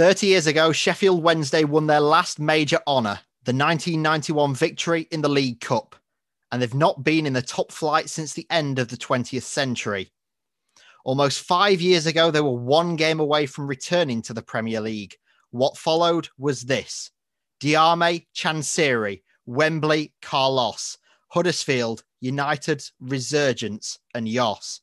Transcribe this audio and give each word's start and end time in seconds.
30 0.00 0.28
years 0.28 0.46
ago, 0.46 0.72
Sheffield 0.72 1.22
Wednesday 1.22 1.64
won 1.64 1.86
their 1.86 2.00
last 2.00 2.40
major 2.40 2.80
honour, 2.86 3.20
the 3.44 3.52
1991 3.52 4.54
victory 4.54 5.06
in 5.10 5.20
the 5.20 5.28
League 5.28 5.60
Cup, 5.60 5.94
and 6.50 6.62
they've 6.62 6.72
not 6.72 7.04
been 7.04 7.26
in 7.26 7.34
the 7.34 7.42
top 7.42 7.70
flight 7.70 8.08
since 8.08 8.32
the 8.32 8.46
end 8.48 8.78
of 8.78 8.88
the 8.88 8.96
20th 8.96 9.42
century. 9.42 10.10
Almost 11.04 11.42
five 11.42 11.82
years 11.82 12.06
ago, 12.06 12.30
they 12.30 12.40
were 12.40 12.50
one 12.50 12.96
game 12.96 13.20
away 13.20 13.44
from 13.44 13.66
returning 13.66 14.22
to 14.22 14.32
the 14.32 14.40
Premier 14.40 14.80
League. 14.80 15.16
What 15.50 15.76
followed 15.76 16.30
was 16.38 16.62
this 16.62 17.10
Diame, 17.62 18.24
Chansiri, 18.34 19.20
Wembley, 19.44 20.14
Carlos, 20.22 20.96
Huddersfield, 21.28 22.04
United, 22.22 22.82
Resurgence, 23.00 23.98
and 24.14 24.26
Jos. 24.26 24.80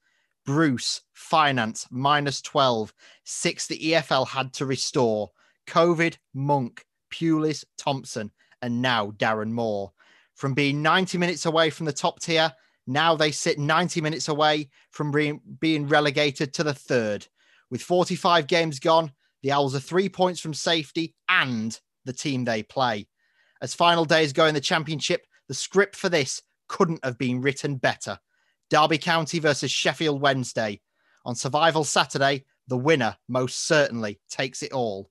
Bruce, 0.47 1.01
Finance, 1.13 1.87
minus 1.91 2.41
12. 2.41 2.93
Six 3.25 3.67
the 3.67 3.77
EFL 3.77 4.25
had 4.29 4.53
to 4.53 4.65
restore. 4.65 5.29
Covid, 5.67 6.15
Monk, 6.33 6.85
Pulis, 7.11 7.65
Thompson, 7.77 8.31
and 8.61 8.81
now 8.81 9.11
Darren 9.11 9.51
Moore. 9.51 9.91
From 10.35 10.53
being 10.53 10.81
90 10.81 11.17
minutes 11.17 11.45
away 11.45 11.69
from 11.69 11.85
the 11.85 11.91
top 11.91 12.21
tier, 12.21 12.53
now 12.87 13.13
they 13.13 13.31
sit 13.31 13.59
90 13.59 13.99
minutes 13.99 14.29
away 14.29 14.69
from 14.91 15.11
being, 15.11 15.87
relegated 15.87 16.53
to 16.53 16.63
the 16.63 16.73
third. 16.73 17.27
With 17.69 17.81
45 17.81 18.47
games 18.47 18.79
gone, 18.79 19.11
the 19.43 19.51
Owls 19.51 19.75
are 19.75 19.81
three 19.81 20.07
points 20.07 20.39
from 20.39 20.53
safety 20.53 21.13
and 21.27 21.77
the 22.05 22.13
team 22.13 22.45
they 22.45 22.63
play. 22.63 23.09
As 23.61 23.73
final 23.73 24.05
days 24.05 24.31
go 24.31 24.45
in 24.45 24.53
the 24.53 24.61
championship, 24.61 25.25
the 25.49 25.53
script 25.53 25.97
for 25.97 26.07
this 26.07 26.41
couldn't 26.69 27.03
have 27.03 27.17
been 27.17 27.41
written 27.41 27.75
better. 27.75 28.19
Derby 28.69 28.97
County 28.97 29.39
versus 29.39 29.71
Sheffield 29.71 30.21
Wednesday. 30.21 30.81
On 31.25 31.35
Survival 31.35 31.83
Saturday, 31.83 32.45
the 32.67 32.77
winner 32.77 33.15
most 33.27 33.65
certainly 33.65 34.19
takes 34.29 34.61
it 34.61 34.73
all. 34.73 35.09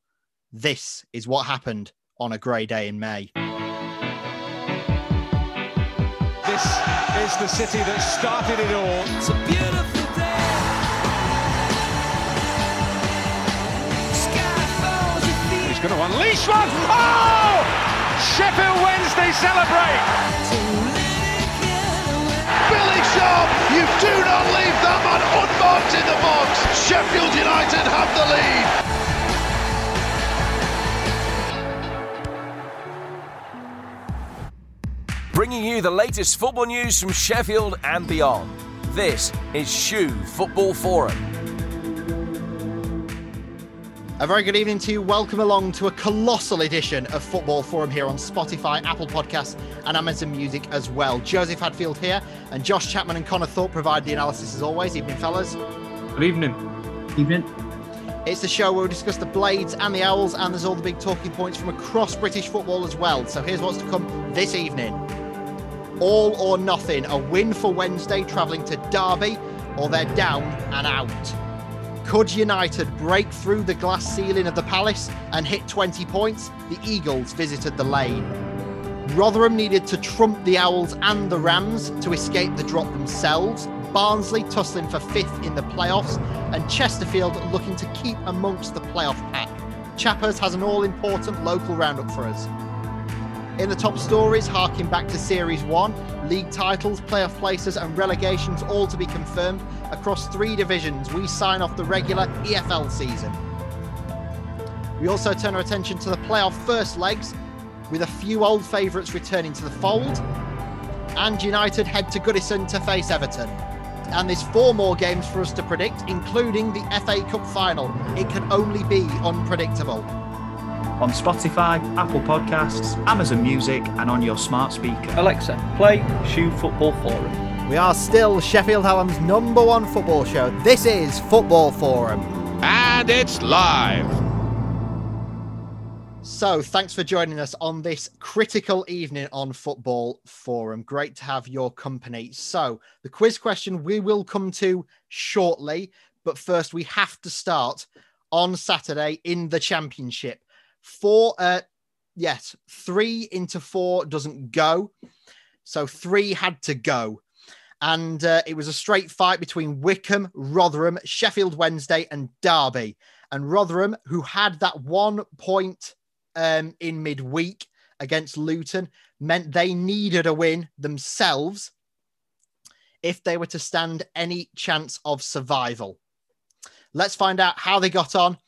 This 0.52 1.04
is 1.12 1.26
what 1.26 1.46
happened 1.46 1.92
on 2.18 2.32
a 2.32 2.38
grey 2.38 2.66
day 2.66 2.88
in 2.88 2.98
May. 2.98 3.30
This 6.46 6.64
is 7.24 7.36
the 7.36 7.46
city 7.48 7.78
that 7.78 7.98
started 7.98 8.60
it 8.60 8.72
all. 8.72 9.04
It's 9.16 9.28
a 9.28 9.34
beautiful 9.48 10.06
day. 10.16 10.46
Sky 14.12 14.64
falls, 14.80 15.24
you 15.26 15.34
feel 15.48 15.68
He's 15.68 15.80
going 15.80 15.92
to 15.92 16.02
unleash 16.12 16.46
one. 16.48 16.68
Oh! 16.88 17.86
Sheffield 18.36 18.80
Wednesday 18.80 19.32
celebrate. 19.32 20.65
You 23.74 23.84
do 24.00 24.14
not 24.24 24.44
leave 24.56 24.76
that 24.86 25.00
man 25.04 25.22
unmarked 25.40 25.92
in 25.94 26.04
the 26.06 26.18
box. 26.22 26.50
Sheffield 26.86 27.32
United 27.34 27.84
have 27.90 28.10
the 28.16 28.26
lead. 28.32 28.86
bringing 35.36 35.64
you 35.66 35.82
the 35.82 35.90
latest 35.90 36.38
football 36.38 36.64
news 36.64 36.98
from 36.98 37.12
Sheffield 37.12 37.78
and 37.84 38.08
beyond. 38.08 38.50
This 38.94 39.30
is 39.52 39.70
SHU 39.70 40.08
Football 40.08 40.72
Forum. 40.72 41.35
A 44.18 44.26
very 44.26 44.42
good 44.42 44.56
evening 44.56 44.78
to 44.78 44.92
you. 44.92 45.02
Welcome 45.02 45.40
along 45.40 45.72
to 45.72 45.88
a 45.88 45.90
colossal 45.90 46.62
edition 46.62 47.04
of 47.08 47.22
Football 47.22 47.62
Forum 47.62 47.90
here 47.90 48.06
on 48.06 48.16
Spotify, 48.16 48.82
Apple 48.82 49.06
Podcasts, 49.06 49.60
and 49.84 49.94
Amazon 49.94 50.32
Music 50.32 50.66
as 50.70 50.88
well. 50.88 51.18
Joseph 51.18 51.60
Hadfield 51.60 51.98
here, 51.98 52.22
and 52.50 52.64
Josh 52.64 52.90
Chapman 52.90 53.16
and 53.16 53.26
Connor 53.26 53.44
Thorpe 53.44 53.72
provide 53.72 54.06
the 54.06 54.14
analysis 54.14 54.54
as 54.54 54.62
always. 54.62 54.96
Evening, 54.96 55.18
fellas. 55.18 55.54
Good 55.54 56.22
evening. 56.22 56.54
Evening. 57.18 57.44
It's 58.26 58.40
the 58.40 58.48
show 58.48 58.72
where 58.72 58.84
we 58.84 58.88
discuss 58.88 59.18
the 59.18 59.26
Blades 59.26 59.74
and 59.74 59.94
the 59.94 60.02
Owls, 60.02 60.32
and 60.32 60.54
there's 60.54 60.64
all 60.64 60.74
the 60.74 60.82
big 60.82 60.98
talking 60.98 61.32
points 61.32 61.58
from 61.58 61.68
across 61.68 62.16
British 62.16 62.48
football 62.48 62.86
as 62.86 62.96
well. 62.96 63.26
So 63.26 63.42
here's 63.42 63.60
what's 63.60 63.76
to 63.76 63.90
come 63.90 64.32
this 64.32 64.54
evening. 64.54 64.94
All 66.00 66.34
or 66.36 66.56
nothing, 66.56 67.04
a 67.04 67.18
win 67.18 67.52
for 67.52 67.70
Wednesday 67.70 68.24
travelling 68.24 68.64
to 68.64 68.76
Derby, 68.90 69.36
or 69.76 69.90
they're 69.90 70.06
down 70.14 70.42
and 70.72 70.86
out. 70.86 71.45
Could 72.06 72.32
United 72.32 72.96
break 72.98 73.28
through 73.32 73.64
the 73.64 73.74
glass 73.74 74.14
ceiling 74.14 74.46
of 74.46 74.54
the 74.54 74.62
Palace 74.62 75.10
and 75.32 75.44
hit 75.44 75.66
20 75.66 76.06
points? 76.06 76.52
The 76.70 76.78
Eagles 76.84 77.32
visited 77.32 77.76
the 77.76 77.82
lane. 77.82 78.24
Rotherham 79.16 79.56
needed 79.56 79.88
to 79.88 79.96
trump 79.96 80.42
the 80.44 80.56
Owls 80.56 80.96
and 81.02 81.28
the 81.28 81.38
Rams 81.38 81.90
to 82.02 82.12
escape 82.12 82.54
the 82.54 82.62
drop 82.62 82.86
themselves. 82.92 83.66
Barnsley 83.92 84.44
tussling 84.44 84.88
for 84.88 85.00
fifth 85.00 85.44
in 85.44 85.56
the 85.56 85.62
playoffs, 85.62 86.16
and 86.54 86.70
Chesterfield 86.70 87.34
looking 87.52 87.74
to 87.74 87.86
keep 87.86 88.16
amongst 88.26 88.74
the 88.74 88.80
playoff 88.80 89.18
pack. 89.32 89.48
Chappers 89.96 90.38
has 90.38 90.54
an 90.54 90.62
all 90.62 90.84
important 90.84 91.42
local 91.42 91.74
roundup 91.74 92.08
for 92.12 92.22
us. 92.22 92.46
In 93.58 93.70
the 93.70 93.74
top 93.74 93.98
stories, 93.98 94.46
harking 94.46 94.86
back 94.86 95.08
to 95.08 95.16
Series 95.16 95.62
1, 95.64 96.28
league 96.28 96.50
titles, 96.50 97.00
playoff 97.00 97.34
places, 97.38 97.78
and 97.78 97.96
relegations 97.96 98.62
all 98.64 98.86
to 98.86 98.98
be 98.98 99.06
confirmed 99.06 99.62
across 99.90 100.28
three 100.28 100.54
divisions. 100.54 101.10
We 101.14 101.26
sign 101.26 101.62
off 101.62 101.74
the 101.74 101.84
regular 101.84 102.26
EFL 102.44 102.90
season. 102.90 103.32
We 105.00 105.08
also 105.08 105.32
turn 105.32 105.54
our 105.54 105.62
attention 105.62 105.98
to 106.00 106.10
the 106.10 106.18
playoff 106.18 106.52
first 106.66 106.98
legs, 106.98 107.34
with 107.90 108.02
a 108.02 108.06
few 108.06 108.44
old 108.44 108.62
favourites 108.62 109.14
returning 109.14 109.54
to 109.54 109.64
the 109.64 109.70
fold. 109.70 110.18
And 111.16 111.42
United 111.42 111.86
head 111.86 112.12
to 112.12 112.20
Goodison 112.20 112.68
to 112.68 112.80
face 112.80 113.10
Everton. 113.10 113.48
And 114.12 114.28
there's 114.28 114.42
four 114.42 114.74
more 114.74 114.94
games 114.94 115.26
for 115.26 115.40
us 115.40 115.52
to 115.54 115.62
predict, 115.62 116.02
including 116.10 116.74
the 116.74 116.82
FA 117.06 117.22
Cup 117.30 117.46
final. 117.54 117.88
It 118.18 118.28
can 118.28 118.52
only 118.52 118.84
be 118.84 119.08
unpredictable. 119.24 120.04
On 121.00 121.10
Spotify, 121.10 121.78
Apple 121.98 122.20
Podcasts, 122.22 122.96
Amazon 123.06 123.42
Music, 123.42 123.86
and 123.98 124.10
on 124.10 124.22
your 124.22 124.38
smart 124.38 124.72
speaker. 124.72 125.14
Alexa, 125.16 125.54
play 125.76 125.98
SHU 126.26 126.50
Football 126.52 126.92
Forum. 127.02 127.68
We 127.68 127.76
are 127.76 127.94
still 127.94 128.40
Sheffield 128.40 128.84
Hallam's 128.84 129.20
number 129.20 129.62
one 129.62 129.84
football 129.86 130.24
show. 130.24 130.48
This 130.60 130.86
is 130.86 131.20
Football 131.20 131.70
Forum. 131.72 132.20
And 132.62 133.10
it's 133.10 133.42
live. 133.42 134.10
So, 136.22 136.62
thanks 136.62 136.94
for 136.94 137.04
joining 137.04 137.38
us 137.38 137.54
on 137.60 137.82
this 137.82 138.08
critical 138.18 138.84
evening 138.88 139.28
on 139.32 139.52
Football 139.52 140.20
Forum. 140.24 140.82
Great 140.82 141.14
to 141.16 141.24
have 141.24 141.46
your 141.46 141.70
company. 141.70 142.32
So, 142.32 142.80
the 143.02 143.08
quiz 143.08 143.36
question 143.36 143.84
we 143.84 144.00
will 144.00 144.24
come 144.24 144.50
to 144.52 144.86
shortly, 145.08 145.90
but 146.24 146.38
first 146.38 146.72
we 146.72 146.84
have 146.84 147.20
to 147.20 147.30
start 147.30 147.86
on 148.32 148.56
Saturday 148.56 149.20
in 149.24 149.48
the 149.48 149.60
Championship. 149.60 150.40
Four, 150.86 151.34
uh, 151.38 151.62
yes, 152.14 152.54
three 152.70 153.28
into 153.32 153.58
four 153.58 154.06
doesn't 154.06 154.52
go. 154.52 154.92
So, 155.64 155.86
three 155.86 156.32
had 156.32 156.62
to 156.62 156.74
go. 156.74 157.20
And 157.82 158.24
uh, 158.24 158.42
it 158.46 158.56
was 158.56 158.68
a 158.68 158.72
straight 158.72 159.10
fight 159.10 159.40
between 159.40 159.80
Wycombe, 159.80 160.30
Rotherham, 160.32 160.98
Sheffield 161.04 161.58
Wednesday, 161.58 162.06
and 162.12 162.28
Derby. 162.40 162.96
And 163.32 163.50
Rotherham, 163.50 163.96
who 164.06 164.22
had 164.22 164.60
that 164.60 164.80
one 164.80 165.24
point 165.36 165.94
um, 166.36 166.74
in 166.78 167.02
midweek 167.02 167.66
against 167.98 168.38
Luton 168.38 168.88
meant 169.18 169.52
they 169.52 169.74
needed 169.74 170.26
a 170.26 170.32
win 170.32 170.68
themselves 170.78 171.72
if 173.02 173.24
they 173.24 173.36
were 173.36 173.46
to 173.46 173.58
stand 173.58 174.04
any 174.14 174.50
chance 174.54 175.00
of 175.04 175.20
survival. 175.20 175.98
Let's 176.94 177.16
find 177.16 177.40
out 177.40 177.58
how 177.58 177.80
they 177.80 177.90
got 177.90 178.14
on 178.14 178.38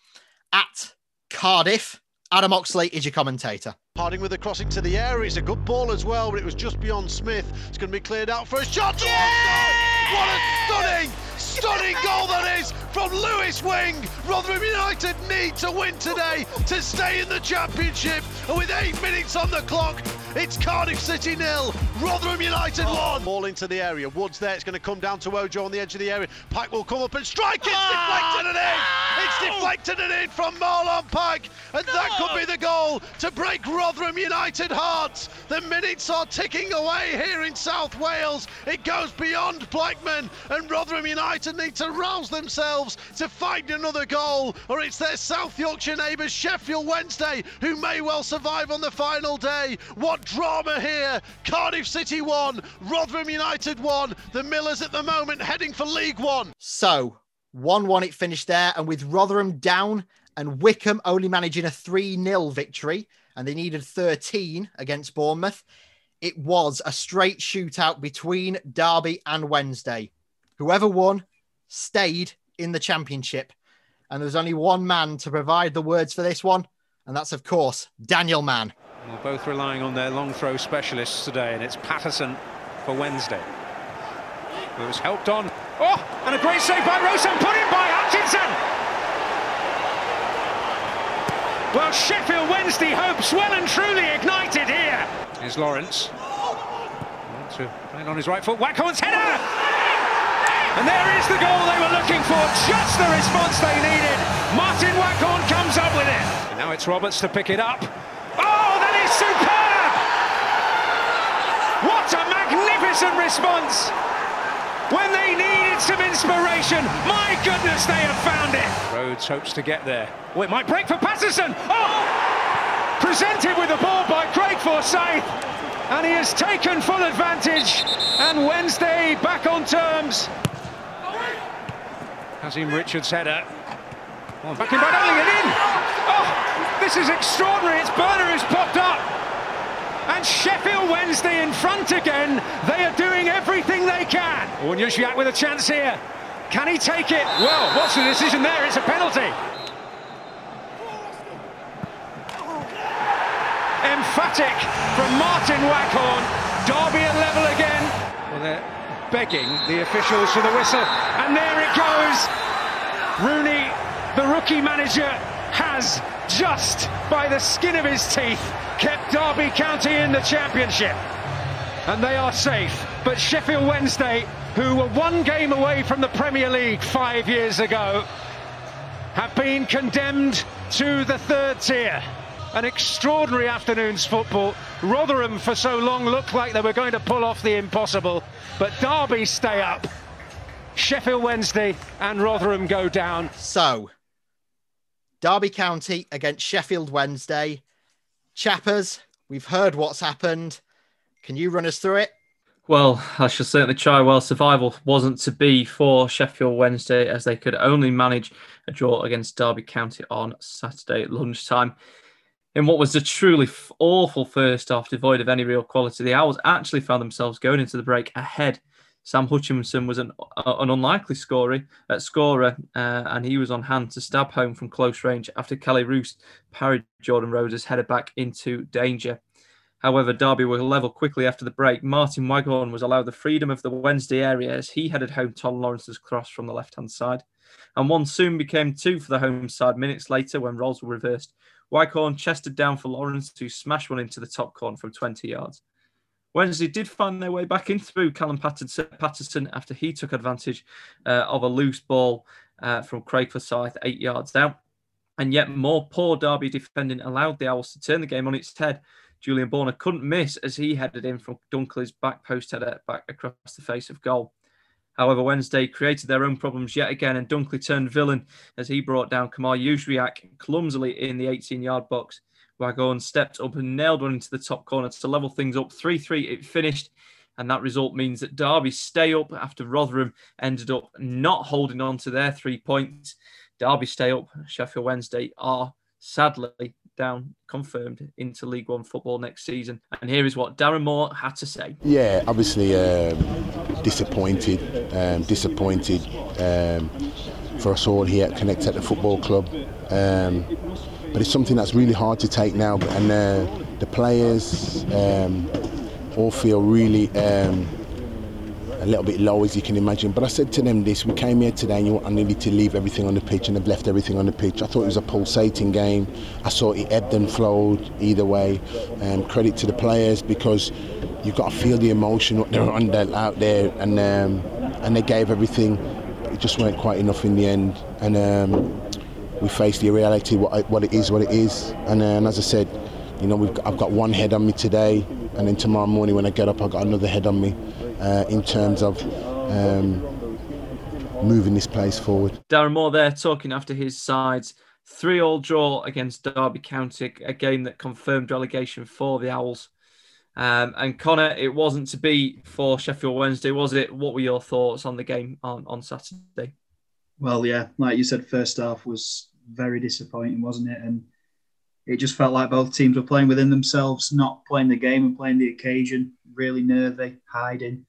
at 0.53 0.95
Cardiff. 1.31 2.01
Adam 2.31 2.53
Oxley 2.53 2.89
is 2.89 3.07
your 3.07 3.13
commentator. 3.13 3.75
Harding 3.97 4.21
with 4.21 4.33
the 4.33 4.39
crossing 4.39 4.69
to 4.71 4.83
the 4.83 4.99
area. 4.99 5.27
It's 5.27 5.39
a 5.39 5.43
good 5.43 5.65
ball 5.65 5.91
as 5.91 6.05
well, 6.05 6.31
but 6.31 6.39
it 6.39 6.45
was 6.45 6.55
just 6.55 6.79
beyond 6.79 7.11
Smith. 7.11 7.51
It's 7.69 7.79
going 7.79 7.91
to 7.91 7.97
be 7.97 8.01
cleared 8.01 8.29
out 8.29 8.47
for 8.47 8.61
a 8.61 8.67
shot. 8.67 9.03
Yeah! 9.03 10.13
What 10.13 10.29
a 10.29 10.39
stunning, 10.67 11.11
stunning 11.39 11.95
goal 12.05 12.27
that 12.27 12.59
is 12.59 12.73
from 12.93 13.13
Lewis 13.13 13.63
Wing. 13.63 13.95
Rotherham 14.27 14.63
United 14.63 15.17
need 15.29 15.57
to 15.57 15.71
win 15.71 15.97
today 15.99 16.47
to 16.67 16.83
stay 16.83 17.21
in 17.21 17.29
the 17.29 17.41
championship. 17.41 18.25
And 18.49 18.59
with 18.59 18.71
eight 18.81 19.01
minutes 19.03 19.37
on 19.37 19.51
the 19.51 19.63
clock, 19.63 20.03
it's 20.35 20.57
Cardiff 20.57 21.01
City 21.01 21.37
nil, 21.37 21.75
Rotherham 22.01 22.41
United 22.41 22.85
oh, 22.87 23.13
one. 23.13 23.25
Ball 23.25 23.45
into 23.47 23.67
the 23.67 23.81
area. 23.81 24.09
Woods 24.09 24.39
there. 24.39 24.55
It's 24.55 24.65
going 24.65 24.75
to 24.75 24.81
come 24.81 25.01
down 25.01 25.19
to 25.21 25.37
Ojo 25.37 25.65
on 25.65 25.73
the 25.73 25.81
edge 25.81 25.95
of 25.95 26.01
the 26.01 26.11
area. 26.11 26.29
Pack 26.51 26.73
will 26.73 26.85
come 26.85 27.03
up 27.03 27.15
and 27.15 27.25
strike. 27.27 27.61
It's 27.67 27.89
deflected 27.89 28.47
and 28.47 28.57
in. 28.57 28.81
It's 29.25 29.37
oh! 29.41 29.55
deflected 29.55 30.01
and 30.01 30.25
in 30.25 30.31
from 30.31 30.55
Marlon 30.57 31.11
Pack, 31.11 31.49
and 31.73 31.85
that 31.87 32.11
could 32.19 32.39
be 32.39 32.51
the 32.51 32.59
goal 32.59 33.01
to 33.21 33.31
break 33.31 33.67
Rotherham 33.67 34.19
United 34.19 34.71
hearts. 34.71 35.29
The 35.49 35.61
minutes 35.63 36.09
are 36.11 36.27
ticking 36.27 36.73
away 36.73 37.21
here 37.25 37.45
in 37.45 37.55
South 37.55 37.99
Wales. 37.99 38.47
It 38.67 38.85
goes 38.85 39.11
beyond 39.13 39.69
Blackman, 39.71 40.31
and 40.51 40.71
Rotherham 40.71 41.07
United 41.07 41.28
need 41.37 41.75
to 41.77 41.91
rouse 41.91 42.31
themselves 42.31 42.97
to 43.17 43.29
find 43.29 43.71
another 43.71 44.07
goal, 44.07 44.57
or 44.69 44.81
it's 44.81 44.99
their 44.99 45.17
South 45.17 45.59
Yorkshire 45.59 45.97
neighbours 45.97 46.33
Sheffield 46.33 46.87
Wednesday 46.87 47.43
who 47.61 47.77
may 47.77 48.01
well 48.01 48.23
survive 48.23 48.71
on 48.71 48.81
the 48.81 48.91
final 48.91 49.37
day. 49.37 49.77
What 49.97 50.25
drama 50.25 50.81
here! 50.81 51.21
Cardiff 51.45 51.87
City 51.87 52.23
won, 52.23 52.63
Rotherham 52.81 53.29
United 53.29 53.79
won. 53.81 54.17
The 54.33 54.43
Millers 54.43 54.81
at 54.81 54.91
the 54.93 55.03
moment 55.03 55.43
heading 55.43 55.73
for 55.73 55.85
League 55.85 56.19
One. 56.19 56.53
So, 56.59 57.19
1 57.53 57.87
1 57.87 58.03
it 58.05 58.15
finished 58.15 58.47
there. 58.47 58.73
And 58.77 58.89
with 58.89 59.05
Rotherham 59.05 59.59
down 59.59 60.05
and 60.37 60.63
Wycombe 60.63 61.03
only 61.05 61.29
managing 61.29 61.67
a 61.67 61.71
3 61.71 62.17
0 62.23 62.51
victory, 62.51 63.07
and 63.37 63.47
they 63.47 63.55
needed 63.55 63.85
13 63.85 64.71
against 64.79 65.15
Bournemouth. 65.15 65.63
It 66.21 66.39
was 66.39 66.83
a 66.85 66.93
straight 66.93 67.39
shootout 67.39 68.01
between 68.01 68.59
Derby 68.73 69.21
and 69.27 69.49
Wednesday. 69.49 70.11
Whoever 70.59 70.89
won 70.89 71.25
stayed 71.69 72.33
in 72.59 72.73
the 72.73 72.81
championship. 72.81 73.53
And 74.11 74.21
there 74.21 74.27
was 74.27 74.35
only 74.35 74.55
one 74.55 74.87
man 74.87 75.17
to 75.19 75.31
provide 75.31 75.73
the 75.75 75.83
words 75.83 76.13
for 76.13 76.23
this 76.23 76.43
one, 76.43 76.67
and 77.07 77.17
that's, 77.17 77.33
of 77.33 77.45
course, 77.45 77.89
Daniel 78.05 78.43
Mann. 78.43 78.73
Well, 79.07 79.21
both 79.23 79.47
relying 79.47 79.83
on 79.83 79.95
their 79.95 80.11
long 80.11 80.33
throw 80.33 80.57
specialists 80.57 81.25
today, 81.25 81.55
and 81.55 81.63
it's 81.63 81.77
Paterson 81.77 82.37
for 82.85 82.95
Wednesday. 82.95 83.41
Who 84.77 84.87
was 84.87 84.99
helped 84.99 85.29
on. 85.29 85.51
Oh, 85.79 86.23
and 86.25 86.35
a 86.35 86.39
great 86.39 86.61
save 86.61 86.85
by 86.85 86.99
Rosen, 87.05 87.33
put 87.39 87.55
in 87.57 87.71
by 87.71 87.87
Hutchinson. 87.95 88.49
Well, 91.77 91.93
Sheffield 91.93 92.49
Wednesday 92.49 92.91
hopes 92.91 93.33
well 93.33 93.53
and 93.53 93.69
truly 93.69 94.07
ignited 94.07 94.67
here. 94.67 95.07
Here's 95.41 95.59
Lawrence. 95.59 96.09
To 97.57 97.67
play 97.91 98.03
it 98.03 98.09
on 98.09 98.17
his 98.17 98.27
right 98.27 98.45
foot, 98.45 98.59
Waghorn's 98.59 99.01
header! 99.01 99.78
And 100.79 100.87
there 100.87 101.11
is 101.19 101.27
the 101.27 101.43
goal 101.43 101.59
they 101.67 101.81
were 101.83 101.91
looking 101.91 102.23
for, 102.23 102.39
just 102.71 102.95
the 103.03 103.11
response 103.11 103.59
they 103.59 103.75
needed. 103.83 104.19
Martin 104.55 104.95
Waghorn 104.95 105.43
comes 105.51 105.75
up 105.75 105.91
with 105.99 106.07
it. 106.07 106.25
And 106.55 106.59
now 106.59 106.71
it's 106.71 106.87
Roberts 106.87 107.19
to 107.19 107.29
pick 107.29 107.51
it 107.51 107.59
up. 107.59 107.83
Oh, 108.39 108.71
that 108.79 108.95
is 109.03 109.11
superb! 109.19 109.91
What 111.83 112.07
a 112.15 112.23
magnificent 112.31 113.19
response! 113.19 113.91
When 114.95 115.11
they 115.11 115.35
needed 115.35 115.83
some 115.83 115.99
inspiration, 115.99 116.87
my 117.11 117.35
goodness, 117.43 117.85
they 117.85 117.99
have 117.99 118.19
found 118.23 118.55
it. 118.55 118.95
Rhodes 118.95 119.27
hopes 119.27 119.53
to 119.55 119.63
get 119.63 119.85
there. 119.85 120.09
Oh, 120.37 120.43
it 120.43 120.51
might 120.51 120.69
break 120.69 120.87
for 120.87 120.97
Paterson. 120.97 121.57
Oh! 121.69 122.99
Presented 123.01 123.59
with 123.59 123.69
the 123.69 123.83
ball 123.83 124.07
by 124.07 124.27
Craig 124.33 124.59
Forsyth. 124.59 125.27
And 125.91 126.07
he 126.07 126.13
has 126.13 126.33
taken 126.33 126.81
full 126.81 127.03
advantage. 127.03 127.83
And 128.21 128.47
Wednesday 128.47 129.19
back 129.23 129.47
on 129.47 129.65
terms. 129.65 130.29
Hazim 132.49 132.73
Richards 132.73 133.11
header. 133.11 133.45
Oh, 134.43 134.55
back 134.57 134.73
in 134.73 134.81
by 134.81 134.89
and 134.89 135.29
in. 135.37 135.49
Oh, 136.09 136.25
this 136.81 136.97
is 136.97 137.11
extraordinary. 137.11 137.77
It's 137.77 137.91
Borner 137.91 138.25
who's 138.33 138.43
popped 138.45 138.79
up. 138.81 138.97
And 140.09 140.25
Sheffield 140.25 140.89
Wednesday 140.89 141.43
in 141.43 141.53
front 141.53 141.93
again. 141.93 142.41
They 142.65 142.89
are 142.89 142.97
doing 142.97 143.29
everything 143.29 143.85
they 143.85 144.07
can. 144.09 144.49
Oh, 144.63 144.73
and 144.73 144.81
Jozwiak 144.81 145.15
with 145.15 145.29
a 145.29 145.33
chance 145.33 145.69
here. 145.69 146.01
Can 146.49 146.69
he 146.69 146.79
take 146.79 147.13
it? 147.13 147.27
Well, 147.37 147.77
what's 147.77 147.95
the 147.95 148.05
decision 148.05 148.43
there? 148.43 148.65
It's 148.65 148.81
a 148.81 148.87
penalty. 148.89 149.29
Emphatic 153.85 154.57
from 154.97 155.11
Martin 155.21 155.61
Waghorn. 155.69 156.25
Derby 156.65 157.05
at 157.05 157.13
level 157.13 157.45
again. 157.53 157.85
Well, 158.33 158.78
begging 159.11 159.49
the 159.67 159.83
officials 159.83 160.31
for 160.33 160.43
the 160.43 160.53
whistle. 160.53 160.81
And 160.81 161.37
there 161.37 161.61
it 161.61 161.73
goes. 161.77 162.19
Rooney, 163.21 163.67
the 164.17 164.27
rookie 164.33 164.61
manager, 164.61 165.09
has 165.53 166.01
just 166.29 166.89
by 167.11 167.29
the 167.29 167.39
skin 167.39 167.77
of 167.77 167.85
his 167.85 168.07
teeth 168.15 168.41
kept 168.79 169.13
Derby 169.13 169.51
County 169.51 169.95
in 169.95 170.13
the 170.13 170.21
championship. 170.21 170.95
And 171.89 172.03
they 172.05 172.17
are 172.17 172.33
safe. 172.33 172.87
But 173.05 173.19
Sheffield 173.19 173.67
Wednesday, 173.67 174.27
who 174.55 174.77
were 174.77 174.89
one 174.89 175.23
game 175.23 175.53
away 175.53 175.83
from 175.83 176.01
the 176.01 176.09
Premier 176.09 176.51
League 176.51 176.83
five 176.83 177.29
years 177.29 177.61
ago, 177.61 178.05
have 179.15 179.35
been 179.35 179.67
condemned 179.67 180.45
to 180.73 181.05
the 181.05 181.19
third 181.19 181.61
tier. 181.61 182.03
An 182.55 182.65
extraordinary 182.65 183.49
afternoon's 183.49 184.05
football. 184.07 184.55
Rotherham 184.83 185.39
for 185.39 185.55
so 185.55 185.79
long 185.79 186.05
looked 186.05 186.35
like 186.35 186.53
they 186.53 186.61
were 186.61 186.73
going 186.73 186.93
to 186.93 187.01
pull 187.01 187.25
off 187.25 187.43
the 187.43 187.57
impossible, 187.57 188.23
but 188.59 188.73
Derby 188.81 189.25
stay 189.25 189.63
up. 189.63 189.87
Sheffield 190.75 191.23
Wednesday 191.23 191.75
and 192.01 192.23
Rotherham 192.23 192.67
go 192.67 192.89
down. 192.89 193.31
So, 193.35 193.91
Derby 195.21 195.51
County 195.51 196.07
against 196.13 196.45
Sheffield 196.45 196.91
Wednesday. 196.91 197.63
Chappers, 198.35 199.01
we've 199.29 199.47
heard 199.47 199.75
what's 199.75 200.01
happened. 200.01 200.61
Can 201.23 201.37
you 201.37 201.51
run 201.51 201.67
us 201.67 201.79
through 201.79 201.97
it? 201.97 202.11
Well, 202.69 203.03
I 203.19 203.29
shall 203.29 203.47
certainly 203.47 203.75
try. 203.75 204.01
Well, 204.01 204.21
survival 204.21 204.75
wasn't 204.85 205.19
to 205.21 205.33
be 205.33 205.65
for 205.65 206.09
Sheffield 206.09 206.57
Wednesday 206.57 207.09
as 207.09 207.25
they 207.25 207.37
could 207.37 207.55
only 207.55 207.91
manage 207.91 208.31
a 208.67 208.73
draw 208.73 209.03
against 209.03 209.37
Derby 209.37 209.63
County 209.63 210.05
on 210.11 210.35
Saturday 210.39 211.07
lunchtime. 211.07 211.75
In 212.59 212.67
what 212.67 212.81
was 212.81 212.97
a 212.97 213.01
truly 213.01 213.49
awful 213.79 214.25
first 214.25 214.71
half, 214.71 214.89
devoid 214.89 215.21
of 215.21 215.29
any 215.29 215.45
real 215.45 215.63
quality, 215.63 216.03
the 216.03 216.15
Owls 216.15 216.41
actually 216.45 216.81
found 216.81 217.01
themselves 217.01 217.39
going 217.39 217.61
into 217.61 217.77
the 217.77 217.85
break 217.85 218.11
ahead. 218.17 218.59
Sam 219.05 219.29
Hutchinson 219.29 219.87
was 219.87 219.99
an, 219.99 220.11
uh, 220.37 220.57
an 220.59 220.69
unlikely 220.69 221.15
scorer, 221.15 221.61
uh, 221.89 222.01
scorer 222.01 222.57
uh, 222.75 223.05
and 223.07 223.25
he 223.25 223.39
was 223.39 223.53
on 223.53 223.63
hand 223.63 223.93
to 223.93 224.01
stab 224.01 224.33
home 224.33 224.55
from 224.55 224.71
close 224.71 225.05
range 225.05 225.31
after 225.37 225.55
Kelle 225.55 225.85
Roos 225.85 226.17
parried 226.51 226.83
Jordan 227.01 227.31
Rhodes' 227.31 227.65
header 227.65 227.85
back 227.85 228.11
into 228.17 228.65
danger. 228.65 229.21
However, 229.79 230.13
Derby 230.13 230.45
were 230.45 230.61
level 230.61 230.91
quickly 230.91 231.29
after 231.29 231.45
the 231.45 231.53
break. 231.53 231.85
Martin 231.85 232.27
Waghorn 232.27 232.73
was 232.73 232.83
allowed 232.83 233.07
the 233.07 233.13
freedom 233.13 233.51
of 233.51 233.63
the 233.63 233.71
Wednesday 233.71 234.25
area 234.25 234.53
as 234.53 234.71
he 234.71 234.89
headed 234.89 235.11
home 235.11 235.33
Tom 235.33 235.61
Lawrence's 235.61 235.99
cross 235.99 236.29
from 236.29 236.47
the 236.47 236.55
left 236.55 236.75
hand 236.75 236.91
side. 236.91 237.23
And 237.77 237.89
one 237.89 238.05
soon 238.05 238.37
became 238.37 238.75
two 238.75 238.99
for 238.99 239.11
the 239.11 239.21
home 239.21 239.49
side 239.49 239.77
minutes 239.77 240.11
later 240.11 240.41
when 240.41 240.57
roles 240.57 240.83
were 240.83 240.89
reversed. 240.89 241.35
Waghorn 241.71 242.17
chested 242.17 242.55
down 242.55 242.77
for 242.77 242.89
Lawrence 242.89 243.33
to 243.35 243.49
smash 243.49 243.91
one 243.91 243.99
into 243.99 244.21
the 244.21 244.27
top 244.27 244.55
corner 244.55 244.77
from 244.77 244.93
20 244.93 245.29
yards. 245.29 245.63
Wednesday 246.35 246.69
did 246.69 246.89
find 246.89 247.23
their 247.23 247.33
way 247.33 247.45
back 247.45 247.71
in 247.71 247.79
through 247.79 248.13
Callum 248.13 248.39
Paterson, 248.39 248.87
Paterson 248.99 249.49
after 249.53 249.75
he 249.75 249.93
took 249.93 250.13
advantage 250.13 250.65
uh, 251.07 251.25
of 251.29 251.43
a 251.43 251.49
loose 251.49 251.81
ball 251.81 252.27
uh, 252.63 252.83
from 252.83 253.03
Craig 253.03 253.31
Forsyth 253.31 253.77
eight 253.83 254.01
yards 254.01 254.37
out. 254.37 254.61
And 255.19 255.33
yet 255.33 255.51
more 255.51 255.89
poor 255.91 256.17
Derby 256.17 256.49
defending 256.49 257.01
allowed 257.01 257.39
the 257.39 257.49
Owls 257.49 257.73
to 257.73 257.81
turn 257.81 258.01
the 258.01 258.07
game 258.07 258.29
on 258.29 258.35
its 258.35 258.57
head. 258.57 258.81
Julian 259.21 259.51
Borner 259.51 259.77
couldn't 259.77 260.05
miss 260.05 260.37
as 260.39 260.55
he 260.55 260.77
headed 260.77 261.05
in 261.05 261.19
from 261.19 261.39
Dunkley's 261.53 261.91
back 261.91 262.25
post 262.25 262.53
header 262.53 262.81
back 262.87 263.03
across 263.09 263.35
the 263.57 263.63
face 263.63 263.91
of 263.91 264.01
goal. 264.01 264.33
However, 264.99 265.23
Wednesday 265.23 265.69
created 265.69 266.09
their 266.09 266.25
own 266.25 266.37
problems 266.37 266.75
yet 266.75 266.91
again, 266.91 267.17
and 267.17 267.29
Dunkley 267.29 267.65
turned 267.65 267.91
villain 267.91 268.27
as 268.57 268.67
he 268.67 268.81
brought 268.81 269.11
down 269.11 269.31
Kamil 269.31 269.53
Jozwiak 269.53 270.39
clumsily 270.39 271.01
in 271.09 271.17
the 271.17 271.29
18 271.29 271.63
yard 271.63 271.89
box. 271.89 272.21
Waghorn 272.59 273.01
stepped 273.01 273.39
up 273.39 273.55
and 273.55 273.77
nailed 273.77 274.03
one 274.03 274.15
into 274.15 274.29
the 274.29 274.41
top 274.41 274.65
corner 274.65 274.89
to 274.89 275.09
level 275.09 275.29
things 275.29 275.57
up 275.57 275.73
3 275.73 275.99
3. 275.99 276.29
It 276.29 276.45
finished, 276.45 276.91
and 277.39 277.49
that 277.49 277.63
result 277.63 277.95
means 277.95 278.19
that 278.21 278.35
Derby 278.35 278.73
stay 278.73 279.15
up 279.15 279.33
after 279.33 279.65
Rotherham 279.65 280.13
ended 280.41 280.73
up 280.73 280.91
not 280.99 281.47
holding 281.47 281.81
on 281.81 281.97
to 281.99 282.11
their 282.11 282.33
three 282.33 282.59
points. 282.59 283.15
Derby 283.61 283.87
stay 283.87 284.11
up. 284.11 284.27
Sheffield 284.49 284.85
Wednesday 284.85 285.31
are 285.39 285.73
sadly 286.01 286.75
down, 286.99 287.35
confirmed 287.47 288.07
into 288.19 288.45
League 288.45 288.69
One 288.69 288.85
football 288.85 289.19
next 289.19 289.47
season. 289.47 289.81
And 290.03 290.11
here 290.11 290.27
is 290.27 290.37
what 290.37 290.59
Darren 290.59 290.83
Moore 290.83 291.11
had 291.15 291.37
to 291.37 291.47
say. 291.47 291.77
Yeah, 291.83 292.23
obviously 292.27 292.77
um, 292.77 293.19
disappointed, 293.83 294.61
um, 294.93 295.23
disappointed 295.23 296.03
um, 296.39 296.91
for 297.59 297.73
us 297.73 297.87
all 297.87 298.05
here 298.05 298.27
at 298.27 298.37
Connect 298.37 298.67
at 298.67 298.75
the 298.75 298.83
Football 298.83 299.19
Club. 299.19 299.49
Um, 299.89 300.45
but 301.13 301.23
it's 301.23 301.31
something 301.31 301.57
that's 301.57 301.75
really 301.75 301.95
hard 301.95 302.19
to 302.21 302.29
take 302.29 302.55
now, 302.55 302.77
and 302.77 303.11
uh, 303.11 303.47
the 303.79 303.87
players 303.87 304.85
um, 304.93 305.51
all 306.17 306.31
feel 306.31 306.61
really 306.61 307.09
um, 307.13 307.67
a 308.81 308.87
little 308.87 309.03
bit 309.03 309.21
low, 309.21 309.45
as 309.45 309.57
you 309.57 309.63
can 309.63 309.77
imagine. 309.77 310.13
But 310.13 310.25
I 310.25 310.29
said 310.29 310.53
to 310.53 310.63
them 310.63 310.85
this: 310.85 311.05
we 311.05 311.15
came 311.15 311.41
here 311.41 311.53
today, 311.53 311.79
and 311.79 311.87
you, 311.87 312.01
I 312.05 312.11
needed 312.11 312.41
to 312.43 312.51
leave 312.51 312.75
everything 312.75 313.07
on 313.07 313.15
the 313.15 313.21
pitch, 313.21 313.49
and 313.49 313.57
they've 313.57 313.67
left 313.67 313.89
everything 313.89 314.19
on 314.19 314.27
the 314.27 314.33
pitch. 314.33 314.63
I 314.63 314.67
thought 314.67 314.83
it 314.83 314.87
was 314.87 314.97
a 314.97 315.03
pulsating 315.03 315.73
game. 315.73 316.07
I 316.45 316.49
saw 316.49 316.73
it 316.73 316.91
ebbed 316.91 317.13
and 317.15 317.31
flowed 317.31 317.91
either 318.01 318.25
way. 318.25 318.61
Um, 319.03 319.25
credit 319.27 319.57
to 319.59 319.67
the 319.67 319.73
players 319.73 320.23
because 320.23 320.71
you've 321.25 321.37
got 321.37 321.51
to 321.51 321.57
feel 321.57 321.79
the 321.79 321.91
emotion 321.91 322.39
what 322.39 322.51
they're 322.51 322.71
under 322.71 323.15
out 323.15 323.39
there, 323.39 323.73
and 323.79 323.99
um, 323.99 324.45
and 324.83 324.97
they 324.97 325.03
gave 325.03 325.31
everything. 325.31 325.77
It 326.33 326.41
just 326.41 326.59
weren't 326.59 326.79
quite 326.79 326.99
enough 326.99 327.25
in 327.25 327.37
the 327.37 327.47
end, 327.47 327.77
and 328.01 328.17
um, 328.17 328.81
we 329.41 329.49
faced 329.49 329.81
the 329.81 329.91
reality 329.91 330.37
what 330.37 330.69
what 330.71 330.85
it 330.85 330.93
is, 330.93 331.11
what 331.11 331.23
it 331.23 331.31
is. 331.31 331.71
And, 331.87 332.03
uh, 332.03 332.07
and 332.07 332.27
as 332.27 332.39
I 332.39 332.43
said, 332.43 332.69
you 333.21 333.27
know, 333.27 333.37
got, 333.39 333.67
I've 333.67 333.77
got 333.77 333.91
one 333.91 334.13
head 334.13 334.33
on 334.33 334.47
me 334.47 334.53
today, 334.53 335.05
and 335.37 335.49
then 335.49 335.57
tomorrow 335.57 335.87
morning 335.87 336.15
when 336.15 336.27
I 336.27 336.31
get 336.31 336.49
up, 336.49 336.63
I've 336.63 336.71
got 336.71 336.87
another 336.87 337.09
head 337.09 337.27
on 337.27 337.41
me 337.41 337.55
uh, 338.01 338.25
in 338.29 338.43
terms 338.43 338.83
of 338.83 339.01
um, 339.51 340.03
moving 341.23 341.55
this 341.55 341.67
place 341.67 341.99
forward. 341.99 342.39
Darren 342.49 342.73
Moore 342.73 342.91
there 342.91 343.11
talking 343.11 343.53
after 343.53 343.75
his 343.75 344.01
side's 344.01 344.55
three 344.87 345.21
all 345.21 345.39
draw 345.39 345.83
against 345.83 346.25
Derby 346.25 346.61
County, 346.61 347.13
a 347.25 347.33
game 347.33 347.65
that 347.65 347.79
confirmed 347.79 348.31
relegation 348.31 348.85
for 348.85 349.19
the 349.19 349.31
Owls. 349.31 349.69
Um, 350.37 350.75
and 350.77 350.99
Connor, 350.99 351.35
it 351.37 351.53
wasn't 351.53 351.89
to 351.89 351.97
be 351.97 352.41
for 352.45 352.79
Sheffield 352.79 353.17
Wednesday, 353.17 353.51
was 353.51 353.73
it? 353.73 353.93
What 353.93 354.15
were 354.15 354.21
your 354.21 354.41
thoughts 354.41 354.87
on 354.87 354.97
the 354.97 355.05
game 355.05 355.39
on, 355.43 355.65
on 355.67 355.83
Saturday? 355.83 356.55
Well, 357.19 357.45
yeah, 357.45 357.69
like 357.77 357.99
you 357.99 358.05
said, 358.05 358.27
first 358.27 358.59
half 358.59 358.87
was 358.87 359.29
very 359.53 359.81
disappointing, 359.81 360.41
wasn't 360.41 360.71
it? 360.71 360.79
And 360.81 361.03
it 361.87 361.97
just 361.97 362.15
felt 362.15 362.33
like 362.33 362.51
both 362.51 362.73
teams 362.73 362.97
were 362.97 363.03
playing 363.03 363.29
within 363.29 363.51
themselves, 363.51 364.13
not 364.13 364.45
playing 364.45 364.69
the 364.69 364.77
game 364.77 365.07
and 365.07 365.17
playing 365.17 365.39
the 365.39 365.49
occasion. 365.49 366.13
Really 366.39 366.63
nervy, 366.63 367.17
hiding. 367.31 367.85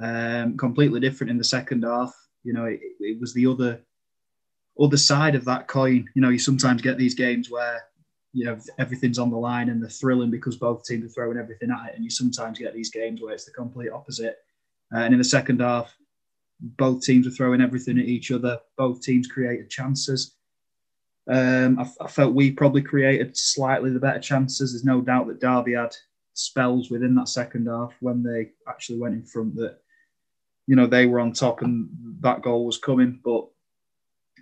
Um, 0.00 0.56
completely 0.56 1.00
different 1.00 1.32
in 1.32 1.38
the 1.38 1.44
second 1.44 1.82
half. 1.82 2.14
You 2.44 2.52
know, 2.52 2.64
it, 2.66 2.80
it 3.00 3.20
was 3.20 3.34
the 3.34 3.46
other 3.46 3.80
other 4.80 4.96
side 4.96 5.34
of 5.34 5.44
that 5.46 5.66
coin. 5.66 6.08
You 6.14 6.22
know, 6.22 6.28
you 6.28 6.38
sometimes 6.38 6.80
get 6.80 6.96
these 6.96 7.16
games 7.16 7.50
where 7.50 7.82
you 8.32 8.44
know 8.44 8.56
everything's 8.78 9.18
on 9.18 9.30
the 9.30 9.36
line 9.36 9.68
and 9.68 9.82
they're 9.82 9.90
thrilling 9.90 10.30
because 10.30 10.56
both 10.56 10.84
teams 10.84 11.04
are 11.04 11.08
throwing 11.08 11.38
everything 11.38 11.72
at 11.72 11.88
it, 11.88 11.96
and 11.96 12.04
you 12.04 12.10
sometimes 12.10 12.60
get 12.60 12.72
these 12.72 12.90
games 12.90 13.20
where 13.20 13.34
it's 13.34 13.46
the 13.46 13.50
complete 13.50 13.90
opposite. 13.90 14.36
Uh, 14.94 15.00
and 15.00 15.12
in 15.12 15.18
the 15.18 15.24
second 15.24 15.60
half, 15.60 15.92
both 16.60 17.02
teams 17.02 17.26
were 17.26 17.32
throwing 17.32 17.60
everything 17.60 17.98
at 17.98 18.06
each 18.06 18.30
other. 18.30 18.60
Both 18.76 19.02
teams 19.02 19.26
created 19.26 19.70
chances. 19.70 20.36
Um, 21.28 21.80
I, 21.80 22.04
I, 22.04 22.08
felt 22.08 22.32
we 22.32 22.52
probably 22.52 22.80
created 22.80 23.36
slightly 23.36 23.90
the 23.90 23.98
better 23.98 24.20
chances. 24.20 24.72
There's 24.72 24.84
no 24.84 25.02
doubt 25.02 25.26
that 25.26 25.40
Derby 25.40 25.74
had 25.74 25.94
spells 26.38 26.90
within 26.90 27.14
that 27.16 27.28
second 27.28 27.66
half 27.66 27.92
when 28.00 28.22
they 28.22 28.50
actually 28.68 28.98
went 28.98 29.14
in 29.14 29.24
front 29.24 29.56
that, 29.56 29.78
you 30.66 30.76
know, 30.76 30.86
they 30.86 31.06
were 31.06 31.20
on 31.20 31.32
top 31.32 31.62
and 31.62 31.88
that 32.20 32.42
goal 32.42 32.64
was 32.64 32.78
coming. 32.78 33.20
But 33.24 33.46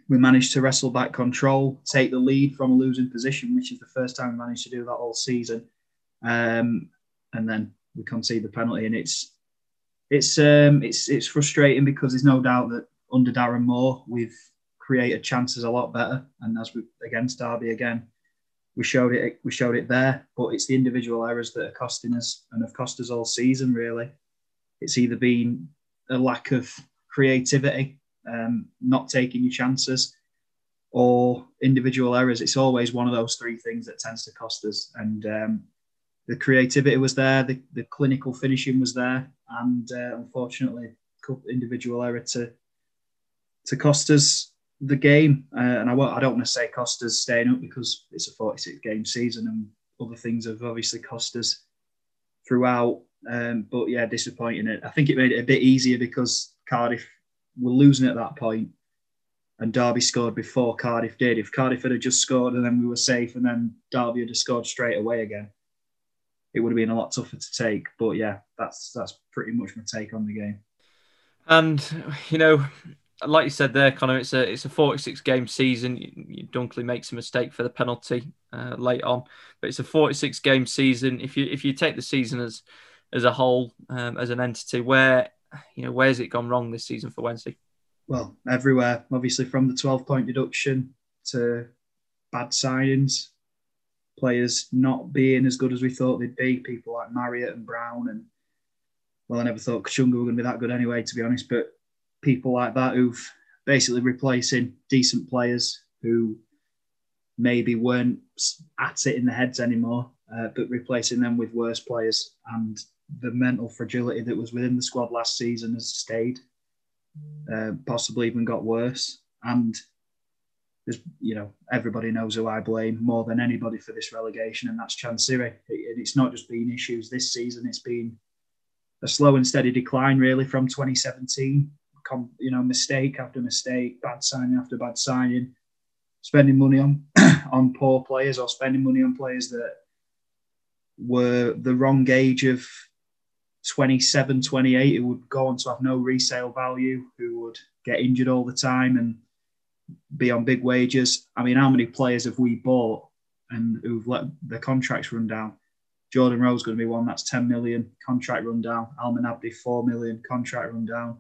we 0.09 0.19
managed 0.19 0.53
to 0.53 0.61
wrestle 0.61 0.91
back 0.91 1.13
control, 1.13 1.81
take 1.85 2.11
the 2.11 2.19
lead 2.19 2.55
from 2.55 2.73
a 2.73 2.75
losing 2.75 3.11
position, 3.11 3.55
which 3.57 3.73
is 3.73 3.79
the 3.79 3.87
first 3.87 4.17
time 4.17 4.33
we 4.33 4.39
managed 4.39 4.65
to 4.65 4.71
do 4.71 4.85
that 4.85 4.91
all 4.93 5.15
season. 5.15 5.67
Um, 6.23 6.91
and 7.33 7.49
then 7.49 7.73
we 7.97 8.05
concede 8.05 8.43
the 8.43 8.49
penalty, 8.49 8.87
and 8.87 8.95
it's 8.95 9.33
it's 10.11 10.39
um, 10.39 10.83
it's 10.83 11.09
it's 11.09 11.27
frustrating 11.27 11.85
because 11.85 12.13
there's 12.13 12.25
no 12.25 12.41
doubt 12.41 12.71
that 12.71 12.87
under 13.13 13.33
Darren 13.33 13.63
Moore 13.63 14.05
we've 14.09 14.37
created 14.79 15.23
chances 15.23 15.65
a 15.65 15.71
lot 15.71 15.93
better, 15.93 16.25
and 16.41 16.57
as 16.59 16.75
we 16.75 16.83
against 17.05 17.39
Derby 17.39 17.71
again, 17.71 18.07
we 18.77 18.85
showed 18.85 19.15
it 19.15 19.41
we 19.43 19.51
showed 19.51 19.77
it 19.77 19.89
there. 19.89 20.27
But 20.37 20.49
it's 20.49 20.67
the 20.67 20.75
individual 20.75 21.27
errors 21.27 21.53
that 21.53 21.67
are 21.67 21.73
costing 21.73 22.15
us 22.15 22.45
and 22.53 22.63
have 22.63 22.75
cost 22.75 23.01
us 23.01 23.11
all 23.11 23.25
season. 23.25 23.73
Really, 23.73 24.11
it's 24.81 24.99
either 24.99 25.17
been 25.17 25.69
a 26.11 26.19
lack 26.19 26.53
of 26.53 26.73
creativity, 27.09 27.99
um, 28.31 28.67
not 28.81 29.09
taking 29.09 29.43
your 29.43 29.53
chances, 29.53 30.15
or 30.91 31.47
individual 31.63 32.15
errors. 32.15 32.41
It's 32.41 32.57
always 32.57 32.93
one 32.93 33.09
of 33.09 33.15
those 33.15 33.37
three 33.37 33.57
things 33.57 33.87
that 33.87 33.99
tends 33.99 34.25
to 34.25 34.33
cost 34.33 34.65
us. 34.65 34.93
And 34.97 35.27
um, 35.27 35.65
the 36.29 36.37
creativity 36.37 36.97
was 36.97 37.15
there, 37.15 37.43
the, 37.43 37.61
the 37.73 37.85
clinical 37.85 38.33
finishing 38.35 38.79
was 38.79 38.95
there, 38.95 39.31
and 39.49 39.91
uh, 39.93 40.17
unfortunately, 40.17 40.91
individual 41.51 42.03
error 42.03 42.21
to 42.21 42.53
to 43.67 43.77
cost 43.77 44.11
us 44.11 44.53
the 44.81 44.97
game. 44.97 45.45
Uh, 45.57 45.61
and 45.61 45.91
I, 45.91 45.95
I 45.95 46.21
don't 46.21 46.35
want 46.35 46.45
to 46.45 46.51
say 46.51 46.69
cost 46.69 47.03
us 47.03 47.19
staying 47.19 47.49
up 47.49 47.61
because 47.61 48.07
it's 48.13 48.29
a 48.29 48.33
46 48.33 48.79
game 48.81 49.05
season 49.05 49.47
and 49.49 49.67
other 50.01 50.17
things 50.17 50.47
have 50.47 50.63
obviously 50.63 51.01
cost 51.01 51.37
us 51.37 51.65
throughout. 52.47 53.01
Um, 53.29 53.67
but 53.71 53.87
yeah, 53.87 54.07
disappointing. 54.07 54.69
It. 54.69 54.81
I 54.85 54.91
think 54.91 55.09
it 55.09 55.17
made 55.17 55.33
it 55.33 55.41
a 55.41 55.47
bit 55.47 55.63
easier 55.63 55.99
because 55.99 56.55
Cardiff 56.69 57.07
were 57.61 57.73
losing 57.73 58.09
at 58.09 58.17
that 58.17 58.37
point 58.37 58.69
and 59.59 59.73
Derby 59.73 60.01
scored 60.01 60.35
before 60.35 60.77
Cardiff 60.77 61.17
did. 61.19 61.39
If 61.39 61.53
Cardiff 61.53 61.83
had 61.83 61.99
just 62.01 62.21
scored 62.21 62.55
and 62.55 62.65
then 62.65 62.81
we 62.81 62.87
were 62.87 62.97
safe 62.97 63.37
and 63.37 63.45
then 63.45 63.75
Derby 63.91 64.21
had 64.21 64.37
scored 64.37 64.67
straight 64.67 64.99
away 64.99 65.23
again, 65.23 65.51
it 66.55 66.61
would 66.61 66.73
have 66.73 66.77
been 66.77 66.91
a 66.91 66.97
lot 66.97 67.13
tougher 67.13 67.37
to 67.37 67.53
take. 67.53 67.87
But 67.99 68.13
yeah, 68.13 68.39
that's 68.59 68.93
that's 68.93 69.19
pretty 69.33 69.53
much 69.53 69.77
my 69.77 69.83
take 69.87 70.13
on 70.13 70.27
the 70.27 70.35
game. 70.35 70.61
And 71.49 71.83
you 72.29 72.39
know, 72.39 72.65
like 73.27 73.45
you 73.45 73.51
said 73.51 73.73
there, 73.73 73.93
Connor, 73.93 74.19
it's 74.19 74.33
a 74.33 74.51
it's 74.51 74.65
a 74.65 74.69
46 74.69 75.21
game 75.21 75.47
season. 75.47 76.49
Dunkley 76.53 76.85
makes 76.85 77.13
a 77.13 77.15
mistake 77.15 77.53
for 77.53 77.63
the 77.63 77.71
penalty 77.71 78.33
uh, 78.53 78.75
late 78.79 79.03
on, 79.03 79.25
but 79.61 79.69
it's 79.69 79.79
a 79.79 79.85
46 79.85 80.39
game 80.41 80.67
season. 80.67 81.21
If 81.21 81.37
you 81.37 81.47
if 81.47 81.65
you 81.65 81.73
take 81.73 81.97
the 81.97 82.03
season 82.03 82.41
as 82.41 82.63
as 83.13 83.25
a 83.25 83.33
whole, 83.33 83.73
um, 83.89 84.19
as 84.19 84.31
an 84.31 84.41
entity, 84.41 84.81
where 84.81 85.31
you 85.75 85.85
know 85.85 85.93
where's 85.93 86.21
it 86.21 86.29
gone 86.29 86.49
wrong 86.49 86.71
this 86.71 86.85
season 86.85 87.11
for 87.11 87.23
Wednesday? 87.23 87.57
Well, 88.09 88.37
everywhere. 88.49 89.05
Obviously, 89.13 89.45
from 89.45 89.69
the 89.69 89.75
12 89.75 90.07
point 90.07 90.27
deduction 90.27 90.95
to 91.27 91.67
bad 92.33 92.51
signings, 92.51 93.29
players 94.19 94.69
not 94.73 95.13
being 95.13 95.47
as 95.47 95.57
good 95.57 95.73
as 95.73 95.83
we 95.83 95.91
thought 95.91 96.19
they'd 96.19 96.37
be. 96.37 96.59
People 96.59 96.95
like 96.95 97.13
Marriott 97.13 97.55
and 97.55 97.67
Brown, 97.67 98.09
and 98.09 98.25
well, 99.29 99.41
I 99.41 99.45
never 99.45 99.59
thought 99.59 99.85
Kachunga 99.85 100.13
were 100.13 100.25
going 100.25 100.37
to 100.37 100.43
be 100.43 100.49
that 100.49 100.61
good 100.61 100.71
anyway, 100.71 101.03
to 101.03 101.15
be 101.15 101.23
honest. 101.23 101.49
But 101.49 101.73
people 102.23 102.53
like 102.53 102.75
that 102.75 102.95
who've 102.95 103.33
basically 103.65 104.01
replacing 104.01 104.73
decent 104.89 105.29
players 105.29 105.83
who 106.03 106.37
maybe 107.39 107.75
weren't 107.75 108.19
at 108.81 109.07
it 109.07 109.17
in 109.17 109.27
the 109.27 109.33
heads 109.33 109.61
anymore, 109.61 110.11
uh, 110.35 110.49
but 110.55 110.69
replacing 110.71 111.21
them 111.21 111.37
with 111.37 111.53
worse 111.53 111.81
players. 111.81 112.37
And 112.53 112.79
the 113.21 113.31
mental 113.33 113.69
fragility 113.69 114.23
that 114.23 114.37
was 114.37 114.53
within 114.53 114.77
the 114.77 114.83
squad 114.83 115.11
last 115.11 115.37
season 115.37 115.75
has 115.75 115.95
stayed, 115.95 116.39
uh, 117.53 117.73
possibly 117.87 118.27
even 118.27 118.45
got 118.45 118.65
worse. 118.65 119.21
And 119.43 119.77
there's, 120.87 121.01
you 121.21 121.35
know, 121.35 121.53
everybody 121.73 122.11
knows 122.11 122.35
who 122.35 122.49
I 122.49 122.61
blame 122.61 122.99
more 123.03 123.25
than 123.25 123.41
anybody 123.41 123.79
for 123.79 123.93
this 123.93 124.13
relegation, 124.13 124.69
and 124.69 124.79
that's 124.79 124.97
Chansiri. 124.97 125.49
It, 125.49 125.99
it's 125.99 126.17
not 126.17 126.31
just 126.31 126.49
been 126.49 126.71
issues 126.73 127.11
this 127.11 127.33
season; 127.33 127.67
it's 127.67 127.81
been 127.81 128.17
a 129.03 129.09
slow 129.09 129.37
and 129.37 129.47
steady 129.47 129.73
decline, 129.73 130.19
really, 130.19 130.45
from 130.45 130.69
2017. 130.69 131.71
You 132.39 132.51
know, 132.51 132.63
mistake 132.63 133.19
after 133.19 133.41
mistake, 133.41 134.01
bad 134.01 134.23
signing 134.23 134.59
after 134.59 134.77
bad 134.77 134.99
signing, 134.99 135.55
spending 136.23 136.59
money 136.59 136.79
on 136.79 137.05
on 137.53 137.73
poor 137.75 138.03
players 138.05 138.39
or 138.39 138.49
spending 138.49 138.83
money 138.83 139.03
on 139.03 139.17
players 139.17 139.49
that 139.51 139.75
were 140.99 141.55
the 141.55 141.75
wrong 141.75 142.09
age 142.11 142.45
of 142.45 142.67
27, 143.69 144.43
28, 144.43 144.97
who 144.97 145.07
would 145.07 145.29
go 145.29 145.49
on 145.49 145.57
to 145.59 145.69
have 145.69 145.83
no 145.83 145.97
resale 145.97 146.51
value, 146.51 147.05
who 147.19 147.41
would 147.41 147.59
get 147.85 148.01
injured 148.01 148.29
all 148.29 148.45
the 148.45 148.53
time 148.53 148.97
and 148.97 149.17
be 150.17 150.31
on 150.31 150.45
big 150.45 150.63
wages. 150.63 151.29
I 151.37 151.43
mean, 151.43 151.57
how 151.57 151.71
many 151.71 151.87
players 151.87 152.25
have 152.25 152.39
we 152.39 152.57
bought 152.57 153.07
and 153.51 153.81
who've 153.83 154.07
let 154.07 154.25
their 154.43 154.59
contracts 154.59 155.13
run 155.13 155.27
down? 155.27 155.55
Jordan 156.13 156.41
Rhodes' 156.41 156.63
going 156.63 156.77
to 156.79 156.83
be 156.83 156.89
one 156.89 157.05
that's 157.05 157.29
10 157.29 157.49
million 157.49 157.91
contract 158.05 158.47
run 158.47 158.63
down. 158.63 158.89
Almen 159.03 159.27
Abdi, 159.27 159.51
4 159.51 159.85
million 159.85 160.23
contract 160.27 160.73
run 160.73 160.87
down. 160.87 161.19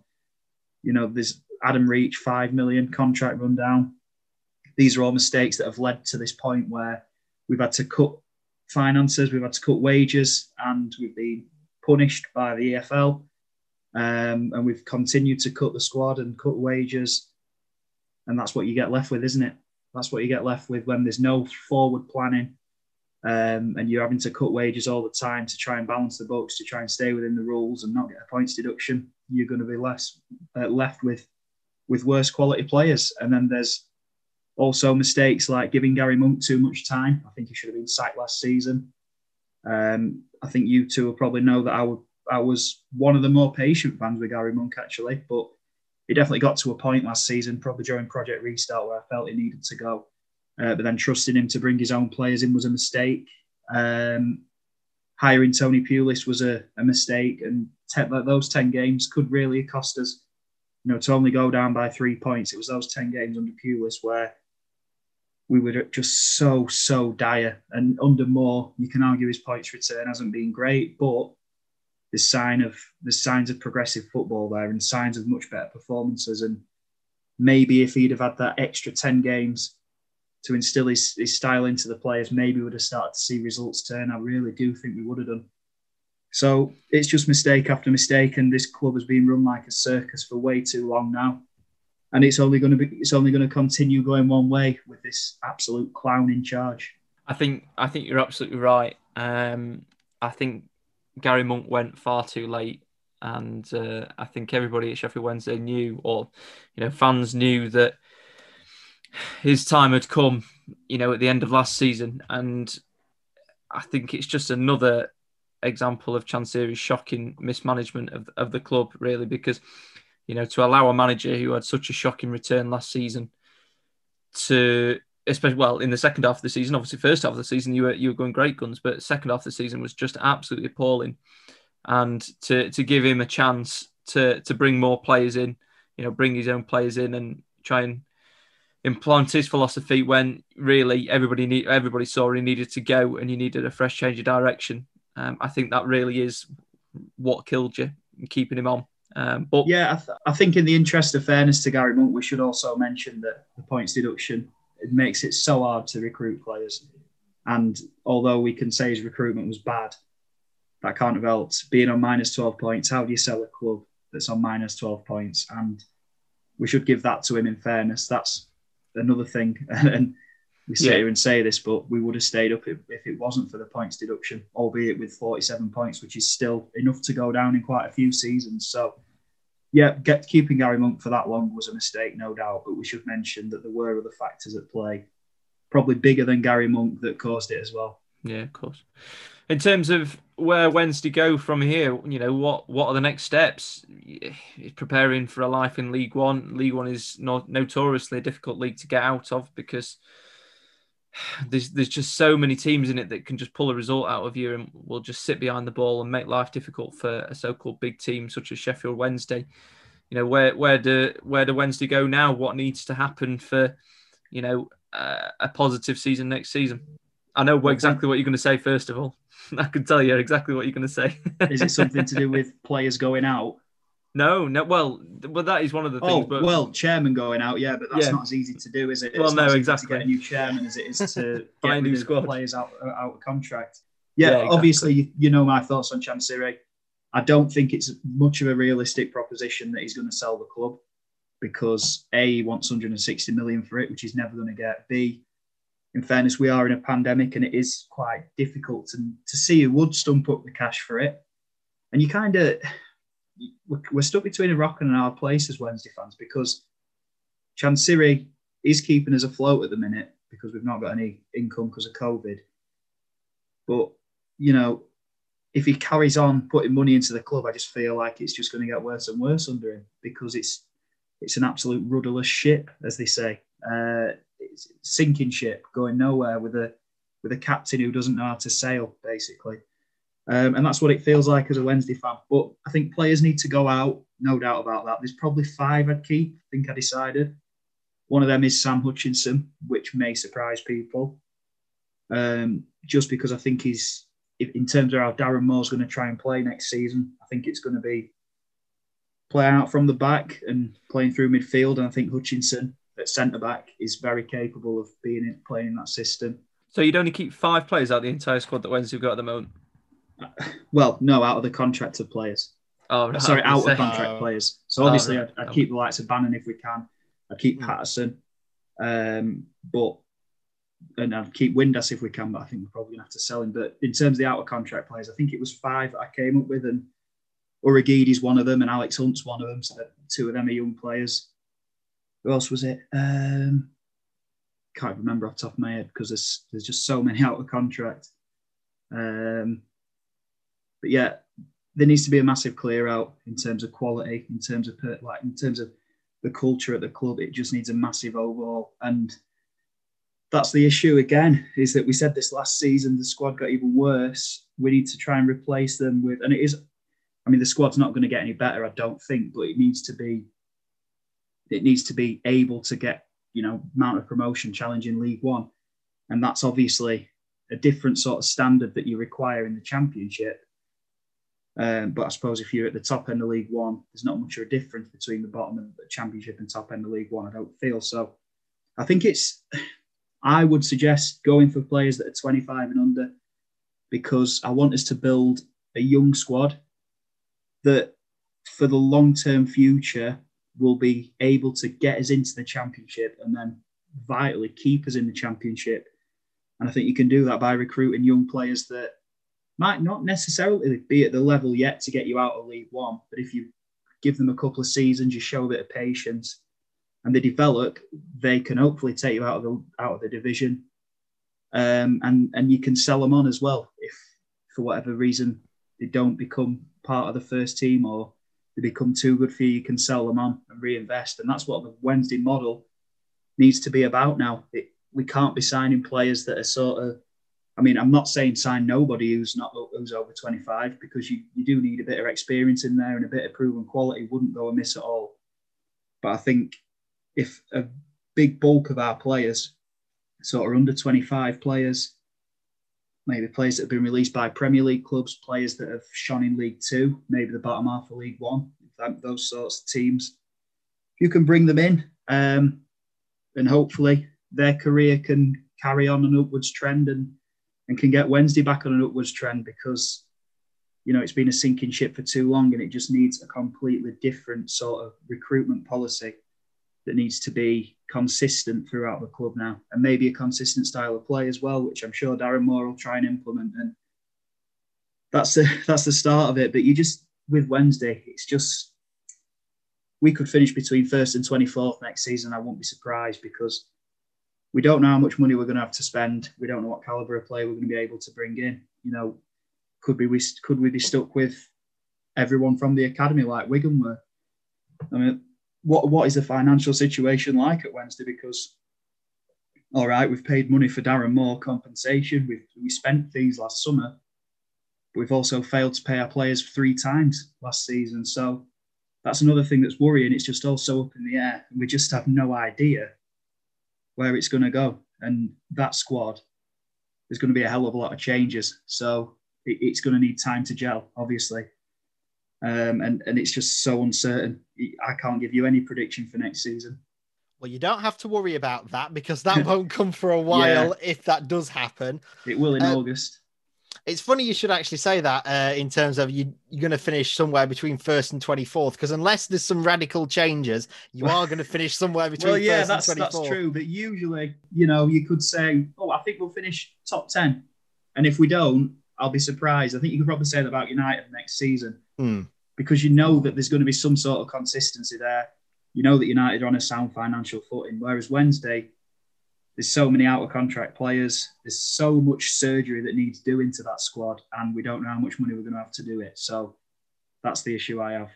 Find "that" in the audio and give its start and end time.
5.57-5.65, 41.63-41.75, 78.39-78.59, 107.71-107.95, 145.71-145.87, 153.23-153.47, 160.83-160.99, 167.03-167.23, 181.11-181.29, 183.51-183.63, 187.03-187.19, 203.11-203.25, 225.45-225.63, 239.73-239.83, 284.87-284.99, 305.77-305.89, 308.63-308.71, 325.93-325.99, 329.77-329.93, 351.75-351.87, 368.75-368.87, 381.99-382.09, 387.63-387.95, 397.27-397.41, 398.69-398.93, 426.25-426.39, 443.57-443.65, 445.57-445.69, 466.87-466.97, 515.51-515.75, 528.73-528.93, 529.25-529.45, 531.05-531.29, 535.01-535.27, 550.43-550.49, 553.21-553.35, 555.99-556.07, 562.83-562.95, 563.65-563.81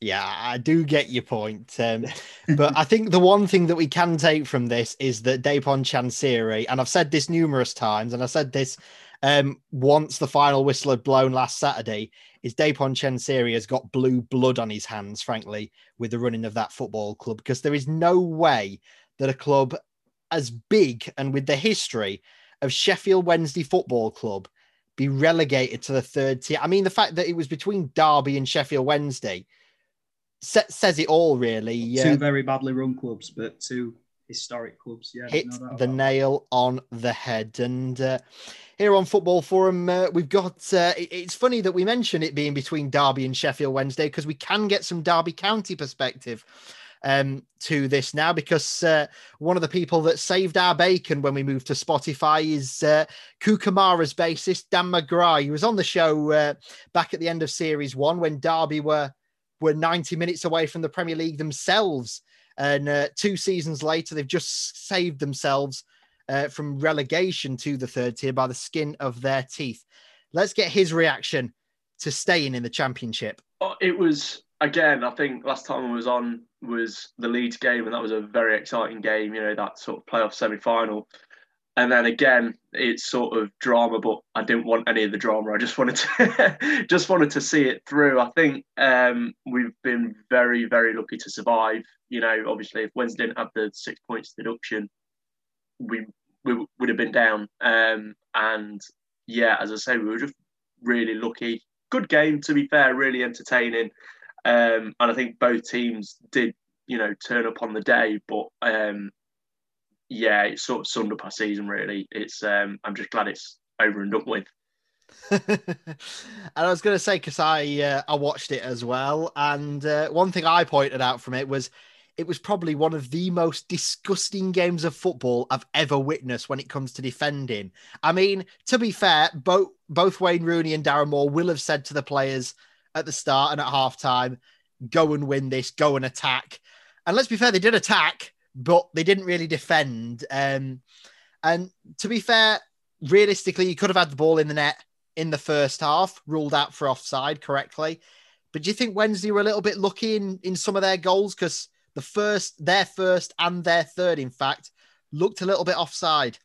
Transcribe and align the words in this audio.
Yeah, 0.00 0.24
I 0.24 0.58
do 0.58 0.84
get 0.84 1.10
your 1.10 1.22
point. 1.22 1.76
Um, 1.78 2.06
but 2.56 2.76
I 2.76 2.84
think 2.84 3.10
the 3.10 3.20
one 3.20 3.46
thing 3.46 3.66
that 3.68 3.76
we 3.76 3.86
can 3.86 4.16
take 4.16 4.46
from 4.46 4.66
this 4.66 4.96
is 4.98 5.22
that 5.22 5.42
Dejphon 5.42 5.84
Chansiri, 5.84 6.66
and 6.68 6.80
I've 6.80 6.88
said 6.88 7.10
this 7.10 7.28
numerous 7.30 7.72
times, 7.72 8.12
and 8.12 8.22
I 8.22 8.26
said 8.26 8.52
this 8.52 8.76
um, 9.22 9.60
once 9.70 10.18
the 10.18 10.26
final 10.26 10.64
whistle 10.64 10.90
had 10.90 11.02
blown 11.04 11.32
last 11.32 11.58
Saturday, 11.58 12.10
is 12.42 12.54
Dejphon 12.54 12.94
Chansiri 12.94 13.54
has 13.54 13.66
got 13.66 13.92
blue 13.92 14.20
blood 14.22 14.58
on 14.58 14.68
his 14.68 14.84
hands, 14.84 15.22
frankly, 15.22 15.70
with 15.98 16.10
the 16.10 16.18
running 16.18 16.44
of 16.44 16.54
that 16.54 16.72
football 16.72 17.14
club, 17.14 17.36
because 17.36 17.60
there 17.60 17.74
is 17.74 17.86
no 17.86 18.18
way 18.18 18.80
that 19.18 19.28
a 19.28 19.34
club 19.34 19.76
as 20.30 20.50
big 20.50 21.12
and 21.18 21.32
with 21.32 21.46
the 21.46 21.54
history 21.54 22.22
of 22.62 22.72
Sheffield 22.72 23.26
Wednesday 23.26 23.62
Football 23.62 24.10
Club 24.10 24.48
be 24.96 25.08
relegated 25.08 25.82
to 25.82 25.92
the 25.92 26.02
third 26.02 26.42
tier. 26.42 26.58
I 26.60 26.66
mean, 26.66 26.84
the 26.84 26.90
fact 26.90 27.14
that 27.16 27.28
it 27.28 27.36
was 27.36 27.48
between 27.48 27.90
Derby 27.94 28.36
and 28.36 28.48
Sheffield 28.48 28.86
Wednesday 28.86 29.46
says 30.40 30.98
it 30.98 31.06
all, 31.06 31.38
really. 31.38 31.74
Two 32.02 32.16
very 32.16 32.42
badly 32.42 32.72
run 32.72 32.96
clubs, 32.96 33.30
but 33.30 33.60
two 33.60 33.94
historic 34.32 34.78
clubs. 34.78 35.12
Yeah, 35.14 35.28
hit 35.28 35.46
the 35.78 35.86
nail 35.86 36.46
on 36.50 36.80
the 36.90 37.12
head. 37.12 37.58
And 37.60 38.00
uh, 38.00 38.18
here 38.78 38.94
on 38.94 39.04
Football 39.04 39.42
Forum, 39.42 39.88
uh, 39.88 40.08
we've 40.12 40.28
got. 40.28 40.72
Uh, 40.72 40.92
it- 40.96 41.12
it's 41.12 41.34
funny 41.34 41.60
that 41.60 41.72
we 41.72 41.84
mention 41.84 42.22
it 42.22 42.34
being 42.34 42.54
between 42.54 42.90
Derby 42.90 43.24
and 43.24 43.36
Sheffield 43.36 43.74
Wednesday 43.74 44.06
because 44.06 44.26
we 44.26 44.34
can 44.34 44.68
get 44.68 44.84
some 44.84 45.02
Derby 45.02 45.32
County 45.32 45.76
perspective 45.76 46.44
um, 47.04 47.42
to 47.60 47.88
this 47.88 48.14
now 48.14 48.32
because 48.32 48.82
uh, 48.82 49.06
one 49.40 49.56
of 49.56 49.60
the 49.60 49.68
people 49.68 50.02
that 50.02 50.18
saved 50.18 50.56
our 50.56 50.74
bacon 50.74 51.20
when 51.20 51.34
we 51.34 51.42
moved 51.42 51.66
to 51.66 51.72
Spotify 51.72 52.44
is 52.44 52.82
uh, 52.82 53.04
Kukamara's 53.40 54.14
bassist 54.14 54.64
Dan 54.70 54.86
McGrath. 54.86 55.42
He 55.42 55.50
was 55.50 55.64
on 55.64 55.76
the 55.76 55.84
show 55.84 56.30
uh, 56.30 56.54
back 56.92 57.12
at 57.12 57.20
the 57.20 57.28
end 57.28 57.42
of 57.42 57.50
Series 57.50 57.96
One 57.96 58.20
when 58.20 58.40
Derby 58.40 58.80
were 58.80 59.12
were 59.60 59.74
90 59.74 60.16
minutes 60.16 60.44
away 60.44 60.66
from 60.66 60.82
the 60.82 60.88
Premier 60.88 61.14
League 61.14 61.38
themselves. 61.38 62.22
And 62.58 62.88
uh, 62.88 63.08
two 63.16 63.36
seasons 63.36 63.82
later, 63.82 64.14
they've 64.14 64.26
just 64.26 64.86
saved 64.86 65.20
themselves 65.20 65.84
uh, 66.28 66.48
from 66.48 66.78
relegation 66.78 67.56
to 67.58 67.76
the 67.76 67.86
third 67.86 68.16
tier 68.16 68.32
by 68.32 68.46
the 68.46 68.54
skin 68.54 68.96
of 69.00 69.20
their 69.20 69.46
teeth. 69.50 69.84
Let's 70.32 70.52
get 70.52 70.70
his 70.70 70.92
reaction 70.92 71.52
to 72.00 72.10
staying 72.10 72.54
in 72.54 72.62
the 72.62 72.70
championship. 72.70 73.40
Oh, 73.60 73.74
It 73.80 73.98
was 73.98 74.42
again. 74.60 75.04
I 75.04 75.10
think 75.10 75.44
last 75.44 75.66
time 75.66 75.90
I 75.90 75.94
was 75.94 76.06
on 76.06 76.42
was 76.62 77.08
the 77.18 77.28
Leeds 77.28 77.56
game, 77.56 77.84
and 77.84 77.94
that 77.94 78.02
was 78.02 78.12
a 78.12 78.20
very 78.20 78.56
exciting 78.56 79.00
game. 79.00 79.34
You 79.34 79.42
know 79.42 79.54
that 79.54 79.78
sort 79.78 79.98
of 79.98 80.06
playoff 80.06 80.32
semi-final, 80.32 81.08
and 81.76 81.90
then 81.90 82.06
again 82.06 82.54
it's 82.72 83.10
sort 83.10 83.36
of 83.36 83.50
drama, 83.60 83.98
but 83.98 84.18
I 84.34 84.42
didn't 84.42 84.66
want 84.66 84.88
any 84.88 85.04
of 85.04 85.12
the 85.12 85.18
drama. 85.18 85.52
I 85.52 85.58
just 85.58 85.78
wanted 85.78 85.96
to 85.96 86.84
just 86.88 87.08
wanted 87.08 87.30
to 87.32 87.40
see 87.40 87.64
it 87.64 87.82
through. 87.86 88.20
I 88.20 88.30
think 88.36 88.64
um, 88.76 89.32
we've 89.46 89.74
been 89.82 90.14
very 90.30 90.66
very 90.66 90.94
lucky 90.94 91.16
to 91.18 91.30
survive. 91.30 91.82
You 92.08 92.20
know, 92.20 92.44
obviously 92.46 92.82
if 92.82 92.90
Wednesday 92.94 93.24
didn't 93.26 93.38
have 93.38 93.48
the 93.54 93.70
six 93.72 94.00
points 94.08 94.34
deduction, 94.36 94.88
we 95.78 96.06
we 96.44 96.54
would 96.78 96.88
have 96.88 96.98
been 96.98 97.12
down. 97.12 97.48
Um, 97.60 98.14
and 98.34 98.80
yeah, 99.26 99.56
as 99.60 99.72
I 99.72 99.76
say, 99.76 99.98
we 99.98 100.04
were 100.04 100.18
just 100.18 100.34
really 100.82 101.14
lucky. 101.14 101.62
Good 101.90 102.08
game, 102.08 102.40
to 102.42 102.54
be 102.54 102.68
fair, 102.68 102.94
really 102.94 103.22
entertaining. 103.22 103.90
Um, 104.44 104.94
and 104.98 105.10
I 105.10 105.14
think 105.14 105.38
both 105.38 105.62
teams 105.68 106.16
did, 106.30 106.54
you 106.86 106.98
know, 106.98 107.14
turn 107.26 107.46
up 107.46 107.62
on 107.62 107.72
the 107.72 107.80
day. 107.80 108.18
But 108.26 108.46
um, 108.62 109.10
yeah, 110.12 110.42
it 110.44 110.58
sort 110.58 110.80
of 110.80 110.86
summed 110.86 111.12
up 111.12 111.24
our 111.24 111.30
season. 111.30 111.68
Really, 111.68 112.06
it's. 112.10 112.42
Um, 112.42 112.78
I'm 112.84 112.94
just 112.94 113.10
glad 113.10 113.28
it's 113.28 113.58
over 113.80 114.02
and 114.02 114.12
done 114.12 114.24
with. 114.26 114.44
and 115.30 115.98
I 116.56 116.68
was 116.68 116.80
going 116.80 116.94
to 116.94 116.98
say 116.98 117.16
because 117.16 117.38
I 117.38 117.64
uh, 117.80 118.02
I 118.08 118.14
watched 118.14 118.52
it 118.52 118.62
as 118.62 118.84
well, 118.84 119.32
and 119.36 119.84
uh, 119.84 120.08
one 120.10 120.32
thing 120.32 120.44
I 120.44 120.64
pointed 120.64 121.00
out 121.00 121.20
from 121.20 121.34
it 121.34 121.48
was 121.48 121.70
it 122.16 122.26
was 122.26 122.38
probably 122.38 122.74
one 122.74 122.92
of 122.92 123.10
the 123.10 123.30
most 123.30 123.68
disgusting 123.68 124.52
games 124.52 124.84
of 124.84 124.94
football 124.94 125.46
I've 125.50 125.66
ever 125.72 125.98
witnessed 125.98 126.48
when 126.48 126.60
it 126.60 126.68
comes 126.68 126.92
to 126.94 127.02
defending. 127.02 127.72
I 128.02 128.12
mean, 128.12 128.44
to 128.66 128.78
be 128.78 128.90
fair, 128.90 129.30
both 129.34 129.68
both 129.88 130.20
Wayne 130.20 130.44
Rooney 130.44 130.74
and 130.74 130.84
Darren 130.84 131.08
Moore 131.08 131.30
will 131.30 131.48
have 131.48 131.60
said 131.60 131.86
to 131.86 131.94
the 131.94 132.02
players 132.02 132.54
at 132.94 133.06
the 133.06 133.12
start 133.12 133.52
and 133.52 133.60
at 133.60 133.66
halftime, 133.66 134.38
"Go 134.88 135.14
and 135.14 135.26
win 135.26 135.48
this, 135.48 135.70
go 135.70 135.96
and 135.96 136.04
attack." 136.04 136.60
And 137.06 137.16
let's 137.16 137.28
be 137.28 137.36
fair, 137.36 137.50
they 137.50 137.58
did 137.58 137.74
attack, 137.74 138.32
but 138.54 138.88
they 138.94 139.02
didn't 139.02 139.24
really 139.24 139.46
defend. 139.46 140.24
Um, 140.30 140.80
and 141.42 141.70
to 141.98 142.08
be 142.08 142.20
fair, 142.20 142.60
realistically, 143.00 143.66
you 143.66 143.74
could 143.74 143.90
have 143.90 143.96
had 143.96 144.10
the 144.10 144.16
ball 144.16 144.38
in 144.38 144.48
the 144.48 144.54
net 144.54 144.82
in 145.16 145.30
the 145.30 145.38
first 145.38 145.80
half, 145.80 146.20
ruled 146.26 146.54
out 146.54 146.74
for 146.74 146.88
offside 146.88 147.40
correctly. 147.40 148.00
But 148.52 148.62
do 148.62 148.70
you 148.70 148.74
think 148.74 148.96
Wednesday 148.96 149.30
were 149.30 149.40
a 149.40 149.44
little 149.44 149.60
bit 149.60 149.78
lucky 149.78 150.16
in, 150.16 150.38
in 150.42 150.56
some 150.56 150.76
of 150.76 150.82
their 150.82 150.96
goals? 150.96 151.34
Because 151.34 151.68
the 151.94 152.02
first, 152.02 152.64
their 152.64 152.84
first 152.84 153.34
and 153.38 153.64
their 153.64 153.84
third, 153.84 154.18
in 154.18 154.30
fact, 154.30 154.70
looked 155.12 155.42
a 155.42 155.46
little 155.46 155.64
bit 155.64 155.76
offside. 155.76 156.38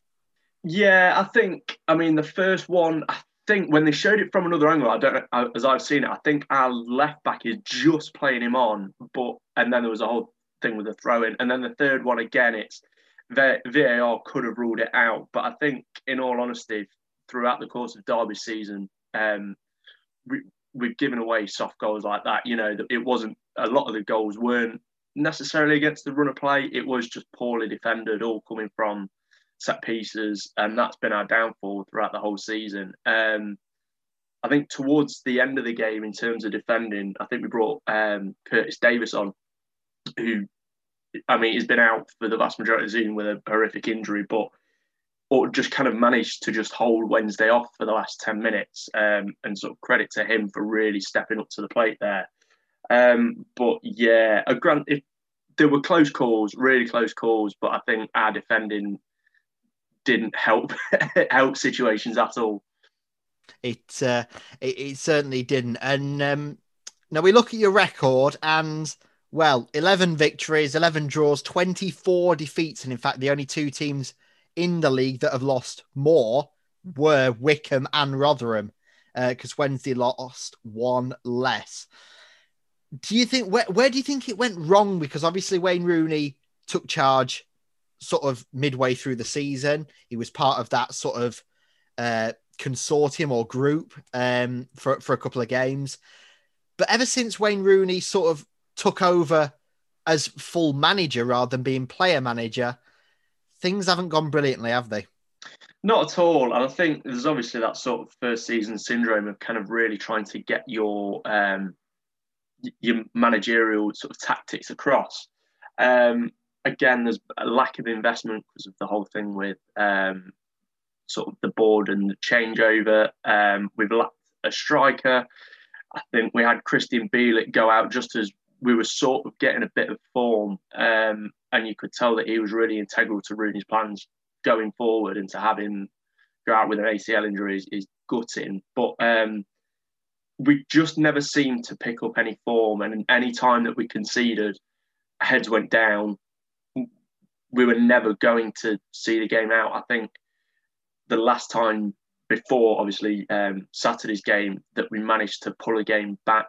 Yeah, 0.64 1.14
I 1.16 1.24
think. 1.24 1.78
I 1.86 1.94
mean, 1.94 2.14
the 2.14 2.22
first 2.22 2.68
one. 2.68 3.04
I 3.08 3.16
think 3.46 3.72
when 3.72 3.84
they 3.84 3.92
showed 3.92 4.20
it 4.20 4.30
from 4.32 4.46
another 4.46 4.68
angle, 4.68 4.90
I 4.90 4.98
don't 4.98 5.14
know. 5.32 5.50
As 5.54 5.64
I've 5.64 5.82
seen 5.82 6.04
it, 6.04 6.10
I 6.10 6.18
think 6.24 6.46
our 6.50 6.70
left 6.70 7.22
back 7.22 7.42
is 7.44 7.56
just 7.64 8.12
playing 8.14 8.42
him 8.42 8.56
on, 8.56 8.92
but 9.14 9.36
and 9.56 9.72
then 9.72 9.82
there 9.82 9.90
was 9.90 10.00
a 10.00 10.06
whole 10.06 10.32
thing 10.62 10.76
with 10.76 10.86
the 10.86 10.94
throw 10.94 11.22
in, 11.22 11.36
and 11.38 11.50
then 11.50 11.62
the 11.62 11.74
third 11.78 12.04
one 12.04 12.18
again, 12.18 12.54
it's 12.54 12.82
VAR 13.30 14.22
could 14.24 14.44
have 14.44 14.58
ruled 14.58 14.80
it 14.80 14.90
out, 14.94 15.28
but 15.32 15.44
I 15.44 15.52
think, 15.60 15.84
in 16.06 16.20
all 16.20 16.40
honesty, 16.40 16.88
throughout 17.30 17.60
the 17.60 17.66
course 17.66 17.96
of 17.96 18.04
Derby 18.04 18.34
season, 18.34 18.88
um, 19.14 19.54
we, 20.26 20.42
we've 20.72 20.96
given 20.96 21.18
away 21.18 21.46
soft 21.46 21.78
goals 21.78 22.04
like 22.04 22.24
that. 22.24 22.46
You 22.46 22.56
know, 22.56 22.76
it 22.88 23.04
wasn't 23.04 23.36
a 23.58 23.66
lot 23.66 23.86
of 23.86 23.94
the 23.94 24.02
goals 24.02 24.38
weren't 24.38 24.80
necessarily 25.14 25.76
against 25.76 26.04
the 26.04 26.12
run 26.12 26.28
of 26.28 26.36
play. 26.36 26.68
It 26.72 26.86
was 26.86 27.08
just 27.08 27.26
poorly 27.36 27.68
defended, 27.68 28.22
all 28.22 28.42
coming 28.48 28.70
from 28.76 29.10
set 29.58 29.82
pieces, 29.82 30.50
and 30.56 30.78
that's 30.78 30.96
been 30.96 31.12
our 31.12 31.26
downfall 31.26 31.86
throughout 31.90 32.12
the 32.12 32.20
whole 32.20 32.38
season. 32.38 32.92
Um, 33.04 33.58
I 34.42 34.48
think 34.48 34.68
towards 34.68 35.22
the 35.24 35.40
end 35.40 35.58
of 35.58 35.64
the 35.64 35.74
game, 35.74 36.04
in 36.04 36.12
terms 36.12 36.44
of 36.44 36.52
defending, 36.52 37.14
I 37.20 37.26
think 37.26 37.42
we 37.42 37.48
brought 37.48 37.82
um, 37.88 38.36
Curtis 38.48 38.78
Davies 38.78 39.14
on, 39.14 39.32
who, 40.16 40.46
I 41.28 41.36
mean, 41.36 41.52
he's 41.52 41.66
been 41.66 41.78
out 41.78 42.08
for 42.18 42.28
the 42.28 42.36
vast 42.36 42.58
majority 42.58 42.84
of 42.84 42.92
the 42.92 42.98
season 42.98 43.14
with 43.14 43.26
a 43.26 43.42
horrific 43.46 43.88
injury, 43.88 44.24
but 44.28 44.48
or 45.30 45.48
just 45.48 45.70
kind 45.70 45.86
of 45.86 45.94
managed 45.94 46.42
to 46.44 46.52
just 46.52 46.72
hold 46.72 47.08
Wednesday 47.08 47.50
off 47.50 47.68
for 47.76 47.84
the 47.84 47.92
last 47.92 48.20
10 48.20 48.38
minutes. 48.38 48.88
Um, 48.94 49.34
and 49.44 49.58
sort 49.58 49.72
of 49.72 49.80
credit 49.80 50.10
to 50.12 50.24
him 50.24 50.48
for 50.48 50.64
really 50.64 51.00
stepping 51.00 51.38
up 51.38 51.50
to 51.50 51.60
the 51.60 51.68
plate 51.68 51.98
there. 52.00 52.28
Um, 52.90 53.44
but 53.54 53.78
yeah, 53.82 54.42
a 54.46 54.54
grant 54.54 54.84
if 54.86 55.02
there 55.58 55.68
were 55.68 55.80
close 55.80 56.10
calls, 56.10 56.54
really 56.54 56.88
close 56.88 57.12
calls, 57.12 57.54
but 57.60 57.72
I 57.72 57.80
think 57.84 58.10
our 58.14 58.32
defending 58.32 58.98
didn't 60.04 60.34
help 60.34 60.72
help 61.30 61.56
situations 61.56 62.16
at 62.16 62.38
all. 62.38 62.62
It 63.62 64.02
uh, 64.02 64.24
it, 64.60 64.78
it 64.78 64.96
certainly 64.96 65.42
didn't. 65.42 65.76
And 65.82 66.22
um, 66.22 66.58
now 67.10 67.20
we 67.20 67.32
look 67.32 67.48
at 67.48 67.60
your 67.60 67.72
record, 67.72 68.36
and 68.42 68.94
well, 69.30 69.68
eleven 69.74 70.16
victories, 70.16 70.74
eleven 70.74 71.06
draws, 71.06 71.42
twenty 71.42 71.90
four 71.90 72.36
defeats, 72.36 72.84
and 72.84 72.92
in 72.92 72.98
fact, 72.98 73.20
the 73.20 73.30
only 73.30 73.46
two 73.46 73.70
teams 73.70 74.14
in 74.56 74.80
the 74.80 74.90
league 74.90 75.20
that 75.20 75.32
have 75.32 75.42
lost 75.42 75.84
more 75.94 76.48
were 76.96 77.32
Wycombe 77.38 77.88
and 77.92 78.18
Rotherham, 78.18 78.72
because 79.14 79.52
uh, 79.52 79.56
Wednesday 79.58 79.94
lost 79.94 80.56
one 80.62 81.14
less. 81.24 81.86
Do 83.00 83.16
you 83.16 83.26
think 83.26 83.48
where 83.48 83.66
where 83.68 83.90
do 83.90 83.98
you 83.98 84.04
think 84.04 84.28
it 84.28 84.38
went 84.38 84.56
wrong? 84.58 84.98
Because 84.98 85.24
obviously 85.24 85.58
Wayne 85.58 85.84
Rooney 85.84 86.36
took 86.66 86.88
charge 86.88 87.44
sort 88.00 88.22
of 88.22 88.46
midway 88.52 88.94
through 88.94 89.16
the 89.16 89.24
season. 89.24 89.86
He 90.08 90.16
was 90.16 90.30
part 90.30 90.58
of 90.58 90.70
that 90.70 90.94
sort 90.94 91.20
of 91.20 91.42
uh, 91.98 92.32
consortium 92.58 93.30
or 93.30 93.46
group 93.46 93.92
um, 94.14 94.68
for 94.76 95.00
for 95.00 95.12
a 95.12 95.18
couple 95.18 95.42
of 95.42 95.48
games. 95.48 95.98
But 96.78 96.90
ever 96.90 97.06
since 97.06 97.40
Wayne 97.40 97.62
Rooney 97.62 98.00
sort 98.00 98.30
of 98.30 98.46
took 98.78 99.02
over 99.02 99.52
as 100.06 100.28
full 100.28 100.72
manager 100.72 101.24
rather 101.24 101.50
than 101.50 101.62
being 101.62 101.86
player 101.86 102.20
manager, 102.20 102.78
things 103.60 103.86
haven't 103.86 104.08
gone 104.08 104.30
brilliantly, 104.30 104.70
have 104.70 104.88
they? 104.88 105.06
Not 105.82 106.12
at 106.12 106.18
all. 106.18 106.54
And 106.54 106.64
I 106.64 106.68
think 106.68 107.04
there's 107.04 107.26
obviously 107.26 107.60
that 107.60 107.76
sort 107.76 108.00
of 108.00 108.16
first 108.20 108.46
season 108.46 108.78
syndrome 108.78 109.28
of 109.28 109.38
kind 109.38 109.58
of 109.58 109.70
really 109.70 109.98
trying 109.98 110.24
to 110.24 110.38
get 110.38 110.64
your 110.66 111.20
um, 111.26 111.74
your 112.80 113.04
managerial 113.14 113.92
sort 113.94 114.10
of 114.10 114.18
tactics 114.18 114.70
across. 114.70 115.28
Um, 115.76 116.32
again, 116.64 117.04
there's 117.04 117.20
a 117.36 117.46
lack 117.46 117.78
of 117.78 117.86
investment 117.86 118.44
because 118.48 118.66
of 118.66 118.74
the 118.80 118.86
whole 118.86 119.04
thing 119.04 119.34
with 119.34 119.58
um, 119.76 120.32
sort 121.06 121.28
of 121.28 121.34
the 121.42 121.48
board 121.48 121.88
and 121.88 122.10
the 122.10 122.16
changeover. 122.16 123.10
Um, 123.24 123.70
we've 123.76 123.92
lacked 123.92 124.14
a 124.44 124.50
striker. 124.50 125.26
I 125.94 126.00
think 126.12 126.32
we 126.34 126.42
had 126.42 126.64
Krystian 126.64 127.10
Bielik 127.10 127.52
go 127.52 127.70
out 127.70 127.90
just 127.90 128.16
as 128.16 128.30
we 128.60 128.74
were 128.74 128.84
sort 128.84 129.26
of 129.26 129.38
getting 129.38 129.62
a 129.62 129.70
bit 129.74 129.90
of 129.90 129.98
form, 130.12 130.58
um, 130.74 131.30
and 131.52 131.66
you 131.66 131.74
could 131.76 131.92
tell 131.92 132.16
that 132.16 132.28
he 132.28 132.38
was 132.38 132.52
really 132.52 132.78
integral 132.78 133.20
to 133.22 133.34
Rooney's 133.34 133.64
plans 133.64 134.08
going 134.44 134.72
forward, 134.72 135.16
and 135.16 135.28
to 135.30 135.38
have 135.38 135.58
him 135.58 135.88
go 136.46 136.54
out 136.54 136.68
with 136.68 136.78
an 136.78 136.86
ACL 136.86 137.26
injury 137.26 137.56
is, 137.56 137.68
is 137.70 137.86
gutting. 138.08 138.62
But 138.74 138.94
um, 139.00 139.44
we 140.38 140.64
just 140.70 140.98
never 140.98 141.20
seemed 141.20 141.64
to 141.64 141.76
pick 141.76 142.02
up 142.02 142.18
any 142.18 142.38
form, 142.44 142.82
and 142.82 143.04
any 143.08 143.32
time 143.32 143.64
that 143.64 143.76
we 143.76 143.86
conceded, 143.86 144.58
heads 145.20 145.48
went 145.48 145.70
down. 145.70 146.16
We 147.50 147.64
were 147.64 147.78
never 147.78 148.14
going 148.14 148.52
to 148.60 148.78
see 148.92 149.20
the 149.20 149.28
game 149.28 149.50
out. 149.50 149.74
I 149.74 149.82
think 149.88 150.10
the 151.08 151.16
last 151.16 151.50
time 151.50 151.94
before, 152.28 152.78
obviously, 152.78 153.26
um, 153.30 153.66
Saturday's 153.72 154.20
game 154.22 154.62
that 154.76 154.90
we 154.90 154.98
managed 154.98 155.44
to 155.44 155.54
pull 155.58 155.78
a 155.78 155.84
game 155.84 156.18
back 156.26 156.48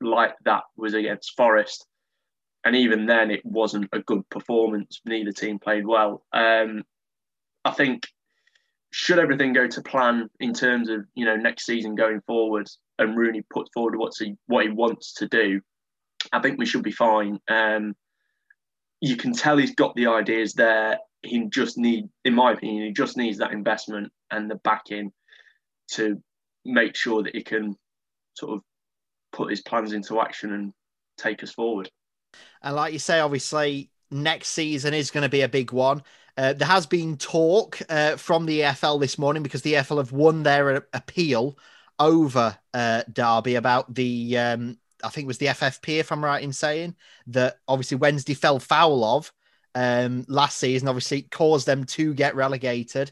like 0.00 0.34
that 0.44 0.64
was 0.76 0.94
against 0.94 1.36
Forest. 1.36 1.86
And 2.64 2.74
even 2.74 3.06
then, 3.06 3.30
it 3.30 3.44
wasn't 3.44 3.88
a 3.92 4.00
good 4.00 4.28
performance. 4.30 5.00
Neither 5.04 5.32
team 5.32 5.58
played 5.58 5.86
well. 5.86 6.24
Um, 6.32 6.82
I 7.64 7.70
think 7.70 8.06
should 8.90 9.18
everything 9.18 9.52
go 9.52 9.66
to 9.66 9.82
plan 9.82 10.28
in 10.40 10.54
terms 10.54 10.88
of 10.88 11.04
you 11.14 11.24
know 11.24 11.36
next 11.36 11.66
season 11.66 11.94
going 11.94 12.20
forward, 12.22 12.68
and 12.98 13.16
Rooney 13.16 13.42
puts 13.52 13.70
forward 13.72 13.96
what's 13.96 14.18
he 14.18 14.34
what 14.46 14.64
he 14.64 14.70
wants 14.70 15.14
to 15.14 15.28
do, 15.28 15.60
I 16.32 16.40
think 16.40 16.58
we 16.58 16.66
should 16.66 16.82
be 16.82 16.92
fine. 16.92 17.38
Um, 17.48 17.94
you 19.00 19.16
can 19.16 19.32
tell 19.32 19.56
he's 19.56 19.74
got 19.74 19.94
the 19.94 20.08
ideas 20.08 20.54
there. 20.54 20.98
He 21.22 21.46
just 21.48 21.78
need, 21.78 22.08
in 22.24 22.34
my 22.34 22.52
opinion, 22.52 22.86
he 22.86 22.92
just 22.92 23.16
needs 23.16 23.38
that 23.38 23.52
investment 23.52 24.12
and 24.30 24.50
the 24.50 24.56
backing 24.56 25.12
to 25.92 26.22
make 26.64 26.96
sure 26.96 27.22
that 27.22 27.34
he 27.34 27.42
can 27.42 27.76
sort 28.34 28.56
of 28.56 28.62
put 29.32 29.50
his 29.50 29.60
plans 29.60 29.92
into 29.92 30.20
action 30.20 30.52
and 30.52 30.72
take 31.16 31.42
us 31.42 31.52
forward. 31.52 31.90
And 32.62 32.76
like 32.76 32.92
you 32.92 32.98
say, 32.98 33.20
obviously, 33.20 33.90
next 34.10 34.48
season 34.48 34.94
is 34.94 35.10
going 35.10 35.22
to 35.22 35.28
be 35.28 35.42
a 35.42 35.48
big 35.48 35.72
one. 35.72 36.02
Uh, 36.36 36.52
there 36.52 36.68
has 36.68 36.86
been 36.86 37.16
talk 37.16 37.80
uh, 37.88 38.16
from 38.16 38.46
the 38.46 38.60
EFL 38.60 39.00
this 39.00 39.18
morning 39.18 39.42
because 39.42 39.62
the 39.62 39.74
EFL 39.74 39.98
have 39.98 40.12
won 40.12 40.44
their 40.44 40.86
appeal 40.92 41.58
over 41.98 42.56
uh, 42.74 43.02
Derby 43.12 43.56
about 43.56 43.92
the, 43.92 44.38
um, 44.38 44.78
I 45.02 45.08
think 45.08 45.24
it 45.24 45.26
was 45.26 45.38
the 45.38 45.46
FFP, 45.46 45.98
if 45.98 46.12
I'm 46.12 46.24
right 46.24 46.42
in 46.42 46.52
saying, 46.52 46.94
that 47.28 47.56
obviously 47.66 47.96
Wednesday 47.96 48.34
fell 48.34 48.60
foul 48.60 49.02
of 49.04 49.32
um, 49.74 50.24
last 50.28 50.58
season. 50.58 50.88
Obviously, 50.88 51.22
caused 51.22 51.66
them 51.66 51.84
to 51.84 52.14
get 52.14 52.36
relegated. 52.36 53.10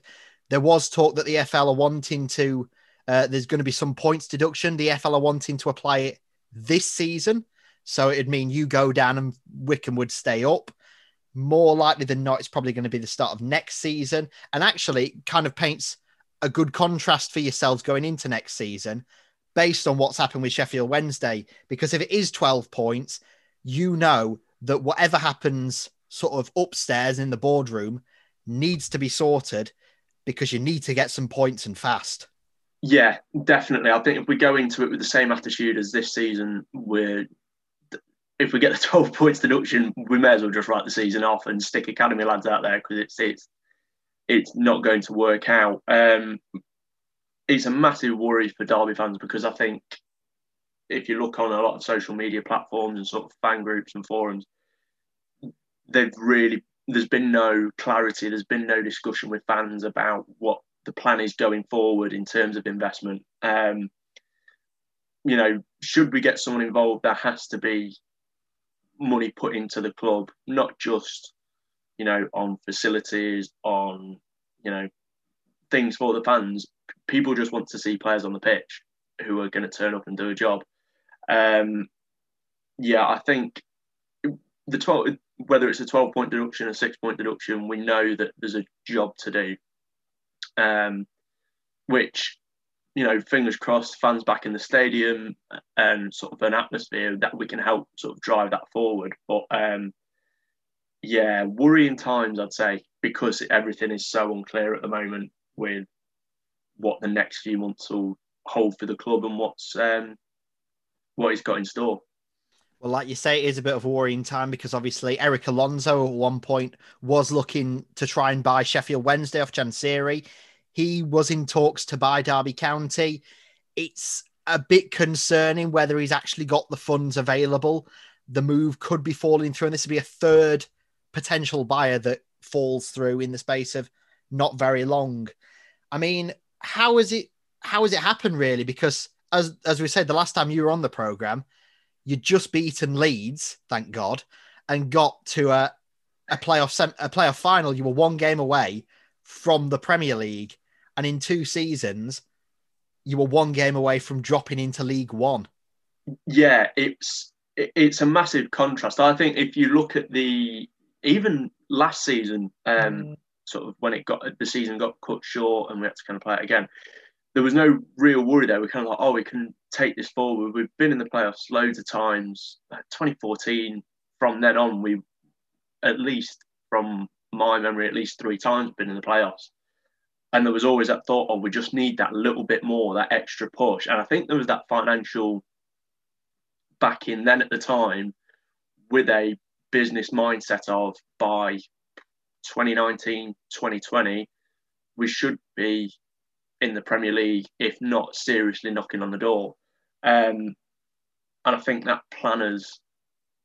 There 0.49 0.61
was 0.61 0.89
talk 0.89 1.17
that 1.17 1.27
the 1.27 1.37
EFL 1.37 1.73
are 1.73 1.75
wanting 1.75 2.29
to 2.29 2.69
uh, 3.09 3.27
there's 3.27 3.47
going 3.47 3.59
to 3.59 3.65
be 3.65 3.73
some 3.73 3.95
points 3.95 4.29
deduction. 4.29 4.77
The 4.77 4.91
FL 4.91 5.15
are 5.15 5.21
wanting 5.21 5.57
to 5.59 5.69
apply 5.69 5.99
it 5.99 6.19
this 6.53 6.91
season. 6.91 7.45
So 7.85 8.11
it'd 8.11 8.29
mean 8.29 8.51
you 8.51 8.67
go 8.67 8.93
down 8.93 9.19
and 9.19 9.35
Wycombe 9.55 9.97
would 9.97 10.11
stay 10.11 10.45
up. 10.45 10.73
More 11.35 11.77
likely 11.77 12.05
than 12.05 12.25
not, 12.25 12.41
it's 12.41 12.49
probably 12.49 12.73
going 12.73 12.85
to 12.85 12.91
be 12.91 12.99
the 12.99 13.07
start 13.07 13.33
of 13.33 13.41
next 13.41 13.77
season. 13.77 14.29
And 14.53 14.65
actually, 14.65 15.21
kind 15.27 15.47
of 15.47 15.55
paints 15.55 15.99
a 16.43 16.49
good 16.49 16.73
contrast 16.73 17.33
for 17.33 17.41
yourselves 17.41 17.83
going 17.83 18.05
into 18.05 18.29
next 18.29 18.55
season 18.55 19.05
based 19.55 19.87
on 19.87 19.97
what's 19.97 20.19
happened 20.19 20.43
with 20.43 20.53
Sheffield 20.53 20.91
Wednesday. 20.91 21.47
Because 21.69 21.95
if 21.95 22.03
it 22.03 22.11
is 22.11 22.31
12 22.31 22.71
points, 22.71 23.21
you 23.63 23.97
know 23.97 24.41
that 24.63 24.83
whatever 24.83 25.19
happens 25.19 25.91
sort 26.09 26.35
of 26.35 26.51
upstairs 26.57 27.19
in 27.19 27.31
the 27.31 27.37
boardroom 27.37 28.03
needs 28.47 28.89
to 28.91 28.99
be 28.99 29.09
sorted 29.09 29.73
because 30.25 30.53
you 30.53 30.59
need 30.59 30.83
to 30.85 30.95
get 30.95 31.11
some 31.11 31.29
points 31.29 31.67
and 31.67 31.77
fast. 31.77 32.29
Yeah, 32.83 33.19
definitely. 33.45 33.91
I 33.91 33.99
think 34.01 34.19
if 34.19 34.29
we 34.29 34.37
go 34.37 34.57
into 34.57 34.85
it 34.85 34.91
with 34.91 35.01
the 35.01 35.05
same 35.07 35.33
attitude 35.33 35.79
as 35.79 35.93
this 35.93 36.13
season, 36.13 36.67
we're 36.73 37.27
if 38.39 38.53
we 38.53 38.59
get 38.59 38.73
the 38.73 38.79
12 38.83 39.13
points 39.13 39.41
deduction, 39.41 39.93
we 40.09 40.19
may 40.19 40.35
as 40.35 40.43
well 40.43 40.51
just 40.51 40.69
write 40.69 40.85
the 40.85 40.91
season 40.91 41.25
off 41.25 41.47
and 41.47 41.63
stick 41.63 41.89
academy 41.89 42.25
lads 42.25 42.47
out 42.47 42.63
there 42.63 42.79
because 42.79 42.99
it's 42.99 43.19
it's 43.19 43.49
it's 44.29 44.55
not 44.57 44.83
going 44.83 45.01
to 45.03 45.13
work 45.13 45.49
out. 45.49 45.83
Um, 45.89 46.39
it's 47.49 47.67
a 47.67 47.71
massive 47.71 48.19
worry 48.19 48.49
for 48.49 48.65
Derby 48.65 48.95
fans 48.95 49.19
because 49.19 49.45
I 49.45 49.53
think 49.53 49.83
if 50.89 51.09
you 51.09 51.21
look 51.21 51.39
on 51.39 51.53
a 51.53 51.63
lot 51.63 51.77
of 51.77 51.83
social 51.83 52.15
media 52.15 52.43
platforms 52.43 52.99
and 52.99 53.07
sort 53.07 53.25
of 53.25 53.33
fan 53.41 53.63
groups 53.63 53.95
and 53.95 54.05
forums, 54.07 54.45
they've 55.89 56.13
really 56.17 56.65
there's 56.89 57.09
been 57.09 57.33
no 57.33 57.71
clarity. 57.79 58.29
There's 58.29 58.45
been 58.45 58.67
no 58.67 58.83
discussion 58.83 59.29
with 59.29 59.43
fans 59.47 59.85
about 59.85 60.25
what 60.39 60.59
the 60.87 60.93
plan 60.93 61.21
is 61.21 61.35
going 61.35 61.65
forward 61.69 62.13
in 62.13 62.25
terms 62.25 62.57
of 62.57 62.67
investment. 62.67 63.23
Um, 63.43 63.91
you 65.25 65.37
know, 65.37 65.63
should 65.83 66.13
we 66.13 66.21
get 66.21 66.39
someone 66.39 66.63
involved, 66.63 67.03
there 67.03 67.15
has 67.15 67.49
to 67.49 67.59
be 67.59 67.97
money 68.99 69.33
put 69.37 69.57
into 69.57 69.81
the 69.81 69.93
club, 69.93 70.31
not 70.47 70.79
just 70.79 71.33
you 71.99 72.05
know 72.05 72.29
on 72.33 72.57
facilities, 72.65 73.51
on 73.65 74.17
you 74.65 74.71
know 74.71 74.89
things 75.71 75.97
for 75.97 76.15
the 76.15 76.23
fans. 76.25 76.67
People 77.09 77.35
just 77.35 77.53
want 77.53 77.67
to 77.69 77.79
see 77.79 77.99
players 77.99 78.25
on 78.25 78.33
the 78.33 78.41
pitch 78.41 78.83
who 79.27 79.41
are 79.41 79.51
going 79.51 79.69
to 79.69 79.69
turn 79.69 79.95
up 79.95 80.05
and 80.07 80.17
do 80.17 80.31
a 80.31 80.35
job. 80.35 80.63
Um, 81.29 81.89
yeah, 82.79 83.07
I 83.07 83.21
think 83.27 83.61
the 84.69 84.79
12, 84.79 85.09
whether 85.39 85.69
it's 85.69 85.81
a 85.81 85.87
12 85.87 86.13
point 86.15 86.31
deduction, 86.31 86.69
a 86.69 86.75
six 86.75 86.97
point 86.97 87.19
deduction, 87.19 87.69
we 87.69 87.79
know 87.79 88.15
that 88.17 88.33
there's 88.39 88.55
a 88.55 88.65
job 88.87 89.17
to 89.19 89.31
do. 89.31 89.57
Um, 90.57 91.07
which, 91.87 92.37
you 92.95 93.05
know, 93.05 93.21
fingers 93.21 93.57
crossed, 93.57 94.01
fans 94.01 94.25
back 94.25 94.47
in 94.47 94.53
the 94.53 94.59
stadium 94.59 95.37
and 95.77 96.13
sort 96.13 96.33
of 96.33 96.43
an 96.43 96.55
atmosphere 96.55 97.17
that 97.21 97.37
we 97.37 97.47
can 97.47 97.59
help 97.59 97.89
sort 97.97 98.15
of 98.15 98.21
drive 98.21 98.51
that 98.51 98.69
forward. 98.73 99.15
But 99.29 99.45
um, 99.51 99.93
yeah, 101.03 101.45
worrying 101.45 101.97
times, 101.97 102.41
I'd 102.41 102.53
say, 102.53 102.83
because 103.03 103.43
everything 103.51 103.93
is 103.93 104.09
so 104.09 104.33
unclear 104.33 104.75
at 104.75 104.83
the 104.83 104.89
moment 104.89 105.31
with 105.57 105.85
what 106.77 107.01
the 107.01 107.09
next 107.09 107.41
few 107.41 107.59
months 107.59 107.89
will 107.91 108.19
hold 108.47 108.77
for 108.79 108.87
the 108.87 108.97
club 108.97 109.25
and 109.25 109.39
what's 109.39 109.77
um, 109.77 110.17
what 111.17 111.31
he's 111.31 111.43
got 111.43 111.59
in 111.59 111.65
store. 111.65 112.01
Well, 112.81 112.93
like 112.93 113.09
you 113.09 113.15
say, 113.15 113.43
it 113.43 113.47
is 113.47 113.59
a 113.59 113.63
bit 113.63 113.75
of 113.75 113.85
a 113.85 113.89
worrying 113.89 114.23
time 114.23 114.51
because 114.51 114.75
obviously 114.75 115.19
Erik 115.19 115.47
Alonso 115.47 116.07
at 116.07 116.13
one 116.13 116.41
point 116.41 116.77
was 117.01 117.33
looking 117.33 117.85
to 117.95 118.07
try 118.07 118.33
and 118.33 118.43
buy 118.43 118.63
Sheffield 118.63 119.05
Wednesday 119.05 119.41
off 119.41 119.53
Chansiri. 119.53 120.27
He 120.73 121.03
was 121.03 121.31
in 121.31 121.47
talks 121.47 121.87
to 121.87 121.97
buy 121.97 122.21
Derby 122.21 122.53
County. 122.53 123.23
It's 123.77 124.25
a 124.47 124.59
bit 124.59 124.91
concerning 124.91 125.73
whether 125.73 125.99
he's 125.99 126.13
actually 126.13 126.45
got 126.45 126.69
the 126.69 126.77
funds 126.77 127.17
available. 127.17 127.89
The 128.29 128.43
move 128.43 128.79
could 128.79 129.03
be 129.03 129.15
falling 129.15 129.53
through, 129.53 129.69
and 129.69 129.75
this 129.75 129.87
would 129.87 129.91
be 129.91 129.99
a 129.99 130.03
third 130.03 130.67
potential 131.13 131.65
buyer 131.65 131.99
that 132.01 132.21
falls 132.43 132.91
through 132.91 133.21
in 133.21 133.33
the 133.33 133.39
space 133.39 133.75
of 133.75 133.91
not 134.31 134.59
very 134.59 134.85
long. 134.85 135.29
I 135.91 135.99
mean, 135.99 136.33
how 136.59 136.99
is 136.99 137.13
it? 137.13 137.31
How 137.61 137.83
has 137.83 137.93
it 137.93 138.01
happened, 138.01 138.39
really? 138.39 138.65
Because 138.65 139.09
as 139.33 139.57
as 139.65 139.81
we 139.81 139.89
said 139.89 140.07
the 140.07 140.15
last 140.15 140.35
time 140.35 140.51
you 140.51 140.63
were 140.63 140.71
on 140.71 140.83
the 140.83 140.89
program, 140.89 141.45
you'd 142.07 142.23
just 142.23 142.53
beaten 142.53 142.95
Leeds, 142.95 143.59
thank 143.69 143.91
God, 143.91 144.23
and 144.69 144.91
got 144.91 145.27
to 145.27 145.51
a 145.51 145.75
a 146.29 146.39
playoff 146.39 146.71
sem- 146.71 146.95
a 146.99 147.11
playoff 147.11 147.37
final. 147.37 147.75
You 147.75 147.85
were 147.85 147.93
one 147.93 148.17
game 148.17 148.39
away 148.39 148.87
from 149.23 149.69
the 149.69 149.79
Premier 149.79 150.17
League, 150.17 150.57
and 150.97 151.05
in 151.05 151.19
two 151.19 151.45
seasons, 151.45 152.23
you 153.05 153.19
were 153.19 153.27
one 153.27 153.53
game 153.53 153.77
away 153.77 153.99
from 153.99 154.23
dropping 154.23 154.59
into 154.59 154.85
League 154.85 155.13
One. 155.13 155.47
Yeah, 156.27 156.69
it's 156.77 157.33
it's 157.57 158.01
a 158.01 158.07
massive 158.07 158.51
contrast. 158.51 159.01
I 159.01 159.15
think 159.15 159.37
if 159.37 159.57
you 159.57 159.69
look 159.69 159.97
at 159.97 160.11
the 160.11 160.69
even 161.03 161.51
last 161.69 162.05
season, 162.05 162.51
um, 162.65 163.17
sort 163.45 163.69
of 163.69 163.75
when 163.81 163.95
it 163.95 164.05
got 164.05 164.25
the 164.39 164.47
season 164.47 164.79
got 164.79 165.01
cut 165.05 165.25
short 165.25 165.71
and 165.71 165.81
we 165.81 165.87
had 165.87 165.97
to 165.97 166.05
kind 166.07 166.17
of 166.17 166.23
play 166.23 166.35
it 166.35 166.45
again, 166.45 166.69
there 167.37 167.43
was 167.43 167.53
no 167.53 167.79
real 167.99 168.25
worry 168.25 168.47
there. 168.47 168.63
We're 168.63 168.69
kind 168.69 168.87
of 168.87 168.91
like, 168.93 168.99
oh, 168.99 169.13
we 169.13 169.23
can 169.23 169.55
take 169.71 169.95
this 169.95 170.09
forward. 170.09 170.55
We've 170.55 170.75
been 170.79 170.91
in 170.91 170.97
the 170.97 171.05
playoffs 171.05 171.51
loads 171.51 171.79
of 171.79 171.87
times. 171.87 172.61
Uh, 172.73 172.79
2014, 172.91 173.83
from 174.19 174.41
then 174.41 174.57
on, 174.57 174.81
we 174.81 175.03
at 175.83 176.01
least 176.01 176.43
from 176.71 177.07
my 177.35 177.59
memory, 177.59 177.87
at 177.87 177.93
least 177.93 178.19
three 178.19 178.39
times 178.39 178.73
been 178.79 178.89
in 178.89 178.97
the 178.97 179.03
playoffs. 179.03 179.51
And 180.33 180.47
there 180.47 180.53
was 180.55 180.65
always 180.65 180.89
that 180.89 181.03
thought, 181.07 181.27
oh, 181.31 181.37
we 181.37 181.51
just 181.51 181.75
need 181.75 181.99
that 181.99 182.15
little 182.15 182.43
bit 182.43 182.65
more, 182.65 182.95
that 182.95 183.13
extra 183.13 183.51
push. 183.51 183.87
And 183.87 184.01
I 184.01 184.05
think 184.05 184.29
there 184.29 184.39
was 184.39 184.47
that 184.47 184.63
financial 184.71 185.45
backing 186.81 187.23
then 187.23 187.43
at 187.43 187.51
the 187.51 187.59
time 187.59 188.15
with 188.91 189.11
a 189.11 189.37
business 189.73 190.09
mindset 190.09 190.71
of 190.71 190.97
by 191.19 191.57
2019, 192.45 193.35
2020, 193.53 194.27
we 194.97 195.07
should 195.07 195.37
be 195.55 195.93
in 196.61 196.75
the 196.75 196.83
Premier 196.83 197.13
League, 197.13 197.47
if 197.59 197.77
not 197.81 198.17
seriously 198.17 198.71
knocking 198.71 199.03
on 199.03 199.11
the 199.11 199.19
door. 199.19 199.55
Um, 200.03 200.55
and 201.45 201.57
I 201.57 201.61
think 201.61 201.85
that 201.85 202.03
planners, 202.13 202.81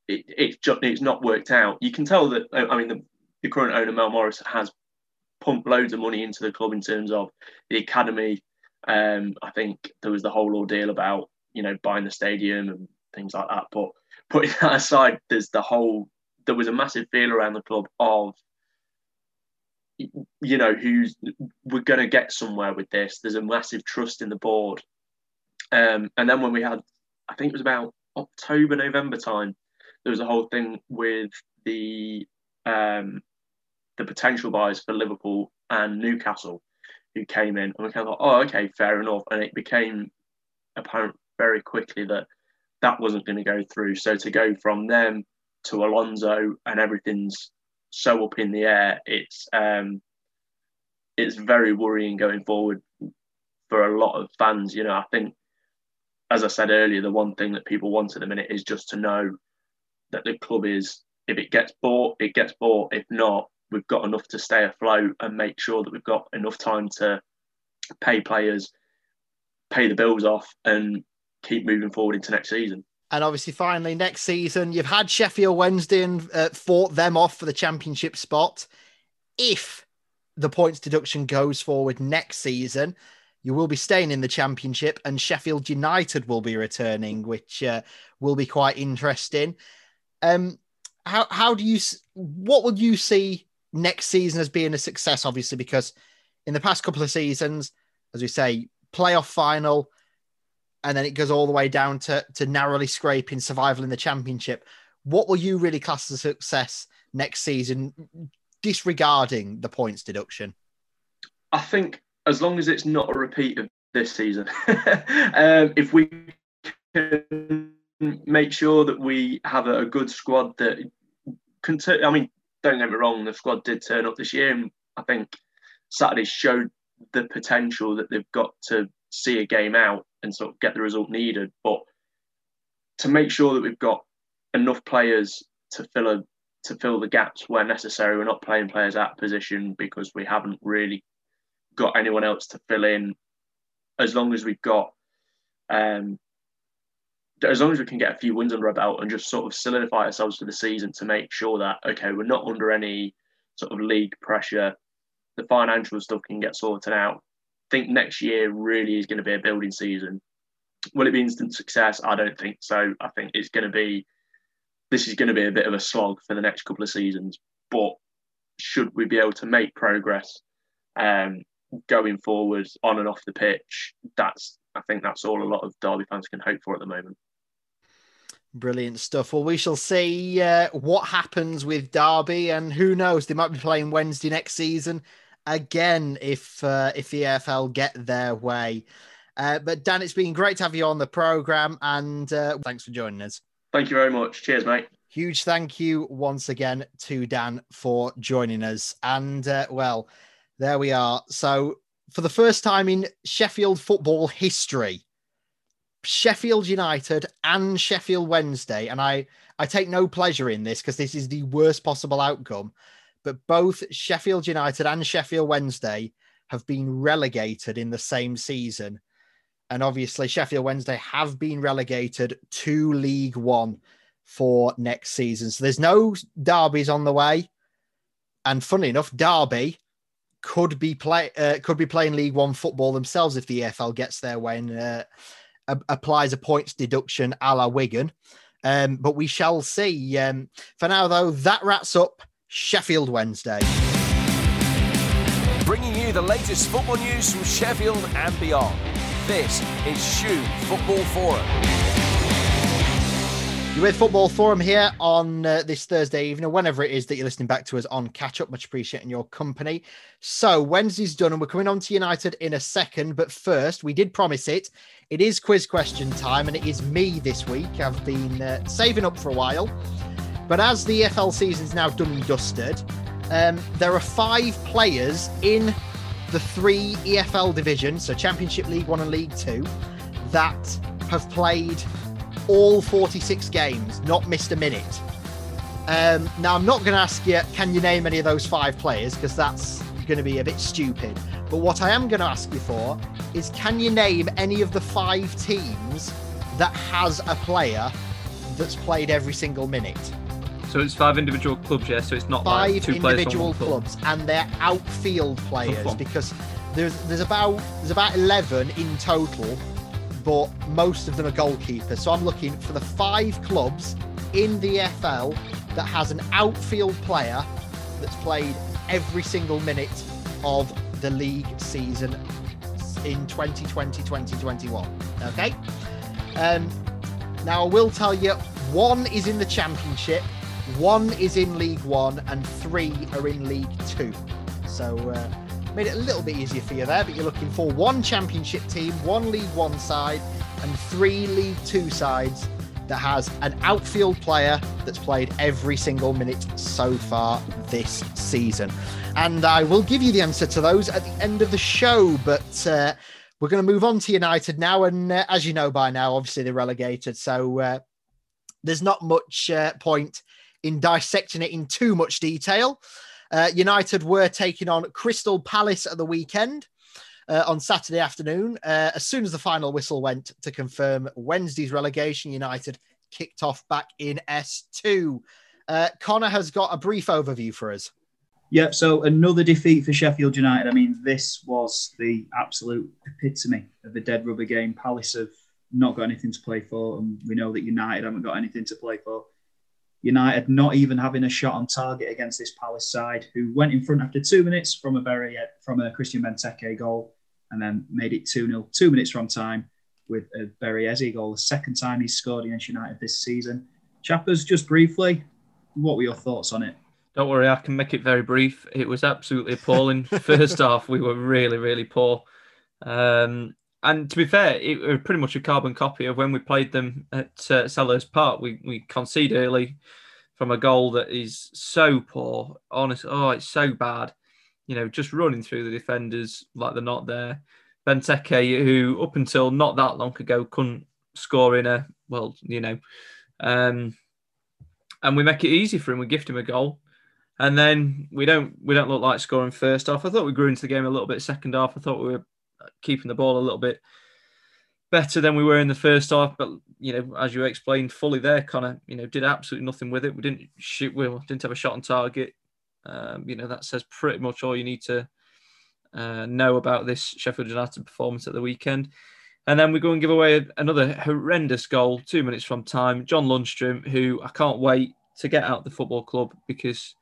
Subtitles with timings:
[0.07, 1.77] it, it's just it's not worked out.
[1.81, 2.43] You can tell that.
[2.53, 3.01] I mean, the,
[3.43, 4.71] the current owner Mel Morris has
[5.39, 7.29] pumped loads of money into the club in terms of
[7.69, 8.41] the academy.
[8.87, 12.87] Um, I think there was the whole ordeal about you know buying the stadium and
[13.15, 13.65] things like that.
[13.71, 13.89] But
[14.29, 16.07] putting that aside, there's the whole.
[16.47, 18.33] There was a massive feel around the club of
[20.41, 21.15] you know who's
[21.63, 23.19] we're going to get somewhere with this.
[23.19, 24.81] There's a massive trust in the board.
[25.71, 26.79] Um, and then when we had
[27.29, 29.55] i think it was about october november time
[30.03, 31.31] there was a whole thing with
[31.65, 32.25] the
[32.65, 33.21] um,
[33.97, 36.61] the potential buyers for liverpool and newcastle
[37.15, 37.73] who came in.
[37.77, 39.23] And we kind of thought oh okay fair enough.
[39.31, 40.11] And it became
[40.75, 42.27] apparent very quickly that
[42.81, 43.95] that wasn't going to go through.
[43.95, 45.23] So to go from them
[45.65, 47.51] to alonso and everything's
[47.91, 49.01] so up in the air.
[49.05, 50.01] It's um,
[51.17, 52.81] it's very worrying going forward
[53.69, 54.73] for a lot of fans.
[54.73, 55.35] You know, I think,
[56.31, 58.89] as I said earlier, the one thing that people want at the minute is just
[58.89, 59.37] to know
[60.11, 62.93] that the club is, if it gets bought, it gets bought.
[62.93, 66.57] If not, we've got enough to stay afloat and make sure that we've got enough
[66.57, 67.21] time to
[67.99, 68.71] pay players,
[69.69, 71.03] pay the bills off, and
[71.43, 72.83] keep moving forward into next season.
[73.11, 77.45] And obviously, finally, next season, you've had Sheffield Wednesday and uh, fought them off for
[77.45, 78.65] the championship spot.
[79.37, 79.85] If
[80.37, 82.95] the points deduction goes forward next season,
[83.43, 87.81] you will be staying in the championship, and Sheffield United will be returning, which uh,
[88.19, 89.55] will be quite interesting.
[90.21, 90.57] Um,
[91.05, 91.79] how how do you
[92.13, 95.25] what would you see next season as being a success?
[95.25, 95.93] Obviously, because
[96.45, 97.71] in the past couple of seasons,
[98.13, 99.89] as we say, playoff final,
[100.83, 103.97] and then it goes all the way down to to narrowly scraping survival in the
[103.97, 104.65] championship.
[105.03, 107.93] What will you really class as success next season,
[108.61, 110.53] disregarding the points deduction?
[111.51, 116.09] I think as long as it's not a repeat of this season, um, if we
[116.93, 120.77] can make sure that we have a, a good squad that
[121.61, 122.29] can, tur- I mean,
[122.63, 125.35] don't get me wrong, the squad did turn up this year, and I think
[125.89, 126.69] Saturday showed
[127.13, 130.81] the potential that they've got to see a game out and sort of get the
[130.81, 131.51] result needed.
[131.63, 131.79] But
[132.99, 134.03] to make sure that we've got
[134.53, 136.23] enough players to fill a
[136.65, 140.23] to fill the gaps where necessary, we're not playing players out of position because we
[140.23, 141.03] haven't really
[141.75, 143.15] got anyone else to fill in
[143.97, 144.91] as long as we've got,
[145.69, 146.19] um,
[147.43, 149.45] as long as we can get a few wins under our belt and just sort
[149.45, 153.15] of solidify ourselves for the season to make sure that okay, we're not under any
[153.55, 154.75] sort of league pressure.
[155.37, 157.23] The financial stuff can get sorted out.
[157.71, 160.21] Think next year really is going to be a building season.
[160.93, 162.01] Will it be instant success?
[162.03, 162.93] I don't think so.
[162.99, 164.05] I think it's going to be
[164.89, 166.89] this is going to be a bit of a slog for the next couple of
[166.89, 167.39] seasons.
[167.69, 167.93] But
[168.59, 170.41] should we be able to make progress
[170.97, 171.43] um,
[171.87, 175.73] going forward on and off the pitch, that's I think that's all a lot of
[175.79, 177.17] Derby fans can hope for at the moment.
[178.53, 179.31] Brilliant stuff.
[179.31, 183.59] Well, we shall see uh, what happens with Derby, and who knows, they might be
[183.59, 185.03] playing Wednesday next season
[185.47, 188.85] again if uh, if the EFL get their way.
[189.37, 192.83] Uh, but Dan, it's been great to have you on the program, and uh, thanks
[192.83, 193.41] for joining us.
[193.71, 194.43] Thank you very much.
[194.43, 194.87] Cheers, mate.
[195.09, 198.95] Huge thank you once again to Dan for joining us.
[199.03, 200.07] And uh, well,
[200.59, 201.21] there we are.
[201.27, 201.79] So,
[202.11, 205.01] for the first time in Sheffield football history,
[206.03, 209.27] Sheffield United and Sheffield Wednesday, and I,
[209.59, 212.73] I take no pleasure in this because this is the worst possible outcome,
[213.23, 216.13] but both Sheffield United and Sheffield Wednesday
[216.47, 218.99] have been relegated in the same season.
[219.69, 223.77] And obviously, Sheffield Wednesday have been relegated to League One
[224.25, 225.49] for next season.
[225.51, 227.49] So there's no derbies on the way.
[228.43, 229.77] And funny enough, Derby
[230.41, 234.21] could be play uh, could be playing League One football themselves if the EFL gets
[234.23, 235.03] way and uh,
[235.67, 238.11] a- applies a points deduction a la Wigan.
[238.63, 240.17] Um, but we shall see.
[240.17, 242.21] Um, for now, though, that wraps up
[242.53, 243.61] Sheffield Wednesday.
[245.63, 248.77] Bringing you the latest football news from Sheffield and beyond.
[249.25, 251.45] This is SHU Football Forum.
[253.73, 257.15] You're with Football Forum here on uh, this Thursday evening, or whenever it is that
[257.15, 258.51] you're listening back to us on catch up.
[258.51, 259.83] Much appreciating your company.
[260.19, 263.15] So, Wednesday's done, and we're coming on to United in a second.
[263.15, 264.71] But first, we did promise it.
[265.09, 267.79] It is quiz question time, and it is me this week.
[267.79, 269.69] I've been uh, saving up for a while.
[270.51, 272.83] But as the EFL is now done and dusted,
[273.29, 275.67] um, there are five players in
[276.33, 279.65] the three EFL divisions, so Championship League One and League Two,
[280.31, 280.77] that
[281.09, 281.81] have played
[282.49, 285.01] all 46 games, not missed a minute.
[285.87, 288.77] Um, now, I'm not going to ask you, can you name any of those five
[288.77, 289.15] players?
[289.15, 291.17] Because that's going to be a bit stupid.
[291.49, 292.99] But what I am going to ask you for
[293.33, 296.13] is, can you name any of the five teams
[296.57, 297.89] that has a player
[298.57, 300.11] that's played every single minute?
[300.71, 301.99] So it's five individual clubs, yeah.
[301.99, 303.83] So it's not five like two individual from one club.
[303.85, 306.33] clubs, and they're outfield players because
[306.75, 309.57] there's there's about there's about eleven in total,
[310.23, 311.97] but most of them are goalkeepers.
[311.97, 313.97] So I'm looking for the five clubs
[314.31, 315.33] in the FL
[315.75, 317.43] that has an outfield player
[317.99, 318.55] that's played
[318.87, 320.03] every single minute
[320.45, 322.13] of the league season
[323.03, 324.87] in 2020-2021.
[325.33, 325.53] Okay.
[326.37, 326.69] Um,
[327.43, 328.31] now I will tell you,
[328.71, 330.23] one is in the championship,
[330.77, 334.13] one is in League One, and three are in League Two.
[334.67, 335.33] So uh,
[335.75, 337.03] made it a little bit easier for you there.
[337.03, 340.21] But you're looking for one championship team, one League One side,
[340.61, 342.47] and three League Two sides
[342.87, 348.71] that has an outfield player that's played every single minute so far this season.
[349.15, 352.17] And I will give you the answer to those at the end of the show.
[352.25, 352.93] But uh,
[353.39, 354.83] we're going to move on to United now.
[354.83, 357.15] And uh, as you know by now, obviously they're relegated.
[357.15, 357.79] So uh,
[358.63, 360.21] there's not much uh, point
[360.63, 362.81] in dissecting it in too much detail.
[363.31, 366.67] Uh, United were taking on Crystal Palace at the weekend.
[367.29, 371.71] Uh, on Saturday afternoon, uh, as soon as the final whistle went to confirm Wednesday's
[371.71, 372.77] relegation, United
[373.09, 375.21] kicked off back in S2.
[375.67, 377.91] Uh, Connor has got a brief overview for us.
[378.49, 378.75] Yep.
[378.75, 380.69] So another defeat for Sheffield United.
[380.69, 384.73] I mean, this was the absolute epitome of a dead rubber game.
[384.73, 385.29] Palace have
[385.71, 388.75] not got anything to play for, and we know that United haven't got anything to
[388.75, 389.23] play for.
[390.01, 393.83] United not even having a shot on target against this Palace side, who went in
[393.83, 397.15] front after two minutes from a very from a Christian Benteke goal,
[397.51, 399.69] and then made it two 0 two minutes from time
[400.07, 403.67] with a Berriese goal, the second time he's scored against United this season.
[404.01, 405.23] Chappers, just briefly,
[405.75, 406.75] what were your thoughts on it?
[407.15, 408.65] Don't worry, I can make it very brief.
[408.73, 410.03] It was absolutely appalling.
[410.21, 412.23] First half, we were really, really poor.
[412.85, 416.39] Um, and to be fair, it was pretty much a carbon copy of when we
[416.39, 418.39] played them at uh, Selhurst Park.
[418.39, 419.77] We we concede early
[420.35, 422.57] from a goal that is so poor.
[422.69, 424.13] Honest, oh, it's so bad.
[424.67, 427.41] You know, just running through the defenders like they're not there.
[427.87, 432.77] Benteke, who up until not that long ago couldn't score in a well, you know,
[433.39, 433.97] um,
[435.01, 435.99] and we make it easy for him.
[435.99, 436.79] We gift him a goal,
[437.39, 440.05] and then we don't we don't look like scoring first half.
[440.05, 441.75] I thought we grew into the game a little bit second half.
[441.75, 442.25] I thought we were
[442.81, 443.81] keeping the ball a little bit
[444.91, 446.35] better than we were in the first half.
[446.37, 446.49] But
[446.79, 450.15] you know, as you explained fully there, Connor, you know, did absolutely nothing with it.
[450.15, 450.93] We didn't shoot.
[450.93, 452.33] We didn't have a shot on target.
[452.85, 455.07] Um, you know, that says pretty much all you need to
[455.93, 458.89] uh, know about this Sheffield United performance at the weekend.
[459.47, 463.05] And then we go and give away another horrendous goal two minutes from time.
[463.05, 466.95] John Lundstram, who I can't wait to get out the football club because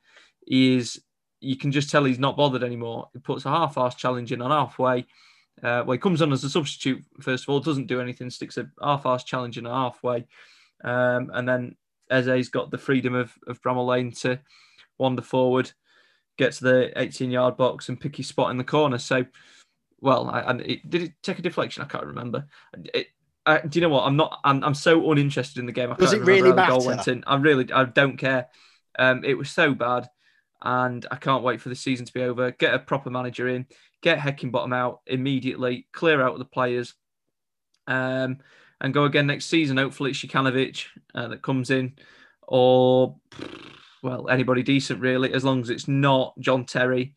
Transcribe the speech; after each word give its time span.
he 0.46 0.76
is, 0.76 1.02
you 1.40 1.56
can 1.56 1.70
just 1.70 1.90
tell 1.90 2.04
he's 2.04 2.18
not 2.18 2.36
bothered 2.36 2.64
anymore. 2.64 3.08
He 3.12 3.18
puts 3.18 3.44
a 3.44 3.50
half 3.50 3.76
arse 3.76 3.94
challenge 3.94 4.32
in 4.32 4.42
on 4.42 4.50
halfway. 4.50 5.06
Uh, 5.62 5.84
well, 5.84 5.92
he 5.92 5.98
comes 5.98 6.22
on 6.22 6.32
as 6.32 6.44
a 6.44 6.50
substitute, 6.50 7.04
first 7.20 7.44
of 7.44 7.50
all, 7.50 7.60
doesn't 7.60 7.86
do 7.86 8.00
anything, 8.00 8.30
sticks 8.30 8.56
a 8.56 8.68
half 8.82 9.06
arse 9.06 9.24
challenge 9.24 9.58
in 9.58 9.66
a 9.66 9.74
halfway. 9.74 10.26
Um, 10.82 11.30
and 11.34 11.48
then 11.48 11.76
Eze's 12.10 12.48
got 12.48 12.70
the 12.70 12.78
freedom 12.78 13.14
of, 13.14 13.32
of 13.46 13.60
Bramall 13.60 13.86
Lane 13.86 14.12
to 14.12 14.40
wander 14.98 15.22
forward, 15.22 15.72
get 16.38 16.52
to 16.54 16.64
the 16.64 16.92
18 17.00 17.30
yard 17.30 17.56
box 17.56 17.88
and 17.88 18.00
pick 18.00 18.16
his 18.16 18.26
spot 18.26 18.50
in 18.50 18.56
the 18.56 18.64
corner. 18.64 18.98
So, 18.98 19.26
well, 20.00 20.30
I, 20.30 20.40
and 20.40 20.60
it, 20.62 20.88
did 20.88 21.02
it 21.02 21.12
take 21.22 21.38
a 21.38 21.42
deflection? 21.42 21.82
I 21.82 21.86
can't 21.86 22.06
remember. 22.06 22.46
It, 22.94 23.08
I, 23.46 23.60
do 23.60 23.78
you 23.78 23.82
know 23.82 23.92
what? 23.92 24.04
I'm 24.04 24.16
not. 24.16 24.38
I'm, 24.44 24.62
I'm 24.62 24.74
so 24.74 25.10
uninterested 25.10 25.58
in 25.58 25.66
the 25.66 25.72
game. 25.72 25.90
I 25.90 25.96
Does 25.96 26.10
can't 26.10 26.22
it 26.22 26.26
really 26.26 26.52
matter? 26.52 26.78
went 26.78 27.08
in. 27.08 27.24
I 27.26 27.36
really, 27.36 27.70
I 27.72 27.84
don't 27.84 28.16
care. 28.16 28.48
Um, 28.98 29.24
it 29.24 29.34
was 29.34 29.50
so 29.50 29.74
bad, 29.74 30.08
and 30.62 31.06
I 31.10 31.16
can't 31.16 31.42
wait 31.42 31.60
for 31.60 31.68
the 31.68 31.74
season 31.74 32.06
to 32.06 32.12
be 32.12 32.22
over. 32.22 32.50
Get 32.52 32.74
a 32.74 32.78
proper 32.78 33.10
manager 33.10 33.48
in. 33.48 33.66
Get 34.02 34.18
Heckingbottom 34.18 34.74
out 34.74 35.00
immediately. 35.06 35.86
Clear 35.92 36.22
out 36.22 36.38
the 36.38 36.44
players, 36.44 36.94
um, 37.86 38.38
and 38.80 38.94
go 38.94 39.04
again 39.04 39.26
next 39.26 39.46
season. 39.46 39.76
Hopefully, 39.76 40.10
it's 40.10 40.20
Jokanovic 40.20 40.86
uh, 41.14 41.28
that 41.28 41.42
comes 41.42 41.70
in, 41.70 41.94
or 42.46 43.16
well, 44.02 44.28
anybody 44.28 44.62
decent 44.62 45.00
really, 45.00 45.32
as 45.32 45.44
long 45.44 45.60
as 45.60 45.70
it's 45.70 45.88
not 45.88 46.38
John 46.38 46.64
Terry 46.64 47.14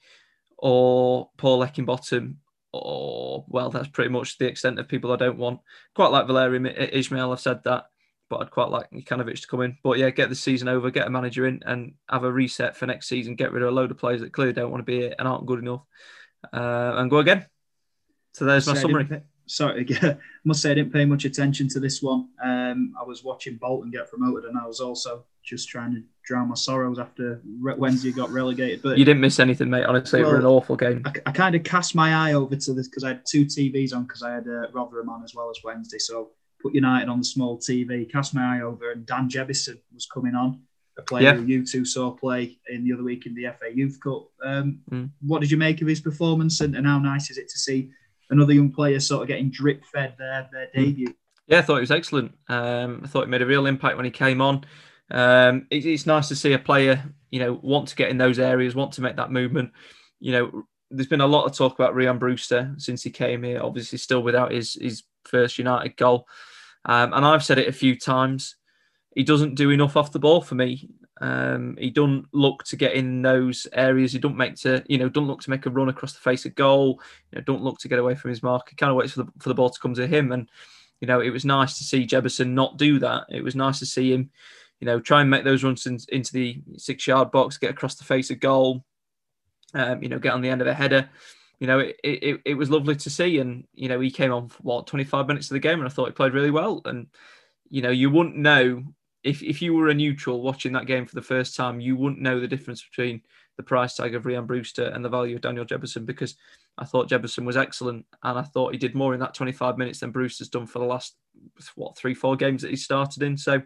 or 0.57 1.29
Paul 1.37 1.59
Eckingbottom, 1.59 2.35
or 2.71 3.45
well, 3.47 3.69
that's 3.69 3.89
pretty 3.89 4.09
much 4.09 4.37
the 4.37 4.47
extent 4.47 4.79
of 4.79 4.87
people 4.87 5.11
I 5.11 5.17
don't 5.17 5.37
want. 5.37 5.59
Quite 5.95 6.11
like 6.11 6.25
Valerien 6.25 6.67
Ismael, 6.91 7.31
I've 7.31 7.39
said 7.39 7.63
that, 7.65 7.85
but 8.33 8.41
I'd 8.41 8.51
quite 8.51 8.69
like 8.69 8.89
Jokanovic 8.91 9.41
to 9.41 9.47
come 9.47 9.61
in. 9.61 9.77
But 9.83 9.99
yeah, 9.99 10.09
get 10.09 10.29
the 10.29 10.35
season 10.35 10.67
over, 10.67 10.89
get 10.89 11.05
a 11.05 11.09
manager 11.09 11.45
in, 11.45 11.61
and 11.65 11.93
have 12.09 12.23
a 12.23 12.31
reset 12.31 12.75
for 12.75 12.87
next 12.87 13.07
season. 13.07 13.35
Get 13.35 13.51
rid 13.51 13.61
of 13.61 13.69
a 13.69 13.71
load 13.71 13.91
of 13.91 13.97
players 13.99 14.21
that 14.21 14.33
clearly 14.33 14.53
don't 14.53 14.71
want 14.71 14.81
to 14.81 14.85
be 14.85 15.01
here 15.01 15.15
and 15.19 15.27
aren't 15.27 15.45
good 15.45 15.59
enough, 15.59 15.81
uh, 16.51 16.93
and 16.95 17.09
go 17.11 17.19
again. 17.19 17.45
So 18.33 18.45
there's 18.45 18.65
my 18.65 18.73
summary. 18.73 19.05
pay- 19.05 19.21
sorry, 19.45 19.85
I 20.01 20.17
must 20.43 20.61
say 20.63 20.71
I 20.71 20.73
didn't 20.73 20.93
pay 20.93 21.05
much 21.05 21.25
attention 21.25 21.67
to 21.69 21.79
this 21.79 22.01
one. 22.01 22.29
Um, 22.43 22.95
I 22.99 23.03
was 23.03 23.23
watching 23.23 23.57
Bolton 23.57 23.91
get 23.91 24.09
promoted, 24.09 24.45
and 24.45 24.57
I 24.57 24.65
was 24.65 24.79
also 24.79 25.25
just 25.43 25.69
trying 25.69 25.93
to 25.93 26.01
drown 26.25 26.47
my 26.47 26.55
sorrows 26.55 26.97
after 26.97 27.41
Re- 27.59 27.75
Wednesday 27.77 28.11
got 28.11 28.31
relegated. 28.31 28.81
But 28.81 28.97
You 28.97 29.05
didn't 29.05 29.21
miss 29.21 29.39
anything, 29.39 29.69
mate. 29.69 29.83
Honestly, 29.83 30.21
it 30.21 30.25
was 30.25 30.33
an 30.33 30.45
awful 30.45 30.75
game. 30.75 31.03
I, 31.05 31.11
I 31.27 31.31
kind 31.31 31.53
of 31.53 31.63
cast 31.63 31.93
my 31.93 32.15
eye 32.15 32.33
over 32.33 32.55
to 32.55 32.73
this 32.73 32.87
because 32.87 33.03
I 33.03 33.09
had 33.09 33.25
two 33.27 33.45
TVs 33.45 33.93
on 33.93 34.05
because 34.05 34.23
I 34.23 34.33
had 34.33 34.47
uh, 34.47 34.71
Rotherham 34.71 35.09
on 35.09 35.23
as 35.23 35.35
well 35.35 35.51
as 35.51 35.59
Wednesday. 35.63 35.99
So 35.99 36.31
put 36.63 36.73
United 36.73 37.09
on 37.09 37.19
the 37.19 37.25
small 37.25 37.59
TV, 37.59 38.09
cast 38.11 38.33
my 38.33 38.57
eye 38.57 38.61
over, 38.61 38.91
and 38.91 39.05
Dan 39.05 39.29
Jebbison 39.29 39.77
was 39.93 40.07
coming 40.11 40.33
on, 40.33 40.61
a 40.97 41.01
player 41.01 41.23
Yeah. 41.25 41.35
who 41.35 41.45
you 41.45 41.65
two 41.65 41.85
saw 41.85 42.11
play 42.11 42.57
in 42.69 42.83
the 42.85 42.93
other 42.93 43.03
week 43.03 43.25
in 43.25 43.35
the 43.35 43.45
FA 43.47 43.69
Youth 43.75 43.99
Cup. 44.01 44.29
Um, 44.43 44.79
Mm. 44.89 45.09
What 45.21 45.41
did 45.41 45.51
you 45.51 45.57
make 45.57 45.81
of 45.81 45.87
his 45.87 45.99
performance, 45.99 46.61
and, 46.61 46.75
and 46.75 46.87
how 46.87 46.99
nice 46.99 47.29
is 47.29 47.37
it 47.37 47.49
to 47.49 47.57
see 47.59 47.91
another 48.29 48.53
young 48.53 48.71
player 48.71 48.99
sort 48.99 49.21
of 49.21 49.27
getting 49.27 49.49
drip 49.51 49.83
fed 49.85 50.15
their 50.17 50.49
their 50.51 50.67
Mm. 50.67 50.85
debut? 50.85 51.13
Yeah, 51.47 51.59
I 51.59 51.61
thought 51.61 51.75
he 51.75 51.81
was 51.81 51.91
excellent. 51.91 52.31
Um, 52.47 53.01
I 53.03 53.07
thought 53.07 53.25
he 53.25 53.29
made 53.29 53.41
a 53.41 53.45
real 53.45 53.65
impact 53.65 53.97
when 53.97 54.05
he 54.05 54.11
came 54.11 54.39
on. 54.41 54.63
Um, 55.11 55.67
it- 55.69 55.85
it's 55.85 56.05
nice 56.05 56.29
to 56.29 56.35
see 56.35 56.53
a 56.53 56.59
player, 56.59 57.03
you 57.31 57.39
know, 57.39 57.59
want 57.61 57.89
to 57.89 57.95
get 57.97 58.09
in 58.09 58.17
those 58.17 58.39
areas, 58.39 58.73
want 58.73 58.93
to 58.93 59.01
make 59.01 59.17
that 59.17 59.31
movement. 59.31 59.71
You 60.21 60.31
know, 60.31 60.63
there's 60.89 61.07
been 61.09 61.21
a 61.21 61.27
lot 61.27 61.45
of 61.45 61.53
talk 61.53 61.73
about 61.77 61.95
Ryan 61.95 62.17
Brewster 62.17 62.73
since 62.77 63.03
he 63.03 63.09
came 63.09 63.43
here. 63.43 63.59
Obviously, 63.61 63.97
still 63.97 64.23
without 64.23 64.51
his 64.53 64.75
his 64.75 65.03
first 65.25 65.57
United 65.57 65.97
goal, 65.97 66.27
um, 66.85 67.13
and 67.13 67.25
I've 67.25 67.43
said 67.43 67.59
it 67.59 67.67
a 67.67 67.73
few 67.73 67.97
times. 67.97 68.55
He 69.15 69.23
doesn't 69.23 69.55
do 69.55 69.69
enough 69.69 69.95
off 69.95 70.11
the 70.11 70.19
ball 70.19 70.41
for 70.41 70.55
me. 70.55 70.89
Um, 71.21 71.77
he 71.79 71.89
don't 71.89 72.25
look 72.33 72.63
to 72.65 72.75
get 72.75 72.93
in 72.93 73.21
those 73.21 73.67
areas. 73.71 74.11
He 74.11 74.19
don't 74.19 74.35
make 74.35 74.55
to, 74.57 74.83
you 74.87 74.97
know, 74.97 75.07
don't 75.07 75.27
look 75.27 75.41
to 75.41 75.49
make 75.49 75.65
a 75.65 75.69
run 75.69 75.87
across 75.87 76.13
the 76.13 76.19
face 76.19 76.45
of 76.45 76.55
goal. 76.55 76.99
You 77.31 77.37
know, 77.37 77.43
don't 77.43 77.63
look 77.63 77.79
to 77.79 77.87
get 77.87 77.99
away 77.99 78.15
from 78.15 78.29
his 78.29 78.43
mark. 78.43 78.69
He 78.69 78.75
kind 78.75 78.89
of 78.89 78.97
waits 78.97 79.13
for 79.13 79.23
the 79.23 79.31
for 79.39 79.49
the 79.49 79.55
ball 79.55 79.69
to 79.69 79.79
come 79.79 79.93
to 79.93 80.07
him. 80.07 80.31
And 80.31 80.49
you 80.99 81.07
know, 81.07 81.21
it 81.21 81.29
was 81.29 81.45
nice 81.45 81.77
to 81.77 81.83
see 81.83 82.07
Jebbison 82.07 82.49
not 82.49 82.77
do 82.77 82.99
that. 82.99 83.25
It 83.29 83.43
was 83.43 83.55
nice 83.55 83.79
to 83.79 83.85
see 83.85 84.11
him, 84.11 84.31
you 84.79 84.85
know, 84.85 84.99
try 84.99 85.21
and 85.21 85.29
make 85.29 85.43
those 85.43 85.63
runs 85.63 85.85
in, 85.85 85.99
into 86.09 86.33
the 86.33 86.61
six 86.77 87.07
yard 87.07 87.31
box, 87.31 87.57
get 87.57 87.71
across 87.71 87.95
the 87.95 88.05
face 88.05 88.31
of 88.31 88.39
goal. 88.39 88.83
Um, 89.75 90.03
you 90.03 90.09
know, 90.09 90.19
get 90.19 90.33
on 90.33 90.41
the 90.41 90.49
end 90.49 90.61
of 90.61 90.67
a 90.67 90.73
header. 90.73 91.09
You 91.63 91.67
know, 91.67 91.79
it, 91.79 91.95
it, 92.03 92.41
it 92.43 92.53
was 92.55 92.69
lovely 92.69 92.97
to 92.97 93.09
see. 93.09 93.39
And, 93.39 93.65
you 93.73 93.87
know, 93.87 94.01
he 94.01 94.11
came 94.11 94.33
on 94.33 94.49
for 94.49 94.61
what, 94.63 94.85
25 94.85 95.29
minutes 95.29 95.49
of 95.49 95.55
the 95.55 95.59
game 95.59 95.79
and 95.79 95.87
I 95.87 95.89
thought 95.89 96.07
he 96.07 96.11
played 96.11 96.33
really 96.33 96.51
well. 96.51 96.81
And, 96.83 97.07
you 97.69 97.81
know, 97.81 97.89
you 97.89 98.09
wouldn't 98.09 98.35
know 98.35 98.83
if, 99.23 99.41
if 99.41 99.61
you 99.61 99.73
were 99.73 99.87
a 99.87 99.93
neutral 99.93 100.41
watching 100.41 100.73
that 100.73 100.87
game 100.87 101.05
for 101.05 101.15
the 101.15 101.21
first 101.21 101.55
time, 101.55 101.79
you 101.79 101.95
wouldn't 101.95 102.21
know 102.21 102.41
the 102.41 102.49
difference 102.49 102.83
between 102.83 103.21
the 103.55 103.63
price 103.63 103.95
tag 103.95 104.13
of 104.13 104.25
Ryan 104.25 104.45
Brewster 104.45 104.87
and 104.87 105.05
the 105.05 105.09
value 105.09 105.37
of 105.37 105.41
Daniel 105.41 105.63
Jebbison 105.63 106.05
because 106.05 106.35
I 106.77 106.83
thought 106.83 107.09
Jebbison 107.09 107.45
was 107.45 107.55
excellent 107.55 108.05
and 108.23 108.37
I 108.37 108.41
thought 108.41 108.73
he 108.73 108.77
did 108.77 108.93
more 108.93 109.13
in 109.13 109.21
that 109.21 109.33
25 109.33 109.77
minutes 109.77 110.01
than 110.01 110.11
Brewster's 110.11 110.49
done 110.49 110.67
for 110.67 110.79
the 110.79 110.85
last, 110.85 111.15
what, 111.75 111.95
three, 111.95 112.13
four 112.13 112.35
games 112.35 112.61
that 112.63 112.71
he 112.71 112.75
started 112.75 113.23
in. 113.23 113.37
So, 113.37 113.61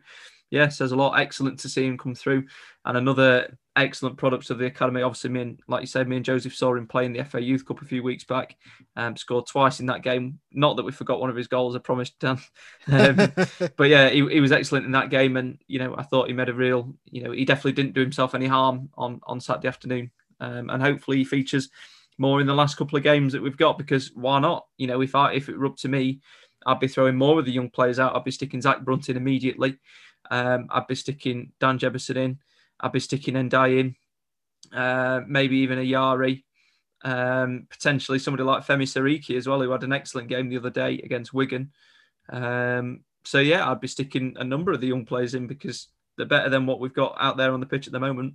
yeah, 0.52 0.68
says 0.70 0.91
a 0.91 0.95
lot. 0.95 1.20
Excellent 1.20 1.58
to 1.62 1.70
see 1.70 1.88
him 1.88 1.98
come 1.98 2.14
through. 2.14 2.45
And 2.86 2.95
another 2.95 3.58
excellent 3.78 4.18
products 4.18 4.50
of 4.50 4.58
the 4.58 4.66
academy. 4.66 5.02
Obviously, 5.02 5.30
me 5.30 5.42
and, 5.42 5.60
like 5.68 5.82
you 5.82 5.88
said, 5.88 6.08
me 6.08 6.18
and 6.18 6.26
Joseph 6.26 6.56
saw 6.56 6.76
him 6.76 6.88
play 6.88 7.06
in 7.06 7.14
the 7.14 7.24
FA 7.24 7.42
Youth 7.42 7.66
Cup 7.66 7.82
a 7.82 7.86
few 7.86 8.04
weeks 8.04 8.24
back. 8.24 8.58
Um, 8.96 9.16
scored 9.16 9.48
twice 9.48 9.80
in 9.80 9.86
that 9.86 10.02
game. 10.02 10.40
Not 10.52 10.76
that 10.76 10.84
we 10.84 10.92
forgot 10.92 11.20
one 11.20 11.30
of 11.30 11.36
his 11.36 11.48
goals, 11.48 11.76
I 11.76 11.80
promised, 11.80 12.20
Dan. 12.20 12.40
Um, 12.90 13.16
but 13.78 13.90
yeah, 13.90 14.10
he, 14.10 14.26
he 14.30 14.40
was 14.40 14.52
excellent 14.52 14.86
in 14.86 14.92
that 14.94 15.10
game. 15.10 15.38
And, 15.38 15.58
you 15.68 15.80
know, 15.80 15.96
I 15.98 16.04
thought 16.04 16.28
he 16.28 16.34
made 16.34 16.50
a 16.50 16.54
real, 16.54 16.94
you 17.12 17.22
know, 17.22 17.32
he 17.32 17.46
definitely 17.46 17.74
didn't 17.74 17.94
do 17.94 18.02
himself 18.02 18.34
any 18.34 18.48
harm 18.48 18.90
on, 18.98 19.20
on 19.24 19.40
Saturday 19.40 19.68
afternoon. 19.68 20.12
Um, 20.40 20.70
and 20.70 20.82
hopefully 20.82 21.18
he 21.18 21.26
features 21.26 21.70
more 22.18 22.42
in 22.42 22.48
the 22.48 22.56
last 22.56 22.78
couple 22.78 22.98
of 22.98 23.04
games 23.04 23.34
that 23.34 23.42
we've 23.42 23.58
got 23.58 23.78
because 23.78 24.12
why 24.14 24.40
not? 24.40 24.66
You 24.78 24.88
know, 24.88 25.02
if 25.02 25.16
I 25.16 25.34
if 25.34 25.50
it 25.50 25.58
were 25.58 25.68
up 25.68 25.78
to 25.78 25.88
me, 25.88 26.20
I'd 26.66 26.80
be 26.80 26.88
throwing 26.88 27.16
more 27.16 27.40
of 27.40 27.46
the 27.46 27.52
young 27.52 27.70
players 27.70 28.00
out. 28.00 28.16
I'd 28.16 28.24
be 28.24 28.32
sticking 28.32 28.62
Zak 28.62 28.82
Brunt 28.82 29.10
in 29.10 29.18
immediately. 29.18 29.78
Um, 30.32 30.68
I'd 30.70 30.88
be 30.88 30.96
sticking 30.96 31.52
Dan 31.60 31.80
Jebbison 31.80 32.18
in. 32.18 32.40
I'd 32.80 32.92
be 32.92 33.00
sticking 33.00 33.36
Ndiaye 33.36 33.80
in. 33.80 33.96
Uh, 34.78 35.22
maybe 35.28 35.58
even 35.58 35.80
a 35.80 35.82
Yari. 35.82 36.44
Um, 37.04 37.68
potentially 37.70 38.20
somebody 38.20 38.44
like 38.44 38.66
Femi 38.66 38.84
Seriki 38.84 39.38
as 39.38 39.48
well, 39.48 39.62
who 39.62 39.72
had 39.72 39.84
an 39.84 39.94
excellent 39.94 40.30
game 40.30 40.50
the 40.50 40.58
other 40.58 40.70
day 40.70 41.00
against 41.04 41.34
Wigan. 41.34 41.72
Um, 42.30 43.02
so 43.24 43.40
yeah, 43.40 43.70
I'd 43.70 43.82
be 43.82 43.88
sticking 43.88 44.36
a 44.38 44.44
number 44.44 44.72
of 44.72 44.82
the 44.82 44.88
young 44.88 45.06
players 45.06 45.34
in 45.34 45.48
because 45.48 45.88
they're 46.18 46.26
better 46.26 46.50
than 46.50 46.66
what 46.66 46.80
we've 46.80 46.94
got 46.94 47.16
out 47.20 47.38
there 47.38 47.54
on 47.54 47.60
the 47.60 47.66
pitch 47.66 47.88
at 47.88 47.94
the 47.94 48.00
moment. 48.00 48.34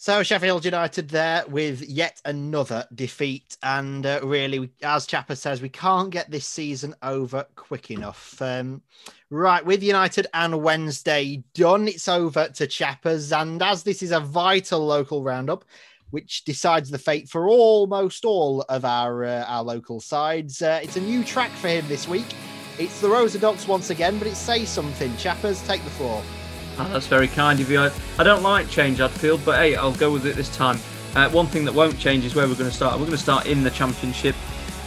So 0.00 0.22
Sheffield 0.22 0.64
United 0.64 1.08
there 1.08 1.42
with 1.48 1.82
yet 1.82 2.22
another 2.24 2.86
defeat, 2.94 3.56
and 3.64 4.06
uh, 4.06 4.20
really, 4.22 4.70
as 4.80 5.08
Chapper 5.08 5.34
says, 5.34 5.60
we 5.60 5.70
can't 5.70 6.10
get 6.10 6.30
this 6.30 6.46
season 6.46 6.94
over 7.02 7.44
quick 7.56 7.90
enough. 7.90 8.40
Um, 8.40 8.80
right, 9.28 9.66
with 9.66 9.82
United 9.82 10.28
and 10.34 10.62
Wednesday 10.62 11.42
done, 11.52 11.88
it's 11.88 12.06
over 12.06 12.46
to 12.46 12.68
Chappers, 12.68 13.32
and 13.32 13.60
as 13.60 13.82
this 13.82 14.00
is 14.00 14.12
a 14.12 14.20
vital 14.20 14.86
local 14.86 15.24
roundup, 15.24 15.64
which 16.10 16.44
decides 16.44 16.90
the 16.90 16.98
fate 16.98 17.28
for 17.28 17.48
almost 17.48 18.24
all 18.24 18.62
of 18.68 18.84
our 18.84 19.24
uh, 19.24 19.44
our 19.48 19.64
local 19.64 19.98
sides, 19.98 20.62
uh, 20.62 20.78
it's 20.80 20.96
a 20.96 21.00
new 21.00 21.24
track 21.24 21.50
for 21.50 21.66
him 21.66 21.88
this 21.88 22.06
week. 22.06 22.36
It's 22.78 23.00
the 23.00 23.08
Rosa 23.08 23.40
Docs 23.40 23.66
once 23.66 23.90
again, 23.90 24.16
but 24.20 24.28
it 24.28 24.36
says 24.36 24.68
something. 24.68 25.16
Chappers, 25.16 25.60
take 25.66 25.82
the 25.82 25.90
floor. 25.90 26.22
Oh, 26.80 26.88
that's 26.92 27.08
very 27.08 27.26
kind 27.26 27.58
of 27.58 27.70
you. 27.70 27.90
I, 28.18 28.22
don't 28.22 28.42
like 28.42 28.70
change, 28.70 28.98
Adfield, 28.98 29.44
but 29.44 29.58
hey, 29.58 29.74
I'll 29.74 29.92
go 29.92 30.12
with 30.12 30.26
it 30.26 30.36
this 30.36 30.54
time. 30.54 30.78
Uh, 31.16 31.28
one 31.30 31.46
thing 31.46 31.64
that 31.64 31.74
won't 31.74 31.98
change 31.98 32.24
is 32.24 32.36
where 32.36 32.46
we're 32.46 32.54
going 32.54 32.70
to 32.70 32.76
start. 32.76 32.94
We're 32.94 33.06
going 33.06 33.16
to 33.16 33.18
start 33.18 33.46
in 33.46 33.64
the 33.64 33.70
Championship. 33.70 34.36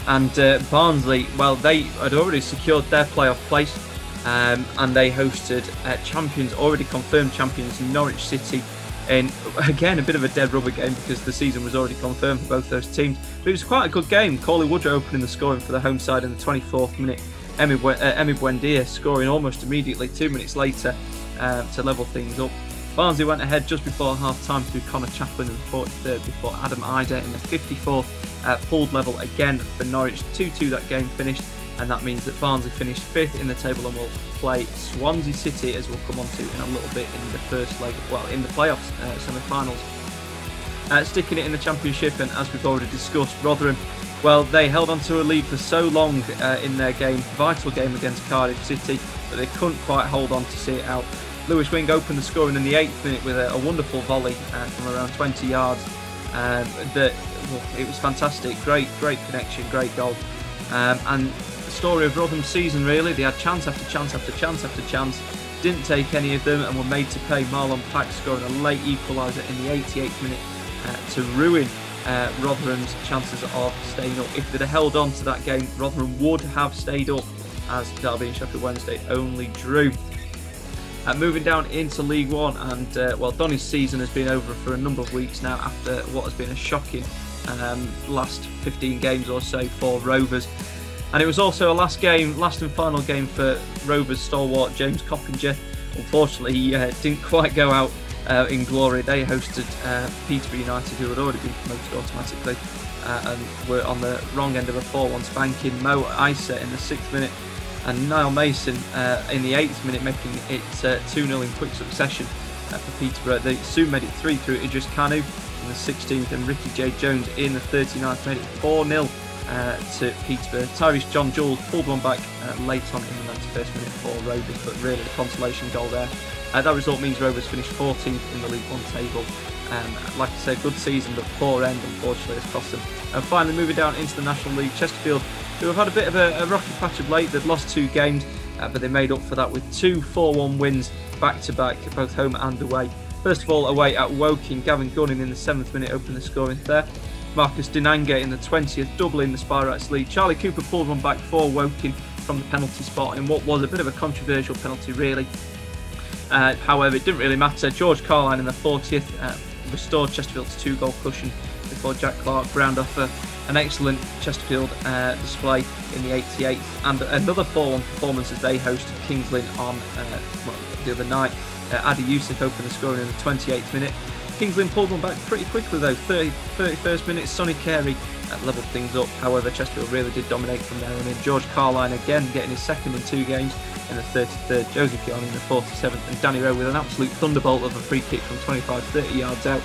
And 0.07 0.37
uh, 0.39 0.59
Barnsley, 0.71 1.27
well, 1.37 1.55
they 1.55 1.81
had 1.81 2.13
already 2.13 2.39
secured 2.39 2.85
their 2.85 3.05
playoff 3.05 3.35
place 3.47 3.77
um, 4.25 4.65
and 4.77 4.95
they 4.95 5.11
hosted 5.11 5.69
uh, 5.85 5.97
champions, 6.03 6.53
already 6.53 6.85
confirmed 6.85 7.33
champions, 7.33 7.79
Norwich 7.81 8.23
City. 8.23 8.63
In 9.09 9.29
again, 9.67 9.99
a 9.99 10.01
bit 10.01 10.15
of 10.15 10.23
a 10.23 10.29
dead 10.29 10.53
rubber 10.53 10.71
game 10.71 10.93
because 10.93 11.23
the 11.25 11.33
season 11.33 11.63
was 11.63 11.75
already 11.75 11.95
confirmed 11.95 12.39
for 12.41 12.49
both 12.49 12.69
those 12.69 12.87
teams. 12.87 13.17
But 13.39 13.49
it 13.49 13.51
was 13.51 13.63
quite 13.63 13.85
a 13.87 13.89
good 13.89 14.07
game. 14.09 14.37
Cauley 14.37 14.67
Woodrow 14.67 14.93
opening 14.93 15.21
the 15.21 15.27
scoring 15.27 15.59
for 15.59 15.71
the 15.71 15.79
home 15.79 15.99
side 15.99 16.23
in 16.23 16.35
the 16.35 16.41
24th 16.41 16.99
minute. 16.99 17.21
Bu- 17.57 17.89
uh, 17.89 18.23
Buendia 18.25 18.85
scoring 18.85 19.27
almost 19.27 19.63
immediately, 19.63 20.07
two 20.07 20.29
minutes 20.29 20.55
later, 20.55 20.95
uh, 21.41 21.69
to 21.73 21.83
level 21.83 22.05
things 22.05 22.39
up. 22.39 22.51
Barnsley 22.95 23.25
went 23.25 23.41
ahead 23.41 23.67
just 23.67 23.83
before 23.85 24.15
half 24.15 24.45
time 24.45 24.63
through 24.63 24.81
Conor 24.81 25.07
Chaplin 25.07 25.47
in 25.47 25.53
the 25.53 25.59
43rd 25.63 26.25
before 26.25 26.53
Adam 26.61 26.79
Idah 26.79 27.23
in 27.23 27.31
the 27.31 27.37
54th 27.37 28.05
uh, 28.45 28.57
pulled 28.69 28.91
level 28.91 29.17
again 29.19 29.59
for 29.59 29.85
Norwich. 29.85 30.21
2 30.33 30.49
2 30.51 30.69
that 30.71 30.87
game 30.89 31.07
finished, 31.09 31.43
and 31.79 31.89
that 31.89 32.03
means 32.03 32.25
that 32.25 32.39
Barnsley 32.41 32.71
finished 32.71 33.01
fifth 33.01 33.39
in 33.39 33.47
the 33.47 33.55
table 33.55 33.87
and 33.87 33.95
will 33.95 34.09
play 34.35 34.65
Swansea 34.65 35.33
City, 35.33 35.73
as 35.75 35.87
we'll 35.87 35.99
come 36.07 36.19
on 36.19 36.27
to 36.27 36.41
in 36.43 36.61
a 36.61 36.65
little 36.67 36.93
bit 36.93 37.07
in 37.13 37.31
the 37.31 37.39
first 37.39 37.79
leg, 37.81 37.93
well, 38.11 38.25
in 38.27 38.41
the 38.41 38.49
playoffs, 38.49 38.91
uh, 39.01 39.17
semi 39.19 39.39
finals. 39.41 39.79
Uh, 40.89 41.03
sticking 41.05 41.37
it 41.37 41.45
in 41.45 41.53
the 41.53 41.57
Championship, 41.57 42.19
and 42.19 42.29
as 42.31 42.51
we've 42.51 42.65
already 42.65 42.89
discussed, 42.91 43.41
Rotherham, 43.41 43.77
well, 44.23 44.43
they 44.43 44.67
held 44.67 44.89
on 44.89 44.99
to 45.01 45.21
a 45.21 45.23
lead 45.23 45.45
for 45.45 45.57
so 45.57 45.87
long 45.87 46.21
uh, 46.41 46.59
in 46.61 46.75
their 46.77 46.91
game, 46.93 47.17
vital 47.37 47.71
game 47.71 47.95
against 47.95 48.21
Cardiff 48.27 48.61
City, 48.65 48.99
but 49.29 49.37
they 49.37 49.47
couldn't 49.57 49.79
quite 49.85 50.05
hold 50.05 50.33
on 50.33 50.43
to 50.43 50.57
see 50.57 50.73
it 50.73 50.85
out. 50.85 51.05
Lewis 51.47 51.71
Wing 51.71 51.89
opened 51.89 52.17
the 52.17 52.23
scoring 52.23 52.55
in 52.55 52.63
the 52.63 52.75
eighth 52.75 53.03
minute 53.03 53.23
with 53.25 53.37
a, 53.37 53.51
a 53.53 53.57
wonderful 53.59 54.01
volley 54.01 54.33
uh, 54.53 54.65
from 54.65 54.93
around 54.93 55.11
20 55.13 55.47
yards. 55.47 55.83
Um, 56.33 56.65
that 56.93 57.13
well, 57.51 57.61
it 57.77 57.85
was 57.85 57.97
fantastic, 57.99 58.55
great, 58.63 58.87
great 58.99 59.19
connection, 59.25 59.65
great 59.69 59.93
goal, 59.97 60.15
um, 60.71 60.97
and 61.07 61.27
the 61.27 61.71
story 61.71 62.05
of 62.05 62.15
Rotherham's 62.15 62.45
season 62.45 62.85
really. 62.85 63.11
They 63.11 63.23
had 63.23 63.37
chance 63.37 63.67
after 63.67 63.83
chance 63.89 64.15
after 64.15 64.31
chance 64.33 64.63
after 64.63 64.81
chance, 64.87 65.21
didn't 65.61 65.83
take 65.83 66.13
any 66.13 66.33
of 66.35 66.43
them, 66.45 66.61
and 66.61 66.77
were 66.77 66.85
made 66.85 67.09
to 67.09 67.19
pay. 67.21 67.43
Marlon 67.45 67.81
Pack 67.91 68.09
scoring 68.11 68.43
a 68.43 68.49
late 68.61 68.79
equaliser 68.81 69.47
in 69.49 69.63
the 69.63 69.83
88th 69.83 70.23
minute 70.23 70.39
uh, 70.85 70.95
to 71.11 71.21
ruin 71.33 71.67
uh, 72.05 72.31
Rotherham's 72.39 72.95
chances 73.05 73.43
of 73.43 73.73
staying 73.83 74.17
up. 74.19 74.25
If 74.37 74.49
they'd 74.51 74.61
have 74.61 74.69
held 74.69 74.95
on 74.95 75.11
to 75.13 75.25
that 75.25 75.43
game, 75.43 75.67
Rotherham 75.77 76.17
would 76.19 76.41
have 76.41 76.73
stayed 76.73 77.09
up, 77.09 77.25
as 77.69 77.91
Derby 77.95 78.27
and 78.27 78.35
Sheffield 78.35 78.63
Wednesday 78.63 79.01
only 79.09 79.47
drew. 79.47 79.91
Uh, 81.05 81.15
moving 81.15 81.43
down 81.43 81.65
into 81.67 82.03
League 82.03 82.29
One, 82.29 82.55
and 82.57 82.97
uh, 82.97 83.15
well, 83.17 83.31
Donny's 83.31 83.63
season 83.63 83.99
has 84.01 84.09
been 84.11 84.27
over 84.27 84.53
for 84.53 84.75
a 84.75 84.77
number 84.77 85.01
of 85.01 85.11
weeks 85.13 85.41
now 85.41 85.55
after 85.55 85.97
what 86.11 86.25
has 86.25 86.33
been 86.33 86.49
a 86.49 86.55
shocking 86.55 87.03
um, 87.47 87.89
last 88.07 88.45
15 88.63 88.99
games 88.99 89.29
or 89.29 89.41
so 89.41 89.67
for 89.67 89.99
Rovers. 89.99 90.47
And 91.13 91.21
it 91.21 91.25
was 91.25 91.39
also 91.39 91.71
a 91.71 91.73
last 91.73 91.99
game, 91.99 92.37
last 92.37 92.61
and 92.61 92.71
final 92.71 93.01
game 93.01 93.27
for 93.27 93.59
Rovers 93.85 94.21
stalwart 94.21 94.75
James 94.75 95.01
Coppinger. 95.01 95.55
Unfortunately, 95.95 96.53
he 96.53 96.75
uh, 96.75 96.91
didn't 97.01 97.21
quite 97.23 97.53
go 97.55 97.71
out 97.71 97.91
uh, 98.27 98.47
in 98.49 98.63
glory. 98.63 99.01
They 99.01 99.25
hosted 99.25 99.65
uh, 99.85 100.09
Peterborough 100.27 100.59
United, 100.59 100.93
who 100.93 101.09
had 101.09 101.17
already 101.17 101.39
been 101.39 101.53
promoted 101.65 101.97
automatically, 101.97 102.55
uh, 103.05 103.35
and 103.35 103.69
were 103.69 103.83
on 103.83 103.99
the 103.99 104.23
wrong 104.35 104.55
end 104.55 104.69
of 104.69 104.75
a 104.75 104.81
4 104.81 105.09
1 105.09 105.23
spanking. 105.23 105.83
Mo 105.83 106.03
Eisa 106.03 106.61
in 106.61 106.69
the 106.69 106.77
sixth 106.77 107.11
minute 107.11 107.31
and 107.85 108.09
Niall 108.09 108.31
Mason 108.31 108.75
uh, 108.93 109.23
in 109.31 109.41
the 109.43 109.53
eighth 109.53 109.83
minute 109.85 110.03
making 110.03 110.31
it 110.49 110.61
2 110.81 111.25
0 111.25 111.41
in 111.41 111.49
quick 111.53 111.73
succession 111.73 112.25
uh, 112.25 112.77
for 112.77 112.99
Peterborough. 112.99 113.39
They 113.39 113.55
soon 113.55 113.91
made 113.91 114.03
it 114.03 114.09
3 114.09 114.35
through 114.35 114.55
Idris 114.55 114.85
Kanu 114.87 115.17
in 115.17 115.67
the 115.67 115.73
16th 115.73 116.31
and 116.31 116.47
Ricky-Jade 116.47 116.97
Jones 116.97 117.27
in 117.37 117.53
the 117.53 117.59
39th 117.59 118.25
made 118.25 118.37
it 118.37 118.43
4 118.43 118.85
0 118.85 119.07
uh, 119.47 119.77
to 119.99 120.13
Peterborough. 120.25 120.67
Tyreece 120.75 121.09
John-Jules 121.11 121.59
pulled 121.69 121.87
one 121.87 121.99
back 121.99 122.19
uh, 122.43 122.61
late 122.63 122.83
on 122.93 123.01
in 123.01 123.07
the 123.07 123.33
91st 123.33 123.75
minute 123.75 123.93
for 124.01 124.29
Rovers, 124.29 124.65
but 124.65 124.81
really 124.81 125.01
the 125.01 125.09
consolation 125.11 125.69
goal 125.71 125.87
there. 125.87 126.09
Uh, 126.53 126.61
that 126.61 126.75
result 126.75 127.01
means 127.01 127.19
Rovers 127.19 127.47
finished 127.47 127.71
14th 127.71 128.35
in 128.35 128.41
the 128.41 128.47
League 128.49 128.61
One 128.69 128.83
table. 128.91 129.23
Um, 129.71 130.19
like 130.19 130.29
I 130.29 130.35
said, 130.35 130.61
good 130.61 130.73
season, 130.73 131.13
but 131.15 131.23
poor 131.39 131.63
end, 131.63 131.79
unfortunately, 131.85 132.35
has 132.35 132.51
cost 132.51 132.71
them. 132.71 132.81
And 133.13 133.23
finally, 133.23 133.55
moving 133.55 133.75
down 133.75 133.95
into 133.95 134.15
the 134.17 134.21
National 134.21 134.55
League, 134.55 134.73
Chesterfield 134.75 135.21
who 135.61 135.67
have 135.67 135.75
had 135.75 135.87
a 135.87 135.91
bit 135.91 136.07
of 136.07 136.15
a, 136.15 136.43
a 136.43 136.45
rocky 136.47 136.71
patch 136.79 136.99
of 136.99 137.07
late. 137.11 137.31
They've 137.31 137.45
lost 137.45 137.69
two 137.69 137.87
games, 137.89 138.25
uh, 138.59 138.67
but 138.67 138.81
they 138.81 138.87
made 138.87 139.11
up 139.11 139.21
for 139.21 139.35
that 139.35 139.49
with 139.49 139.63
two 139.71 140.01
4 140.01 140.33
1 140.33 140.57
wins 140.57 140.91
back 141.19 141.39
to 141.43 141.53
back, 141.53 141.77
both 141.95 142.15
home 142.15 142.35
and 142.35 142.59
away. 142.63 142.89
First 143.21 143.43
of 143.43 143.51
all, 143.51 143.67
away 143.67 143.95
at 143.95 144.09
Woking, 144.09 144.61
Gavin 144.61 144.89
Gunning 144.89 145.19
in 145.19 145.29
the 145.29 145.35
seventh 145.35 145.71
minute 145.71 145.91
opened 145.91 146.17
the 146.17 146.21
scoring 146.21 146.59
there. 146.63 146.87
Marcus 147.35 147.69
Dinanga 147.69 148.19
in 148.19 148.31
the 148.31 148.37
20th, 148.37 148.97
doubling 148.97 149.31
the 149.31 149.37
Spireites 149.37 149.91
lead. 149.91 150.09
Charlie 150.09 150.33
Cooper 150.33 150.63
pulled 150.63 150.87
one 150.87 150.99
back 150.99 151.19
for 151.19 151.47
Woking 151.47 151.93
from 152.25 152.39
the 152.39 152.45
penalty 152.45 152.83
spot 152.83 153.19
in 153.19 153.27
what 153.27 153.45
was 153.45 153.61
a 153.61 153.67
bit 153.67 153.79
of 153.79 153.85
a 153.85 153.91
controversial 153.91 154.55
penalty, 154.55 154.93
really. 154.93 155.27
Uh, 156.31 156.55
however, 156.55 156.95
it 156.95 157.05
didn't 157.05 157.19
really 157.19 157.35
matter. 157.35 157.69
George 157.69 158.03
Carline 158.03 158.39
in 158.39 158.45
the 158.45 158.51
40th 158.51 159.05
uh, 159.21 159.37
restored 159.71 160.11
Chesterfield's 160.11 160.59
two 160.59 160.75
goal 160.77 160.95
cushion 161.03 161.31
before 161.81 161.95
Jack 161.95 162.13
Clark 162.19 162.51
ground 162.53 162.77
off 162.77 162.95
an 163.49 163.57
excellent 163.57 163.99
Chesterfield 164.21 164.69
uh, 164.85 165.15
display 165.15 165.63
in 165.95 166.03
the 166.03 166.09
88th, 166.09 166.61
and 166.85 167.01
another 167.01 167.43
4 167.43 167.71
1 167.71 167.81
performance 167.81 168.31
as 168.31 168.39
they 168.39 168.59
hosted 168.59 168.95
Kings 169.07 169.31
Lynn 169.31 169.45
on 169.57 169.75
uh, 169.97 170.19
well, 170.45 170.55
the 170.85 170.91
other 170.91 171.05
night. 171.05 171.31
Uh, 171.71 171.81
Adi 171.83 172.03
Yussuf 172.03 172.39
opened 172.39 172.65
the 172.65 172.73
scoring 172.73 173.01
in 173.01 173.07
the 173.07 173.13
28th 173.13 173.73
minute. 173.73 173.91
Kings 174.37 174.57
Lynn 174.57 174.69
pulled 174.69 174.91
one 174.91 175.01
back 175.01 175.17
pretty 175.21 175.45
quickly 175.45 175.79
though, 175.79 175.95
30, 175.95 176.29
31st 176.57 177.07
minute. 177.07 177.27
Sonny 177.27 177.55
Carey 177.55 177.95
uh, 178.29 178.37
levelled 178.45 178.65
things 178.65 178.95
up. 178.95 179.07
However, 179.19 179.49
Chesterfield 179.49 179.91
really 179.91 180.11
did 180.11 180.29
dominate 180.29 180.59
from 180.59 180.79
there. 180.81 180.91
And 180.91 181.01
then 181.01 181.23
George 181.23 181.47
Carline 181.53 181.93
again 181.93 182.27
getting 182.33 182.51
his 182.51 182.61
second 182.61 182.93
in 182.93 183.01
two 183.03 183.25
games 183.25 183.55
in 183.89 183.95
the 183.95 184.03
33rd, 184.03 184.71
Josie 184.71 184.97
Piani 184.97 185.23
in 185.23 185.33
the 185.33 185.39
47th, 185.39 186.07
and 186.07 186.21
Danny 186.21 186.41
Rowe 186.41 186.53
with 186.53 186.67
an 186.67 186.75
absolute 186.75 187.09
thunderbolt 187.09 187.63
of 187.63 187.75
a 187.75 187.79
free 187.79 188.01
kick 188.01 188.21
from 188.21 188.37
25 188.37 188.83
30 188.83 189.17
yards 189.17 189.45
out, 189.47 189.61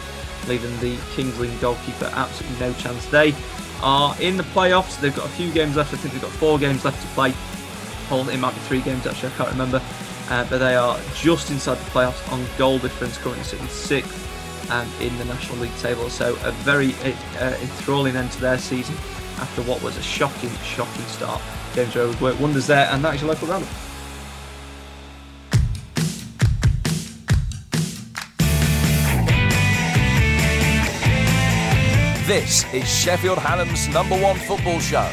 leaving 0.49 0.76
the 0.80 0.97
Kings 1.14 1.38
Lynn 1.38 1.57
goalkeeper 1.61 2.11
absolutely 2.14 2.59
no 2.59 2.72
chance. 2.74 3.05
They 3.07 3.34
are 3.82 4.14
in 4.20 4.36
the 4.36 4.42
playoffs. 4.44 5.01
They've 5.01 5.14
got 5.14 5.26
a 5.26 5.30
few 5.30 5.53
games 5.53 5.76
left. 5.76 5.92
I 5.92 5.97
think 5.97 6.12
they've 6.12 6.22
got 6.22 6.32
four 6.32 6.59
games 6.59 6.84
left 6.84 7.01
to 7.03 7.09
play. 7.14 7.32
Hold 8.09 8.28
it 8.28 8.38
might 8.38 8.55
be 8.55 8.61
three 8.61 8.80
games 8.80 9.07
actually. 9.07 9.32
I 9.32 9.36
can't 9.36 9.51
remember. 9.51 9.82
Uh, 10.28 10.44
but 10.51 10.59
they 10.59 10.74
are 10.74 10.99
just 11.14 11.51
inside 11.51 11.76
the 11.76 11.90
playoffs 11.90 12.32
on 12.32 12.44
goal 12.59 12.78
difference, 12.78 13.16
currently 13.18 13.44
sitting 13.44 13.66
sixth 13.68 14.70
um, 14.70 14.88
in 15.01 15.16
the 15.18 15.24
National 15.24 15.59
League 15.59 15.76
table. 15.76 16.11
So 16.11 16.36
a 16.42 16.51
very 16.53 16.94
uh, 17.38 17.57
enthralling 17.61 18.16
end 18.16 18.32
to 18.32 18.40
their 18.40 18.59
season 18.59 18.97
after 19.38 19.62
what 19.62 19.82
was 19.82 19.97
a 19.97 20.03
shocking, 20.03 20.51
shocking 20.64 21.05
start. 21.05 21.40
James 21.74 21.94
Rowe 21.94 22.12
worked 22.20 22.40
wonders 22.40 22.66
there, 22.66 22.88
and 22.90 23.05
that 23.05 23.14
is 23.14 23.20
your 23.20 23.30
local 23.30 23.49
roundup. 23.49 23.68
This 32.26 32.64
is 32.74 32.92
Sheffield 32.92 33.38
Hallam's 33.38 33.86
number 33.86 34.20
one 34.20 34.34
football 34.34 34.80
show. 34.80 35.08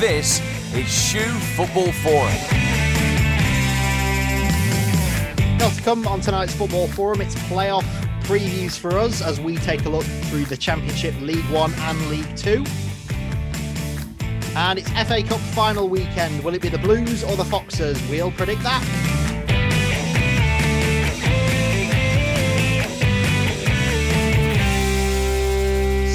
This 0.00 0.40
is 0.74 0.88
SHU 0.88 1.20
Football 1.54 1.92
Forum. 1.92 2.32
Now 5.58 5.68
to 5.68 5.82
come 5.82 6.06
on 6.06 6.22
tonight's 6.22 6.54
Football 6.54 6.88
Forum, 6.88 7.20
it's 7.20 7.34
playoff 7.34 7.84
previews 8.22 8.78
for 8.78 8.98
us 8.98 9.20
as 9.20 9.42
we 9.42 9.58
take 9.58 9.84
a 9.84 9.90
look 9.90 10.04
through 10.04 10.46
the 10.46 10.56
Championship, 10.56 11.14
League 11.20 11.44
One 11.50 11.74
and 11.74 12.08
League 12.08 12.34
Two. 12.34 12.64
And 14.56 14.78
it's 14.78 14.88
FA 15.06 15.22
Cup 15.22 15.40
final 15.52 15.86
weekend. 15.86 16.42
Will 16.42 16.54
it 16.54 16.62
be 16.62 16.70
the 16.70 16.78
Blues 16.78 17.22
or 17.24 17.36
the 17.36 17.44
Foxes? 17.44 18.00
We'll 18.08 18.30
predict 18.30 18.62
that. 18.62 19.23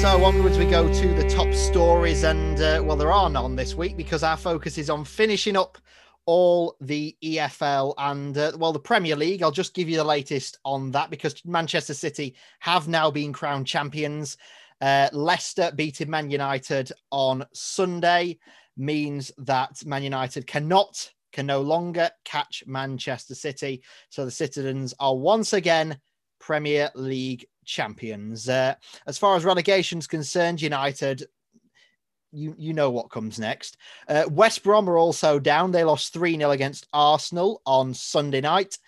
So 0.00 0.24
onwards 0.24 0.56
we 0.56 0.64
go 0.64 0.90
to 0.90 1.08
the 1.14 1.28
top 1.28 1.52
stories, 1.52 2.24
and 2.24 2.58
uh, 2.58 2.80
well, 2.82 2.96
there 2.96 3.12
are 3.12 3.28
none 3.28 3.54
this 3.54 3.74
week 3.74 3.98
because 3.98 4.22
our 4.22 4.38
focus 4.38 4.78
is 4.78 4.88
on 4.88 5.04
finishing 5.04 5.58
up 5.58 5.76
all 6.24 6.74
the 6.80 7.14
EFL 7.22 7.92
and 7.98 8.38
uh, 8.38 8.52
well, 8.56 8.72
the 8.72 8.78
Premier 8.78 9.14
League. 9.14 9.42
I'll 9.42 9.50
just 9.50 9.74
give 9.74 9.90
you 9.90 9.98
the 9.98 10.04
latest 10.04 10.58
on 10.64 10.90
that 10.92 11.10
because 11.10 11.44
Manchester 11.44 11.92
City 11.92 12.34
have 12.60 12.88
now 12.88 13.10
been 13.10 13.30
crowned 13.34 13.66
champions. 13.66 14.38
Uh, 14.80 15.10
Leicester 15.12 15.70
beating 15.76 16.08
Man 16.08 16.30
United 16.30 16.90
on 17.12 17.44
Sunday 17.52 18.38
means 18.78 19.30
that 19.36 19.84
Man 19.84 20.02
United 20.02 20.46
cannot, 20.46 21.10
can 21.30 21.44
no 21.44 21.60
longer 21.60 22.08
catch 22.24 22.64
Manchester 22.66 23.34
City. 23.34 23.82
So 24.08 24.24
the 24.24 24.30
Citizens 24.30 24.94
are 24.98 25.14
once 25.14 25.52
again 25.52 26.00
Premier 26.38 26.90
League 26.94 27.44
champions. 27.70 28.48
Uh, 28.48 28.74
as 29.06 29.18
far 29.18 29.36
as 29.36 29.44
relegation's 29.44 30.06
concerned, 30.06 30.60
United, 30.60 31.24
you 32.32 32.54
you 32.58 32.72
know 32.72 32.90
what 32.90 33.10
comes 33.10 33.38
next. 33.38 33.76
Uh, 34.08 34.24
West 34.30 34.62
Brom 34.62 34.88
are 34.88 34.98
also 34.98 35.38
down. 35.38 35.70
They 35.70 35.84
lost 35.84 36.12
3 36.12 36.36
0 36.36 36.50
against 36.50 36.88
Arsenal 36.92 37.62
on 37.66 37.94
Sunday 37.94 38.40
night. 38.40 38.78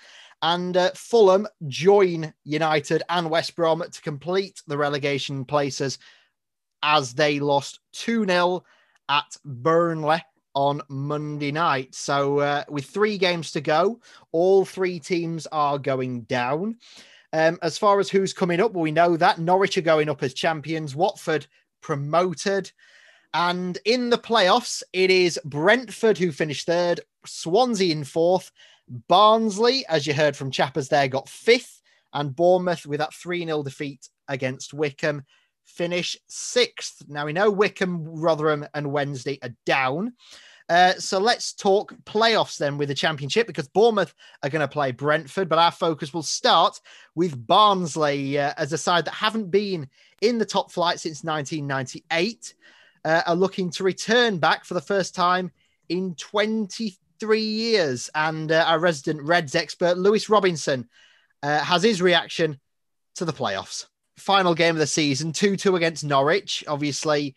And 0.42 0.76
uh, 0.76 0.90
Fulham 0.96 1.46
join 1.68 2.34
United 2.44 3.04
and 3.08 3.30
West 3.30 3.54
Brom 3.54 3.82
to 3.88 4.02
complete 4.02 4.60
the 4.66 4.76
relegation 4.76 5.44
places 5.44 5.98
as 6.82 7.14
they 7.14 7.38
lost 7.38 7.78
2 7.92 8.26
0 8.26 8.64
at 9.08 9.36
Burnley 9.44 10.22
on 10.54 10.82
Monday 10.88 11.52
night. 11.52 11.94
So, 11.94 12.40
uh, 12.40 12.64
with 12.68 12.84
three 12.86 13.18
games 13.18 13.52
to 13.52 13.60
go, 13.60 14.00
all 14.32 14.64
three 14.64 14.98
teams 14.98 15.46
are 15.46 15.78
going 15.78 16.22
down. 16.22 16.76
Um, 17.32 17.58
as 17.62 17.78
far 17.78 17.98
as 17.98 18.10
who's 18.10 18.32
coming 18.32 18.60
up, 18.60 18.72
well, 18.72 18.82
we 18.82 18.90
know 18.90 19.16
that 19.16 19.38
Norwich 19.38 19.78
are 19.78 19.82
going 19.82 20.08
up 20.08 20.22
as 20.22 20.34
champions, 20.34 20.94
Watford 20.94 21.46
promoted. 21.80 22.70
And 23.34 23.78
in 23.84 24.10
the 24.10 24.18
playoffs, 24.18 24.82
it 24.92 25.10
is 25.10 25.40
Brentford 25.44 26.18
who 26.18 26.32
finished 26.32 26.66
third, 26.66 27.00
Swansea 27.24 27.92
in 27.92 28.04
fourth, 28.04 28.52
Barnsley, 29.08 29.86
as 29.88 30.06
you 30.06 30.12
heard 30.12 30.36
from 30.36 30.50
Chappers 30.50 30.88
there, 30.88 31.08
got 31.08 31.28
fifth, 31.28 31.80
and 32.12 32.36
Bournemouth 32.36 32.84
with 32.84 32.98
that 32.98 33.14
3 33.14 33.46
0 33.46 33.62
defeat 33.62 34.08
against 34.28 34.74
Wycombe 34.74 35.24
finish 35.64 36.16
sixth. 36.28 37.02
Now 37.08 37.26
we 37.26 37.32
know 37.32 37.50
Wycombe, 37.50 38.04
Rotherham, 38.04 38.66
and 38.74 38.92
Wednesday 38.92 39.38
are 39.42 39.54
down. 39.64 40.14
Uh, 40.72 40.94
so 40.94 41.18
let's 41.18 41.52
talk 41.52 41.94
playoffs 42.04 42.56
then 42.56 42.78
with 42.78 42.88
the 42.88 42.94
championship 42.94 43.46
because 43.46 43.68
Bournemouth 43.68 44.14
are 44.42 44.48
going 44.48 44.66
to 44.66 44.66
play 44.66 44.90
Brentford, 44.90 45.46
but 45.46 45.58
our 45.58 45.70
focus 45.70 46.14
will 46.14 46.22
start 46.22 46.80
with 47.14 47.46
Barnsley 47.46 48.38
uh, 48.38 48.54
as 48.56 48.72
a 48.72 48.78
side 48.78 49.04
that 49.04 49.12
haven't 49.12 49.50
been 49.50 49.86
in 50.22 50.38
the 50.38 50.46
top 50.46 50.72
flight 50.72 50.98
since 50.98 51.24
1998, 51.24 52.54
uh, 53.04 53.20
are 53.26 53.34
looking 53.34 53.68
to 53.68 53.84
return 53.84 54.38
back 54.38 54.64
for 54.64 54.72
the 54.72 54.80
first 54.80 55.14
time 55.14 55.52
in 55.90 56.14
23 56.14 57.40
years. 57.42 58.08
And 58.14 58.50
uh, 58.50 58.64
our 58.66 58.78
resident 58.78 59.26
Reds 59.26 59.54
expert, 59.54 59.98
Lewis 59.98 60.30
Robinson, 60.30 60.88
uh, 61.42 61.58
has 61.58 61.82
his 61.82 62.00
reaction 62.00 62.58
to 63.16 63.26
the 63.26 63.32
playoffs. 63.34 63.88
Final 64.16 64.54
game 64.54 64.74
of 64.74 64.80
the 64.80 64.86
season, 64.86 65.34
2 65.34 65.58
2 65.58 65.76
against 65.76 66.02
Norwich. 66.02 66.64
Obviously, 66.66 67.36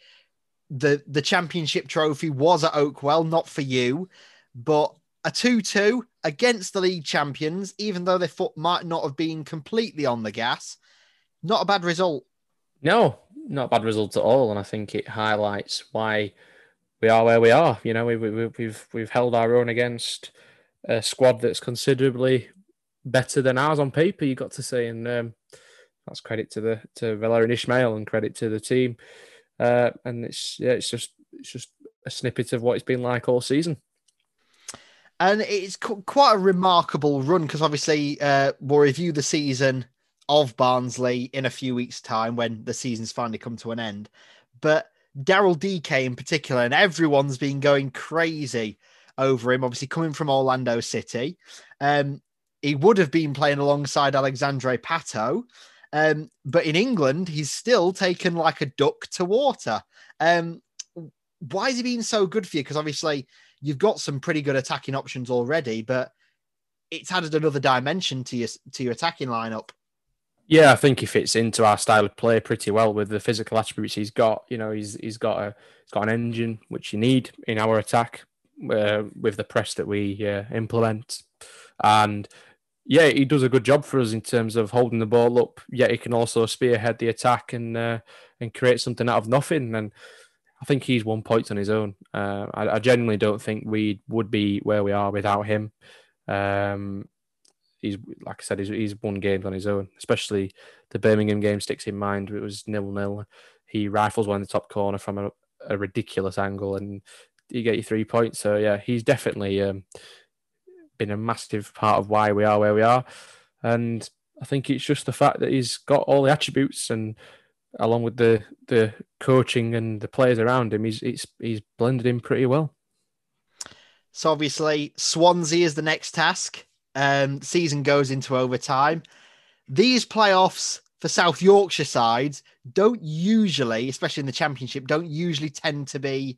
the 0.76 1.02
the 1.08 1.22
championship 1.22 1.88
trophy 1.88 2.30
was 2.30 2.64
at 2.64 2.74
Oakwell, 2.74 3.28
not 3.28 3.48
for 3.48 3.62
you, 3.62 4.10
but 4.54 4.94
a 5.24 5.32
2-2 5.32 6.02
against 6.24 6.74
the 6.74 6.82
league 6.82 7.04
champions, 7.04 7.74
even 7.80 8.06
though 8.06 8.18
their 8.18 8.28
foot 8.28 8.56
might 8.56 8.86
not 8.86 9.04
have 9.04 9.16
been 9.16 9.44
completely 9.44 10.06
on 10.06 10.22
the 10.22 10.32
gas. 10.32 10.78
Not 11.42 11.64
a 11.64 11.66
bad 11.66 11.84
result. 11.84 12.26
No, 12.82 13.18
not 13.48 13.66
a 13.66 13.70
bad 13.70 13.84
result 13.84 14.16
at 14.18 14.24
all, 14.24 14.52
and 14.52 14.60
I 14.60 14.64
think 14.64 14.94
it 14.94 15.08
highlights 15.08 15.86
why 15.92 16.34
we 17.02 17.10
are 17.10 17.24
where 17.24 17.42
we 17.42 17.52
are. 17.52 17.80
You 17.84 17.94
know, 17.94 18.06
we, 18.06 18.18
we, 18.18 18.48
we've 18.48 18.88
we've 18.94 19.10
held 19.10 19.34
our 19.34 19.56
own 19.56 19.70
against 19.70 20.32
a 20.84 21.02
squad 21.02 21.42
that's 21.42 21.60
considerably 21.60 22.50
better 23.04 23.42
than 23.42 23.58
ours 23.58 23.80
on 23.80 23.92
paper. 23.92 24.26
You 24.26 24.36
got 24.36 24.52
to 24.52 24.64
say, 24.64 24.88
and 24.88 25.08
um, 25.08 25.34
that's 26.06 26.22
credit 26.22 26.52
to 26.52 26.62
the 26.62 26.82
to 26.96 27.16
Valerien 27.18 27.52
Ismael 27.52 27.96
and 27.96 28.06
credit 28.06 28.36
to 28.36 28.50
the 28.50 28.60
team. 28.60 28.98
Uh, 29.60 29.92
and 30.04 30.26
it's 30.26 30.58
yeah, 30.60 30.72
it's 30.72 30.90
just 30.90 31.12
it's 31.34 31.52
just 31.52 31.70
a 32.06 32.10
snippet 32.10 32.54
of 32.54 32.62
what 32.62 32.74
it's 32.74 32.84
been 32.84 33.02
like 33.02 33.28
all 33.28 33.42
season. 33.42 33.78
And 35.20 35.42
it's 35.42 35.78
quite 35.78 36.36
a 36.36 36.38
remarkable 36.38 37.22
run 37.22 37.44
because 37.44 37.62
obviously 37.62 38.20
uh, 38.20 38.52
we'll 38.60 38.80
review 38.80 39.14
the 39.14 39.24
season 39.24 39.86
of 40.28 40.58
Barnsley 40.58 41.24
in 41.34 41.46
a 41.46 41.50
few 41.50 41.74
weeks' 41.74 42.02
time 42.02 42.36
when 42.36 42.66
the 42.66 42.74
season's 42.74 43.14
finally 43.14 43.38
come 43.38 43.56
to 43.58 43.72
an 43.72 43.80
end. 43.80 44.10
But 44.60 44.88
Daryl 45.18 45.58
Dike 45.58 46.04
in 46.04 46.16
particular, 46.16 46.64
and 46.64 46.74
everyone's 46.74 47.38
been 47.38 47.62
going 47.62 47.92
crazy 47.92 48.78
over 49.18 49.54
him, 49.54 49.64
obviously 49.64 49.88
coming 49.88 50.12
from 50.12 50.30
Orlando 50.30 50.82
City. 50.82 51.38
Um, 51.80 52.22
he 52.62 52.76
would 52.76 52.98
have 52.98 53.12
been 53.12 53.34
playing 53.34 53.60
alongside 53.60 54.16
Alexandre 54.16 54.78
Pato. 54.78 55.44
Um, 55.94 56.30
but 56.44 56.66
in 56.66 56.76
England, 56.76 57.30
he's 57.30 57.52
still 57.52 57.94
taken 57.94 58.36
like 58.36 58.62
a 58.62 58.68
duck 58.78 59.08
to 59.12 59.26
water. 59.26 59.82
Um, 60.20 60.62
why 61.40 61.70
is 61.70 61.78
he 61.78 61.84
being 61.84 62.02
so 62.02 62.26
good 62.26 62.48
for 62.48 62.58
you? 62.58 62.64
Because 62.64 62.78
obviously 62.78 63.28
you've 63.62 63.78
got 63.78 64.00
some 64.00 64.20
pretty 64.20 64.42
good 64.42 64.56
attacking 64.56 64.96
options 64.96 65.30
already, 65.30 65.82
but 65.82 66.12
it's 66.92 67.12
added 67.12 67.36
another 67.36 67.60
dimension 67.60 68.24
to 68.26 68.38
your 68.38 68.50
to 68.74 68.84
your 68.84 68.94
attacking 68.94 69.28
lineup. 69.28 69.70
Yeah, 70.48 70.72
I 70.72 70.76
think 70.76 71.00
he 71.00 71.08
fits 71.08 71.36
into 71.36 71.66
our 71.66 71.78
style 71.78 72.06
of 72.06 72.16
play 72.16 72.40
pretty 72.40 72.70
well 72.70 72.94
with 72.94 73.10
the 73.10 73.20
physical 73.20 73.58
attributes 73.58 73.96
he's 73.96 74.12
got. 74.12 74.46
You 74.50 74.58
know, 74.58 74.72
he's 74.72 74.96
he's 74.96 75.18
got 75.18 75.42
a 75.42 75.56
he's 75.84 75.92
got 75.92 76.04
an 76.04 76.10
engine 76.10 76.60
which 76.70 76.94
you 76.94 77.00
need 77.00 77.32
in 77.48 77.58
our 77.58 77.80
attack 77.80 78.26
uh, 78.70 79.04
with 79.20 79.38
the 79.38 79.44
press 79.44 79.74
that 79.74 79.88
we 79.88 80.28
uh, 80.28 80.44
implement, 80.54 81.24
and 81.84 82.28
yeah, 82.86 83.08
he 83.08 83.26
does 83.26 83.44
a 83.44 83.50
good 83.50 83.66
job 83.66 83.84
for 83.84 84.00
us 84.00 84.14
in 84.14 84.22
terms 84.22 84.56
of 84.56 84.72
holding 84.72 85.00
the 85.00 85.06
ball 85.08 85.40
up. 85.40 85.60
Yet 85.70 85.92
he 85.92 85.98
can 85.98 86.14
also 86.14 86.46
spearhead 86.46 87.00
the 87.00 87.08
attack 87.08 87.54
and 87.54 87.76
uh, 87.76 88.00
and 88.40 88.54
create 88.54 88.80
something 88.80 89.10
out 89.10 89.18
of 89.18 89.28
nothing. 89.28 89.74
And 89.74 89.92
I 90.62 90.66
think 90.66 90.84
he's 90.84 91.04
one 91.04 91.24
point 91.24 91.50
on 91.50 91.58
his 91.58 91.70
own. 91.70 91.96
Uh, 92.14 92.46
I, 92.54 92.70
I, 92.70 92.80
genuinely 92.80 93.18
don't 93.18 93.42
think 93.42 93.64
we 93.66 94.02
would 94.08 94.30
be 94.30 94.60
where 94.60 94.84
we 94.84 94.92
are 94.92 95.12
without 95.12 95.48
him. 95.48 95.72
Um, 96.28 97.10
he's 97.80 97.98
like 98.24 98.38
I 98.40 98.44
said, 98.44 98.60
he's, 98.60 98.70
he's 98.70 99.02
won 99.02 99.16
games 99.16 99.46
on 99.46 99.54
his 99.54 99.66
own. 99.66 99.90
Especially 99.98 100.54
the 100.92 101.00
Birmingham 101.00 101.40
game 101.40 101.62
sticks 101.62 101.88
in 101.88 101.98
mind. 101.98 102.30
It 102.30 102.40
was 102.40 102.68
nil 102.68 102.92
nil. 102.92 103.26
He 103.66 103.88
rifles 103.88 104.28
one 104.28 104.38
in 104.38 104.42
the 104.42 104.48
top 104.48 104.70
corner 104.70 105.00
from 105.00 105.18
a, 105.18 105.32
a 105.68 105.76
ridiculous 105.76 106.38
angle, 106.38 106.76
and 106.76 107.02
you 107.50 107.64
get 107.64 107.78
you 107.78 107.84
three 107.84 108.06
points. 108.06 108.38
So 108.38 108.58
yeah, 108.58 108.78
he's 108.78 109.02
definitely. 109.02 109.60
Um, 109.64 109.86
been 110.98 111.12
a 111.12 111.18
massive 111.18 111.74
part 111.74 112.00
of 112.00 112.10
why 112.10 112.32
we 112.32 112.44
are 112.44 112.60
where 112.60 112.74
we 112.74 112.82
are. 112.82 113.06
And 113.64 114.08
I 114.42 114.46
think 114.46 114.70
it's 114.70 114.84
just 114.84 115.06
the 115.06 115.14
fact 115.14 115.40
that 115.40 115.52
he's 115.52 115.78
got 115.78 116.04
all 116.04 116.24
the 116.24 116.32
attributes 116.32 116.90
and 116.90 117.16
along 117.80 118.04
with 118.04 118.18
the 118.18 118.44
the 118.68 118.94
coaching 119.20 119.76
and 119.76 120.02
the 120.02 120.08
players 120.08 120.40
around 120.40 120.74
him, 120.74 120.84
he's 120.84 121.00
he's, 121.00 121.28
he's 121.40 121.62
blended 121.78 122.06
in 122.06 122.20
pretty 122.20 122.46
well. 122.46 122.74
So 124.12 124.32
obviously 124.32 124.94
Swansea 124.96 125.66
is 125.66 125.76
the 125.76 125.82
next 125.82 126.12
task. 126.12 126.66
Um, 126.96 127.42
season 127.42 127.84
goes 127.84 128.12
into 128.12 128.38
overtime. 128.38 129.04
These 129.68 130.06
playoffs 130.06 130.80
for 131.02 131.10
South 131.10 131.42
Yorkshire 131.42 131.84
sides 131.84 132.42
don't 132.72 133.02
usually, 133.04 133.90
especially 133.90 134.22
in 134.22 134.28
the 134.28 134.32
Championship, 134.32 134.88
don't 134.88 135.08
usually 135.08 135.50
tend 135.50 135.90
to 135.90 136.00
be 136.00 136.38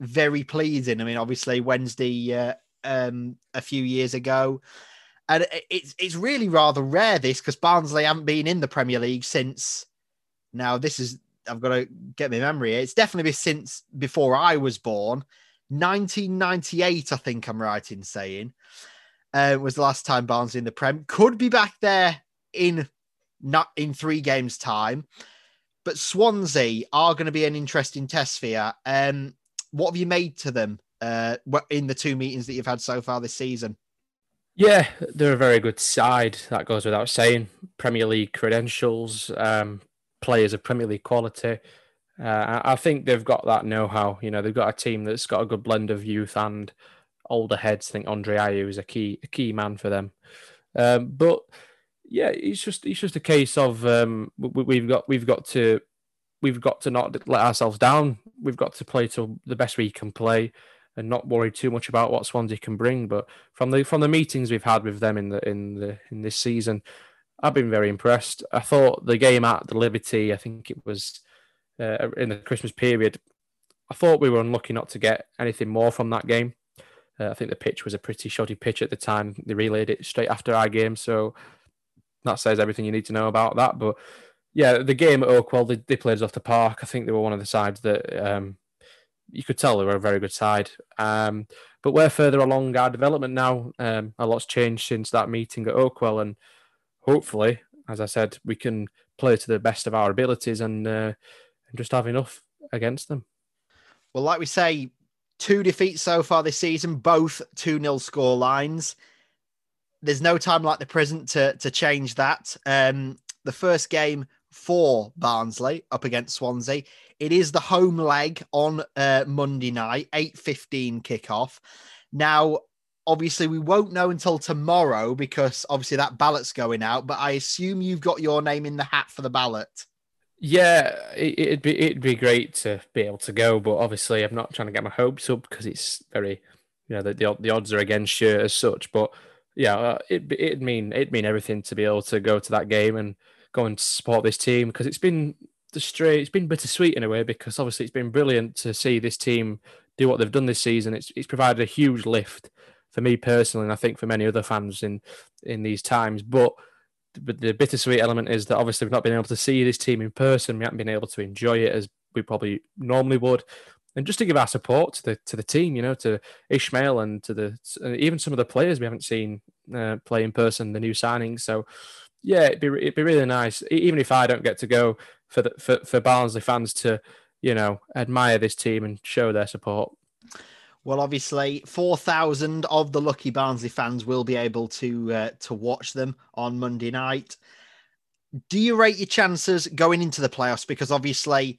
very 0.00 0.42
pleasing. 0.42 1.00
I 1.00 1.04
mean, 1.04 1.16
obviously 1.16 1.60
Wednesday 1.60 2.34
uh, 2.34 2.54
um, 2.84 3.36
a 3.54 3.60
few 3.60 3.82
years 3.82 4.14
ago. 4.14 4.60
And 5.28 5.46
it's 5.68 5.94
it's 5.98 6.16
really 6.16 6.48
rather 6.48 6.82
rare 6.82 7.18
this 7.18 7.40
because 7.40 7.54
Barnsley 7.54 8.04
haven't 8.04 8.24
been 8.24 8.48
in 8.48 8.60
the 8.60 8.68
Premier 8.68 8.98
League 8.98 9.24
since. 9.24 9.86
Now 10.52 10.76
this 10.76 10.98
is 10.98 11.20
I've 11.48 11.60
got 11.60 11.68
to 11.70 11.88
get 12.16 12.30
my 12.30 12.38
memory. 12.38 12.74
It's 12.74 12.94
definitely 12.94 13.30
been 13.30 13.34
since 13.34 13.84
before 13.96 14.34
I 14.34 14.56
was 14.56 14.78
born, 14.78 15.24
1998. 15.68 17.12
I 17.12 17.16
think 17.16 17.48
I'm 17.48 17.62
right 17.62 17.92
in 17.92 18.02
saying 18.02 18.52
uh, 19.32 19.56
was 19.60 19.76
the 19.76 19.82
last 19.82 20.06
time 20.06 20.26
Barnsley 20.26 20.58
in 20.58 20.64
the 20.64 20.72
Prem. 20.72 21.04
Could 21.06 21.38
be 21.38 21.48
back 21.48 21.74
there 21.80 22.20
in 22.52 22.88
not 23.40 23.68
in 23.76 23.94
three 23.94 24.20
games 24.20 24.58
time, 24.58 25.06
but 25.84 25.98
Swansea 25.98 26.84
are 26.92 27.14
going 27.14 27.26
to 27.26 27.32
be 27.32 27.44
an 27.44 27.56
interesting 27.56 28.06
test 28.06 28.38
for 28.38 28.46
you. 28.46 28.68
Um, 28.84 29.34
what 29.70 29.90
have 29.90 29.96
you 29.96 30.06
made 30.06 30.36
to 30.38 30.50
them 30.50 30.80
uh, 31.00 31.36
in 31.70 31.86
the 31.86 31.94
two 31.94 32.16
meetings 32.16 32.46
that 32.46 32.54
you've 32.54 32.66
had 32.66 32.80
so 32.80 33.00
far 33.00 33.20
this 33.20 33.34
season? 33.34 33.76
Yeah, 34.56 34.86
they're 35.14 35.32
a 35.32 35.38
very 35.38 35.60
good 35.60 35.80
side. 35.80 36.36
That 36.50 36.66
goes 36.66 36.84
without 36.84 37.08
saying. 37.08 37.48
Premier 37.78 38.06
League 38.06 38.32
credentials, 38.32 39.30
um, 39.36 39.80
players 40.20 40.52
of 40.52 40.62
Premier 40.62 40.86
League 40.86 41.02
quality. 41.02 41.58
Uh, 42.22 42.60
I 42.64 42.76
think 42.76 43.06
they've 43.06 43.24
got 43.24 43.46
that 43.46 43.64
know-how. 43.64 44.18
You 44.20 44.30
know, 44.30 44.42
they've 44.42 44.52
got 44.52 44.68
a 44.68 44.72
team 44.72 45.04
that's 45.04 45.26
got 45.26 45.40
a 45.40 45.46
good 45.46 45.62
blend 45.62 45.90
of 45.90 46.04
youth 46.04 46.36
and 46.36 46.70
older 47.30 47.56
heads. 47.56 47.90
I 47.90 47.92
think 47.92 48.08
Andre 48.08 48.36
Ayew 48.36 48.68
is 48.68 48.76
a 48.76 48.82
key 48.82 49.18
a 49.22 49.26
key 49.26 49.52
man 49.52 49.78
for 49.78 49.88
them. 49.88 50.10
Um, 50.76 51.06
but 51.08 51.40
yeah, 52.04 52.28
it's 52.28 52.60
just 52.60 52.84
it's 52.84 53.00
just 53.00 53.16
a 53.16 53.20
case 53.20 53.56
of 53.56 53.86
um, 53.86 54.30
we, 54.36 54.76
have 54.76 54.88
got 54.88 55.08
we've 55.08 55.26
got 55.26 55.46
to 55.46 55.80
we've 56.42 56.60
got 56.60 56.82
to 56.82 56.90
not 56.90 57.26
let 57.26 57.40
ourselves 57.40 57.78
down. 57.78 58.18
We've 58.42 58.56
got 58.56 58.74
to 58.74 58.84
play 58.84 59.08
to 59.08 59.40
the 59.46 59.56
best 59.56 59.78
we 59.78 59.90
can 59.90 60.12
play 60.12 60.52
and 61.00 61.08
not 61.08 61.26
worry 61.26 61.50
too 61.50 61.70
much 61.70 61.88
about 61.88 62.12
what 62.12 62.26
Swansea 62.26 62.58
can 62.58 62.76
bring. 62.76 63.08
But 63.08 63.26
from 63.54 63.70
the 63.70 63.82
from 63.84 64.02
the 64.02 64.08
meetings 64.08 64.50
we've 64.50 64.62
had 64.62 64.84
with 64.84 65.00
them 65.00 65.16
in 65.16 65.30
the 65.30 65.48
in 65.48 65.74
the 65.74 65.98
in 66.10 66.22
this 66.22 66.36
season, 66.36 66.82
I've 67.42 67.54
been 67.54 67.70
very 67.70 67.88
impressed. 67.88 68.44
I 68.52 68.60
thought 68.60 69.06
the 69.06 69.16
game 69.16 69.44
at 69.44 69.66
the 69.66 69.78
Liberty, 69.78 70.32
I 70.32 70.36
think 70.36 70.70
it 70.70 70.84
was 70.84 71.20
uh, 71.80 72.10
in 72.16 72.28
the 72.28 72.36
Christmas 72.36 72.70
period, 72.70 73.18
I 73.90 73.94
thought 73.94 74.20
we 74.20 74.30
were 74.30 74.40
unlucky 74.40 74.74
not 74.74 74.90
to 74.90 74.98
get 74.98 75.26
anything 75.38 75.68
more 75.68 75.90
from 75.90 76.10
that 76.10 76.26
game. 76.26 76.54
Uh, 77.18 77.30
I 77.30 77.34
think 77.34 77.50
the 77.50 77.56
pitch 77.56 77.84
was 77.84 77.94
a 77.94 77.98
pretty 77.98 78.28
shoddy 78.28 78.54
pitch 78.54 78.82
at 78.82 78.90
the 78.90 78.96
time. 78.96 79.34
They 79.46 79.54
relayed 79.54 79.90
it 79.90 80.04
straight 80.04 80.28
after 80.28 80.54
our 80.54 80.68
game, 80.68 80.96
so 80.96 81.34
that 82.24 82.38
says 82.38 82.60
everything 82.60 82.84
you 82.84 82.92
need 82.92 83.06
to 83.06 83.14
know 83.14 83.26
about 83.26 83.56
that. 83.56 83.78
But 83.78 83.96
yeah, 84.52 84.78
the 84.78 84.94
game 84.94 85.22
at 85.22 85.30
Oakwell, 85.30 85.66
they, 85.66 85.76
they 85.86 85.96
played 85.96 86.18
us 86.18 86.22
off 86.22 86.32
the 86.32 86.40
park. 86.40 86.80
I 86.82 86.86
think 86.86 87.06
they 87.06 87.12
were 87.12 87.20
one 87.20 87.32
of 87.32 87.40
the 87.40 87.46
sides 87.46 87.80
that 87.80 88.22
um, 88.22 88.58
you 89.32 89.42
could 89.42 89.58
tell 89.58 89.78
they 89.78 89.84
were 89.84 89.96
a 89.96 90.00
very 90.00 90.20
good 90.20 90.32
side. 90.32 90.70
Um, 90.98 91.46
but 91.82 91.92
we're 91.92 92.10
further 92.10 92.40
along 92.40 92.76
our 92.76 92.90
development 92.90 93.34
now. 93.34 93.72
Um, 93.78 94.14
a 94.18 94.26
lot's 94.26 94.46
changed 94.46 94.86
since 94.86 95.10
that 95.10 95.30
meeting 95.30 95.66
at 95.66 95.74
Oakwell, 95.74 96.20
and 96.20 96.36
hopefully, 97.00 97.60
as 97.88 98.00
I 98.00 98.06
said, 98.06 98.38
we 98.44 98.56
can 98.56 98.88
play 99.18 99.36
to 99.36 99.46
the 99.46 99.58
best 99.58 99.86
of 99.86 99.94
our 99.94 100.10
abilities 100.10 100.60
and, 100.60 100.86
uh, 100.86 101.12
and 101.68 101.76
just 101.76 101.92
have 101.92 102.06
enough 102.06 102.42
against 102.72 103.08
them. 103.08 103.24
Well, 104.12 104.24
like 104.24 104.40
we 104.40 104.46
say, 104.46 104.90
two 105.38 105.62
defeats 105.62 106.02
so 106.02 106.22
far 106.22 106.42
this 106.42 106.58
season, 106.58 106.96
both 106.96 107.42
2 107.56 107.80
0 107.80 107.98
score 107.98 108.36
lines. 108.36 108.96
There's 110.02 110.22
no 110.22 110.38
time 110.38 110.62
like 110.62 110.78
the 110.78 110.86
present 110.86 111.28
to, 111.30 111.56
to 111.58 111.70
change 111.70 112.14
that. 112.16 112.56
Um, 112.66 113.18
the 113.44 113.52
first 113.52 113.90
game 113.90 114.26
for 114.50 115.12
Barnsley 115.16 115.84
up 115.90 116.04
against 116.04 116.36
Swansea. 116.36 116.82
It 117.20 117.32
is 117.32 117.52
the 117.52 117.60
home 117.60 117.98
leg 117.98 118.42
on 118.50 118.82
uh, 118.96 119.24
Monday 119.26 119.70
night, 119.70 120.08
8.15 120.12 121.02
kickoff. 121.02 121.60
Now, 122.12 122.60
obviously 123.06 123.46
we 123.46 123.58
won't 123.58 123.92
know 123.92 124.10
until 124.10 124.38
tomorrow 124.38 125.14
because 125.14 125.66
obviously 125.68 125.98
that 125.98 126.16
ballot's 126.16 126.52
going 126.52 126.82
out. 126.82 127.06
But 127.06 127.18
I 127.18 127.32
assume 127.32 127.82
you've 127.82 128.00
got 128.00 128.20
your 128.20 128.40
name 128.40 128.66
in 128.66 128.76
the 128.76 128.84
hat 128.84 129.10
for 129.10 129.22
the 129.22 129.30
ballot. 129.30 129.68
Yeah, 130.38 130.96
it, 131.14 131.38
it'd 131.38 131.62
be 131.62 131.78
it'd 131.78 132.00
be 132.00 132.14
great 132.14 132.54
to 132.54 132.80
be 132.94 133.02
able 133.02 133.18
to 133.18 133.32
go, 133.32 133.60
but 133.60 133.76
obviously 133.76 134.22
I'm 134.22 134.34
not 134.34 134.54
trying 134.54 134.66
to 134.68 134.72
get 134.72 134.82
my 134.82 134.90
hopes 134.90 135.28
up 135.28 135.46
because 135.48 135.66
it's 135.66 136.02
very, 136.12 136.40
you 136.88 136.96
know, 136.96 137.02
the, 137.02 137.12
the 137.12 137.36
the 137.38 137.50
odds 137.50 137.74
are 137.74 137.78
against 137.78 138.18
you 138.22 138.40
as 138.40 138.54
such. 138.54 138.90
But 138.90 139.10
yeah, 139.54 139.76
uh, 139.76 139.98
it 140.08 140.32
it'd 140.32 140.62
mean 140.62 140.94
it'd 140.94 141.12
mean 141.12 141.26
everything 141.26 141.60
to 141.62 141.74
be 141.74 141.84
able 141.84 142.02
to 142.02 142.20
go 142.20 142.38
to 142.38 142.50
that 142.52 142.70
game 142.70 142.96
and 142.96 143.16
go 143.52 143.66
and 143.66 143.78
support 143.78 144.24
this 144.24 144.38
team 144.38 144.68
because 144.68 144.86
it's 144.86 144.96
been 144.96 145.34
the 145.70 145.80
straight 145.80 146.20
it's 146.20 146.30
been 146.30 146.48
bittersweet 146.48 146.94
in 146.94 147.02
a 147.02 147.08
way 147.08 147.22
because 147.22 147.58
obviously 147.58 147.84
it's 147.84 147.92
been 147.92 148.10
brilliant 148.10 148.56
to 148.56 148.74
see 148.74 148.98
this 148.98 149.16
team 149.16 149.60
do 149.96 150.08
what 150.08 150.18
they've 150.18 150.32
done 150.32 150.46
this 150.46 150.62
season. 150.62 150.94
It's 150.94 151.12
it's 151.14 151.26
provided 151.26 151.60
a 151.60 151.66
huge 151.66 152.06
lift 152.06 152.50
for 152.90 153.00
me 153.00 153.16
personally, 153.16 153.64
and 153.64 153.72
I 153.72 153.76
think 153.76 153.98
for 153.98 154.06
many 154.06 154.26
other 154.26 154.42
fans 154.42 154.82
in 154.82 155.00
in 155.42 155.62
these 155.62 155.82
times. 155.82 156.22
But 156.22 156.52
but 157.20 157.40
the 157.40 157.52
bittersweet 157.52 158.00
element 158.00 158.28
is 158.28 158.46
that 158.46 158.56
obviously 158.56 158.86
we've 158.86 158.92
not 158.92 159.04
been 159.04 159.12
able 159.12 159.24
to 159.24 159.36
see 159.36 159.64
this 159.64 159.78
team 159.78 160.00
in 160.00 160.10
person. 160.10 160.58
We 160.58 160.64
haven't 160.64 160.78
been 160.78 160.88
able 160.88 161.08
to 161.08 161.20
enjoy 161.20 161.58
it 161.58 161.72
as 161.72 161.88
we 162.14 162.22
probably 162.22 162.62
normally 162.78 163.18
would, 163.18 163.44
and 163.96 164.06
just 164.06 164.18
to 164.20 164.24
give 164.24 164.36
our 164.36 164.46
support 164.46 164.94
to 164.94 165.02
the 165.02 165.18
to 165.26 165.36
the 165.36 165.42
team, 165.42 165.76
you 165.76 165.82
know, 165.82 165.94
to 165.96 166.20
Ismael 166.48 167.00
and 167.00 167.22
to 167.24 167.34
the 167.34 167.58
and 167.82 167.96
even 167.96 168.18
some 168.18 168.32
of 168.32 168.38
the 168.38 168.44
players 168.44 168.80
we 168.80 168.86
haven't 168.86 169.04
seen 169.04 169.40
uh, 169.74 169.96
play 170.04 170.24
in 170.24 170.32
person, 170.32 170.72
the 170.72 170.80
new 170.80 170.92
signings. 170.92 171.40
So 171.40 171.66
yeah, 172.22 172.44
it'd 172.46 172.60
be 172.60 172.68
it'd 172.68 172.94
be 172.94 173.02
really 173.02 173.26
nice, 173.26 173.62
even 173.70 173.98
if 173.98 174.12
I 174.12 174.26
don't 174.26 174.44
get 174.44 174.58
to 174.58 174.66
go 174.66 174.96
for 175.30 175.42
the 175.42 175.52
for 175.58 175.78
for 175.84 176.00
Barnsley 176.00 176.42
fans 176.42 176.74
to 176.74 177.00
you 177.40 177.54
know 177.54 177.80
admire 177.96 178.36
this 178.36 178.54
team 178.54 178.84
and 178.84 179.00
show 179.02 179.32
their 179.32 179.46
support. 179.46 179.92
Well, 180.84 181.00
obviously, 181.00 181.62
four 181.66 181.96
thousand 181.96 182.66
of 182.66 182.92
the 182.92 183.00
lucky 183.00 183.30
Barnsley 183.30 183.68
fans 183.68 184.04
will 184.04 184.24
be 184.24 184.36
able 184.36 184.68
to 184.68 185.12
uh, 185.12 185.30
to 185.40 185.54
watch 185.54 185.92
them 185.92 186.16
on 186.34 186.58
Monday 186.58 186.90
night. 186.90 187.36
Do 188.48 188.58
you 188.58 188.76
rate 188.76 188.96
your 188.96 189.06
chances 189.06 189.66
going 189.66 190.02
into 190.02 190.20
the 190.20 190.28
playoffs? 190.28 190.66
Because 190.66 190.90
obviously, 190.90 191.58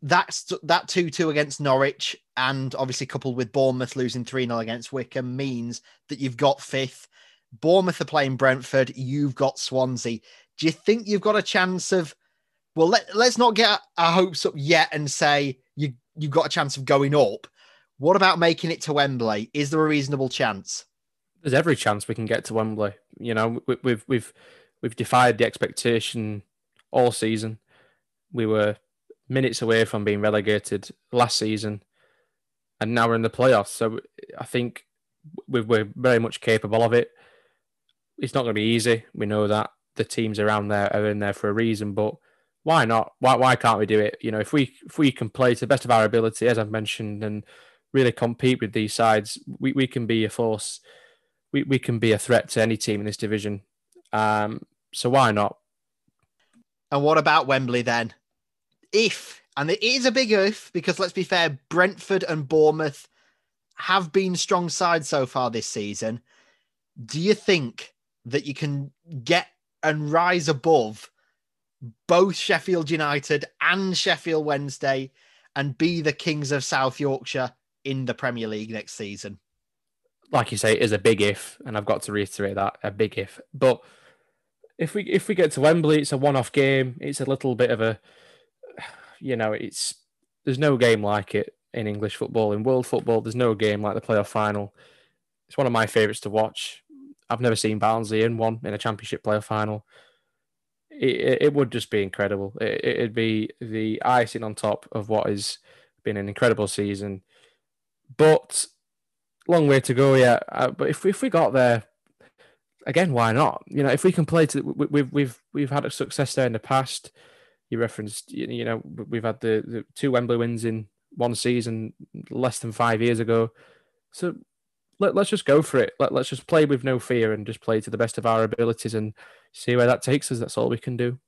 that's 0.00 0.52
that 0.62 0.88
two 0.88 1.10
two 1.10 1.30
against 1.30 1.60
Norwich, 1.60 2.16
and 2.36 2.74
obviously 2.74 3.06
coupled 3.06 3.36
with 3.36 3.52
Bournemouth 3.52 3.96
losing 3.96 4.24
three 4.24 4.46
0 4.46 4.58
against 4.58 4.92
Wycombe, 4.92 5.36
means 5.36 5.82
that 6.08 6.18
you've 6.18 6.36
got 6.36 6.60
fifth. 6.60 7.08
Bournemouth 7.60 8.00
are 8.00 8.06
playing 8.06 8.36
Brentford. 8.36 8.96
You've 8.96 9.34
got 9.34 9.58
Swansea. 9.58 10.20
Do 10.58 10.66
you 10.66 10.72
think 10.72 11.06
you've 11.06 11.20
got 11.20 11.36
a 11.36 11.42
chance 11.42 11.92
of? 11.92 12.14
Well, 12.74 12.88
let, 12.88 13.14
let's 13.14 13.38
not 13.38 13.54
get 13.54 13.80
our 13.98 14.12
hopes 14.12 14.46
up 14.46 14.54
yet 14.56 14.88
and 14.92 15.10
say 15.10 15.58
you 15.76 15.94
you've 16.16 16.30
got 16.30 16.46
a 16.46 16.50
chance 16.50 16.76
of 16.76 16.84
going 16.84 17.14
up. 17.14 17.46
What 17.98 18.16
about 18.16 18.38
making 18.38 18.70
it 18.70 18.80
to 18.82 18.92
Wembley? 18.92 19.50
Is 19.54 19.70
there 19.70 19.80
a 19.80 19.88
reasonable 19.88 20.28
chance? 20.28 20.84
There's 21.42 21.54
every 21.54 21.76
chance 21.76 22.08
we 22.08 22.14
can 22.14 22.26
get 22.26 22.44
to 22.46 22.54
Wembley. 22.54 22.94
You 23.18 23.34
know, 23.34 23.60
we, 23.66 23.76
we've 23.82 24.04
we've 24.08 24.32
we've 24.80 24.96
defied 24.96 25.38
the 25.38 25.46
expectation 25.46 26.42
all 26.90 27.12
season. 27.12 27.58
We 28.32 28.46
were 28.46 28.76
minutes 29.28 29.62
away 29.62 29.84
from 29.84 30.04
being 30.04 30.20
relegated 30.20 30.90
last 31.12 31.38
season, 31.38 31.82
and 32.80 32.94
now 32.94 33.08
we're 33.08 33.14
in 33.14 33.22
the 33.22 33.30
playoffs. 33.30 33.68
So 33.68 34.00
I 34.38 34.44
think 34.44 34.86
we- 35.46 35.60
we're 35.60 35.88
very 35.94 36.18
much 36.18 36.40
capable 36.40 36.82
of 36.82 36.92
it. 36.92 37.10
It's 38.18 38.34
not 38.34 38.42
going 38.42 38.54
to 38.54 38.60
be 38.60 38.74
easy. 38.74 39.04
We 39.14 39.26
know 39.26 39.46
that 39.46 39.70
the 39.96 40.04
teams 40.04 40.38
around 40.38 40.68
there 40.68 40.94
are 40.94 41.06
in 41.06 41.18
there 41.18 41.32
for 41.32 41.48
a 41.48 41.52
reason, 41.52 41.92
but 41.92 42.14
why 42.64 42.84
not? 42.84 43.12
Why 43.18 43.34
why 43.34 43.56
can't 43.56 43.78
we 43.78 43.86
do 43.86 43.98
it? 43.98 44.18
You 44.20 44.30
know, 44.30 44.40
if 44.40 44.52
we 44.52 44.74
if 44.86 44.98
we 44.98 45.10
can 45.12 45.30
play 45.30 45.54
to 45.54 45.60
the 45.60 45.66
best 45.66 45.84
of 45.84 45.90
our 45.90 46.04
ability, 46.04 46.46
as 46.46 46.58
I've 46.58 46.70
mentioned, 46.70 47.24
and 47.24 47.44
really 47.92 48.12
compete 48.12 48.60
with 48.60 48.72
these 48.72 48.94
sides, 48.94 49.38
we, 49.58 49.72
we 49.72 49.86
can 49.86 50.06
be 50.06 50.24
a 50.24 50.30
force. 50.30 50.80
We, 51.52 51.64
we 51.64 51.78
can 51.78 51.98
be 51.98 52.12
a 52.12 52.18
threat 52.18 52.48
to 52.50 52.62
any 52.62 52.76
team 52.76 53.00
in 53.00 53.06
this 53.06 53.18
division. 53.18 53.62
Um, 54.12 54.62
so 54.94 55.10
why 55.10 55.32
not? 55.32 55.58
And 56.90 57.02
what 57.02 57.18
about 57.18 57.46
Wembley 57.46 57.82
then? 57.82 58.14
If, 58.92 59.42
and 59.56 59.70
it 59.70 59.82
is 59.82 60.06
a 60.06 60.12
big 60.12 60.32
if, 60.32 60.72
because 60.72 60.98
let's 60.98 61.12
be 61.12 61.24
fair, 61.24 61.58
Brentford 61.68 62.24
and 62.26 62.48
Bournemouth 62.48 63.08
have 63.74 64.12
been 64.12 64.36
strong 64.36 64.68
sides 64.68 65.08
so 65.08 65.26
far 65.26 65.50
this 65.50 65.66
season. 65.66 66.20
Do 67.04 67.20
you 67.20 67.34
think 67.34 67.94
that 68.26 68.46
you 68.46 68.54
can 68.54 68.92
get 69.24 69.48
and 69.82 70.10
rise 70.10 70.48
above 70.48 71.10
both 72.06 72.36
Sheffield 72.36 72.90
United 72.90 73.44
and 73.60 73.96
Sheffield 73.96 74.44
Wednesday 74.44 75.10
and 75.56 75.76
be 75.76 76.00
the 76.00 76.12
Kings 76.12 76.52
of 76.52 76.64
South 76.64 77.00
Yorkshire 77.00 77.52
in 77.84 78.04
the 78.04 78.14
Premier 78.14 78.48
League 78.48 78.70
next 78.70 78.94
season? 78.94 79.38
Like 80.30 80.50
you 80.50 80.58
say, 80.58 80.72
it 80.72 80.82
is 80.82 80.92
a 80.92 80.98
big 80.98 81.20
if, 81.20 81.60
and 81.66 81.76
I've 81.76 81.84
got 81.84 82.02
to 82.02 82.12
reiterate 82.12 82.54
that 82.54 82.78
a 82.82 82.90
big 82.90 83.18
if. 83.18 83.40
But 83.52 83.82
if 84.78 84.94
we 84.94 85.02
if 85.02 85.28
we 85.28 85.34
get 85.34 85.52
to 85.52 85.60
Wembley, 85.60 86.00
it's 86.00 86.12
a 86.12 86.16
one-off 86.16 86.52
game. 86.52 86.96
It's 87.00 87.20
a 87.20 87.28
little 87.28 87.54
bit 87.54 87.70
of 87.70 87.80
a, 87.80 88.00
you 89.20 89.36
know, 89.36 89.52
it's 89.52 89.94
there's 90.44 90.58
no 90.58 90.76
game 90.76 91.02
like 91.02 91.34
it 91.34 91.54
in 91.74 91.86
English 91.86 92.16
football. 92.16 92.52
In 92.52 92.62
world 92.62 92.86
football, 92.86 93.20
there's 93.20 93.36
no 93.36 93.54
game 93.54 93.82
like 93.82 93.94
the 93.94 94.00
playoff 94.00 94.28
final. 94.28 94.74
It's 95.48 95.58
one 95.58 95.66
of 95.66 95.72
my 95.72 95.86
favourites 95.86 96.20
to 96.20 96.30
watch. 96.30 96.82
I've 97.28 97.40
never 97.40 97.56
seen 97.56 97.78
Barnsley 97.78 98.22
in 98.22 98.38
one 98.38 98.60
in 98.64 98.72
a 98.72 98.78
championship 98.78 99.22
playoff 99.22 99.44
final. 99.44 99.84
It, 101.00 101.42
it, 101.42 101.54
would 101.54 101.72
just 101.72 101.90
be 101.90 102.02
incredible. 102.02 102.52
It, 102.60 102.84
it'd 102.84 103.14
be 103.14 103.50
the 103.60 104.00
icing 104.04 104.44
on 104.44 104.54
top 104.54 104.86
of 104.92 105.08
what 105.08 105.28
has 105.28 105.58
been 106.04 106.16
an 106.16 106.28
incredible 106.28 106.68
season. 106.68 107.22
But 108.16 108.66
long 109.48 109.66
way 109.66 109.80
to 109.80 109.94
go 109.94 110.14
yet. 110.14 110.42
Uh, 110.50 110.70
but 110.70 110.88
if 110.88 111.04
if 111.04 111.22
we 111.22 111.30
got 111.30 111.52
there, 111.52 111.84
again, 112.86 113.12
why 113.12 113.32
not? 113.32 113.64
You 113.66 113.82
know, 113.82 113.90
if 113.90 114.04
we 114.04 114.12
can 114.12 114.26
play 114.26 114.46
to, 114.46 114.60
we, 114.60 114.86
we've 114.86 115.12
we've 115.12 115.42
we've 115.52 115.70
had 115.70 115.84
a 115.84 115.90
success 115.90 116.34
there 116.34 116.46
in 116.46 116.52
the 116.52 116.58
past. 116.58 117.10
You 117.70 117.78
referenced, 117.78 118.30
you, 118.30 118.46
you 118.48 118.64
know, 118.66 118.82
we've 118.84 119.24
had 119.24 119.40
the, 119.40 119.64
the 119.66 119.84
two 119.94 120.10
Wembley 120.10 120.36
wins 120.36 120.64
in 120.66 120.88
one 121.14 121.34
season 121.34 121.94
less 122.30 122.58
than 122.58 122.72
five 122.72 123.00
years 123.00 123.18
ago. 123.18 123.50
So 124.12 124.34
let, 125.02 125.14
let's 125.14 125.30
just 125.30 125.44
go 125.44 125.60
for 125.60 125.78
it. 125.78 125.92
Let, 125.98 126.12
let's 126.12 126.28
just 126.28 126.46
play 126.46 126.64
with 126.64 126.84
no 126.84 126.98
fear 126.98 127.32
and 127.32 127.44
just 127.44 127.60
play 127.60 127.80
to 127.80 127.90
the 127.90 127.98
best 127.98 128.16
of 128.18 128.24
our 128.24 128.44
abilities 128.44 128.94
and 128.94 129.12
see 129.52 129.76
where 129.76 129.86
that 129.86 130.02
takes 130.02 130.30
us. 130.30 130.38
That's 130.38 130.56
all 130.56 130.68
we 130.68 130.78
can 130.78 130.96
do. 130.96 131.18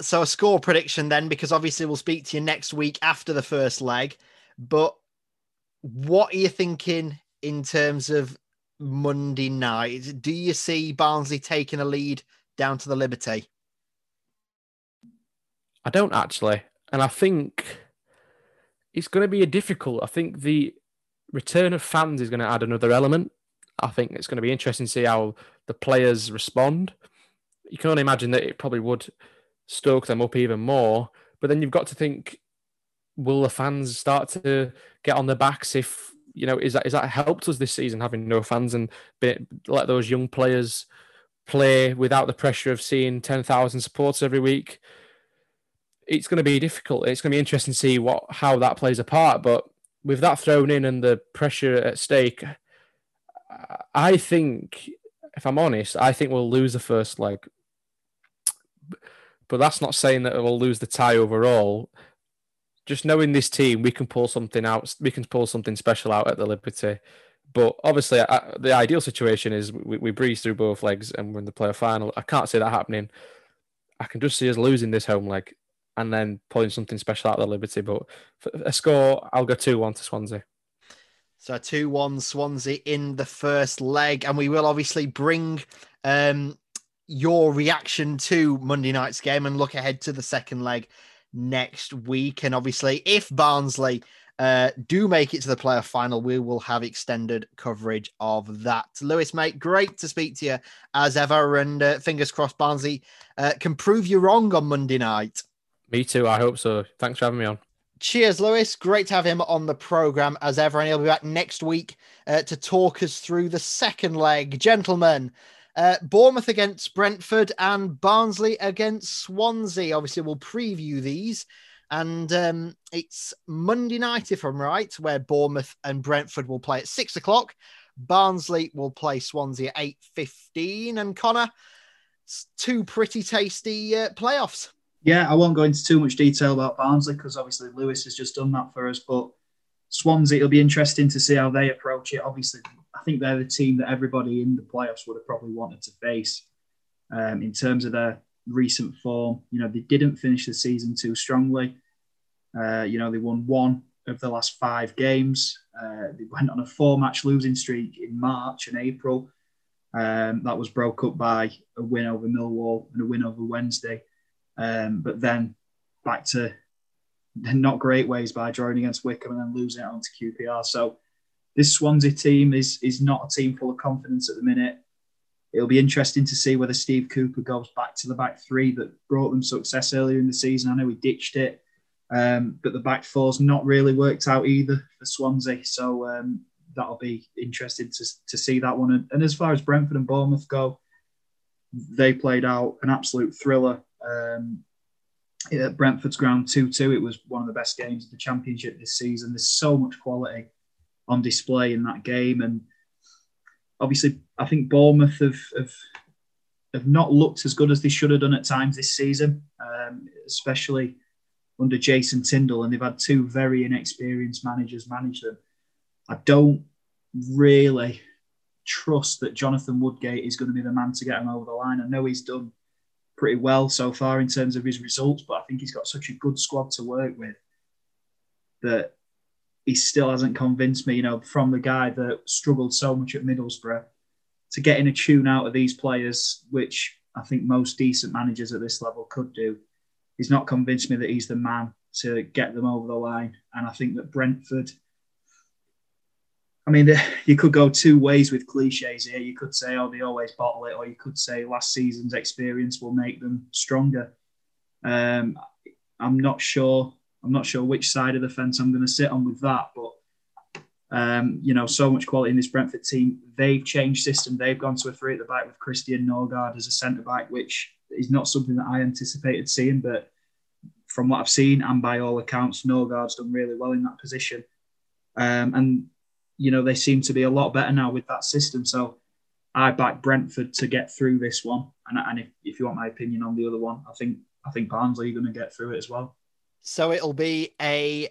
So 0.00 0.22
a 0.22 0.26
score 0.26 0.58
prediction 0.58 1.08
then, 1.08 1.28
because 1.28 1.52
obviously 1.52 1.86
we'll 1.86 1.96
speak 1.96 2.24
to 2.24 2.36
you 2.36 2.40
next 2.40 2.74
week 2.74 2.98
after 3.02 3.32
the 3.32 3.42
first 3.42 3.80
leg. 3.80 4.16
But 4.58 4.96
what 5.82 6.34
are 6.34 6.38
you 6.38 6.48
thinking 6.48 7.18
in 7.42 7.62
terms 7.62 8.10
of 8.10 8.36
Monday 8.80 9.50
night? 9.50 10.20
Do 10.20 10.32
you 10.32 10.54
see 10.54 10.92
Barnsley 10.92 11.38
taking 11.38 11.80
a 11.80 11.84
lead 11.84 12.22
down 12.56 12.78
to 12.78 12.88
the 12.88 12.96
Liberty? 12.96 13.46
I 15.84 15.90
don't 15.90 16.14
actually. 16.14 16.62
And 16.92 17.02
I 17.02 17.08
think 17.08 17.78
it's 18.94 19.08
going 19.08 19.22
to 19.22 19.28
be 19.28 19.42
a 19.42 19.46
difficult. 19.46 20.02
I 20.02 20.06
think 20.06 20.40
the 20.40 20.74
return 21.34 21.72
of 21.72 21.82
fans 21.82 22.20
is 22.20 22.30
going 22.30 22.40
to 22.40 22.48
add 22.48 22.62
another 22.62 22.92
element. 22.92 23.32
I 23.80 23.88
think 23.88 24.12
it's 24.12 24.28
going 24.28 24.36
to 24.36 24.42
be 24.42 24.52
interesting 24.52 24.86
to 24.86 24.92
see 24.92 25.02
how 25.02 25.34
the 25.66 25.74
players 25.74 26.30
respond. 26.30 26.94
You 27.68 27.76
can 27.76 27.90
only 27.90 28.02
imagine 28.02 28.30
that 28.30 28.44
it 28.44 28.56
probably 28.56 28.78
would 28.78 29.08
stoke 29.66 30.06
them 30.06 30.22
up 30.22 30.36
even 30.36 30.60
more. 30.60 31.10
But 31.40 31.48
then 31.48 31.60
you've 31.60 31.72
got 31.72 31.88
to 31.88 31.96
think, 31.96 32.38
will 33.16 33.42
the 33.42 33.50
fans 33.50 33.98
start 33.98 34.28
to 34.30 34.72
get 35.02 35.16
on 35.16 35.26
their 35.26 35.36
backs 35.36 35.74
if 35.74 36.12
you 36.36 36.46
know 36.46 36.58
is 36.58 36.72
that 36.72 36.86
is 36.86 36.92
that 36.92 37.08
helped 37.08 37.48
us 37.48 37.58
this 37.58 37.72
season 37.72 38.00
having 38.00 38.26
no 38.26 38.42
fans 38.42 38.74
and 38.74 38.90
be, 39.20 39.36
let 39.68 39.86
those 39.86 40.10
young 40.10 40.26
players 40.26 40.86
play 41.46 41.94
without 41.94 42.26
the 42.26 42.32
pressure 42.32 42.72
of 42.72 42.80
seeing 42.80 43.20
ten 43.20 43.42
thousand 43.42 43.80
supporters 43.80 44.22
every 44.22 44.40
week? 44.40 44.78
It's 46.06 46.28
going 46.28 46.38
to 46.38 46.44
be 46.44 46.60
difficult. 46.60 47.08
It's 47.08 47.20
going 47.20 47.32
to 47.32 47.34
be 47.34 47.40
interesting 47.40 47.72
to 47.72 47.78
see 47.78 47.98
what 47.98 48.24
how 48.30 48.58
that 48.60 48.76
plays 48.76 49.00
a 49.00 49.04
part. 49.04 49.42
But 49.42 49.64
with 50.04 50.20
that 50.20 50.38
thrown 50.38 50.70
in 50.70 50.84
and 50.84 51.02
the 51.02 51.20
pressure 51.32 51.74
at 51.74 51.98
stake, 51.98 52.44
I 53.94 54.16
think, 54.16 54.90
if 55.36 55.46
I'm 55.46 55.58
honest, 55.58 55.96
I 55.96 56.12
think 56.12 56.30
we'll 56.30 56.50
lose 56.50 56.72
the 56.74 56.78
first 56.78 57.18
leg. 57.18 57.38
But 59.48 59.58
that's 59.58 59.80
not 59.80 59.94
saying 59.94 60.24
that 60.24 60.34
we'll 60.34 60.58
lose 60.58 60.78
the 60.78 60.86
tie 60.86 61.16
overall. 61.16 61.90
Just 62.86 63.04
knowing 63.04 63.32
this 63.32 63.48
team, 63.48 63.82
we 63.82 63.90
can 63.90 64.06
pull 64.06 64.28
something 64.28 64.66
out. 64.66 64.94
We 65.00 65.10
can 65.10 65.24
pull 65.24 65.46
something 65.46 65.76
special 65.76 66.12
out 66.12 66.28
at 66.28 66.36
the 66.36 66.46
Liberty. 66.46 66.98
But 67.52 67.76
obviously, 67.84 68.20
I, 68.20 68.54
the 68.58 68.72
ideal 68.72 69.00
situation 69.00 69.52
is 69.52 69.72
we, 69.72 69.96
we 69.98 70.10
breeze 70.10 70.42
through 70.42 70.56
both 70.56 70.82
legs 70.82 71.12
and 71.12 71.32
we're 71.32 71.38
in 71.38 71.44
the 71.44 71.52
playoff 71.52 71.76
final. 71.76 72.12
I 72.16 72.22
can't 72.22 72.48
see 72.48 72.58
that 72.58 72.70
happening. 72.70 73.10
I 74.00 74.04
can 74.04 74.20
just 74.20 74.36
see 74.36 74.50
us 74.50 74.58
losing 74.58 74.90
this 74.90 75.06
home 75.06 75.28
leg 75.28 75.54
and 75.96 76.12
then 76.12 76.40
pulling 76.50 76.70
something 76.70 76.98
special 76.98 77.30
out 77.30 77.38
of 77.38 77.42
the 77.42 77.50
Liberty. 77.50 77.80
But 77.80 78.02
a 78.64 78.72
score, 78.72 79.28
I'll 79.32 79.44
go 79.44 79.54
2 79.54 79.78
1 79.78 79.94
to 79.94 80.02
Swansea. 80.02 80.44
So 81.38 81.58
2 81.58 81.88
1 81.90 82.20
Swansea 82.20 82.78
in 82.84 83.16
the 83.16 83.26
first 83.26 83.80
leg. 83.80 84.24
And 84.24 84.36
we 84.36 84.48
will 84.48 84.66
obviously 84.66 85.06
bring 85.06 85.62
um, 86.02 86.58
your 87.06 87.52
reaction 87.52 88.16
to 88.18 88.58
Monday 88.58 88.92
night's 88.92 89.20
game 89.20 89.46
and 89.46 89.56
look 89.56 89.74
ahead 89.74 90.00
to 90.02 90.12
the 90.12 90.22
second 90.22 90.62
leg 90.62 90.88
next 91.32 91.92
week. 91.92 92.44
And 92.44 92.54
obviously, 92.54 93.02
if 93.04 93.28
Barnsley 93.30 94.02
uh, 94.38 94.70
do 94.88 95.06
make 95.06 95.34
it 95.34 95.42
to 95.42 95.48
the 95.48 95.56
playoff 95.56 95.84
final, 95.84 96.20
we 96.20 96.38
will 96.38 96.60
have 96.60 96.82
extended 96.82 97.46
coverage 97.56 98.12
of 98.20 98.62
that. 98.62 98.86
Lewis, 99.00 99.34
mate, 99.34 99.58
great 99.58 99.98
to 99.98 100.08
speak 100.08 100.36
to 100.36 100.46
you 100.46 100.58
as 100.94 101.16
ever. 101.16 101.58
And 101.58 101.82
uh, 101.82 101.98
fingers 101.98 102.32
crossed, 102.32 102.58
Barnsley 102.58 103.02
uh, 103.38 103.52
can 103.60 103.74
prove 103.74 104.06
you 104.06 104.18
wrong 104.18 104.52
on 104.54 104.66
Monday 104.66 104.98
night. 104.98 105.42
Me 105.90 106.04
too. 106.04 106.26
I 106.26 106.38
hope 106.38 106.58
so. 106.58 106.84
Thanks 106.98 107.18
for 107.18 107.26
having 107.26 107.38
me 107.38 107.44
on. 107.44 107.58
Cheers, 108.00 108.40
Lewis. 108.40 108.74
Great 108.74 109.06
to 109.06 109.14
have 109.14 109.24
him 109.24 109.40
on 109.42 109.66
the 109.66 109.74
program 109.74 110.36
as 110.42 110.58
ever. 110.58 110.80
And 110.80 110.88
he'll 110.88 110.98
be 110.98 111.04
back 111.04 111.24
next 111.24 111.62
week 111.62 111.96
uh, 112.26 112.42
to 112.42 112.56
talk 112.56 113.02
us 113.02 113.20
through 113.20 113.48
the 113.48 113.58
second 113.58 114.16
leg. 114.16 114.58
Gentlemen, 114.58 115.30
uh, 115.76 115.96
Bournemouth 116.02 116.48
against 116.48 116.94
Brentford 116.94 117.52
and 117.58 118.00
Barnsley 118.00 118.56
against 118.60 119.20
Swansea. 119.20 119.96
Obviously, 119.96 120.22
we'll 120.22 120.36
preview 120.36 121.00
these. 121.00 121.46
And 121.90 122.32
um, 122.32 122.74
it's 122.92 123.32
Monday 123.46 123.98
night, 123.98 124.32
if 124.32 124.42
I'm 124.42 124.60
right, 124.60 124.92
where 124.98 125.20
Bournemouth 125.20 125.74
and 125.84 126.02
Brentford 126.02 126.48
will 126.48 126.60
play 126.60 126.78
at 126.78 126.88
six 126.88 127.14
o'clock. 127.16 127.54
Barnsley 127.96 128.72
will 128.74 128.90
play 128.90 129.20
Swansea 129.20 129.68
at 129.68 129.74
eight 129.78 129.98
fifteen. 130.16 130.98
And 130.98 131.14
Connor, 131.14 131.48
it's 132.24 132.48
two 132.58 132.82
pretty 132.82 133.22
tasty 133.22 133.96
uh, 133.96 134.10
playoffs. 134.10 134.70
Yeah, 135.04 135.30
I 135.30 135.34
won't 135.34 135.54
go 135.54 135.64
into 135.64 135.84
too 135.84 136.00
much 136.00 136.16
detail 136.16 136.54
about 136.54 136.78
Barnsley 136.78 137.14
because 137.14 137.36
obviously 137.36 137.68
Lewis 137.74 138.04
has 138.04 138.14
just 138.14 138.34
done 138.34 138.50
that 138.52 138.72
for 138.72 138.88
us. 138.88 138.98
But 138.98 139.28
Swansea, 139.90 140.38
it'll 140.38 140.48
be 140.48 140.60
interesting 140.60 141.08
to 141.10 141.20
see 141.20 141.34
how 141.34 141.50
they 141.50 141.70
approach 141.70 142.14
it. 142.14 142.22
Obviously, 142.24 142.60
I 142.94 143.02
think 143.04 143.20
they're 143.20 143.38
the 143.38 143.44
team 143.44 143.76
that 143.76 143.90
everybody 143.90 144.40
in 144.40 144.56
the 144.56 144.62
playoffs 144.62 145.06
would 145.06 145.16
have 145.16 145.26
probably 145.26 145.52
wanted 145.52 145.82
to 145.82 145.90
face 146.02 146.46
um, 147.12 147.42
in 147.42 147.52
terms 147.52 147.84
of 147.84 147.92
their 147.92 148.22
recent 148.48 148.96
form. 148.96 149.42
You 149.50 149.60
know, 149.60 149.68
they 149.68 149.80
didn't 149.80 150.16
finish 150.16 150.46
the 150.46 150.54
season 150.54 150.94
too 150.94 151.14
strongly. 151.14 151.76
Uh, 152.58 152.82
you 152.82 152.98
know, 152.98 153.10
they 153.10 153.18
won 153.18 153.46
one 153.46 153.82
of 154.06 154.18
the 154.20 154.28
last 154.30 154.58
five 154.58 154.96
games. 154.96 155.58
Uh, 155.78 156.08
they 156.18 156.24
went 156.30 156.48
on 156.48 156.60
a 156.60 156.66
four-match 156.66 157.26
losing 157.26 157.54
streak 157.54 157.98
in 157.98 158.18
March 158.18 158.68
and 158.68 158.78
April. 158.78 159.28
Um, 159.92 160.42
that 160.44 160.56
was 160.56 160.70
broke 160.70 161.04
up 161.04 161.18
by 161.18 161.52
a 161.76 161.82
win 161.82 162.06
over 162.06 162.26
Millwall 162.26 162.86
and 162.94 163.02
a 163.02 163.04
win 163.04 163.22
over 163.22 163.44
Wednesday. 163.44 164.02
Um, 164.56 165.00
but 165.02 165.20
then 165.20 165.54
back 166.04 166.24
to 166.26 166.54
not 167.36 167.78
great 167.78 168.06
ways 168.06 168.32
by 168.32 168.50
drawing 168.50 168.78
against 168.78 169.04
Wycombe 169.04 169.32
and 169.32 169.40
then 169.40 169.54
losing 169.54 169.82
it 169.82 169.86
on 169.86 170.00
to 170.00 170.32
QPR. 170.32 170.64
So 170.64 170.98
this 171.56 171.72
Swansea 171.72 172.12
team 172.12 172.54
is 172.54 172.78
is 172.82 173.00
not 173.00 173.26
a 173.26 173.34
team 173.34 173.56
full 173.56 173.70
of 173.70 173.76
confidence 173.76 174.30
at 174.30 174.36
the 174.36 174.42
minute. 174.42 174.78
It'll 175.52 175.68
be 175.68 175.78
interesting 175.78 176.24
to 176.24 176.34
see 176.34 176.56
whether 176.56 176.74
Steve 176.74 177.08
Cooper 177.08 177.40
goes 177.40 177.68
back 177.76 177.94
to 177.96 178.08
the 178.08 178.14
back 178.14 178.40
three 178.40 178.72
that 178.72 178.92
brought 179.08 179.30
them 179.30 179.42
success 179.42 179.94
earlier 179.94 180.18
in 180.18 180.26
the 180.26 180.32
season. 180.32 180.72
I 180.72 180.74
know 180.74 180.88
he 180.88 180.96
ditched 180.96 181.36
it, 181.36 181.62
um, 182.10 182.58
but 182.62 182.72
the 182.72 182.80
back 182.80 183.04
four's 183.04 183.38
not 183.38 183.64
really 183.64 183.94
worked 183.94 184.26
out 184.26 184.46
either 184.46 184.76
for 184.98 185.04
Swansea. 185.04 185.64
So 185.64 186.08
um, 186.08 186.40
that'll 186.74 186.98
be 186.98 187.28
interesting 187.40 187.88
to, 187.94 188.04
to 188.26 188.36
see 188.36 188.58
that 188.60 188.76
one. 188.76 188.92
And, 188.92 189.08
and 189.12 189.22
as 189.22 189.34
far 189.34 189.52
as 189.52 189.62
Brentford 189.62 189.96
and 189.96 190.06
Bournemouth 190.08 190.48
go, 190.48 190.80
they 191.72 192.12
played 192.12 192.44
out 192.44 192.78
an 192.82 192.90
absolute 192.90 193.32
thriller 193.40 193.80
um, 194.08 194.64
at 195.52 195.76
Brentford's 195.76 196.16
ground 196.16 196.48
2 196.48 196.70
2. 196.70 196.92
It 196.92 197.02
was 197.02 197.20
one 197.28 197.42
of 197.42 197.48
the 197.48 197.54
best 197.54 197.76
games 197.76 198.04
of 198.04 198.10
the 198.10 198.16
Championship 198.16 198.78
this 198.78 198.98
season. 198.98 199.32
There's 199.32 199.50
so 199.50 199.76
much 199.76 199.98
quality 200.00 200.46
on 201.08 201.22
display 201.22 201.72
in 201.72 201.82
that 201.84 202.02
game. 202.02 202.40
And 202.40 202.62
obviously, 203.80 204.20
I 204.38 204.46
think 204.46 204.70
Bournemouth 204.70 205.18
have, 205.18 205.38
have, 205.56 205.72
have 206.72 206.86
not 206.86 207.12
looked 207.12 207.44
as 207.44 207.54
good 207.54 207.70
as 207.70 207.82
they 207.82 207.88
should 207.88 208.10
have 208.10 208.20
done 208.20 208.34
at 208.34 208.44
times 208.44 208.76
this 208.76 208.96
season, 208.96 209.42
um, 209.60 210.08
especially 210.26 210.96
under 211.60 211.78
Jason 211.78 212.22
Tindall. 212.22 212.64
And 212.64 212.72
they've 212.72 212.80
had 212.80 212.98
two 212.98 213.26
very 213.28 213.64
inexperienced 213.64 214.44
managers 214.44 214.88
manage 214.88 215.20
them. 215.20 215.38
I 216.08 216.16
don't 216.24 216.64
really 217.30 218.00
trust 218.66 219.20
that 219.20 219.34
Jonathan 219.34 219.78
Woodgate 219.78 220.24
is 220.24 220.36
going 220.36 220.48
to 220.48 220.54
be 220.54 220.62
the 220.62 220.72
man 220.72 220.92
to 220.92 221.04
get 221.04 221.20
him 221.20 221.28
over 221.28 221.44
the 221.44 221.52
line. 221.52 221.80
I 221.80 221.86
know 221.86 222.06
he's 222.06 222.22
done 222.22 222.52
pretty 223.24 223.40
well 223.40 223.70
so 223.70 223.90
far 223.90 224.20
in 224.20 224.28
terms 224.28 224.54
of 224.54 224.66
his 224.66 224.82
results, 224.82 225.22
but 225.26 225.38
I 225.38 225.42
think 225.44 225.60
he's 225.60 225.72
got 225.72 225.86
such 225.86 226.10
a 226.10 226.12
good 226.12 226.38
squad 226.38 226.70
to 226.72 226.82
work 226.82 227.14
with 227.16 227.36
that 228.60 228.96
he 229.64 229.74
still 229.74 230.10
hasn't 230.10 230.36
convinced 230.36 230.86
me, 230.86 230.96
you 230.96 231.02
know, 231.02 231.20
from 231.20 231.50
the 231.50 231.58
guy 231.58 231.88
that 231.88 232.20
struggled 232.26 232.74
so 232.74 232.94
much 232.94 233.14
at 233.14 233.24
Middlesbrough 233.24 233.82
to 234.52 234.60
getting 234.60 234.88
a 234.88 234.92
tune 234.92 235.26
out 235.26 235.46
of 235.46 235.54
these 235.54 235.72
players, 235.72 236.44
which 236.50 236.98
I 237.16 237.22
think 237.22 237.44
most 237.44 237.78
decent 237.78 238.12
managers 238.12 238.52
at 238.52 238.60
this 238.60 238.82
level 238.82 239.04
could 239.04 239.32
do. 239.32 239.56
He's 240.18 240.30
not 240.30 240.46
convinced 240.46 240.90
me 240.90 240.96
that 240.96 241.08
he's 241.08 241.26
the 241.26 241.34
man 241.34 241.72
to 242.00 242.24
get 242.24 242.54
them 242.54 242.66
over 242.66 242.86
the 242.86 242.92
line. 242.92 243.38
And 243.54 243.66
I 243.66 243.70
think 243.70 243.96
that 243.96 244.12
Brentford, 244.12 244.70
I 246.66 246.70
mean, 246.70 246.94
you 247.26 247.36
could 247.36 247.52
go 247.52 247.68
two 247.68 247.98
ways 247.98 248.32
with 248.32 248.46
cliches 248.46 249.04
here. 249.04 249.20
You 249.20 249.36
could 249.36 249.54
say, 249.54 249.76
oh, 249.76 249.90
they 249.90 250.00
always 250.00 250.32
bottle 250.32 250.64
it, 250.66 250.74
or 250.74 250.86
you 250.86 250.94
could 250.94 251.18
say 251.18 251.44
last 251.44 251.72
season's 251.72 252.14
experience 252.14 252.80
will 252.80 252.92
make 252.92 253.20
them 253.20 253.46
stronger. 253.50 254.14
Um, 254.82 255.38
I'm 256.00 256.18
not 256.18 256.40
sure. 256.40 256.94
I'm 257.22 257.32
not 257.32 257.46
sure 257.46 257.62
which 257.62 257.90
side 257.90 258.16
of 258.16 258.22
the 258.22 258.28
fence 258.28 258.60
I'm 258.60 258.72
going 258.72 258.84
to 258.84 258.92
sit 258.92 259.10
on 259.10 259.24
with 259.24 259.40
that, 259.40 259.70
but 259.74 259.92
um, 260.90 261.40
you 261.42 261.54
know, 261.54 261.66
so 261.66 261.90
much 261.90 262.06
quality 262.06 262.30
in 262.30 262.36
this 262.36 262.46
Brentford 262.46 262.84
team. 262.84 263.18
They've 263.36 263.64
changed 263.64 264.04
system. 264.04 264.36
They've 264.36 264.58
gone 264.58 264.76
to 264.76 264.90
a 264.90 264.92
three 264.92 265.14
at 265.14 265.18
the 265.18 265.24
back 265.24 265.46
with 265.46 265.58
Christian 265.58 266.06
Norgaard 266.06 266.56
as 266.56 266.66
a 266.66 266.70
centre 266.70 267.02
back, 267.02 267.30
which 267.30 267.72
is 267.90 268.10
not 268.10 268.28
something 268.28 268.56
that 268.56 268.66
I 268.68 268.80
anticipated 268.80 269.48
seeing. 269.48 269.80
But 269.80 270.10
from 270.86 271.08
what 271.08 271.20
I've 271.20 271.28
seen, 271.28 271.62
and 271.62 271.82
by 271.82 271.98
all 271.98 272.18
accounts, 272.18 272.64
Norgaard's 272.64 273.16
done 273.16 273.32
really 273.32 273.56
well 273.56 273.72
in 273.72 273.82
that 273.84 273.98
position. 273.98 274.44
Um, 275.16 275.54
and 275.54 275.86
you 276.36 276.50
know, 276.50 276.62
they 276.62 276.74
seem 276.74 277.00
to 277.02 277.12
be 277.12 277.22
a 277.22 277.30
lot 277.30 277.54
better 277.54 277.72
now 277.72 277.90
with 277.90 278.06
that 278.08 278.24
system. 278.24 278.64
So 278.64 278.98
I 279.54 279.70
back 279.70 280.02
Brentford 280.02 280.52
to 280.54 280.66
get 280.66 280.94
through 280.94 281.18
this 281.18 281.44
one. 281.44 281.68
And, 281.88 281.98
and 281.98 282.18
if, 282.18 282.28
if 282.44 282.58
you 282.58 282.66
want 282.66 282.78
my 282.78 282.88
opinion 282.88 283.22
on 283.22 283.36
the 283.36 283.46
other 283.46 283.58
one, 283.58 283.82
I 283.88 283.94
think 283.94 284.18
I 284.46 284.50
think 284.50 284.68
Barnsley 284.68 285.10
are 285.10 285.14
going 285.14 285.26
to 285.26 285.32
get 285.32 285.54
through 285.54 285.74
it 285.74 285.78
as 285.78 285.88
well. 285.88 286.16
So 286.60 286.92
it'll 286.92 287.12
be 287.12 287.54
a 287.60 288.08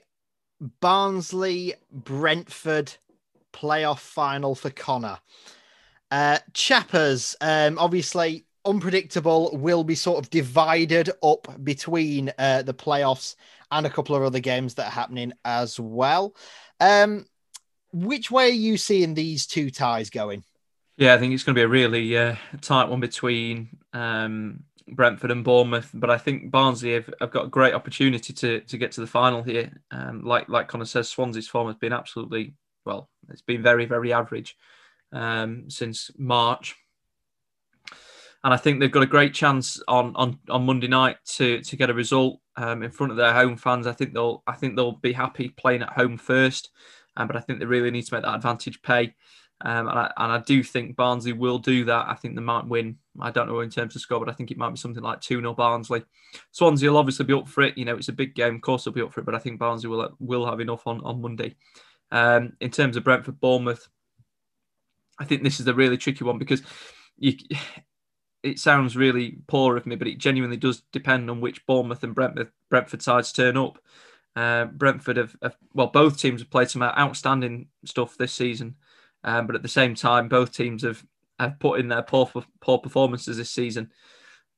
Barnsley 0.80 1.76
Brentford 1.92 2.94
playoff 3.52 4.00
final 4.00 4.56
for 4.56 4.70
Connor. 4.70 5.20
Uh, 6.10 6.40
Chappers, 6.54 7.36
um, 7.42 7.78
obviously 7.78 8.46
unpredictable, 8.66 9.58
will 9.58 9.84
be 9.84 9.96
sort 9.96 10.24
of 10.24 10.30
divided 10.30 11.10
up 11.22 11.64
between 11.64 12.32
uh, 12.38 12.62
the 12.62 12.74
playoffs 12.74 13.36
and 13.72 13.86
a 13.86 13.90
couple 13.90 14.16
of 14.16 14.24
other 14.24 14.40
games 14.40 14.76
that 14.76 14.88
are 14.88 14.92
happening 14.92 15.34
as 15.44 15.80
well. 15.80 16.36
Um, 16.80 17.26
which 17.94 18.32
way 18.32 18.50
are 18.50 18.54
you 18.54 18.76
seeing 18.78 19.14
these 19.14 19.46
two 19.46 19.70
ties 19.70 20.10
going? 20.10 20.44
Yeah, 20.98 21.14
I 21.14 21.18
think 21.18 21.34
it's 21.34 21.44
going 21.44 21.56
to 21.56 21.60
be 21.60 21.64
a 21.64 21.68
really 21.68 22.18
uh, 22.18 22.36
tight 22.62 22.90
one 22.90 23.00
between 23.00 23.70
um, 23.94 24.64
Brentford 24.88 25.32
and 25.32 25.44
Bournemouth, 25.44 25.90
but 25.94 26.10
I 26.10 26.18
think 26.18 26.52
Barnsley 26.52 26.94
have, 26.94 27.10
have, 27.22 27.32
got 27.32 27.46
a 27.46 27.50
great 27.50 27.74
opportunity 27.74 28.34
to 28.34 28.62
to 28.62 28.78
get 28.78 28.92
to 28.94 29.02
the 29.02 29.08
final 29.08 29.42
here. 29.44 29.72
Um, 29.92 30.24
like 30.24 30.50
like 30.50 30.68
Connor 30.68 30.86
says, 30.86 31.10
Swansea's 31.10 31.48
form 31.48 31.68
has 31.68 31.78
been 31.78 31.94
absolutely 31.94 32.56
well. 32.86 33.10
It's 33.30 33.42
been 33.42 33.64
very 33.64 33.86
very 33.86 34.14
average 34.14 34.56
um, 35.12 35.70
since 35.70 36.12
March, 36.18 36.76
and 38.44 38.54
I 38.54 38.58
think 38.58 38.80
they've 38.80 38.92
got 38.92 39.04
a 39.04 39.08
great 39.08 39.34
chance 39.34 39.82
on 39.88 40.16
on, 40.16 40.40
on 40.50 40.66
Monday 40.66 40.88
night 40.88 41.18
to 41.36 41.62
to 41.62 41.76
get 41.76 41.90
a 41.90 41.94
result 41.94 42.40
um, 42.56 42.84
in 42.84 42.92
front 42.92 43.12
of 43.12 43.18
their 43.18 43.34
home 43.34 43.58
fans. 43.58 43.88
I 43.88 43.94
think 43.94 44.14
they'll 44.14 44.44
I 44.46 44.54
think 44.54 44.76
they'll 44.76 44.92
be 44.92 45.14
happy 45.14 45.50
playing 45.50 45.82
at 45.82 45.94
home 45.94 46.18
first, 46.18 46.70
um, 47.18 47.28
but 47.28 47.36
I 47.36 47.40
think 47.40 47.60
they 47.60 47.66
really 47.66 47.92
need 47.92 48.04
to 48.04 48.14
make 48.14 48.24
that 48.24 48.36
advantage 48.36 48.82
pay. 48.82 49.14
Um, 49.66 49.88
and, 49.88 49.98
I, 49.98 50.12
and 50.18 50.32
I 50.32 50.40
do 50.40 50.62
think 50.62 50.96
Barnsley 50.96 51.32
will 51.32 51.58
do 51.58 51.86
that. 51.86 52.08
I 52.10 52.16
think 52.16 52.36
they 52.36 52.42
might 52.42 52.68
win. 52.68 52.98
I 53.20 53.32
don't 53.32 53.48
know 53.48 53.62
in 53.62 53.70
terms 53.70 53.96
of 53.96 54.02
score, 54.02 54.20
but 54.20 54.30
I 54.30 54.34
think 54.34 54.52
it 54.52 54.58
might 54.58 54.72
be 54.72 54.78
something 54.78 55.04
like 55.04 55.22
2 55.22 55.40
0 55.40 55.54
Barnsley. 55.54 56.04
Swansea 56.52 56.92
will 56.92 56.98
obviously 56.98 57.26
be 57.26 57.34
up 57.34 57.48
for 57.48 57.62
it. 57.62 57.78
You 57.78 57.86
know, 57.86 57.96
it's 57.96 58.10
a 58.10 58.14
big 58.14 58.36
game. 58.36 58.56
Of 58.56 58.62
course, 58.62 58.84
they'll 58.84 58.94
be 58.94 59.02
up 59.02 59.14
for 59.14 59.22
it, 59.22 59.26
but 59.26 59.36
I 59.36 59.40
think 59.40 59.60
Barnsley 59.60 59.90
will, 59.90 60.16
will 60.20 60.46
have 60.46 60.60
enough 60.60 60.86
on, 60.86 61.02
on 61.02 61.22
Monday. 61.22 61.56
Um, 62.12 62.54
in 62.60 62.72
terms 62.72 62.98
of 62.98 63.04
Brentford 63.04 63.40
Bournemouth, 63.40 63.88
I 65.20 65.26
think 65.26 65.44
this 65.44 65.60
is 65.60 65.68
a 65.68 65.74
really 65.74 65.98
tricky 65.98 66.26
one 66.26 66.40
because 66.40 66.62
you, 67.18 67.38
it 68.44 68.60
sounds 68.60 68.98
really 68.98 69.38
poor 69.48 69.78
of 69.78 69.86
me, 69.86 69.96
but 69.96 70.08
it 70.08 70.18
genuinely 70.18 70.58
does 70.58 70.82
depend 70.92 71.30
on 71.30 71.40
which 71.40 71.66
Bournemouth 71.66 72.04
and 72.04 72.14
Brentford, 72.14 72.52
Brentford 72.70 73.02
sides 73.02 73.32
turn 73.32 73.56
up. 73.56 73.80
Uh, 74.36 74.66
Brentford 74.66 75.18
have, 75.18 75.36
have, 75.42 75.56
well, 75.74 75.88
both 75.88 76.18
teams 76.18 76.42
have 76.42 76.50
played 76.50 76.70
some 76.70 76.82
outstanding 76.82 77.68
stuff 77.86 78.18
this 78.18 78.34
season. 78.34 78.76
Um, 79.24 79.48
but 79.48 79.56
at 79.56 79.62
the 79.62 79.70
same 79.70 79.96
time, 79.96 80.28
both 80.28 80.52
teams 80.52 80.84
have, 80.84 81.04
have 81.40 81.60
put 81.60 81.80
in 81.80 81.88
their 81.88 82.02
poor, 82.02 82.30
poor 82.60 82.78
performances 82.80 83.38
this 83.38 83.52
season. 83.52 83.92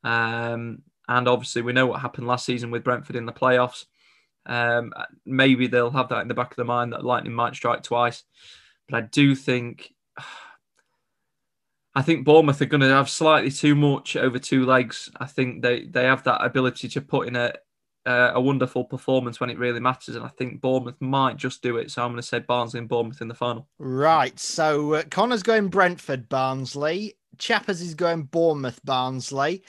Um, 0.03 0.81
and 1.07 1.27
obviously, 1.27 1.61
we 1.61 1.73
know 1.73 1.85
what 1.85 2.01
happened 2.01 2.27
last 2.27 2.45
season 2.45 2.71
with 2.71 2.83
Brentford 2.83 3.15
in 3.15 3.25
the 3.25 3.33
playoffs. 3.33 3.85
Um, 4.45 4.93
maybe 5.25 5.67
they'll 5.67 5.91
have 5.91 6.09
that 6.09 6.21
in 6.21 6.27
the 6.27 6.33
back 6.33 6.51
of 6.51 6.55
their 6.55 6.65
mind 6.65 6.93
that 6.93 7.05
lightning 7.05 7.33
might 7.33 7.55
strike 7.55 7.83
twice. 7.83 8.23
But 8.87 8.97
I 8.97 9.01
do 9.01 9.35
think, 9.35 9.93
I 11.95 12.01
think 12.01 12.25
Bournemouth 12.25 12.61
are 12.61 12.65
going 12.65 12.81
to 12.81 12.89
have 12.89 13.09
slightly 13.09 13.51
too 13.51 13.75
much 13.75 14.15
over 14.15 14.37
two 14.39 14.65
legs. 14.65 15.09
I 15.17 15.25
think 15.25 15.61
they 15.61 15.85
they 15.85 16.03
have 16.03 16.23
that 16.23 16.43
ability 16.43 16.89
to 16.89 17.01
put 17.01 17.27
in 17.27 17.37
a 17.37 17.53
uh, 18.05 18.31
a 18.33 18.41
wonderful 18.41 18.83
performance 18.83 19.39
when 19.39 19.49
it 19.49 19.57
really 19.57 19.79
matters, 19.79 20.15
and 20.15 20.25
I 20.25 20.29
think 20.29 20.61
Bournemouth 20.61 20.99
might 20.99 21.37
just 21.37 21.61
do 21.61 21.77
it. 21.77 21.89
So 21.91 22.03
I'm 22.03 22.11
going 22.11 22.21
to 22.21 22.27
say 22.27 22.39
Barnsley 22.39 22.79
and 22.79 22.89
Bournemouth 22.89 23.21
in 23.21 23.27
the 23.27 23.33
final. 23.33 23.67
Right. 23.79 24.39
So 24.39 24.95
uh, 24.95 25.03
Connor's 25.09 25.43
going 25.43 25.69
Brentford, 25.69 26.29
Barnsley. 26.29 27.17
Chappers 27.37 27.81
is 27.81 27.95
going 27.95 28.23
Bournemouth, 28.23 28.79
Barnsley. 28.85 29.63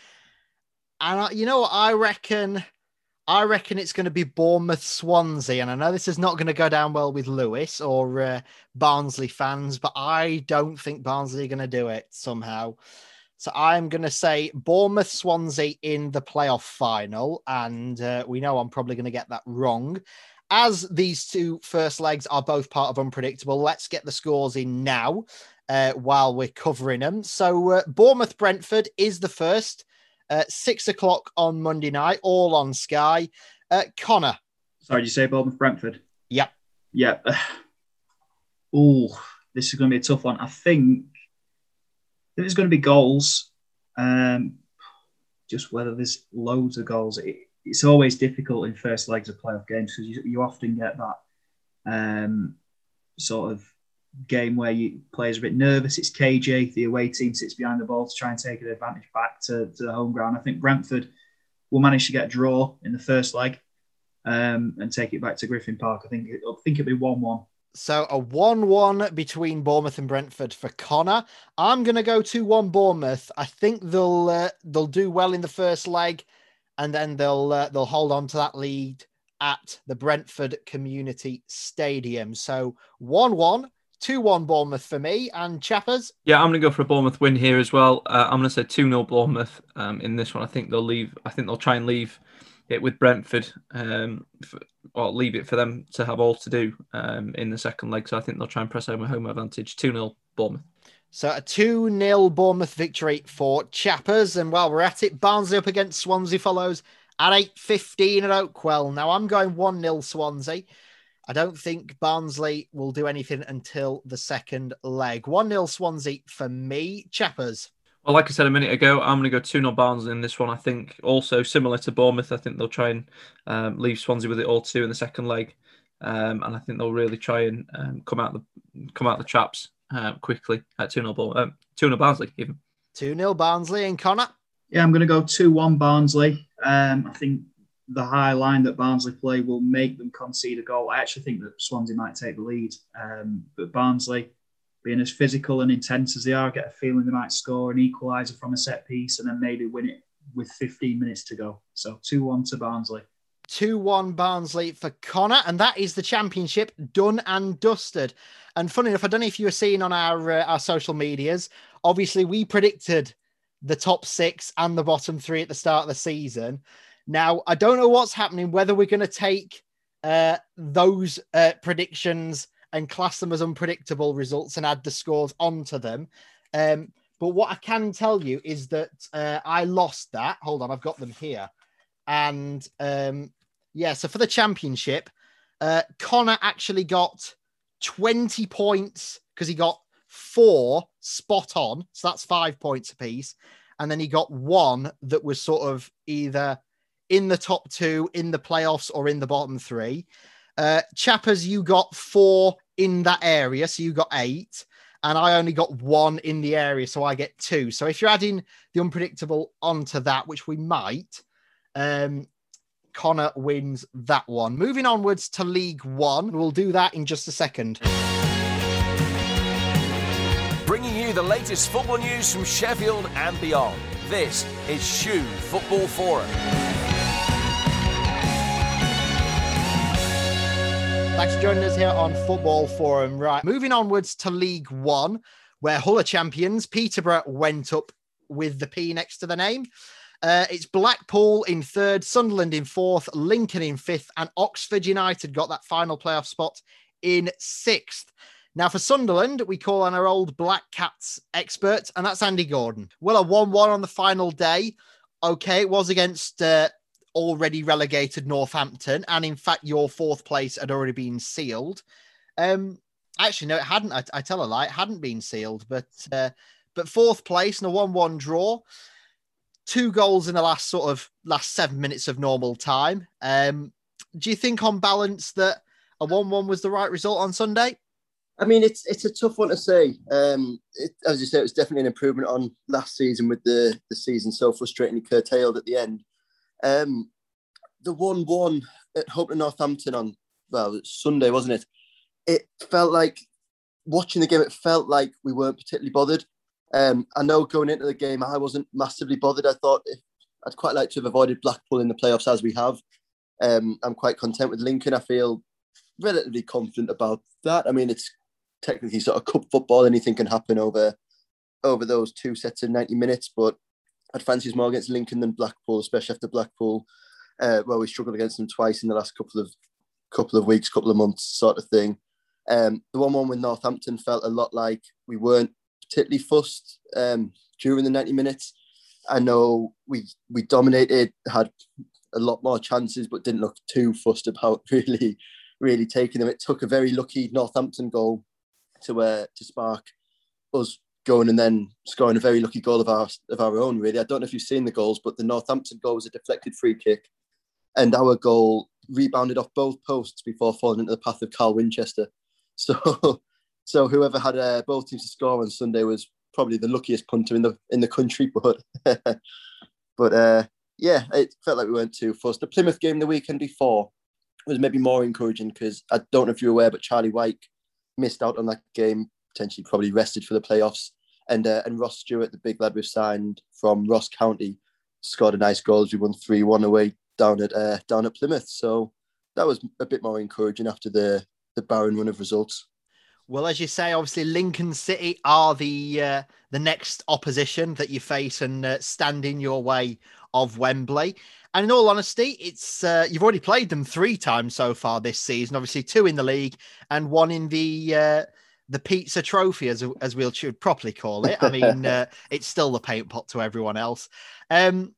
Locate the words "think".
10.76-11.02, 40.48-41.06, 60.40-60.60, 66.08-66.28, 66.64-66.78, 73.44-73.82, 90.46-90.70, 91.30-91.48, 98.20-98.38, 111.58-111.98, 120.54-120.94, 122.36-122.56, 126.60-126.78, 137.12-137.40, 141.22-141.40, 274.36-274.62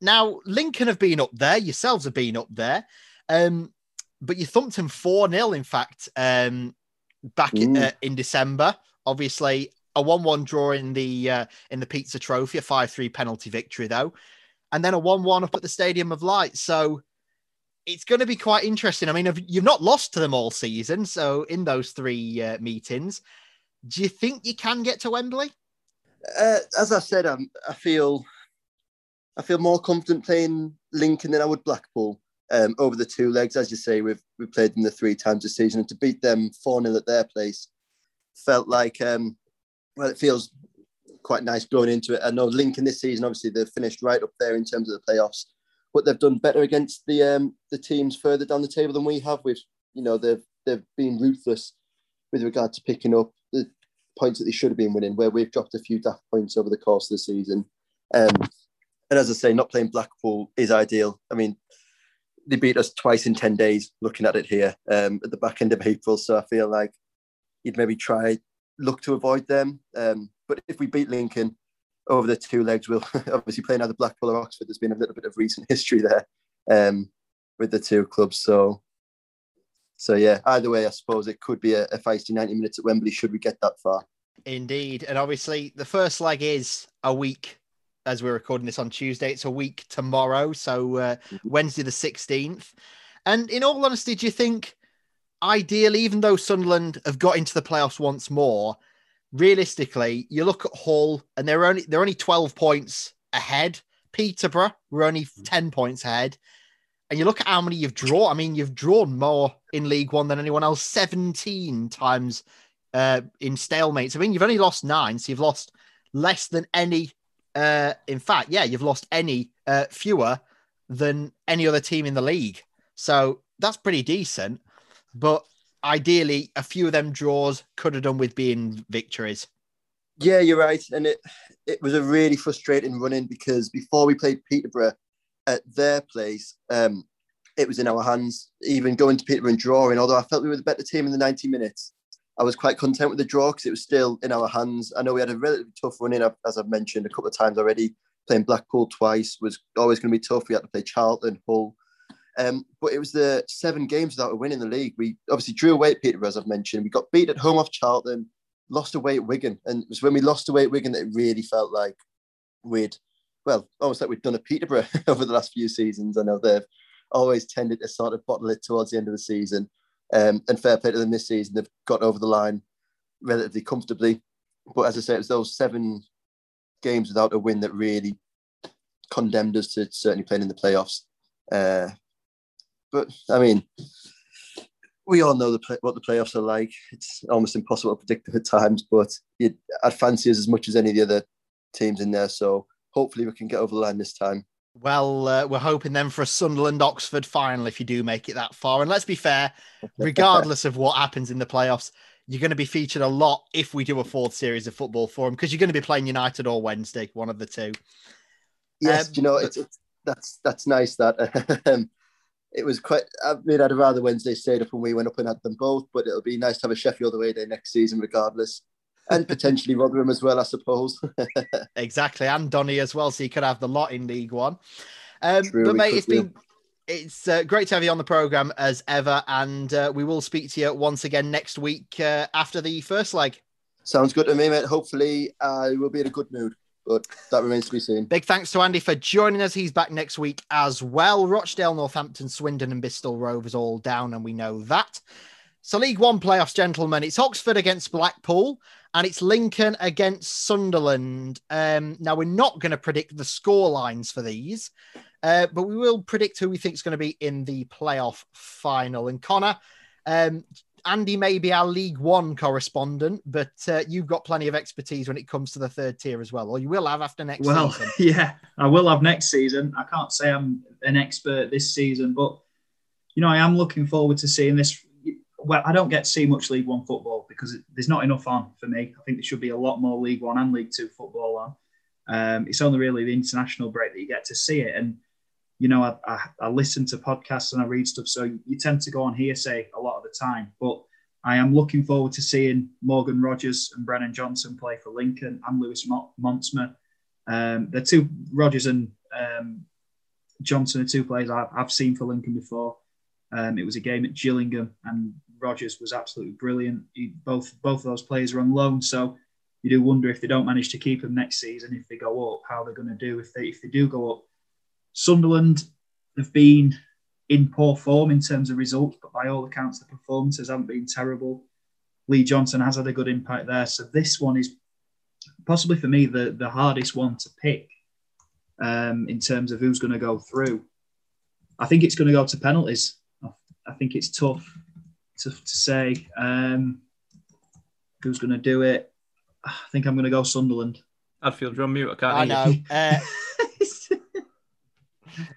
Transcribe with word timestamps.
now, 0.00 0.40
Lincoln 0.46 0.88
have 0.88 0.98
been 0.98 1.20
up 1.20 1.30
there. 1.32 1.58
Yourselves 1.58 2.04
have 2.04 2.14
been 2.14 2.36
up 2.36 2.48
there. 2.50 2.86
Um, 3.28 3.72
but 4.22 4.36
you 4.36 4.46
thumped 4.46 4.76
them 4.76 4.88
4 4.88 5.30
0, 5.30 5.52
in 5.52 5.62
fact, 5.62 6.08
um, 6.16 6.74
back 7.36 7.54
in, 7.54 7.76
uh, 7.76 7.90
in 8.02 8.14
December. 8.14 8.74
Obviously, 9.06 9.70
a 9.96 10.02
1 10.02 10.22
1 10.22 10.44
draw 10.44 10.72
in 10.72 10.92
the 10.92 11.30
uh, 11.30 11.46
in 11.70 11.80
the 11.80 11.86
Pizza 11.86 12.18
Trophy, 12.18 12.58
a 12.58 12.62
5 12.62 12.90
3 12.90 13.08
penalty 13.08 13.50
victory, 13.50 13.86
though. 13.86 14.12
And 14.72 14.84
then 14.84 14.94
a 14.94 14.98
1 14.98 15.22
1 15.22 15.44
up 15.44 15.54
at 15.54 15.62
the 15.62 15.68
Stadium 15.68 16.12
of 16.12 16.22
Light. 16.22 16.56
So 16.56 17.02
it's 17.92 18.04
going 18.04 18.20
to 18.20 18.26
be 18.26 18.36
quite 18.36 18.64
interesting. 18.64 19.08
I 19.08 19.12
mean, 19.12 19.32
you've 19.46 19.64
not 19.64 19.82
lost 19.82 20.12
to 20.14 20.20
them 20.20 20.34
all 20.34 20.50
season. 20.50 21.04
So 21.04 21.44
in 21.44 21.64
those 21.64 21.92
three 21.92 22.42
uh, 22.42 22.58
meetings, 22.60 23.22
do 23.86 24.02
you 24.02 24.08
think 24.08 24.44
you 24.44 24.54
can 24.54 24.82
get 24.82 25.00
to 25.00 25.10
Wembley? 25.10 25.50
Uh, 26.38 26.58
as 26.78 26.92
I 26.92 26.98
said, 26.98 27.26
I'm, 27.26 27.50
I 27.68 27.72
feel 27.72 28.24
I 29.36 29.42
feel 29.42 29.58
more 29.58 29.78
confident 29.78 30.24
playing 30.24 30.74
Lincoln 30.92 31.30
than 31.30 31.40
I 31.40 31.46
would 31.46 31.64
Blackpool 31.64 32.20
um, 32.50 32.74
over 32.78 32.94
the 32.94 33.06
two 33.06 33.30
legs. 33.30 33.56
As 33.56 33.70
you 33.70 33.76
say, 33.76 34.02
we've 34.02 34.20
we 34.38 34.46
played 34.46 34.74
them 34.74 34.82
the 34.82 34.90
three 34.90 35.14
times 35.14 35.42
this 35.42 35.56
season, 35.56 35.80
and 35.80 35.88
to 35.88 35.96
beat 35.96 36.20
them 36.20 36.50
four 36.62 36.82
0 36.82 36.94
at 36.94 37.06
their 37.06 37.24
place 37.24 37.68
felt 38.44 38.68
like 38.68 39.00
um, 39.00 39.36
well, 39.96 40.08
it 40.08 40.18
feels 40.18 40.50
quite 41.22 41.44
nice 41.44 41.64
going 41.64 41.88
into 41.88 42.14
it. 42.14 42.20
I 42.24 42.30
know 42.30 42.46
Lincoln 42.46 42.84
this 42.84 43.00
season, 43.00 43.24
obviously, 43.24 43.50
they've 43.50 43.68
finished 43.68 44.02
right 44.02 44.22
up 44.22 44.32
there 44.38 44.56
in 44.56 44.64
terms 44.64 44.90
of 44.90 45.00
the 45.00 45.12
playoffs, 45.12 45.44
but 45.92 46.04
they've 46.04 46.18
done 46.18 46.38
better 46.38 46.62
against 46.62 47.02
the 47.06 47.22
um, 47.22 47.54
the 47.70 47.78
teams 47.78 48.16
further 48.16 48.44
down 48.44 48.62
the 48.62 48.68
table 48.68 48.92
than 48.92 49.04
we 49.04 49.20
have. 49.20 49.40
We've 49.44 49.60
you 49.94 50.02
know 50.02 50.18
they've 50.18 50.42
they've 50.66 50.84
been 50.96 51.18
ruthless 51.18 51.74
with 52.32 52.42
regard 52.42 52.72
to 52.74 52.82
picking 52.82 53.14
up 53.14 53.32
the 53.52 53.70
points 54.18 54.38
that 54.38 54.44
they 54.44 54.52
should 54.52 54.70
have 54.70 54.78
been 54.78 54.94
winning, 54.94 55.16
where 55.16 55.30
we've 55.30 55.50
dropped 55.50 55.74
a 55.74 55.78
few 55.78 56.00
daft 56.00 56.22
points 56.30 56.56
over 56.56 56.70
the 56.70 56.76
course 56.76 57.10
of 57.10 57.14
the 57.14 57.18
season. 57.18 57.64
Um, 58.14 58.30
and 59.10 59.18
as 59.18 59.30
I 59.30 59.34
say, 59.34 59.52
not 59.52 59.70
playing 59.70 59.88
Blackpool 59.88 60.52
is 60.56 60.70
ideal. 60.70 61.20
I 61.30 61.34
mean, 61.34 61.56
they 62.46 62.56
beat 62.56 62.76
us 62.76 62.92
twice 62.92 63.26
in 63.26 63.34
10 63.34 63.56
days, 63.56 63.90
looking 64.00 64.26
at 64.26 64.36
it 64.36 64.46
here 64.46 64.76
um, 64.90 65.20
at 65.24 65.30
the 65.30 65.36
back 65.36 65.60
end 65.60 65.72
of 65.72 65.84
April. 65.84 66.16
So 66.16 66.36
I 66.36 66.44
feel 66.44 66.68
like 66.68 66.92
you'd 67.64 67.76
maybe 67.76 67.96
try, 67.96 68.38
look 68.78 69.00
to 69.02 69.14
avoid 69.14 69.48
them. 69.48 69.80
Um, 69.96 70.30
but 70.48 70.60
if 70.68 70.78
we 70.78 70.86
beat 70.86 71.10
Lincoln 71.10 71.56
over 72.10 72.26
the 72.26 72.36
two 72.36 72.62
legs, 72.62 72.88
we'll 72.88 73.04
obviously 73.32 73.64
play 73.64 73.76
either 73.76 73.94
Blackpool 73.94 74.30
or 74.30 74.36
Oxford. 74.36 74.68
There's 74.68 74.78
been 74.78 74.92
a 74.92 74.98
little 74.98 75.14
bit 75.14 75.24
of 75.24 75.34
recent 75.36 75.66
history 75.68 76.02
there 76.02 76.26
um, 76.70 77.10
with 77.58 77.70
the 77.70 77.78
two 77.78 78.04
clubs. 78.06 78.38
So, 78.38 78.82
so 79.96 80.14
yeah, 80.14 80.40
either 80.44 80.70
way, 80.70 80.86
I 80.86 80.90
suppose 80.90 81.28
it 81.28 81.40
could 81.40 81.60
be 81.60 81.74
a, 81.74 81.84
a 81.84 81.98
feisty 81.98 82.30
90 82.30 82.54
minutes 82.54 82.78
at 82.78 82.84
Wembley 82.84 83.10
should 83.10 83.32
we 83.32 83.38
get 83.38 83.56
that 83.62 83.80
far. 83.82 84.04
Indeed. 84.44 85.04
And 85.04 85.16
obviously, 85.16 85.72
the 85.76 85.84
first 85.84 86.20
leg 86.20 86.42
is 86.42 86.86
a 87.02 87.14
week 87.14 87.60
as 88.06 88.22
we're 88.22 88.32
recording 88.32 88.66
this 88.66 88.78
on 88.78 88.90
Tuesday. 88.90 89.30
It's 89.30 89.44
a 89.44 89.50
week 89.50 89.84
tomorrow. 89.88 90.52
So 90.52 90.96
uh, 90.96 91.16
Wednesday, 91.44 91.82
the 91.82 91.90
16th. 91.90 92.72
And 93.26 93.50
in 93.50 93.62
all 93.62 93.84
honesty, 93.84 94.14
do 94.14 94.26
you 94.26 94.32
think, 94.32 94.74
ideally, 95.42 96.00
even 96.00 96.20
though 96.20 96.36
Sunderland 96.36 97.00
have 97.04 97.18
got 97.18 97.36
into 97.36 97.54
the 97.54 97.62
playoffs 97.62 98.00
once 98.00 98.30
more, 98.30 98.76
realistically, 99.32 100.26
you 100.30 100.44
look 100.44 100.64
at 100.64 100.74
Hull 100.74 101.22
and 101.36 101.46
they're 101.46 101.64
only 101.64 101.82
they're 101.82 102.00
only 102.00 102.14
12 102.14 102.54
points 102.54 103.12
ahead. 103.32 103.80
Peterborough 104.12 104.72
were 104.90 105.04
only 105.04 105.26
10 105.44 105.70
points 105.70 106.04
ahead. 106.04 106.36
And 107.08 107.18
you 107.18 107.24
look 107.24 107.40
at 107.40 107.48
how 107.48 107.60
many 107.60 107.76
you've 107.76 107.94
drawn. 107.94 108.30
I 108.30 108.34
mean, 108.34 108.54
you've 108.54 108.74
drawn 108.74 109.18
more 109.18 109.54
in 109.72 109.88
League 109.88 110.12
One 110.12 110.28
than 110.28 110.38
anyone 110.38 110.62
else, 110.62 110.82
17 110.82 111.88
times 111.88 112.44
uh, 112.94 113.22
in 113.40 113.54
stalemates. 113.54 114.14
I 114.14 114.20
mean, 114.20 114.32
you've 114.32 114.42
only 114.42 114.58
lost 114.58 114.84
nine, 114.84 115.18
so 115.18 115.30
you've 115.30 115.40
lost 115.40 115.72
less 116.12 116.48
than 116.48 116.66
any. 116.72 117.10
Uh, 117.54 117.94
in 118.06 118.20
fact, 118.20 118.50
yeah, 118.50 118.62
you've 118.62 118.82
lost 118.82 119.06
any 119.10 119.50
uh, 119.66 119.86
fewer 119.90 120.38
than 120.88 121.32
any 121.48 121.66
other 121.66 121.80
team 121.80 122.06
in 122.06 122.14
the 122.14 122.22
league. 122.22 122.62
So 122.94 123.40
that's 123.58 123.76
pretty 123.76 124.02
decent. 124.02 124.60
But 125.14 125.44
ideally, 125.84 126.50
a 126.56 126.62
few 126.62 126.86
of 126.86 126.92
them 126.92 127.12
draws 127.12 127.64
could 127.76 127.94
have 127.94 128.02
done 128.02 128.18
with 128.18 128.34
being 128.34 128.84
victories. 128.90 129.46
Yeah, 130.18 130.40
you're 130.40 130.58
right. 130.58 130.82
And 130.92 131.06
it 131.06 131.18
it 131.66 131.80
was 131.82 131.94
a 131.94 132.02
really 132.02 132.36
frustrating 132.36 133.00
running 133.00 133.26
because 133.26 133.70
before 133.70 134.06
we 134.06 134.14
played 134.14 134.44
Peterborough 134.50 134.92
at 135.46 135.62
their 135.74 136.02
place, 136.02 136.56
um, 136.70 137.04
it 137.56 137.66
was 137.66 137.78
in 137.78 137.88
our 137.88 138.02
hands. 138.02 138.50
Even 138.62 138.96
going 138.96 139.16
to 139.16 139.24
Peterborough 139.24 139.50
and 139.50 139.58
drawing, 139.58 139.98
although 139.98 140.18
I 140.18 140.22
felt 140.22 140.42
we 140.42 140.48
were 140.48 140.56
the 140.56 140.62
better 140.62 140.82
team 140.82 141.06
in 141.06 141.12
the 141.12 141.18
90 141.18 141.48
minutes, 141.48 141.92
I 142.38 142.42
was 142.42 142.56
quite 142.56 142.78
content 142.78 143.10
with 143.10 143.18
the 143.18 143.24
draw 143.24 143.52
because 143.52 143.66
it 143.66 143.70
was 143.70 143.82
still 143.82 144.18
in 144.22 144.32
our 144.32 144.48
hands. 144.48 144.92
I 144.96 145.02
know 145.02 145.14
we 145.14 145.20
had 145.20 145.30
a 145.30 145.38
relatively 145.38 145.72
tough 145.80 146.00
run 146.00 146.12
in, 146.12 146.22
as 146.46 146.58
I've 146.58 146.68
mentioned 146.68 147.06
a 147.06 147.10
couple 147.10 147.28
of 147.28 147.36
times 147.36 147.58
already. 147.58 147.94
Playing 148.28 148.44
Blackpool 148.44 148.86
twice 148.86 149.38
was 149.40 149.58
always 149.76 149.98
going 149.98 150.12
to 150.12 150.18
be 150.18 150.24
tough. 150.26 150.48
We 150.48 150.54
had 150.54 150.62
to 150.62 150.68
play 150.68 150.82
Charlton, 150.82 151.40
Hull. 151.46 151.74
Um, 152.38 152.64
but 152.80 152.92
it 152.92 152.98
was 152.98 153.12
the 153.12 153.44
seven 153.48 153.86
games 153.86 154.16
without 154.16 154.32
a 154.32 154.36
win 154.36 154.52
in 154.52 154.60
the 154.60 154.66
league. 154.66 154.94
We 154.96 155.16
obviously 155.30 155.54
drew 155.54 155.72
away 155.72 155.92
at 155.92 156.02
Peterborough, 156.02 156.28
as 156.28 156.36
I've 156.36 156.46
mentioned. 156.46 156.84
We 156.84 156.90
got 156.90 157.10
beat 157.12 157.28
at 157.28 157.38
home 157.38 157.58
off 157.58 157.70
Charlton, 157.70 158.26
lost 158.68 158.94
away 158.94 159.16
at 159.16 159.26
Wigan. 159.26 159.58
And 159.66 159.82
it 159.82 159.88
was 159.88 160.02
when 160.02 160.14
we 160.14 160.20
lost 160.20 160.48
away 160.48 160.64
at 160.64 160.70
Wigan 160.70 160.92
that 160.92 161.02
it 161.02 161.14
really 161.14 161.42
felt 161.42 161.72
like 161.72 161.96
we'd, 162.62 162.96
well, 163.44 163.68
almost 163.80 164.00
like 164.00 164.10
we'd 164.10 164.22
done 164.22 164.34
at 164.34 164.44
Peterborough 164.44 164.86
over 165.08 165.24
the 165.24 165.32
last 165.32 165.52
few 165.52 165.68
seasons. 165.68 166.16
I 166.16 166.22
know 166.22 166.38
they've 166.38 166.62
always 167.12 167.46
tended 167.46 167.80
to 167.80 167.88
sort 167.88 168.14
of 168.14 168.24
bottle 168.26 168.50
it 168.50 168.62
towards 168.62 168.90
the 168.90 168.98
end 168.98 169.08
of 169.08 169.12
the 169.12 169.18
season. 169.18 169.68
Um, 170.12 170.42
and 170.48 170.58
fair 170.58 170.76
play 170.76 170.92
to 170.92 170.98
them 170.98 171.10
this 171.10 171.28
season, 171.28 171.54
they've 171.54 171.68
got 171.86 172.02
over 172.02 172.18
the 172.18 172.26
line 172.26 172.62
relatively 173.22 173.62
comfortably. 173.62 174.22
But 174.74 174.82
as 174.82 174.96
I 174.96 175.00
say, 175.00 175.14
it 175.14 175.18
was 175.18 175.28
those 175.28 175.56
seven 175.56 176.02
games 176.82 177.08
without 177.08 177.32
a 177.32 177.38
win 177.38 177.60
that 177.60 177.74
really 177.74 178.18
condemned 179.10 179.56
us 179.56 179.74
to 179.74 179.88
certainly 179.90 180.24
playing 180.24 180.42
in 180.42 180.48
the 180.48 180.54
playoffs. 180.54 181.02
Uh, 181.50 181.88
but 182.92 183.08
I 183.30 183.38
mean, 183.38 183.64
we 185.06 185.22
all 185.22 185.34
know 185.34 185.50
the 185.50 185.58
play, 185.58 185.78
what 185.80 185.94
the 185.94 186.00
playoffs 186.00 186.36
are 186.36 186.40
like. 186.40 186.72
It's 186.92 187.24
almost 187.28 187.56
impossible 187.56 187.96
to 187.96 188.04
predict 188.04 188.34
at 188.34 188.44
times, 188.44 188.86
but 188.88 189.12
you'd, 189.38 189.56
I'd 189.82 189.94
fancy 189.94 190.30
us 190.30 190.38
as 190.38 190.48
much 190.48 190.68
as 190.68 190.76
any 190.76 190.90
of 190.90 190.96
the 190.96 191.02
other 191.02 191.22
teams 191.74 192.00
in 192.00 192.10
there. 192.10 192.28
So 192.28 192.66
hopefully 192.92 193.26
we 193.26 193.32
can 193.32 193.48
get 193.48 193.58
over 193.58 193.74
the 193.74 193.80
line 193.80 193.98
this 193.98 194.12
time. 194.12 194.44
Well, 194.74 195.26
uh, 195.26 195.46
we're 195.46 195.58
hoping 195.58 195.92
then 195.92 196.10
for 196.10 196.22
a 196.22 196.26
Sunderland 196.26 196.80
Oxford 196.80 197.26
final 197.26 197.66
if 197.66 197.80
you 197.80 197.86
do 197.86 198.04
make 198.04 198.28
it 198.28 198.34
that 198.34 198.54
far. 198.54 198.82
And 198.82 198.90
let's 198.90 199.04
be 199.04 199.16
fair, 199.16 199.52
regardless 199.98 200.64
of 200.64 200.76
what 200.76 200.96
happens 200.96 201.30
in 201.30 201.38
the 201.38 201.46
playoffs, 201.46 201.90
you're 202.28 202.40
going 202.40 202.50
to 202.50 202.56
be 202.56 202.64
featured 202.64 203.02
a 203.02 203.08
lot 203.08 203.42
if 203.52 203.74
we 203.74 203.82
do 203.82 203.98
a 203.98 204.04
fourth 204.04 204.32
series 204.32 204.68
of 204.68 204.74
football 204.74 205.08
for 205.08 205.26
them 205.26 205.34
because 205.34 205.52
you're 205.52 205.58
going 205.58 205.68
to 205.68 205.74
be 205.74 205.80
playing 205.80 206.06
United 206.06 206.46
or 206.46 206.62
Wednesday, 206.62 207.10
one 207.14 207.28
of 207.28 207.40
the 207.40 207.46
two. 207.46 207.72
Yes, 208.80 209.08
Um, 209.08 209.12
you 209.16 209.22
know 209.22 209.36
it's, 209.36 209.56
it's 209.56 209.78
that's 210.04 210.38
that's 210.44 210.66
nice. 210.68 210.94
That 210.94 211.60
um, 211.66 211.90
it 212.52 212.64
was 212.64 212.80
quite. 212.80 213.04
I 213.24 213.34
mean, 213.44 213.60
I'd 213.60 213.72
rather 213.72 214.02
Wednesday 214.02 214.34
stayed 214.34 214.62
up 214.62 214.72
and 214.72 214.82
we 214.82 214.94
went 214.94 215.08
up 215.08 215.18
and 215.18 215.28
had 215.28 215.42
them 215.42 215.56
both, 215.58 215.86
but 215.92 216.06
it'll 216.06 216.22
be 216.22 216.36
nice 216.36 216.58
to 216.58 216.66
have 216.66 216.72
a 216.72 216.76
Sheffield 216.76 217.14
away 217.14 217.32
day 217.32 217.46
next 217.46 217.72
season, 217.72 218.00
regardless, 218.00 218.62
and 219.10 219.26
potentially 219.28 219.74
Rotherham 219.74 220.10
as 220.10 220.22
well, 220.22 220.40
I 220.40 220.44
suppose. 220.44 221.00
Exactly, 221.76 222.26
and 222.26 222.50
Donny 222.50 222.80
as 222.80 222.94
well, 222.94 223.10
so 223.10 223.22
you 223.22 223.30
could 223.30 223.44
have 223.44 223.60
the 223.60 223.68
lot 223.68 223.92
in 223.92 224.06
League 224.06 224.32
One. 224.32 224.58
Um, 225.22 225.44
True, 225.44 225.64
but 225.64 225.76
mate, 225.76 225.94
it's 225.94 226.06
do. 226.06 226.24
been 226.24 226.34
it's 226.90 227.28
uh, 227.28 227.44
great 227.44 227.68
to 227.68 227.74
have 227.76 227.84
you 227.84 227.90
on 227.90 227.98
the 227.98 228.04
program 228.04 228.52
as 228.58 228.82
ever, 228.88 229.22
and 229.28 229.72
uh, 229.72 229.92
we 229.94 230.02
will 230.02 230.20
speak 230.20 230.50
to 230.50 230.60
you 230.60 230.74
once 230.74 231.04
again 231.04 231.30
next 231.30 231.58
week 231.58 232.00
uh, 232.00 232.26
after 232.34 232.60
the 232.60 232.80
first 232.80 233.14
leg. 233.14 233.40
Sounds 233.84 234.12
good 234.12 234.26
to 234.26 234.34
me, 234.34 234.48
mate. 234.48 234.64
Hopefully, 234.64 235.30
I 235.40 235.70
will 235.70 235.90
be 235.90 236.00
in 236.00 236.08
a 236.08 236.10
good 236.10 236.30
mood, 236.32 236.54
but 236.90 237.06
that 237.30 237.44
remains 237.44 237.66
to 237.66 237.72
be 237.72 237.78
seen. 237.78 238.04
Big 238.04 238.24
thanks 238.24 238.50
to 238.50 238.60
Andy 238.60 238.80
for 238.80 238.96
joining 238.96 239.42
us. 239.42 239.54
He's 239.54 239.70
back 239.70 239.92
next 239.92 240.18
week 240.18 240.42
as 240.50 240.82
well. 240.82 241.28
Rochdale, 241.28 241.74
Northampton, 241.74 242.28
Swindon, 242.28 242.72
and 242.72 242.80
Bristol 242.80 243.16
Rovers 243.16 243.54
all 243.54 243.78
down, 243.78 244.12
and 244.12 244.24
we 244.24 244.32
know 244.32 244.60
that. 244.62 245.00
So, 245.62 245.78
League 245.78 246.00
One 246.00 246.18
playoffs, 246.18 246.54
gentlemen. 246.54 247.04
It's 247.04 247.20
Oxford 247.20 247.56
against 247.56 247.92
Blackpool, 247.92 248.60
and 248.92 249.06
it's 249.06 249.22
Lincoln 249.22 249.76
against 249.78 250.46
Sunderland. 250.46 251.40
Um, 251.48 251.96
now, 252.00 252.16
we're 252.16 252.24
not 252.24 252.58
going 252.58 252.72
to 252.72 252.76
predict 252.76 253.16
the 253.16 253.24
score 253.24 253.70
lines 253.70 254.10
for 254.10 254.22
these, 254.22 254.72
uh, 255.22 255.46
but 255.52 255.62
we 255.62 255.76
will 255.76 256.02
predict 256.02 256.40
who 256.40 256.50
we 256.50 256.58
think 256.58 256.74
is 256.74 256.82
going 256.82 256.92
to 256.92 256.98
be 256.98 257.16
in 257.20 257.44
the 257.44 257.66
playoff 257.66 258.24
final. 258.32 259.06
And 259.06 259.22
Connor, 259.22 259.56
um, 260.06 260.44
Andy 260.86 261.16
may 261.16 261.38
be 261.38 261.52
our 261.52 261.66
League 261.66 261.98
One 261.98 262.36
correspondent, 262.36 263.22
but 263.26 263.52
uh, 263.68 263.82
you've 263.88 264.06
got 264.06 264.24
plenty 264.24 264.48
of 264.48 264.54
expertise 264.54 265.08
when 265.08 265.16
it 265.16 265.28
comes 265.28 265.52
to 265.52 265.58
the 265.58 265.68
third 265.68 265.98
tier 265.98 266.20
as 266.20 266.32
well, 266.32 266.50
or 266.50 266.58
you 266.58 266.68
will 266.68 266.86
have 266.86 267.02
after 267.02 267.24
next 267.24 267.46
Well, 267.46 267.72
season. 267.72 267.90
yeah, 267.98 268.34
I 268.58 268.66
will 268.66 268.88
have 268.88 269.02
next 269.02 269.30
season. 269.30 269.72
I 269.76 269.84
can't 269.84 270.12
say 270.12 270.30
I'm 270.30 270.62
an 270.82 270.96
expert 270.96 271.50
this 271.50 271.74
season, 271.74 272.14
but 272.14 272.38
you 273.14 273.22
know, 273.22 273.28
I 273.28 273.38
am 273.38 273.56
looking 273.56 273.86
forward 273.86 274.18
to 274.18 274.28
seeing 274.28 274.56
this. 274.56 274.84
Well, 275.38 275.62
I 275.64 275.72
don't 275.72 275.88
get 275.88 276.04
to 276.04 276.10
see 276.10 276.26
much 276.26 276.50
League 276.50 276.66
One 276.66 276.84
football 276.84 277.26
because 277.28 277.56
there's 277.74 277.88
not 277.88 278.04
enough 278.04 278.26
on 278.26 278.52
for 278.58 278.66
me. 278.66 278.94
I 278.98 279.02
think 279.04 279.18
there 279.18 279.22
should 279.22 279.40
be 279.40 279.50
a 279.50 279.56
lot 279.56 279.80
more 279.80 279.98
League 279.98 280.20
One 280.22 280.38
and 280.38 280.52
League 280.52 280.70
Two 280.74 280.88
football 280.88 281.36
on. 281.38 281.54
Um, 282.08 282.46
it's 282.48 282.60
only 282.60 282.78
really 282.78 283.04
the 283.04 283.12
international 283.12 283.70
break 283.70 283.92
that 283.92 284.00
you 284.00 284.08
get 284.08 284.24
to 284.26 284.34
see 284.34 284.60
it, 284.60 284.74
and 284.74 284.96
you 285.60 285.68
know, 285.68 285.82
I, 285.82 285.94
I, 286.06 286.18
I 286.40 286.48
listen 286.48 286.86
to 286.86 286.96
podcasts 286.96 287.52
and 287.52 287.60
I 287.62 287.66
read 287.66 287.86
stuff, 287.86 288.08
so 288.08 288.24
you 288.24 288.58
tend 288.58 288.80
to 288.80 288.90
go 288.90 289.02
on 289.02 289.14
hearsay 289.14 289.68
a 289.76 289.80
lot 289.80 289.98
of 289.98 290.02
the 290.02 290.14
time. 290.18 290.52
But 290.58 290.82
I 291.22 291.36
am 291.36 291.54
looking 291.54 291.84
forward 291.84 292.12
to 292.12 292.22
seeing 292.22 292.70
Morgan 292.82 293.20
Rogers 293.20 293.70
and 293.76 293.84
Brennan 293.84 294.14
Johnson 294.14 294.56
play 294.58 294.78
for 294.82 294.90
Lincoln 294.90 295.38
and 295.46 295.60
Lewis 295.60 295.86
Mo- 295.86 296.14
Montsma. 296.18 296.74
Um, 297.26 297.68
the 297.70 297.82
two 297.82 298.08
Rogers 298.32 298.64
and 298.66 298.90
um, 299.14 299.66
Johnson 300.40 300.80
are 300.80 300.86
two 300.86 301.04
players 301.04 301.28
I've, 301.28 301.48
I've 301.54 301.70
seen 301.70 301.94
for 301.94 302.06
Lincoln 302.06 302.32
before. 302.32 302.78
Um, 303.30 303.58
it 303.58 303.66
was 303.66 303.76
a 303.76 303.80
game 303.80 304.06
at 304.06 304.14
Gillingham, 304.14 304.74
and 304.86 305.12
Rogers 305.38 305.78
was 305.78 305.92
absolutely 305.92 306.32
brilliant. 306.32 306.84
He, 306.94 307.12
both 307.26 307.52
both 307.60 307.80
of 307.80 307.84
those 307.84 308.02
players 308.02 308.32
are 308.32 308.40
on 308.40 308.54
loan, 308.54 308.80
so 308.80 309.18
you 309.62 309.68
do 309.68 309.82
wonder 309.82 310.08
if 310.08 310.22
they 310.22 310.26
don't 310.26 310.46
manage 310.46 310.70
to 310.70 310.78
keep 310.78 311.02
them 311.02 311.14
next 311.14 311.38
season, 311.38 311.74
if 311.74 311.86
they 311.86 311.98
go 311.98 312.34
up, 312.34 312.40
how 312.48 312.64
they're 312.64 312.72
going 312.72 312.88
to 312.88 312.94
do 312.94 313.18
if 313.18 313.34
they 313.34 313.44
if 313.44 313.60
they 313.60 313.68
do 313.68 313.86
go 313.86 314.10
up. 314.10 314.24
Sunderland 314.92 315.64
have 316.16 316.32
been 316.32 316.74
in 317.28 317.48
poor 317.48 317.76
form 317.76 318.10
in 318.10 318.20
terms 318.20 318.50
of 318.50 318.56
results, 318.56 318.96
but 319.00 319.12
by 319.12 319.28
all 319.28 319.44
accounts, 319.44 319.78
the 319.78 319.86
performances 319.86 320.48
haven't 320.48 320.66
been 320.66 320.86
terrible. 320.86 321.44
Lee 322.08 322.24
Johnson 322.24 322.60
has 322.60 322.76
had 322.76 322.86
a 322.88 322.92
good 322.92 323.06
impact 323.08 323.46
there, 323.46 323.66
so 323.66 323.84
this 323.84 324.20
one 324.20 324.36
is 324.36 324.56
possibly 325.46 325.76
for 325.76 325.86
me 325.88 326.06
the 326.06 326.32
the 326.32 326.50
hardest 326.50 326.96
one 326.96 327.16
to 327.18 327.30
pick 327.40 327.68
um, 328.60 329.08
in 329.08 329.20
terms 329.20 329.52
of 329.52 329.60
who's 329.60 329.78
going 329.78 329.92
to 329.92 329.98
go 329.98 330.18
through. 330.18 330.64
I 331.58 331.66
think 331.66 331.84
it's 331.84 331.94
going 331.94 332.08
to 332.08 332.12
go 332.12 332.26
to 332.26 332.36
penalties. 332.36 332.96
I- 333.22 333.28
I 333.66 333.74
think 333.74 333.94
it's 333.94 334.10
tough 334.10 334.44
to, 335.18 335.30
to 335.30 335.36
say 335.46 336.08
um, 336.16 336.80
who's 338.02 338.18
going 338.18 338.30
to 338.32 338.38
do 338.38 338.62
it. 338.62 338.90
I 339.44 339.52
think 339.70 339.86
I'm 339.86 339.94
going 339.94 340.04
to 340.04 340.10
go 340.10 340.22
Sunderland. 340.24 340.80
Adfield, 341.22 341.54
you're 341.54 341.64
on 341.64 341.72
mute. 341.74 341.90
I 341.90 341.94
can't 341.94 342.16
I 342.16 342.24
hear 342.26 342.34
know. 342.34 342.60
Uh, 342.70 342.98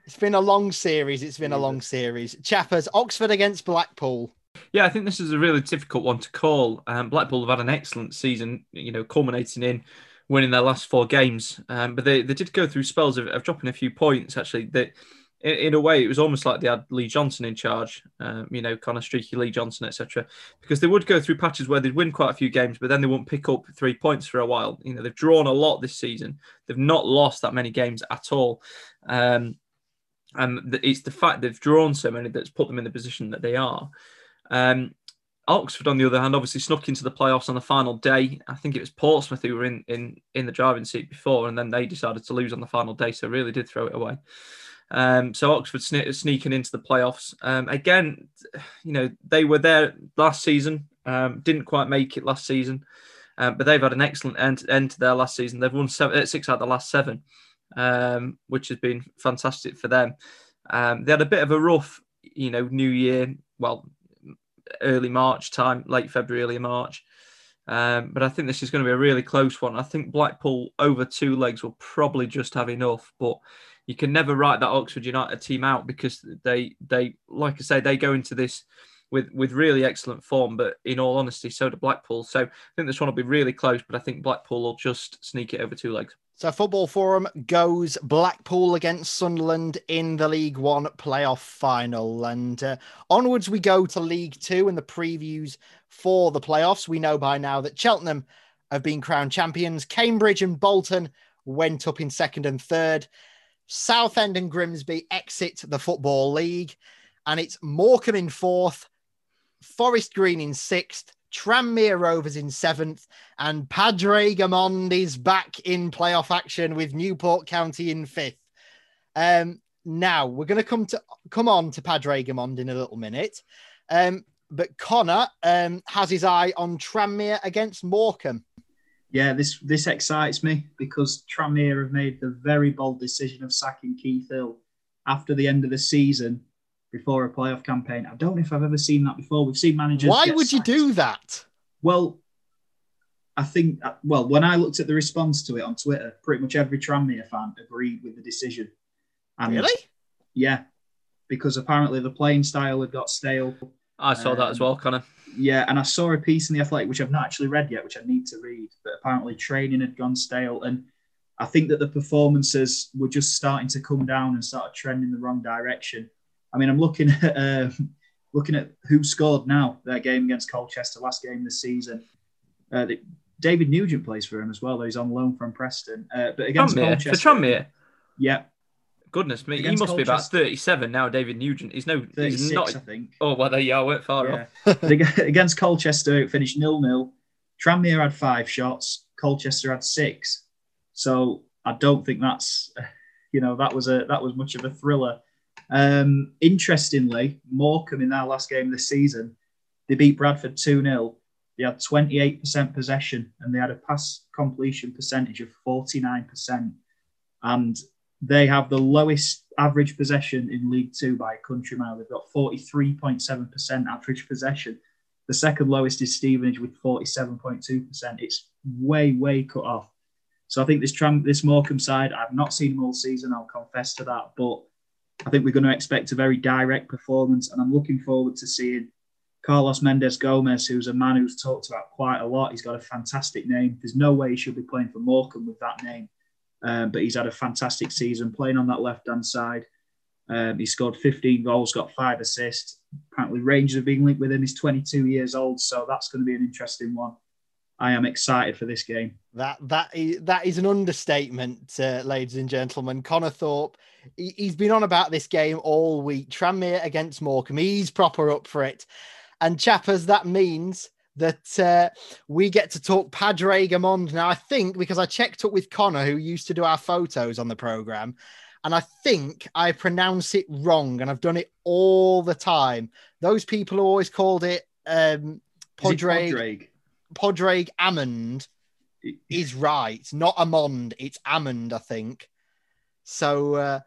it's 0.06 0.18
been 0.18 0.36
a 0.36 0.40
long 0.40 0.72
series. 0.72 1.24
It's 1.24 1.38
been 1.38 1.54
a 1.54 1.58
long 1.58 1.82
series. 1.82 2.36
Chappers, 2.44 2.88
Oxford 2.94 3.32
against 3.32 3.66
Blackpool. 3.66 4.34
Yeah, 4.72 4.86
I 4.86 4.90
think 4.90 5.06
this 5.06 5.20
is 5.20 5.32
a 5.32 5.40
really 5.40 5.62
difficult 5.62 6.04
one 6.04 6.20
to 6.20 6.32
call. 6.32 6.84
Um, 6.88 7.10
Blackpool 7.10 7.41
have 7.41 7.58
had 7.58 7.66
an 7.66 7.74
excellent 7.74 8.14
season, 8.14 8.66
you 8.72 8.91
know, 8.91 9.04
culminating 9.04 9.64
in 9.64 9.84
winning 10.30 10.52
their 10.52 10.62
last 10.62 10.88
four 10.88 11.06
games. 11.06 11.60
Um, 11.70 11.95
but 11.95 12.06
they, 12.06 12.22
they 12.22 12.34
did 12.34 12.54
go 12.54 12.68
through 12.68 12.84
spells 12.84 13.18
of, 13.18 13.28
of 13.28 13.44
dropping 13.44 13.70
a 13.70 13.74
few 13.74 13.91
points, 13.91 14.38
actually. 14.38 14.66
That 14.68 14.94
in, 15.41 15.54
in 15.54 15.74
a 15.74 15.80
way, 15.80 16.04
it 16.04 16.08
was 16.08 16.20
almost 16.20 16.45
like 16.45 16.62
they 16.62 16.70
had 16.70 16.86
Lee 16.90 17.08
Johnson 17.08 17.45
in 17.45 17.56
charge, 17.56 18.04
um, 18.20 18.48
you 18.50 18.62
know, 18.62 18.78
kind 18.78 18.98
of 18.98 19.04
streaky 19.04 19.36
Lee 19.36 19.52
Johnson, 19.52 19.88
etc. 19.88 20.26
Because 20.62 20.80
they 20.80 20.88
would 20.88 21.06
go 21.06 21.20
through 21.20 21.38
patches 21.38 21.68
where 21.68 21.80
they'd 21.80 21.95
win 21.95 22.12
quite 22.12 22.32
a 22.32 22.36
few 22.36 22.50
games, 22.50 22.78
but 22.80 22.90
then 22.90 23.02
they 23.02 23.08
wouldn't 23.08 23.30
pick 23.30 23.50
up 23.50 23.64
three 23.76 23.94
points 23.94 24.26
for 24.26 24.40
a 24.40 24.45
while. 24.45 24.80
You 24.84 24.95
know, 24.95 25.02
they've 25.02 25.14
drawn 25.14 25.48
a 25.48 25.52
lot 25.52 25.82
this 25.82 25.95
season. 25.95 26.40
They've 26.68 26.78
not 26.78 27.06
lost 27.06 27.41
that 27.41 27.54
many 27.54 27.70
games 27.70 28.04
at 28.10 28.32
all. 28.32 28.62
Um, 29.08 29.56
and 30.35 30.80
it's 30.84 31.01
the 31.01 31.11
fact 31.11 31.41
they've 31.41 31.60
drawn 31.60 31.93
so 31.93 32.11
many 32.11 32.30
that's 32.30 32.49
put 32.49 32.68
them 32.68 32.77
in 32.77 32.84
the 32.84 32.89
position 32.89 33.30
that 33.31 33.41
they 33.41 33.55
are. 33.55 33.89
Um, 34.49 34.95
Oxford, 35.47 35.88
on 35.88 35.97
the 35.97 36.05
other 36.05 36.22
hand, 36.22 36.35
obviously 36.35 36.61
snuck 36.61 36.88
into 36.88 37.03
the 37.03 37.11
playoffs 37.11 37.49
on 37.49 37.55
the 37.55 37.61
final 37.61 37.95
day. 37.97 38.39
I 38.47 38.55
think 38.55 38.76
it 38.76 38.80
was 38.80 38.89
Portsmouth 38.89 39.41
who 39.41 39.55
were 39.55 39.65
in 39.65 39.84
in 39.88 40.15
in 40.34 40.45
the 40.45 40.51
driving 40.51 40.85
seat 40.85 41.10
before, 41.10 41.47
and 41.47 41.57
then 41.57 41.69
they 41.69 41.85
decided 41.85 42.23
to 42.26 42.34
lose 42.34 42.53
on 42.53 42.61
the 42.61 42.68
final 42.68 42.93
day, 42.93 43.11
so 43.11 43.27
really 43.27 43.51
did 43.51 43.68
throw 43.68 43.88
it 43.88 43.95
away. 43.95 44.18
Um, 44.91 45.34
so 45.34 45.53
Oxford 45.53 45.81
sne- 45.81 46.14
sneaking 46.15 46.53
into 46.53 46.72
the 46.72 46.80
playoffs 46.80 47.34
um, 47.41 47.68
again. 47.68 48.27
You 48.84 48.93
know 48.93 49.10
they 49.27 49.43
were 49.43 49.60
there 49.60 49.95
last 50.15 50.43
season, 50.43 50.88
um, 51.05 51.41
didn't 51.41 51.65
quite 51.65 51.89
make 51.89 52.15
it 52.15 52.23
last 52.23 52.45
season, 52.45 52.85
um, 53.38 53.57
but 53.57 53.65
they've 53.65 53.81
had 53.81 53.93
an 53.93 54.01
excellent 54.01 54.39
end, 54.39 54.64
end 54.69 54.91
to 54.91 54.99
their 54.99 55.15
last 55.15 55.35
season. 55.35 55.60
They've 55.60 55.73
won 55.73 55.89
seven, 55.89 56.19
uh, 56.19 56.26
six 56.26 56.47
out 56.47 56.53
of 56.53 56.60
the 56.60 56.68
last 56.68 56.89
seven, 56.89 57.23
um, 57.76 58.38
which 58.48 58.70
has 58.70 58.80
been 58.80 59.04
fantastic 59.18 59.78
for 59.78 59.88
them. 59.88 60.16
Um, 60.70 61.04
they 61.04 61.12
had 61.12 61.22
a 61.22 61.26
bit 61.26 61.44
of 61.44 61.52
a 61.52 61.60
rough, 61.60 62.02
you 62.22 62.52
know, 62.52 62.68
New 62.72 62.90
Year. 62.90 63.36
Well, 63.60 63.90
early 64.82 65.10
March 65.10 65.52
time, 65.52 65.84
late 65.88 66.10
February, 66.10 66.44
early 66.44 66.60
March. 66.60 67.04
Um, 67.68 68.12
but 68.14 68.24
I 68.24 68.30
think 68.30 68.48
this 68.48 68.64
is 68.64 68.72
going 68.72 68.84
to 68.84 68.88
be 68.88 68.94
a 68.94 68.98
really 68.98 69.24
close 69.24 69.62
one. 69.62 69.78
I 69.78 69.84
think 69.84 70.12
Blackpool 70.12 70.70
over 70.80 71.06
two 71.06 71.36
legs 71.36 71.64
will 71.64 71.78
probably 71.80 72.28
just 72.28 72.54
have 72.56 72.70
enough, 72.70 73.14
but 73.20 73.38
you 73.88 73.95
can 73.95 74.12
never 74.12 74.36
write 74.36 74.60
that 74.60 74.68
Oxford 74.68 75.06
United 75.06 75.41
team 75.41 75.64
out 75.64 75.88
because 75.88 76.26
they 76.44 76.76
they 76.86 77.16
like 77.28 77.56
I 77.56 77.64
say 77.64 77.80
they 77.80 77.98
go 77.98 78.14
into 78.14 78.36
this 78.36 78.64
with 79.12 79.30
with 79.34 79.52
really 79.52 79.86
excellent 79.86 80.24
form. 80.24 80.58
But 80.58 80.76
in 80.84 81.00
all 81.00 81.18
honesty, 81.18 81.50
so 81.50 81.70
do 81.70 81.78
Blackpool. 81.78 82.24
So 82.24 82.41
I 82.41 82.50
think 82.76 82.88
this 82.88 83.00
one 83.00 83.08
will 83.08 83.16
be 83.16 83.24
really 83.24 83.54
close, 83.54 83.82
but 83.88 83.95
I 83.95 84.04
think 84.04 84.24
Blackpool 84.24 84.64
will 84.64 84.76
just 84.76 85.24
sneak 85.26 85.54
it 85.54 85.62
over 85.62 85.76
two 85.76 85.94
legs. 85.94 86.16
So 86.35 86.51
Football 86.51 86.88
Forum 86.88 87.27
goes 87.45 87.97
Blackpool 88.01 88.76
against 88.76 89.14
Sunderland 89.14 89.77
in 89.88 90.18
the 90.18 90.27
League 90.27 90.57
One 90.57 90.85
playoff 90.97 91.39
final. 91.39 92.26
And 92.26 92.61
uh, 92.64 92.77
onwards 93.10 93.49
we 93.49 93.60
go 93.60 93.85
to 93.85 93.99
League 93.99 94.39
Two 94.39 94.68
and 94.68 94.77
the 94.77 94.81
previews 94.81 95.57
for 95.89 96.31
the 96.31 96.41
playoffs. 96.41 96.88
We 96.88 96.99
know 96.99 97.18
by 97.18 97.38
now 97.38 97.61
that 97.61 97.77
Cheltenham 97.80 98.26
have 98.72 98.84
been 98.84 98.99
crowned 98.99 99.31
champions. 99.31 99.85
Cambridge 99.85 100.41
and 100.41 100.60
Bolton 100.60 101.10
went 101.45 101.88
up 101.88 102.01
in 102.01 102.10
second 102.10 102.45
and 102.45 102.61
third. 102.61 103.07
Southend 103.68 104.35
and 104.35 104.49
Grimsby 104.49 105.05
exit 105.11 105.64
the 105.68 105.80
Football 105.80 106.34
League. 106.34 106.76
And 107.26 107.39
it's 107.39 107.60
Morecambe 107.61 108.15
in 108.15 108.30
fourth, 108.30 108.89
Forest 109.61 110.14
Green 110.14 110.41
in 110.41 110.53
sixth, 110.53 111.14
Tranmere 111.34 111.99
Rovers 111.99 112.38
in 112.38 112.49
seventh, 112.49 113.07
and 113.39 113.69
Padraig 113.69 114.38
Amond 114.38 114.91
is 114.91 115.18
back 115.18 115.60
in 115.61 115.91
playoff 115.91 116.35
action 116.35 116.76
with 116.76 116.93
Newport 116.93 117.47
County 117.47 117.91
in 117.91 118.05
fifth. 118.05 118.38
Um, 119.15 119.61
now 119.85 120.27
we're 120.27 120.45
going 120.45 120.60
to 120.60 120.64
come 120.64 120.85
to 120.88 121.01
come 121.30 121.49
on 121.49 121.72
to 121.72 121.81
Padraig 121.81 122.27
Amond 122.27 122.60
in 122.60 122.69
a 122.69 122.76
little 122.76 122.97
minute, 122.97 123.41
um, 123.89 124.23
but 124.49 124.77
Connor 124.77 125.27
um, 125.43 125.81
has 125.88 126.10
his 126.10 126.23
eye 126.23 126.53
on 126.55 126.77
Tranmere 126.77 127.39
against 127.43 127.84
Morecambe. 127.84 128.45
Yeah, 129.11 129.34
this 129.34 129.60
this 129.60 129.88
excites 129.88 130.43
me 130.43 130.68
because 130.77 131.23
Tranmere 131.30 131.84
have 131.84 131.91
made 131.91 132.19
the 132.19 132.38
very 132.41 132.72
bold 132.72 132.99
decision 132.99 133.43
of 133.43 133.53
sacking 133.53 133.97
Keith 133.97 134.30
Hill 134.30 134.57
after 135.05 135.35
the 135.35 135.47
end 135.47 135.65
of 135.65 135.72
the 135.72 135.77
season 135.77 136.41
before 136.94 137.26
a 137.26 137.30
playoff 137.30 137.64
campaign. 137.64 138.06
I 138.10 138.15
don't 138.15 138.36
know 138.36 138.41
if 138.41 138.53
I've 138.53 138.64
ever 138.64 138.78
seen 138.78 139.03
that 139.03 139.18
before. 139.18 139.45
We've 139.45 139.57
seen 139.57 139.76
managers. 139.76 140.10
Why 140.10 140.28
get 140.28 140.36
would 140.36 140.53
you 140.53 140.61
do 140.61 140.94
that? 140.94 141.44
Well, 141.82 142.20
I 143.36 143.44
think, 143.44 143.82
well, 144.03 144.30
when 144.30 144.44
I 144.44 144.56
looked 144.56 144.80
at 144.80 144.86
the 144.86 144.94
response 144.94 145.44
to 145.48 145.57
it 145.57 145.64
on 145.64 145.76
Twitter, 145.76 146.14
pretty 146.22 146.44
much 146.44 146.56
every 146.56 146.78
Tranmere 146.78 147.28
fan 147.28 147.56
agreed 147.60 148.02
with 148.03 148.15
the 148.15 148.22
decision. 148.22 148.72
And 149.40 149.56
Really? 149.56 149.74
Yeah, 150.36 150.65
because 151.28 151.57
apparently 151.57 151.99
the 151.99 152.11
playing 152.11 152.44
style 152.44 152.82
had 152.82 152.91
got 152.91 153.10
stale. 153.10 153.56
I 153.98 154.14
saw 154.14 154.36
that 154.36 154.49
as 154.49 154.61
Um, 154.61 154.65
well, 154.65 154.76
Connor. 154.76 155.03
Yeah, 155.36 155.65
and 155.68 155.80
I 155.80 155.84
saw 155.84 156.11
a 156.14 156.18
piece 156.18 156.52
in 156.52 156.53
the 156.53 156.61
Athletic, 156.61 156.88
which 156.88 157.02
I've 157.02 157.10
not 157.10 157.26
actually 157.26 157.48
read 157.48 157.72
yet, 157.72 157.84
which 157.84 157.98
I 157.98 158.02
need 158.06 158.28
to 158.28 158.38
read. 158.41 158.70
But 158.84 158.94
apparently, 158.99 159.34
training 159.34 159.82
had 159.82 159.98
gone 159.98 160.15
stale, 160.15 160.61
and 160.61 160.84
I 161.40 161.48
think 161.48 161.70
that 161.70 161.80
the 161.80 161.88
performances 161.88 162.91
were 162.95 163.07
just 163.07 163.36
starting 163.36 163.68
to 163.70 163.80
come 163.80 164.06
down 164.06 164.36
and 164.36 164.45
started 164.45 164.76
trending 164.76 165.11
the 165.11 165.18
wrong 165.18 165.41
direction. 165.41 166.11
I 166.54 166.58
mean, 166.58 166.70
I'm 166.70 166.80
looking 166.80 167.10
at 167.10 167.38
um, 167.38 167.90
looking 168.34 168.56
at 168.56 168.72
who 168.88 169.04
scored 169.04 169.48
now 169.48 169.80
their 169.86 170.00
game 170.00 170.26
against 170.26 170.52
Colchester 170.52 171.00
last 171.00 171.24
game 171.24 171.44
this 171.44 171.62
season. 171.62 172.04
Uh, 172.72 172.86
the, 172.86 173.02
David 173.40 173.70
Nugent 173.70 174.06
plays 174.06 174.26
for 174.26 174.40
him 174.40 174.50
as 174.50 174.62
well. 174.62 174.78
Though 174.78 174.86
he's 174.86 174.98
on 174.98 175.12
loan 175.12 175.36
from 175.36 175.52
Preston, 175.52 176.08
uh, 176.16 176.32
but 176.38 176.48
against 176.48 176.76
Tranmere, 176.76 176.90
Colchester, 176.90 177.32
for 177.32 177.36
Tranmere. 177.36 177.66
yeah, 178.18 178.44
Goodness 179.14 179.48
me, 179.48 179.58
he 179.58 179.62
Against 179.62 179.82
must 179.82 179.96
be 179.96 180.02
about 180.02 180.24
37 180.24 180.92
now. 180.92 181.08
David 181.08 181.38
Nugent. 181.38 181.72
He's 181.72 181.86
no, 181.86 182.04
he's 182.16 182.52
not. 182.52 182.76
I 182.76 182.80
think. 182.80 183.12
Oh 183.22 183.36
well, 183.36 183.52
there 183.52 183.60
you 183.60 183.76
are. 183.76 183.86
Weren't 183.86 184.04
far 184.04 184.28
Yeah. 184.28 184.46
off. 184.66 184.84
Against 184.84 185.56
Colchester, 185.58 186.20
it 186.20 186.32
finished 186.32 186.58
nil 186.58 186.82
nil. 186.82 187.14
Tranmere 187.64 188.02
had 188.02 188.14
five 188.14 188.50
shots. 188.50 189.06
Colchester 189.20 189.72
had 189.72 189.84
six. 189.84 190.46
So 190.94 191.44
I 191.64 191.74
don't 191.74 192.04
think 192.04 192.22
that's, 192.22 192.74
you 193.32 193.40
know, 193.40 193.56
that 193.58 193.76
was 193.76 193.88
a 193.88 194.06
that 194.10 194.24
was 194.24 194.36
much 194.36 194.56
of 194.56 194.66
a 194.66 194.72
thriller. 194.72 195.20
Um, 195.69 196.34
interestingly, 196.41 197.40
Morecambe 197.52 198.02
in 198.02 198.10
their 198.10 198.26
last 198.26 198.49
game 198.49 198.68
of 198.68 198.72
the 198.72 198.80
season, 198.80 199.35
they 199.88 199.95
beat 199.95 200.18
Bradford 200.18 200.57
two 200.57 200.81
0 200.81 201.15
They 201.57 201.65
had 201.65 201.80
twenty 201.80 202.19
eight 202.19 202.40
percent 202.40 202.73
possession 202.73 203.34
and 203.41 203.53
they 203.53 203.60
had 203.60 203.72
a 203.72 203.76
pass 203.76 204.26
completion 204.35 204.91
percentage 204.91 205.41
of 205.41 205.49
forty 205.64 205.99
nine 205.99 206.26
percent, 206.26 206.73
and 207.41 207.77
they 208.22 208.48
have 208.48 208.69
the 208.69 208.77
lowest 208.77 209.44
average 209.57 209.98
possession 209.98 210.49
in 210.49 210.72
League 210.72 210.94
Two 210.98 211.18
by 211.18 211.34
a 211.34 211.48
country 211.48 211.77
mile. 211.77 211.98
They've 211.98 212.10
got 212.10 212.31
43.7% 212.34 213.85
average 213.88 214.27
possession. 214.27 214.80
The 215.27 215.34
second 215.34 215.69
lowest 215.69 216.02
is 216.02 216.15
Stevenage 216.15 216.60
with 216.60 216.81
47.2%. 216.81 217.85
It's 218.19 218.49
way, 218.80 219.11
way 219.11 219.44
cut 219.44 219.65
off. 219.65 219.90
So 220.48 220.61
I 220.61 220.65
think 220.65 220.81
this 220.81 220.94
this 221.23 221.44
Morecambe 221.44 221.80
side, 221.80 222.14
I've 222.14 222.34
not 222.34 222.53
seen 222.53 222.76
them 222.76 222.84
all 222.84 222.94
season. 222.94 223.34
I'll 223.34 223.45
confess 223.45 223.94
to 223.95 224.03
that, 224.06 224.31
but 224.38 224.61
I 225.26 225.30
think 225.30 225.45
we're 225.45 225.52
going 225.52 225.64
to 225.64 225.74
expect 225.74 226.12
a 226.12 226.16
very 226.16 226.38
direct 226.38 226.90
performance, 226.90 227.52
and 227.52 227.62
I'm 227.62 227.74
looking 227.74 228.00
forward 228.00 228.36
to 228.38 228.48
seeing 228.48 228.90
Carlos 229.45 229.82
Mendes 229.82 230.18
Gomes, 230.18 230.68
who's 230.68 230.88
a 230.88 230.94
man 230.94 231.18
who's 231.18 231.41
talked 231.41 231.70
about 231.70 231.91
quite 231.91 232.20
a 232.20 232.26
lot. 232.26 232.52
He's 232.52 232.62
got 232.62 232.76
a 232.76 232.82
fantastic 232.82 233.48
name. 233.48 233.78
There's 233.82 233.95
no 233.95 234.14
way 234.14 234.32
he 234.32 234.36
should 234.36 234.56
be 234.56 234.64
playing 234.64 234.90
for 234.90 235.00
Morecambe 235.00 235.45
with 235.45 235.60
that 235.60 235.84
name, 235.84 236.10
um, 236.64 236.91
but 236.91 237.02
he's 237.02 237.16
had 237.16 237.28
a 237.28 237.32
fantastic 237.32 237.91
season 237.91 238.32
playing 238.32 238.58
on 238.58 238.68
that 238.68 238.82
left 238.82 239.08
hand 239.08 239.26
side. 239.26 239.66
Um, 240.30 240.58
he 240.58 240.66
scored 240.66 240.95
15 240.95 241.44
goals, 241.44 241.74
got 241.74 241.91
five 241.91 242.22
assists. 242.22 242.80
Apparently, 243.12 243.41
Rangers 243.41 243.76
have 243.76 243.86
been 243.86 244.06
linked 244.06 244.22
with 244.22 244.32
him. 244.32 244.41
He's 244.41 244.58
22 244.58 245.08
years 245.08 245.36
old, 245.36 245.60
so 245.60 245.86
that's 245.88 246.08
going 246.08 246.22
to 246.22 246.26
be 246.26 246.36
an 246.36 246.41
interesting 246.41 246.95
one. 246.95 247.16
I 247.80 247.91
am 247.91 248.06
excited 248.06 248.58
for 248.58 248.66
this 248.66 248.84
game. 248.84 249.16
That 249.34 249.58
that 249.62 249.95
is 249.95 250.22
that 250.22 250.45
is 250.45 250.58
an 250.58 250.66
understatement, 250.66 251.80
uh, 251.80 252.02
ladies 252.06 252.36
and 252.36 252.48
gentlemen. 252.48 253.02
Connor 253.02 253.30
Thorpe, 253.30 253.78
he, 254.16 254.34
he's 254.38 254.56
been 254.56 254.72
on 254.72 254.84
about 254.84 255.12
this 255.12 255.28
game 255.28 255.60
all 255.64 256.02
week. 256.02 256.30
Tranmere 256.30 256.84
against 256.84 257.22
Morecambe, 257.22 257.58
he's 257.58 257.91
proper 257.91 258.30
up 258.30 258.48
for 258.48 258.64
it. 258.64 258.86
And 259.41 259.60
chappers, 259.60 260.06
that 260.06 260.26
means 260.26 260.90
that 261.16 261.60
uh, 261.60 261.90
we 262.28 262.50
get 262.50 262.72
to 262.72 262.82
talk 262.82 263.12
Padraig 263.12 263.72
Amond 263.72 264.14
now. 264.14 264.30
I 264.30 264.36
think 264.36 264.78
because 264.78 264.98
I 264.98 265.06
checked 265.06 265.44
up 265.44 265.52
with 265.52 265.70
Connor, 265.70 266.06
who 266.06 266.18
used 266.18 266.48
to 266.48 266.54
do 266.54 266.64
our 266.64 266.78
photos 266.78 267.40
on 267.40 267.48
the 267.48 267.56
program, 267.56 268.16
and 268.64 268.74
I 268.74 268.80
think 269.04 269.48
I 269.54 269.72
pronounce 269.74 270.36
it 270.36 270.45
wrong, 270.48 271.02
and 271.02 271.10
I've 271.10 271.22
done 271.22 271.38
it 271.38 271.52
all 271.64 272.24
the 272.24 272.36
time. 272.36 272.90
Those 273.20 273.45
people 273.45 273.80
always 273.80 274.10
called 274.10 274.44
it 274.44 274.68
um, 274.88 275.41
Is 276.62 276.73
it 277.15 277.19
Podre. 277.19 277.69
Padraig? 277.69 277.69
Amond 277.80 278.48
is 279.30 279.53
right. 279.53 280.07
Not 280.14 280.35
Amond, 280.38 280.94
it's 280.99 281.19
Amond, 281.26 281.73
I 281.73 281.77
think. 281.77 282.30
So 283.03 283.56
uh, 283.56 283.80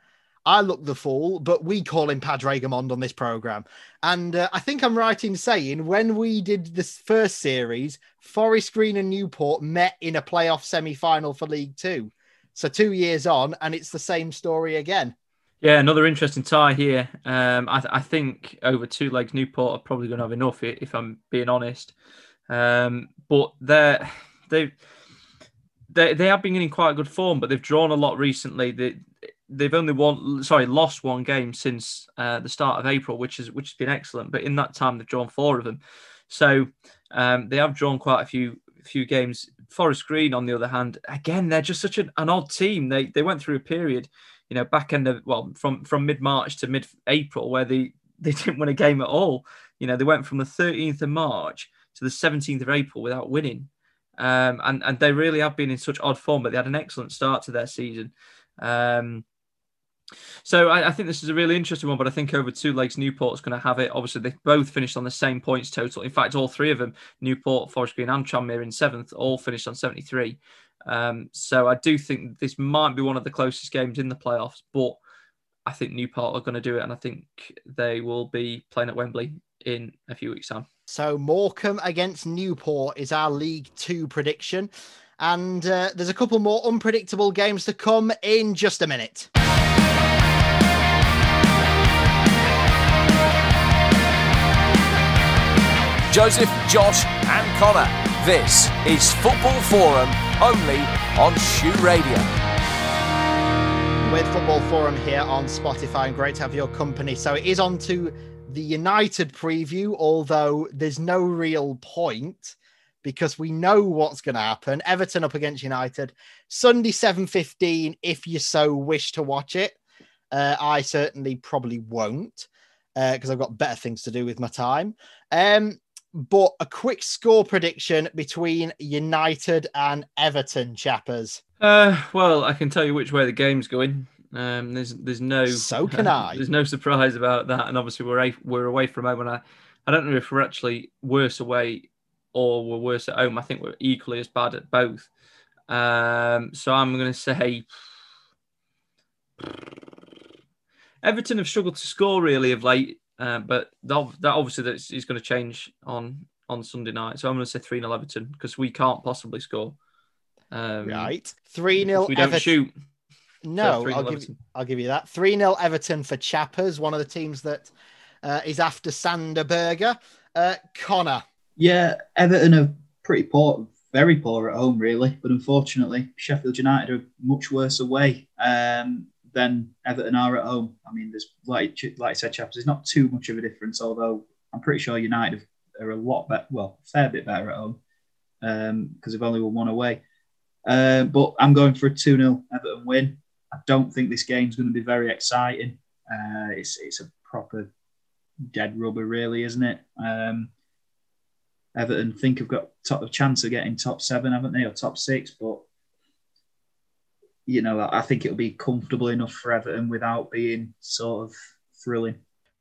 I 0.44 0.60
look 0.60 0.84
the 0.84 0.94
fool, 0.94 1.40
but 1.40 1.64
we 1.64 1.82
call 1.82 2.10
him 2.10 2.20
Padraig 2.20 2.62
Amond 2.62 2.92
on 2.92 3.00
this 3.00 3.12
program. 3.12 3.64
And 4.02 4.36
uh, 4.36 4.48
I 4.52 4.60
think 4.60 4.82
I'm 4.82 4.96
right 4.96 5.22
in 5.24 5.36
saying 5.36 5.86
when 5.86 6.16
we 6.16 6.40
did 6.40 6.74
this 6.74 6.98
first 6.98 7.38
series, 7.38 7.98
Forest 8.20 8.74
Green 8.74 8.96
and 8.96 9.10
Newport 9.10 9.62
met 9.62 9.96
in 10.00 10.16
a 10.16 10.22
playoff 10.22 10.62
semi 10.62 10.94
final 10.94 11.34
for 11.34 11.46
League 11.46 11.76
Two. 11.76 12.12
So 12.54 12.68
two 12.68 12.92
years 12.92 13.26
on, 13.26 13.54
and 13.60 13.74
it's 13.74 13.90
the 13.90 13.98
same 13.98 14.32
story 14.32 14.76
again. 14.76 15.14
Yeah, 15.60 15.78
another 15.78 16.06
interesting 16.06 16.42
tie 16.42 16.74
here. 16.74 17.08
Um, 17.24 17.68
I, 17.68 17.80
th- 17.80 17.92
I 17.92 18.00
think 18.00 18.58
over 18.62 18.86
two 18.86 19.10
legs, 19.10 19.34
Newport 19.34 19.72
are 19.72 19.82
probably 19.82 20.08
going 20.08 20.18
to 20.18 20.24
have 20.24 20.32
enough, 20.32 20.62
if 20.62 20.94
I'm 20.94 21.18
being 21.30 21.48
honest. 21.48 21.94
Um, 22.48 23.08
but 23.28 23.52
they're 23.60 24.10
they 24.48 24.72
they 25.90 26.14
they 26.14 26.26
have 26.26 26.42
been 26.42 26.56
in 26.56 26.70
quite 26.70 26.96
good 26.96 27.08
form, 27.08 27.40
but 27.40 27.50
they've 27.50 27.60
drawn 27.60 27.90
a 27.90 27.94
lot 27.94 28.18
recently. 28.18 28.70
They 28.70 28.96
they've 29.48 29.74
only 29.74 29.92
won, 29.92 30.42
sorry, 30.42 30.66
lost 30.66 31.04
one 31.04 31.22
game 31.22 31.52
since 31.52 32.06
uh, 32.18 32.40
the 32.40 32.48
start 32.48 32.80
of 32.80 32.86
April, 32.86 33.18
which 33.18 33.38
is 33.38 33.50
which 33.52 33.70
has 33.70 33.74
been 33.74 33.88
excellent. 33.88 34.30
But 34.30 34.42
in 34.42 34.56
that 34.56 34.74
time, 34.74 34.98
they've 34.98 35.06
drawn 35.06 35.28
four 35.28 35.58
of 35.58 35.64
them, 35.64 35.80
so 36.28 36.66
um, 37.10 37.48
they 37.48 37.56
have 37.56 37.76
drawn 37.76 37.98
quite 37.98 38.22
a 38.22 38.26
few 38.26 38.60
few 38.84 39.04
games. 39.04 39.48
Forest 39.68 40.06
Green, 40.06 40.32
on 40.32 40.46
the 40.46 40.54
other 40.54 40.68
hand, 40.68 40.98
again, 41.08 41.48
they're 41.48 41.60
just 41.60 41.80
such 41.80 41.98
an, 41.98 42.10
an 42.16 42.28
odd 42.28 42.50
team. 42.50 42.88
They 42.88 43.06
they 43.06 43.22
went 43.22 43.40
through 43.40 43.56
a 43.56 43.60
period, 43.60 44.08
you 44.48 44.54
know, 44.54 44.64
back 44.64 44.92
end 44.92 45.08
of 45.08 45.22
well, 45.24 45.52
from 45.56 45.84
from 45.84 46.06
mid 46.06 46.20
March 46.20 46.58
to 46.58 46.66
mid 46.66 46.86
April, 47.06 47.50
where 47.50 47.64
they 47.64 47.92
they 48.18 48.30
didn't 48.32 48.58
win 48.58 48.68
a 48.68 48.74
game 48.74 49.00
at 49.00 49.08
all. 49.08 49.44
You 49.78 49.86
know, 49.86 49.96
they 49.96 50.04
went 50.04 50.24
from 50.24 50.38
the 50.38 50.44
13th 50.44 51.02
of 51.02 51.10
March 51.10 51.68
to 51.96 52.04
the 52.04 52.10
17th 52.10 52.62
of 52.62 52.68
April 52.68 53.02
without 53.02 53.30
winning. 53.30 53.68
Um, 54.18 54.60
and, 54.64 54.82
and 54.84 54.98
they 54.98 55.12
really 55.12 55.40
have 55.40 55.56
been 55.56 55.70
in 55.70 55.78
such 55.78 56.00
odd 56.00 56.18
form, 56.18 56.42
but 56.42 56.52
they 56.52 56.56
had 56.56 56.66
an 56.66 56.74
excellent 56.74 57.12
start 57.12 57.42
to 57.44 57.50
their 57.50 57.66
season. 57.66 58.12
Um, 58.60 59.24
so 60.42 60.68
I, 60.68 60.88
I 60.88 60.92
think 60.92 61.06
this 61.08 61.22
is 61.22 61.28
a 61.28 61.34
really 61.34 61.56
interesting 61.56 61.88
one, 61.88 61.98
but 61.98 62.06
I 62.06 62.10
think 62.10 62.32
over 62.32 62.50
two 62.50 62.72
legs, 62.72 62.96
Newport's 62.96 63.40
going 63.40 63.58
to 63.58 63.66
have 63.66 63.78
it. 63.78 63.90
Obviously, 63.92 64.20
they 64.20 64.34
both 64.44 64.70
finished 64.70 64.96
on 64.96 65.04
the 65.04 65.10
same 65.10 65.40
points 65.40 65.70
total. 65.70 66.02
In 66.02 66.10
fact, 66.10 66.34
all 66.34 66.48
three 66.48 66.70
of 66.70 66.78
them, 66.78 66.94
Newport, 67.20 67.72
Forest 67.72 67.96
Green, 67.96 68.08
and 68.08 68.24
Tranmere 68.24 68.62
in 68.62 68.70
seventh, 68.70 69.12
all 69.12 69.36
finished 69.36 69.66
on 69.66 69.74
73. 69.74 70.38
Um, 70.86 71.28
so 71.32 71.66
I 71.66 71.74
do 71.74 71.98
think 71.98 72.38
this 72.38 72.58
might 72.58 72.94
be 72.94 73.02
one 73.02 73.16
of 73.16 73.24
the 73.24 73.30
closest 73.30 73.72
games 73.72 73.98
in 73.98 74.08
the 74.08 74.14
playoffs, 74.14 74.62
but 74.72 74.94
I 75.66 75.72
think 75.72 75.92
Newport 75.92 76.36
are 76.36 76.40
going 76.40 76.54
to 76.54 76.60
do 76.60 76.78
it, 76.78 76.82
and 76.82 76.92
I 76.92 76.96
think 76.96 77.26
they 77.66 78.00
will 78.00 78.26
be 78.26 78.64
playing 78.70 78.88
at 78.88 78.96
Wembley 78.96 79.34
in 79.64 79.92
a 80.08 80.14
few 80.14 80.30
weeks' 80.30 80.48
time. 80.48 80.66
So 80.88 81.18
Morecambe 81.18 81.80
against 81.82 82.26
Newport 82.26 82.96
is 82.96 83.10
our 83.10 83.28
League 83.28 83.68
Two 83.74 84.06
prediction. 84.06 84.70
And 85.18 85.66
uh, 85.66 85.90
there's 85.96 86.08
a 86.08 86.14
couple 86.14 86.38
more 86.38 86.64
unpredictable 86.64 87.32
games 87.32 87.64
to 87.64 87.74
come 87.74 88.12
in 88.22 88.54
just 88.54 88.82
a 88.82 88.86
minute. 88.86 89.28
Joseph, 96.12 96.48
Josh, 96.68 97.04
and 97.04 97.58
Connor. 97.58 97.90
This 98.24 98.70
is 98.86 99.12
Football 99.14 99.60
Forum 99.62 100.08
only 100.40 100.78
on 101.18 101.36
SHU 101.36 101.72
Radio. 101.82 102.16
With 104.12 104.24
Football 104.32 104.60
Forum 104.70 104.96
here 104.98 105.22
on 105.22 105.46
Spotify, 105.46 106.06
and 106.06 106.14
great 106.14 106.36
to 106.36 106.42
have 106.42 106.54
your 106.54 106.68
company. 106.68 107.16
So 107.16 107.34
it 107.34 107.44
is 107.44 107.58
on 107.58 107.76
to 107.78 108.12
the 108.56 108.62
United 108.62 109.34
preview, 109.34 109.94
although 109.98 110.66
there's 110.72 110.98
no 110.98 111.20
real 111.20 111.78
point 111.82 112.56
because 113.04 113.38
we 113.38 113.52
know 113.52 113.82
what's 113.82 114.22
going 114.22 114.34
to 114.34 114.40
happen. 114.40 114.80
Everton 114.86 115.24
up 115.24 115.34
against 115.34 115.62
United, 115.62 116.14
Sunday 116.48 116.90
7.15, 116.90 117.98
if 118.02 118.26
you 118.26 118.38
so 118.38 118.74
wish 118.74 119.12
to 119.12 119.22
watch 119.22 119.56
it. 119.56 119.74
Uh, 120.32 120.56
I 120.58 120.80
certainly 120.80 121.36
probably 121.36 121.80
won't 121.80 122.48
because 122.94 123.28
I've 123.28 123.38
got 123.38 123.58
better 123.58 123.76
things 123.76 124.02
to 124.04 124.10
do 124.10 124.24
with 124.24 124.40
my 124.40 124.48
time. 124.48 124.94
Um, 125.30 125.78
but 126.14 126.52
a 126.58 126.64
quick 126.64 127.02
score 127.02 127.44
prediction 127.44 128.08
between 128.14 128.72
United 128.78 129.66
and 129.74 130.06
Everton, 130.16 130.76
chappers. 130.76 131.42
Uh, 131.60 132.02
well, 132.14 132.42
I 132.42 132.54
can 132.54 132.70
tell 132.70 132.86
you 132.86 132.94
which 132.94 133.12
way 133.12 133.26
the 133.26 133.32
game's 133.32 133.68
going. 133.68 134.06
Um, 134.32 134.74
there's 134.74 134.94
there's 134.94 135.20
no 135.20 135.46
So 135.46 135.86
can 135.88 136.06
I. 136.06 136.34
there's 136.34 136.50
no 136.50 136.64
surprise 136.64 137.14
about 137.14 137.46
that, 137.48 137.68
and 137.68 137.78
obviously 137.78 138.06
we're 138.06 138.24
a, 138.24 138.34
we're 138.44 138.66
away 138.66 138.86
from 138.86 139.04
home, 139.04 139.20
and 139.20 139.30
I 139.30 139.40
I 139.86 139.92
don't 139.92 140.10
know 140.10 140.16
if 140.16 140.30
we're 140.30 140.42
actually 140.42 140.90
worse 141.02 141.40
away 141.40 141.90
or 142.32 142.64
we're 142.64 142.78
worse 142.78 143.08
at 143.08 143.16
home. 143.16 143.38
I 143.38 143.42
think 143.42 143.62
we're 143.62 143.76
equally 143.80 144.20
as 144.20 144.28
bad 144.28 144.54
at 144.54 144.70
both. 144.70 145.08
Um, 145.68 146.50
so 146.52 146.72
I'm 146.72 146.96
going 146.96 147.12
to 147.12 147.18
say 147.18 147.64
Everton 151.02 151.38
have 151.38 151.48
struggled 151.48 151.76
to 151.76 151.86
score 151.86 152.20
really 152.20 152.52
of 152.52 152.64
late, 152.64 152.98
uh, 153.18 153.38
but 153.38 153.70
that, 153.84 154.12
that 154.20 154.32
obviously 154.32 154.64
that's, 154.64 154.90
going 154.90 155.18
to 155.18 155.24
change 155.24 155.72
on 155.84 156.26
on 156.48 156.62
Sunday 156.62 156.92
night. 156.92 157.18
So 157.18 157.28
I'm 157.28 157.36
going 157.36 157.44
to 157.44 157.50
say 157.50 157.58
3 157.58 157.80
0 157.80 157.92
Everton 157.92 158.28
because 158.32 158.58
we 158.58 158.70
can't 158.70 159.02
possibly 159.02 159.40
score. 159.40 159.74
Um, 160.50 160.86
Right. 160.88 161.32
3 161.50 161.84
0 161.84 162.02
if 162.02 162.08
We 162.08 162.14
don't 162.14 162.40
shoot. 162.40 162.72
No, 163.46 163.84
3-0 163.84 163.94
I'll 163.94 164.02
give, 164.02 164.12
Everton. 164.12 164.36
I'll 164.54 164.64
give 164.64 164.80
you 164.80 164.88
that. 164.88 165.08
3 165.08 165.36
0 165.36 165.54
Everton 165.54 166.02
for 166.02 166.16
Chappers, 166.16 166.80
one 166.80 166.92
of 166.92 166.98
the 166.98 167.04
teams 167.04 167.42
that 167.42 167.70
uh, 168.22 168.40
is 168.44 168.58
after 168.58 168.90
Sander 168.90 169.44
Berge. 169.44 169.96
Uh, 170.34 170.54
Connor. 170.74 171.22
Yeah, 171.56 171.94
Everton 172.16 172.54
are 172.54 172.74
pretty 173.04 173.22
poor, 173.22 173.66
very 173.92 174.16
poor 174.16 174.50
at 174.50 174.56
home, 174.56 174.78
really. 174.78 175.16
But 175.22 175.30
unfortunately, 175.30 176.12
Sheffield 176.16 176.58
United 176.58 176.90
are 176.90 177.04
much 177.22 177.52
worse 177.52 177.78
away 177.78 178.28
um, 178.38 179.06
than 179.32 179.70
Everton 179.86 180.16
are 180.16 180.36
at 180.36 180.44
home. 180.44 180.74
I 180.86 180.92
mean, 180.92 181.12
there's 181.12 181.34
like 181.46 181.78
like 181.98 182.10
I 182.10 182.14
said, 182.14 182.32
Chappers, 182.32 182.56
there's 182.56 182.66
not 182.66 182.84
too 182.84 183.08
much 183.08 183.28
of 183.28 183.38
a 183.38 183.42
difference. 183.42 183.80
Although 183.80 184.24
I'm 184.52 184.60
pretty 184.60 184.80
sure 184.80 184.98
United 184.98 185.46
are 185.80 185.90
a 185.90 185.96
lot 185.96 186.28
better, 186.28 186.46
well, 186.50 186.80
a 186.84 186.88
fair 186.88 187.08
bit 187.10 187.24
better 187.24 187.50
at 187.50 187.56
home 187.56 187.80
because 188.40 189.12
they've 189.12 189.22
only 189.22 189.40
won 189.40 189.54
one 189.54 189.68
away. 189.68 190.02
Uh, 190.66 191.04
but 191.04 191.34
I'm 191.38 191.52
going 191.52 191.74
for 191.74 191.86
a 191.86 191.94
2 191.94 192.16
0 192.16 192.42
Everton 192.52 192.84
win. 192.84 193.18
I 193.52 193.58
don't 193.66 193.92
think 193.92 194.10
this 194.10 194.24
game's 194.24 194.56
going 194.56 194.68
to 194.68 194.72
be 194.72 194.80
very 194.80 195.10
exciting. 195.10 195.78
Uh, 196.10 196.50
it's 196.50 196.78
it's 196.80 197.00
a 197.00 197.10
proper 197.24 197.70
dead 198.50 198.78
rubber, 198.78 199.06
really, 199.06 199.42
isn't 199.42 199.62
it? 199.62 199.80
Um, 200.02 200.50
Everton 201.76 202.12
think 202.12 202.38
have 202.38 202.48
got 202.48 202.70
top 202.86 203.02
of 203.02 203.12
chance 203.12 203.44
of 203.44 203.50
getting 203.50 203.76
top 203.76 204.00
seven, 204.00 204.32
haven't 204.32 204.52
they, 204.52 204.64
or 204.64 204.70
top 204.70 204.98
six? 204.98 205.30
But 205.30 205.58
you 207.46 207.62
know, 207.62 207.88
I 207.92 208.00
think 208.02 208.24
it'll 208.24 208.36
be 208.36 208.50
comfortable 208.50 209.08
enough 209.08 209.32
for 209.32 209.52
Everton 209.52 209.88
without 209.88 210.30
being 210.30 210.74
sort 210.80 211.28
of 211.28 211.36
thrilling. 211.82 212.16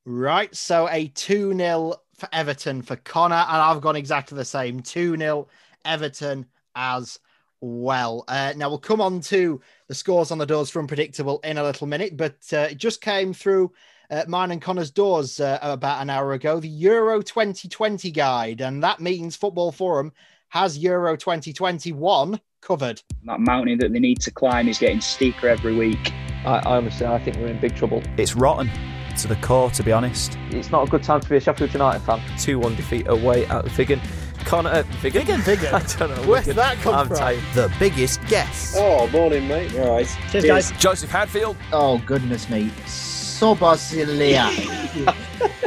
Right. 0.05 0.55
So 0.55 0.87
a 0.89 1.07
2 1.07 1.57
0 1.57 1.95
for 2.15 2.29
Everton 2.31 2.83
for 2.83 2.95
Connor. 2.97 3.35
And 3.35 3.57
I've 3.57 3.81
gone 3.81 3.95
exactly 3.95 4.37
the 4.37 4.45
same 4.45 4.81
2 4.81 5.17
0 5.17 5.47
Everton 5.83 6.45
as 6.75 7.19
well. 7.61 8.23
Uh, 8.27 8.53
now 8.55 8.69
we'll 8.69 8.77
come 8.77 9.01
on 9.01 9.21
to 9.21 9.59
the 9.87 9.95
scores 9.95 10.31
on 10.31 10.37
the 10.37 10.45
doors 10.45 10.69
for 10.69 10.79
Unpredictable 10.79 11.39
in 11.43 11.57
a 11.57 11.63
little 11.63 11.87
minute, 11.87 12.17
but 12.17 12.37
uh, 12.53 12.67
it 12.71 12.77
just 12.77 13.01
came 13.01 13.33
through 13.33 13.71
uh, 14.09 14.23
mine 14.27 14.51
and 14.51 14.61
Connor's 14.61 14.91
doors 14.91 15.39
uh, 15.39 15.59
about 15.61 16.01
an 16.01 16.09
hour 16.09 16.33
ago 16.33 16.59
the 16.59 16.67
Euro 16.67 17.21
2020 17.21 18.11
guide. 18.11 18.61
And 18.61 18.83
that 18.83 18.99
means 18.99 19.35
Football 19.35 19.71
Forum 19.71 20.11
has 20.49 20.77
Euro 20.77 21.15
2021 21.15 22.39
covered. 22.61 23.01
That 23.25 23.39
mountain 23.39 23.77
that 23.79 23.93
they 23.93 23.99
need 23.99 24.19
to 24.21 24.31
climb 24.31 24.67
is 24.67 24.77
getting 24.77 25.01
steeper 25.01 25.47
every 25.47 25.75
week. 25.75 26.13
I, 26.45 26.57
I 26.57 26.77
honestly, 26.77 27.05
I 27.05 27.19
think 27.19 27.37
we're 27.37 27.47
in 27.47 27.59
big 27.59 27.75
trouble. 27.75 28.01
It's 28.17 28.35
rotten 28.35 28.69
to 29.17 29.27
the 29.27 29.35
core, 29.37 29.69
to 29.71 29.83
be 29.83 29.91
honest. 29.91 30.37
It's 30.49 30.71
not 30.71 30.87
a 30.87 30.91
good 30.91 31.03
time 31.03 31.21
to 31.21 31.29
be 31.29 31.37
a 31.37 31.39
Sheffield 31.39 31.73
United 31.73 32.01
fan. 32.01 32.21
2 32.37 32.59
1 32.59 32.75
defeat 32.75 33.07
away 33.07 33.45
at 33.45 33.63
the 33.63 33.71
Wigan. 33.77 34.01
Connor, 34.45 34.69
uh, 34.69 34.83
Wigan? 35.03 35.21
Wigan, 35.27 35.43
Wigan. 35.45 35.73
I 35.75 35.79
don't 35.79 36.09
know. 36.11 36.29
Where's 36.29 36.45
Wigan. 36.47 36.55
that 36.57 36.77
come 36.77 36.95
I'm 36.95 37.07
from? 37.07 37.17
tired. 37.17 37.43
The 37.53 37.71
biggest 37.79 38.23
guess. 38.27 38.75
Oh, 38.77 39.07
morning, 39.07 39.47
mate. 39.47 39.75
All 39.79 39.95
right. 39.95 40.17
Cheers, 40.31 40.45
guys. 40.45 40.71
Joseph 40.73 41.09
Hadfield, 41.11 41.57
Oh, 41.73 41.97
goodness 42.05 42.49
me. 42.49 42.69
Sobosilia. 42.85 44.49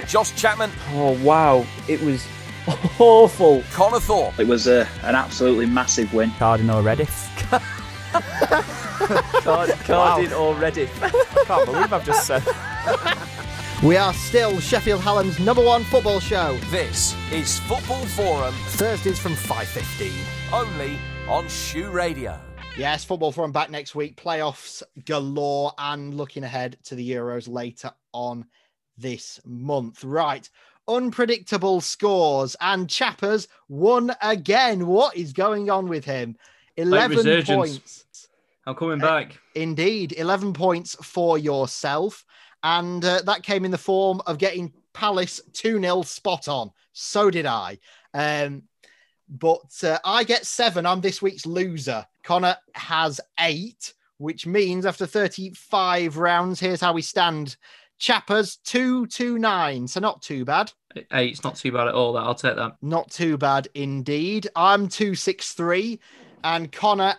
Josh 0.07 0.35
Chapman, 0.41 0.71
Oh 0.93 1.13
wow, 1.23 1.67
it 1.87 2.01
was 2.01 2.27
awful. 2.99 3.63
Connor 3.73 4.01
Thorpe, 4.01 4.39
It 4.41 4.47
was 4.47 4.67
a, 4.67 4.89
an 5.03 5.15
absolutely 5.15 5.67
massive 5.67 6.15
win. 6.15 6.31
Cardinal 6.39 6.83
Reddith. 6.83 7.27
Card- 9.43 9.71
Cardin 9.85 10.33
or 10.33 10.55
Reddith. 10.55 10.89
I 11.03 11.45
can't 11.45 11.67
believe 11.67 11.93
I've 11.93 12.05
just 12.07 12.27
said. 12.27 12.43
We 13.83 13.97
are 13.97 14.13
still 14.13 14.59
Sheffield 14.59 15.03
Hallam's 15.03 15.39
number 15.39 15.63
one 15.63 15.85
football 15.85 16.19
show. 16.19 16.59
this 16.69 17.15
is 17.31 17.61
Football 17.61 18.05
Forum, 18.07 18.53
Thursdays 18.71 19.21
from 19.21 19.35
5.15. 19.35 20.11
only 20.53 20.99
on 21.29 21.47
SHU 21.47 21.89
Radio. 21.89 22.41
Yes, 22.77 23.05
Football 23.05 23.31
Forum 23.31 23.53
back 23.53 23.71
next 23.71 23.95
week. 23.95 24.17
Playoffs 24.17 24.83
galore 25.05 25.75
and 25.79 26.15
looking 26.15 26.43
ahead 26.43 26.77
to 26.87 26.97
the 26.97 27.09
Euros 27.09 27.49
later 27.49 27.93
on 28.13 28.47
this 28.97 29.39
month. 29.45 30.03
Right. 30.03 30.51
Unpredictable 30.89 31.81
scores 31.81 32.57
and 32.61 32.91
Chappers 32.91 33.47
won 33.69 34.13
again. 34.23 34.89
What 34.89 35.17
is 35.17 35.33
going 35.33 35.71
on 35.71 35.87
with 35.87 36.05
him? 36.05 36.37
11 36.77 37.45
points. 37.45 38.07
I'm 38.67 38.75
coming 38.75 38.99
back. 38.99 39.39
Indeed, 39.55 40.15
11 40.19 40.53
points 40.53 40.97
for 40.97 41.39
yourself. 41.39 42.25
And 42.63 43.05
uh, 43.05 43.23
that 43.23 43.43
came 43.43 43.65
in 43.65 43.71
the 43.71 43.79
form 43.79 44.21
of 44.27 44.39
getting 44.39 44.73
Palace 44.93 45.41
2 45.53 45.81
0 45.81 46.03
spot 46.03 46.49
on. 46.49 46.71
So 46.93 47.31
did 47.31 47.47
I. 47.47 47.79
Um, 48.15 48.65
but 49.29 49.85
uh, 49.85 49.99
I 50.05 50.25
get 50.25 50.47
seven. 50.47 50.87
I'm 50.87 51.01
this 51.01 51.21
week's 51.21 51.47
loser. 51.47 52.07
Connor 52.23 52.57
has 52.75 53.21
eight, 53.41 53.93
which 54.17 54.47
means 54.47 54.87
after 54.87 55.07
35 55.07 56.17
rounds, 56.17 56.61
here's 56.61 56.81
how 56.81 56.93
we 56.93 57.03
stand. 57.03 57.57
Chappers 57.99 58.57
2 58.65 59.07
2 59.07 59.39
9. 59.39 59.89
So 59.89 60.01
not 60.01 60.23
too 60.23 60.45
bad. 60.45 60.73
It's 60.95 61.45
not 61.45 61.57
too 61.57 61.73
bad 61.73 61.89
at 61.89 61.95
all. 61.95 62.13
That 62.15 62.21
I'll 62.21 62.35
take 62.35 62.57
that. 62.57 62.77
Not 62.81 63.11
too 63.11 63.37
bad 63.37 63.69
indeed. 63.75 64.49
I'm 64.57 64.89
263, 64.89 66.01
and 66.45 66.73
Connor 66.73 67.15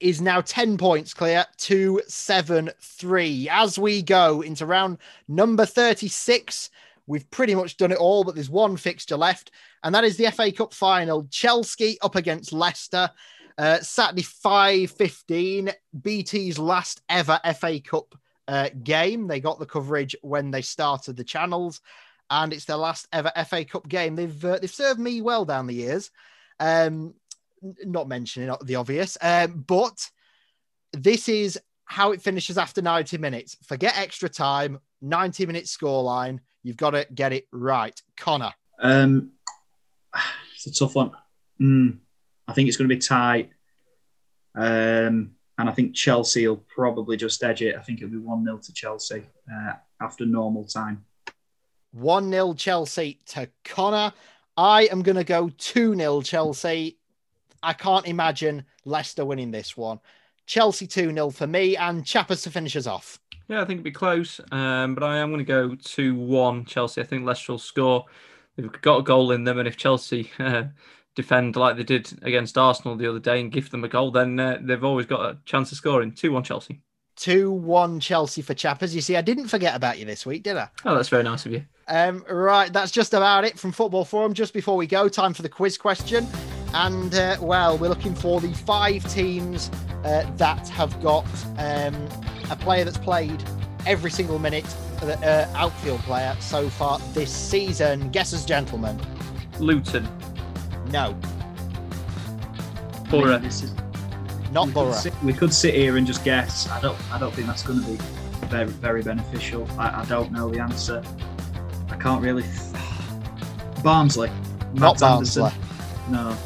is 0.00 0.20
now 0.20 0.40
10 0.40 0.76
points 0.76 1.14
clear, 1.14 1.44
273. 1.58 3.48
As 3.50 3.78
we 3.78 4.02
go 4.02 4.40
into 4.40 4.66
round 4.66 4.98
number 5.28 5.66
36, 5.66 6.70
we've 7.06 7.30
pretty 7.30 7.54
much 7.54 7.76
done 7.76 7.92
it 7.92 7.98
all, 7.98 8.24
but 8.24 8.34
there's 8.34 8.50
one 8.50 8.76
fixture 8.76 9.16
left, 9.16 9.50
and 9.82 9.94
that 9.94 10.04
is 10.04 10.16
the 10.16 10.30
FA 10.30 10.52
Cup 10.52 10.72
final. 10.72 11.26
Chelsea 11.30 11.98
up 12.02 12.16
against 12.16 12.52
Leicester. 12.52 13.10
Uh, 13.56 13.78
Saturday 13.80 14.22
5:15, 14.22 15.72
BT's 16.00 16.58
last 16.58 17.02
ever 17.08 17.40
FA 17.56 17.80
Cup 17.80 18.14
uh, 18.48 18.68
game. 18.82 19.28
They 19.28 19.40
got 19.40 19.58
the 19.58 19.66
coverage 19.66 20.16
when 20.22 20.50
they 20.50 20.62
started 20.62 21.16
the 21.16 21.24
channels, 21.24 21.80
and 22.30 22.52
it's 22.52 22.64
their 22.64 22.76
last 22.76 23.06
ever 23.12 23.30
FA 23.46 23.64
Cup 23.64 23.88
game. 23.88 24.16
They've 24.16 24.44
uh, 24.44 24.58
they've 24.58 24.70
served 24.72 24.98
me 24.98 25.20
well 25.20 25.44
down 25.44 25.66
the 25.66 25.74
years. 25.74 26.10
Um, 26.60 27.14
not 27.84 28.08
mentioning 28.08 28.54
the 28.64 28.76
obvious, 28.76 29.16
um, 29.20 29.64
but 29.66 30.10
this 30.92 31.28
is 31.28 31.58
how 31.86 32.12
it 32.12 32.22
finishes 32.22 32.58
after 32.58 32.82
90 32.82 33.18
minutes. 33.18 33.56
Forget 33.62 33.98
extra 33.98 34.28
time, 34.28 34.78
90 35.02 35.46
minute 35.46 35.64
scoreline. 35.64 36.40
You've 36.62 36.76
got 36.76 36.90
to 36.90 37.06
get 37.14 37.32
it 37.32 37.46
right. 37.52 38.00
Connor. 38.16 38.52
Um, 38.80 39.32
it's 40.54 40.66
a 40.66 40.72
tough 40.72 40.94
one. 40.94 41.12
Mm, 41.60 41.98
I 42.48 42.52
think 42.52 42.68
it's 42.68 42.76
going 42.76 42.88
to 42.88 42.94
be 42.94 43.00
tight. 43.00 43.50
Um, 44.54 45.32
and 45.58 45.68
I 45.68 45.72
think 45.72 45.94
Chelsea 45.94 46.46
will 46.48 46.64
probably 46.68 47.16
just 47.16 47.42
edge 47.42 47.62
it. 47.62 47.76
I 47.76 47.80
think 47.80 48.00
it'll 48.00 48.10
be 48.10 48.18
1 48.18 48.44
0 48.44 48.58
to 48.58 48.72
Chelsea 48.72 49.22
uh, 49.52 49.72
after 50.00 50.26
normal 50.26 50.64
time. 50.64 51.04
1 51.92 52.30
0 52.30 52.54
Chelsea 52.54 53.20
to 53.26 53.48
Connor. 53.64 54.12
I 54.56 54.84
am 54.86 55.02
going 55.02 55.16
to 55.16 55.24
go 55.24 55.50
2 55.56 55.94
0 55.94 56.22
Chelsea. 56.22 56.98
I 57.64 57.72
can't 57.72 58.06
imagine 58.06 58.64
Leicester 58.84 59.24
winning 59.24 59.50
this 59.50 59.76
one. 59.76 60.00
Chelsea 60.46 60.86
2 60.86 61.12
0 61.12 61.30
for 61.30 61.46
me, 61.46 61.76
and 61.76 62.04
Chappers 62.04 62.42
to 62.42 62.50
finish 62.50 62.76
us 62.76 62.86
off. 62.86 63.18
Yeah, 63.48 63.60
I 63.60 63.64
think 63.64 63.76
it'd 63.78 63.84
be 63.84 63.90
close. 63.90 64.40
Um, 64.52 64.94
but 64.94 65.04
I 65.04 65.18
am 65.18 65.30
going 65.30 65.38
to 65.38 65.44
go 65.44 65.74
2 65.74 66.14
1 66.14 66.64
Chelsea. 66.64 67.00
I 67.00 67.04
think 67.04 67.24
Leicester 67.24 67.52
will 67.52 67.58
score. 67.58 68.04
They've 68.56 68.70
got 68.82 69.00
a 69.00 69.02
goal 69.02 69.32
in 69.32 69.44
them. 69.44 69.58
And 69.58 69.68
if 69.68 69.76
Chelsea 69.76 70.30
uh, 70.38 70.64
defend 71.14 71.56
like 71.56 71.76
they 71.76 71.82
did 71.82 72.10
against 72.22 72.56
Arsenal 72.56 72.96
the 72.96 73.08
other 73.08 73.18
day 73.18 73.40
and 73.40 73.52
give 73.52 73.70
them 73.70 73.84
a 73.84 73.88
goal, 73.88 74.10
then 74.10 74.38
uh, 74.38 74.58
they've 74.60 74.84
always 74.84 75.06
got 75.06 75.20
a 75.20 75.38
chance 75.44 75.72
of 75.72 75.78
scoring. 75.78 76.12
2 76.12 76.32
1 76.32 76.42
Chelsea. 76.44 76.80
2 77.16 77.50
1 77.50 78.00
Chelsea 78.00 78.42
for 78.42 78.54
Chappers. 78.54 78.94
You 78.94 79.00
see, 79.00 79.16
I 79.16 79.22
didn't 79.22 79.48
forget 79.48 79.76
about 79.76 79.98
you 79.98 80.04
this 80.04 80.26
week, 80.26 80.42
did 80.42 80.56
I? 80.56 80.68
Oh, 80.84 80.94
that's 80.94 81.08
very 81.08 81.22
nice 81.22 81.46
of 81.46 81.52
you. 81.52 81.64
Um, 81.86 82.24
right, 82.30 82.72
that's 82.72 82.90
just 82.90 83.12
about 83.12 83.44
it 83.44 83.58
from 83.58 83.72
Football 83.72 84.06
Forum. 84.06 84.32
Just 84.32 84.54
before 84.54 84.76
we 84.76 84.86
go, 84.86 85.08
time 85.08 85.34
for 85.34 85.42
the 85.42 85.50
quiz 85.50 85.76
question. 85.76 86.26
And 86.74 87.14
uh, 87.14 87.36
well, 87.40 87.78
we're 87.78 87.88
looking 87.88 88.14
for 88.16 88.40
the 88.40 88.52
five 88.52 89.08
teams 89.12 89.70
uh, 90.04 90.28
that 90.36 90.68
have 90.70 91.00
got 91.00 91.24
um, 91.58 91.94
a 92.50 92.56
player 92.56 92.84
that's 92.84 92.98
played 92.98 93.42
every 93.86 94.10
single 94.10 94.40
minute, 94.40 94.66
uh, 95.02 95.46
outfield 95.54 96.00
player 96.00 96.36
so 96.40 96.68
far 96.68 96.98
this 97.12 97.30
season. 97.30 98.10
Guesses, 98.10 98.44
gentlemen. 98.44 99.00
Luton. 99.60 100.08
No, 100.90 101.16
Borough. 103.08 103.38
This 103.38 103.62
is- 103.62 103.74
not 104.52 104.66
we 104.68 104.72
Borough. 104.72 104.92
Could 104.92 105.00
sit, 105.00 105.22
we 105.22 105.32
could 105.32 105.54
sit 105.54 105.74
here 105.74 105.96
and 105.96 106.06
just 106.06 106.24
guess. 106.24 106.68
I 106.68 106.80
don't. 106.80 106.98
I 107.12 107.18
don't 107.18 107.32
think 107.34 107.46
that's 107.46 107.62
going 107.62 107.80
to 107.82 107.86
be 107.86 107.96
very, 108.46 108.66
very 108.66 109.02
beneficial. 109.02 109.68
I, 109.78 110.02
I 110.02 110.04
don't 110.06 110.32
know 110.32 110.48
the 110.50 110.60
answer. 110.60 111.02
I 111.88 111.96
can't 111.96 112.22
really. 112.22 112.44
Barnsley. 113.84 114.30
Not 114.74 115.00
Matt 115.00 115.02
Anderson. 115.02 115.42
Barnsley. 115.42 115.60
No. 116.10 116.36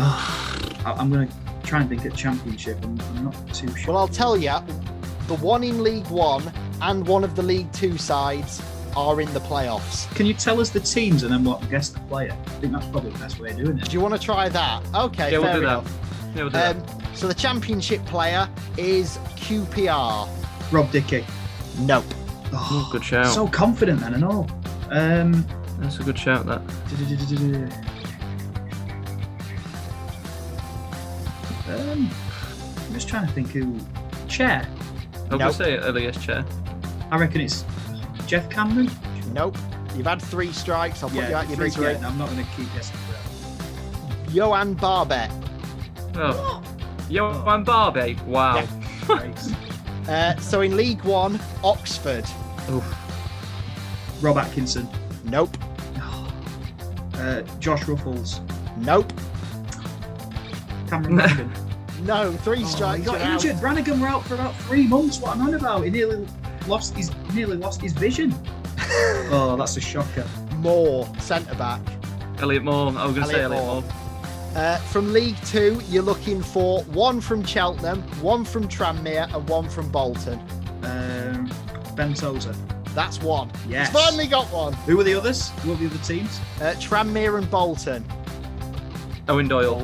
I, 0.84 0.94
I'm 0.96 1.10
going 1.10 1.28
to 1.28 1.34
try 1.62 1.80
and 1.80 1.88
think 1.88 2.04
of 2.04 2.16
championship. 2.16 2.78
I'm, 2.82 3.00
I'm 3.00 3.24
not 3.24 3.54
too 3.54 3.74
sure. 3.76 3.92
Well, 3.92 3.98
I'll 4.02 4.08
tell 4.08 4.36
you, 4.36 4.52
the 5.28 5.34
one 5.36 5.62
in 5.62 5.82
League 5.82 6.08
One 6.08 6.52
and 6.82 7.06
one 7.06 7.24
of 7.24 7.36
the 7.36 7.42
League 7.42 7.70
Two 7.72 7.96
sides 7.98 8.62
are 8.96 9.20
in 9.20 9.32
the 9.32 9.40
playoffs. 9.40 10.12
Can 10.16 10.26
you 10.26 10.34
tell 10.34 10.60
us 10.60 10.70
the 10.70 10.80
teams 10.80 11.22
and 11.22 11.32
then 11.32 11.44
what 11.44 11.68
guess 11.70 11.90
the 11.90 12.00
player? 12.00 12.32
I 12.32 12.50
think 12.60 12.72
that's 12.72 12.86
probably 12.86 13.10
the 13.10 13.18
best 13.18 13.38
way 13.38 13.50
of 13.50 13.56
doing 13.56 13.78
it. 13.78 13.84
Do 13.84 13.92
you 13.92 14.00
want 14.00 14.14
to 14.14 14.20
try 14.20 14.48
that? 14.48 14.82
Okay, 14.94 15.30
Yeah, 15.32 15.38
we'll 15.38 15.46
fair 15.46 15.54
do 15.54 15.60
that. 15.66 15.78
enough. 15.78 15.98
Yeah, 16.34 16.42
we'll 16.42 16.50
do 16.50 16.58
Um, 16.58 17.14
so 17.14 17.28
the 17.28 17.34
championship 17.34 18.04
player 18.06 18.48
is 18.76 19.18
QPR. 19.36 20.28
Rob 20.72 20.90
Dickie. 20.90 21.24
Nope. 21.80 22.04
Oh, 22.52 22.88
good 22.90 23.04
shout. 23.10 23.26
So 23.26 23.46
confident 23.46 24.00
then 24.00 24.14
and 24.14 24.24
all. 24.24 24.50
Um, 24.90 25.46
That's 25.78 25.98
a 26.00 26.02
good 26.02 26.18
shout. 26.18 26.46
That. 26.46 26.62
um, 31.70 32.10
I'm 32.86 32.92
just 32.94 33.08
trying 33.08 33.26
to 33.26 33.32
think 33.32 33.48
who. 33.50 33.78
Chair. 34.28 34.66
I 34.66 35.18
was 35.18 35.30
Nope. 35.30 35.38
gonna 35.40 35.52
say 35.52 35.74
Ilias 35.78 36.16
Chair. 36.24 36.44
I 37.10 37.18
reckon 37.18 37.40
it's 37.40 37.64
Geoff 38.26 38.48
Cameron. 38.50 38.90
Nope. 39.32 39.56
You've 39.96 40.06
had 40.06 40.22
three 40.22 40.52
strikes. 40.52 41.02
I'll 41.02 41.08
put 41.10 41.16
you 41.16 41.22
Yeah, 41.22 41.40
out 41.40 41.48
your 41.48 41.56
three, 41.56 41.66
misery. 41.66 41.92
yeah, 41.94 42.06
I'm 42.06 42.16
not 42.16 42.30
going 42.30 42.44
to 42.44 42.50
keep 42.52 42.72
guessing 42.74 42.96
forever. 42.96 44.30
Yoann 44.30 44.76
Barbet. 44.78 45.30
Oh. 46.14 46.62
Johan 47.08 47.64
Barbie. 47.64 48.16
Wow. 48.26 48.66
Uh, 50.08 50.34
so 50.36 50.60
in 50.62 50.76
League 50.76 51.02
One, 51.04 51.38
Oxford. 51.62 52.24
Oof. 52.70 54.22
Rob 54.22 54.38
Atkinson. 54.38 54.88
Nope. 55.24 55.56
Uh, 57.14 57.42
Josh 57.58 57.82
Ruffels. 57.82 58.40
Nope. 58.78 59.12
Cameron 60.90 61.18
Brannagan. 61.18 61.70
No, 62.02 62.32
three 62.32 62.64
strikes. 62.64 63.00
he 63.00 63.04
got 63.04 63.18
you're 63.18 63.28
out. 63.28 63.44
injured. 63.44 63.56
Brannagan 63.56 64.00
were 64.00 64.06
out 64.06 64.24
for 64.24 64.34
about 64.34 64.56
three 64.62 64.86
months. 64.86 65.20
What 65.20 65.36
am 65.36 65.42
I 65.42 65.44
on 65.46 65.54
about? 65.54 65.84
He 65.84 65.90
nearly 65.90 66.26
lost 66.66 66.94
his 66.96 67.10
nearly 67.34 67.56
lost 67.56 67.80
his 67.80 67.92
vision. 67.92 68.34
oh, 69.30 69.56
that's 69.58 69.76
a 69.76 69.80
shocker. 69.80 70.26
Moore, 70.56 71.06
centre 71.18 71.54
back. 71.54 71.80
Elliott 72.38 72.64
Moore. 72.64 72.92
I 72.96 73.06
was 73.06 73.14
gonna 73.14 73.26
say 73.26 73.42
Elliott 73.42 73.52
Elliott 73.52 73.64
Moore. 73.64 73.82
Moore. 73.82 73.92
Uh, 74.56 74.78
from 74.78 75.12
League 75.12 75.36
Two, 75.44 75.80
you're 75.88 76.02
looking 76.02 76.42
for 76.42 76.82
one 76.84 77.20
from 77.20 77.44
Cheltenham, 77.44 78.02
one 78.20 78.44
from 78.44 78.66
Tranmere, 78.66 79.32
and 79.32 79.48
one 79.48 79.68
from 79.68 79.88
Bolton. 79.90 80.40
Um, 80.82 81.50
Ben 81.94 82.14
Tozer. 82.14 82.54
That's 82.94 83.20
one. 83.20 83.50
Yes. 83.68 83.88
He's 83.90 84.02
finally 84.02 84.26
got 84.26 84.46
one. 84.46 84.72
Who 84.72 84.96
were 84.96 85.04
the 85.04 85.14
others? 85.14 85.50
Who 85.60 85.70
were 85.70 85.76
the 85.76 85.86
other 85.86 85.98
teams? 85.98 86.40
Uh, 86.60 86.74
Tranmere 86.78 87.38
and 87.38 87.48
Bolton. 87.48 88.04
Owen 89.28 89.46
Doyle. 89.46 89.78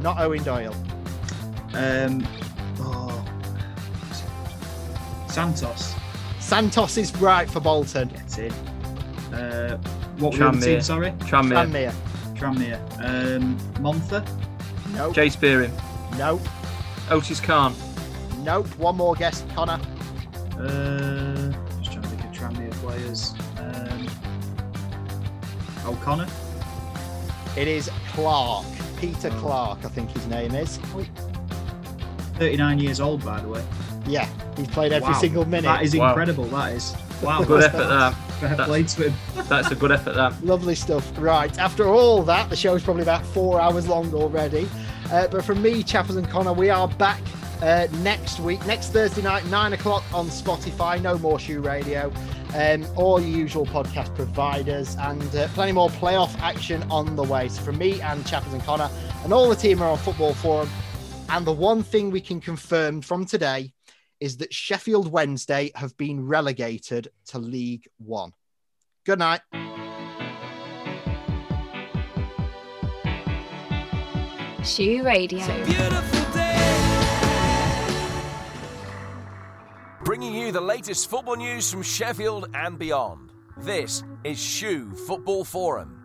Not 0.00 0.18
Owen 0.18 0.42
Doyle. 0.42 0.74
Um, 1.74 2.26
oh, 2.80 3.24
Santos. 5.28 5.94
Santos 6.38 6.96
is 6.96 7.14
right 7.16 7.48
for 7.48 7.60
Bolton. 7.60 8.08
Get 8.08 8.38
in. 8.38 8.52
Uh, 9.32 9.76
what 10.18 10.32
were 10.32 10.38
the 10.38 10.48
other 10.48 10.58
Tranmere. 10.58 10.64
teams? 10.64 10.86
Sorry. 10.86 11.10
Tranmere. 11.20 11.92
Tranmere. 12.34 12.80
Um, 13.36 13.58
Monthé. 13.74 14.26
Nope. 14.94 15.14
Jay 15.14 15.28
Spearing. 15.28 15.72
Nope. 16.18 16.40
Otis 17.10 17.40
Khan. 17.40 17.74
Nope. 18.38 18.66
One 18.78 18.96
more 18.96 19.14
guess, 19.14 19.44
Connor. 19.54 19.78
Uh, 20.58 21.52
just 21.78 21.92
trying 21.92 22.02
to 22.02 22.08
think 22.08 22.24
of 22.24 22.32
Tranmere 22.32 22.72
players. 22.72 23.34
Um, 23.58 24.08
O'Connor. 25.86 26.26
It 27.56 27.68
is 27.68 27.90
Clarke. 28.12 28.64
Peter 29.00 29.30
Clarke, 29.30 29.84
I 29.84 29.88
think 29.88 30.10
his 30.10 30.26
name 30.26 30.54
is. 30.54 30.78
39 32.36 32.78
years 32.78 33.00
old, 33.00 33.24
by 33.24 33.40
the 33.40 33.48
way. 33.48 33.62
Yeah, 34.06 34.28
he's 34.56 34.68
played 34.68 34.92
every 34.92 35.12
Wow. 35.12 35.18
single 35.20 35.44
minute. 35.44 35.62
That 35.68 35.82
is 35.82 35.96
Wow. 35.96 36.08
incredible. 36.08 36.44
That 36.44 36.72
is. 36.72 36.94
Wow. 37.22 37.42
Good 37.44 37.64
effort 37.64 37.78
there. 37.88 38.10
Fair 38.40 38.48
That's- 38.50 38.66
play 38.68 38.82
to 38.82 39.02
him. 39.08 39.14
That's 39.48 39.70
a 39.70 39.74
good 39.74 39.92
effort 39.92 40.14
there. 40.14 40.32
Lovely 40.42 40.74
stuff. 40.74 41.10
Right, 41.18 41.56
after 41.58 41.86
all 41.88 42.22
that, 42.24 42.48
the 42.50 42.56
show's 42.56 42.82
probably 42.82 43.02
about 43.02 43.24
four 43.26 43.60
hours 43.60 43.86
long 43.88 44.12
already. 44.14 44.68
Uh, 45.12 45.26
but 45.28 45.44
from 45.44 45.60
me, 45.60 45.82
Chappers 45.82 46.16
and 46.16 46.28
Connor, 46.30 46.52
we 46.54 46.70
are 46.70 46.88
back 46.88 47.20
uh, 47.62 47.86
next 48.02 48.40
week, 48.40 48.64
next 48.66 48.88
Thursday 48.92 49.20
night, 49.20 49.44
nine 49.50 49.74
o'clock 49.74 50.02
on 50.14 50.28
Spotify. 50.28 51.00
No 51.02 51.18
more 51.18 51.38
SHU 51.38 51.60
Radio, 51.60 52.10
um, 52.54 52.86
all 52.96 53.20
your 53.20 53.38
usual 53.38 53.66
podcast 53.66 54.14
providers, 54.14 54.96
and 55.00 55.22
uh, 55.36 55.48
plenty 55.48 55.72
more 55.72 55.88
playoff 55.88 56.38
action 56.40 56.82
on 56.90 57.16
the 57.16 57.22
way. 57.22 57.48
So 57.48 57.62
from 57.62 57.78
me 57.78 58.00
and 58.00 58.26
Chappers 58.26 58.52
and 58.52 58.62
Connor, 58.62 58.90
and 59.24 59.32
all 59.32 59.48
the 59.48 59.56
team 59.56 59.82
are 59.82 59.90
on 59.90 59.98
Football 59.98 60.34
Forum. 60.34 60.68
And 61.28 61.46
the 61.46 61.52
one 61.52 61.82
thing 61.82 62.10
we 62.10 62.20
can 62.20 62.40
confirm 62.40 63.02
from 63.02 63.24
today 63.24 63.72
is 64.18 64.36
that 64.38 64.52
Sheffield 64.52 65.10
Wednesday 65.10 65.70
have 65.74 65.96
been 65.96 66.26
relegated 66.26 67.08
to 67.26 67.38
League 67.38 67.88
One. 67.98 68.32
Good 69.06 69.18
night. 69.18 69.40
SHU 74.62 75.02
Radio. 75.02 76.19
Bringing 80.02 80.34
you 80.34 80.50
the 80.50 80.62
latest 80.62 81.10
football 81.10 81.36
news 81.36 81.70
from 81.70 81.82
Sheffield 81.82 82.48
and 82.54 82.78
beyond. 82.78 83.32
This 83.58 84.02
is 84.24 84.42
SHU 84.42 84.94
Football 84.94 85.44
Forum. 85.44 85.99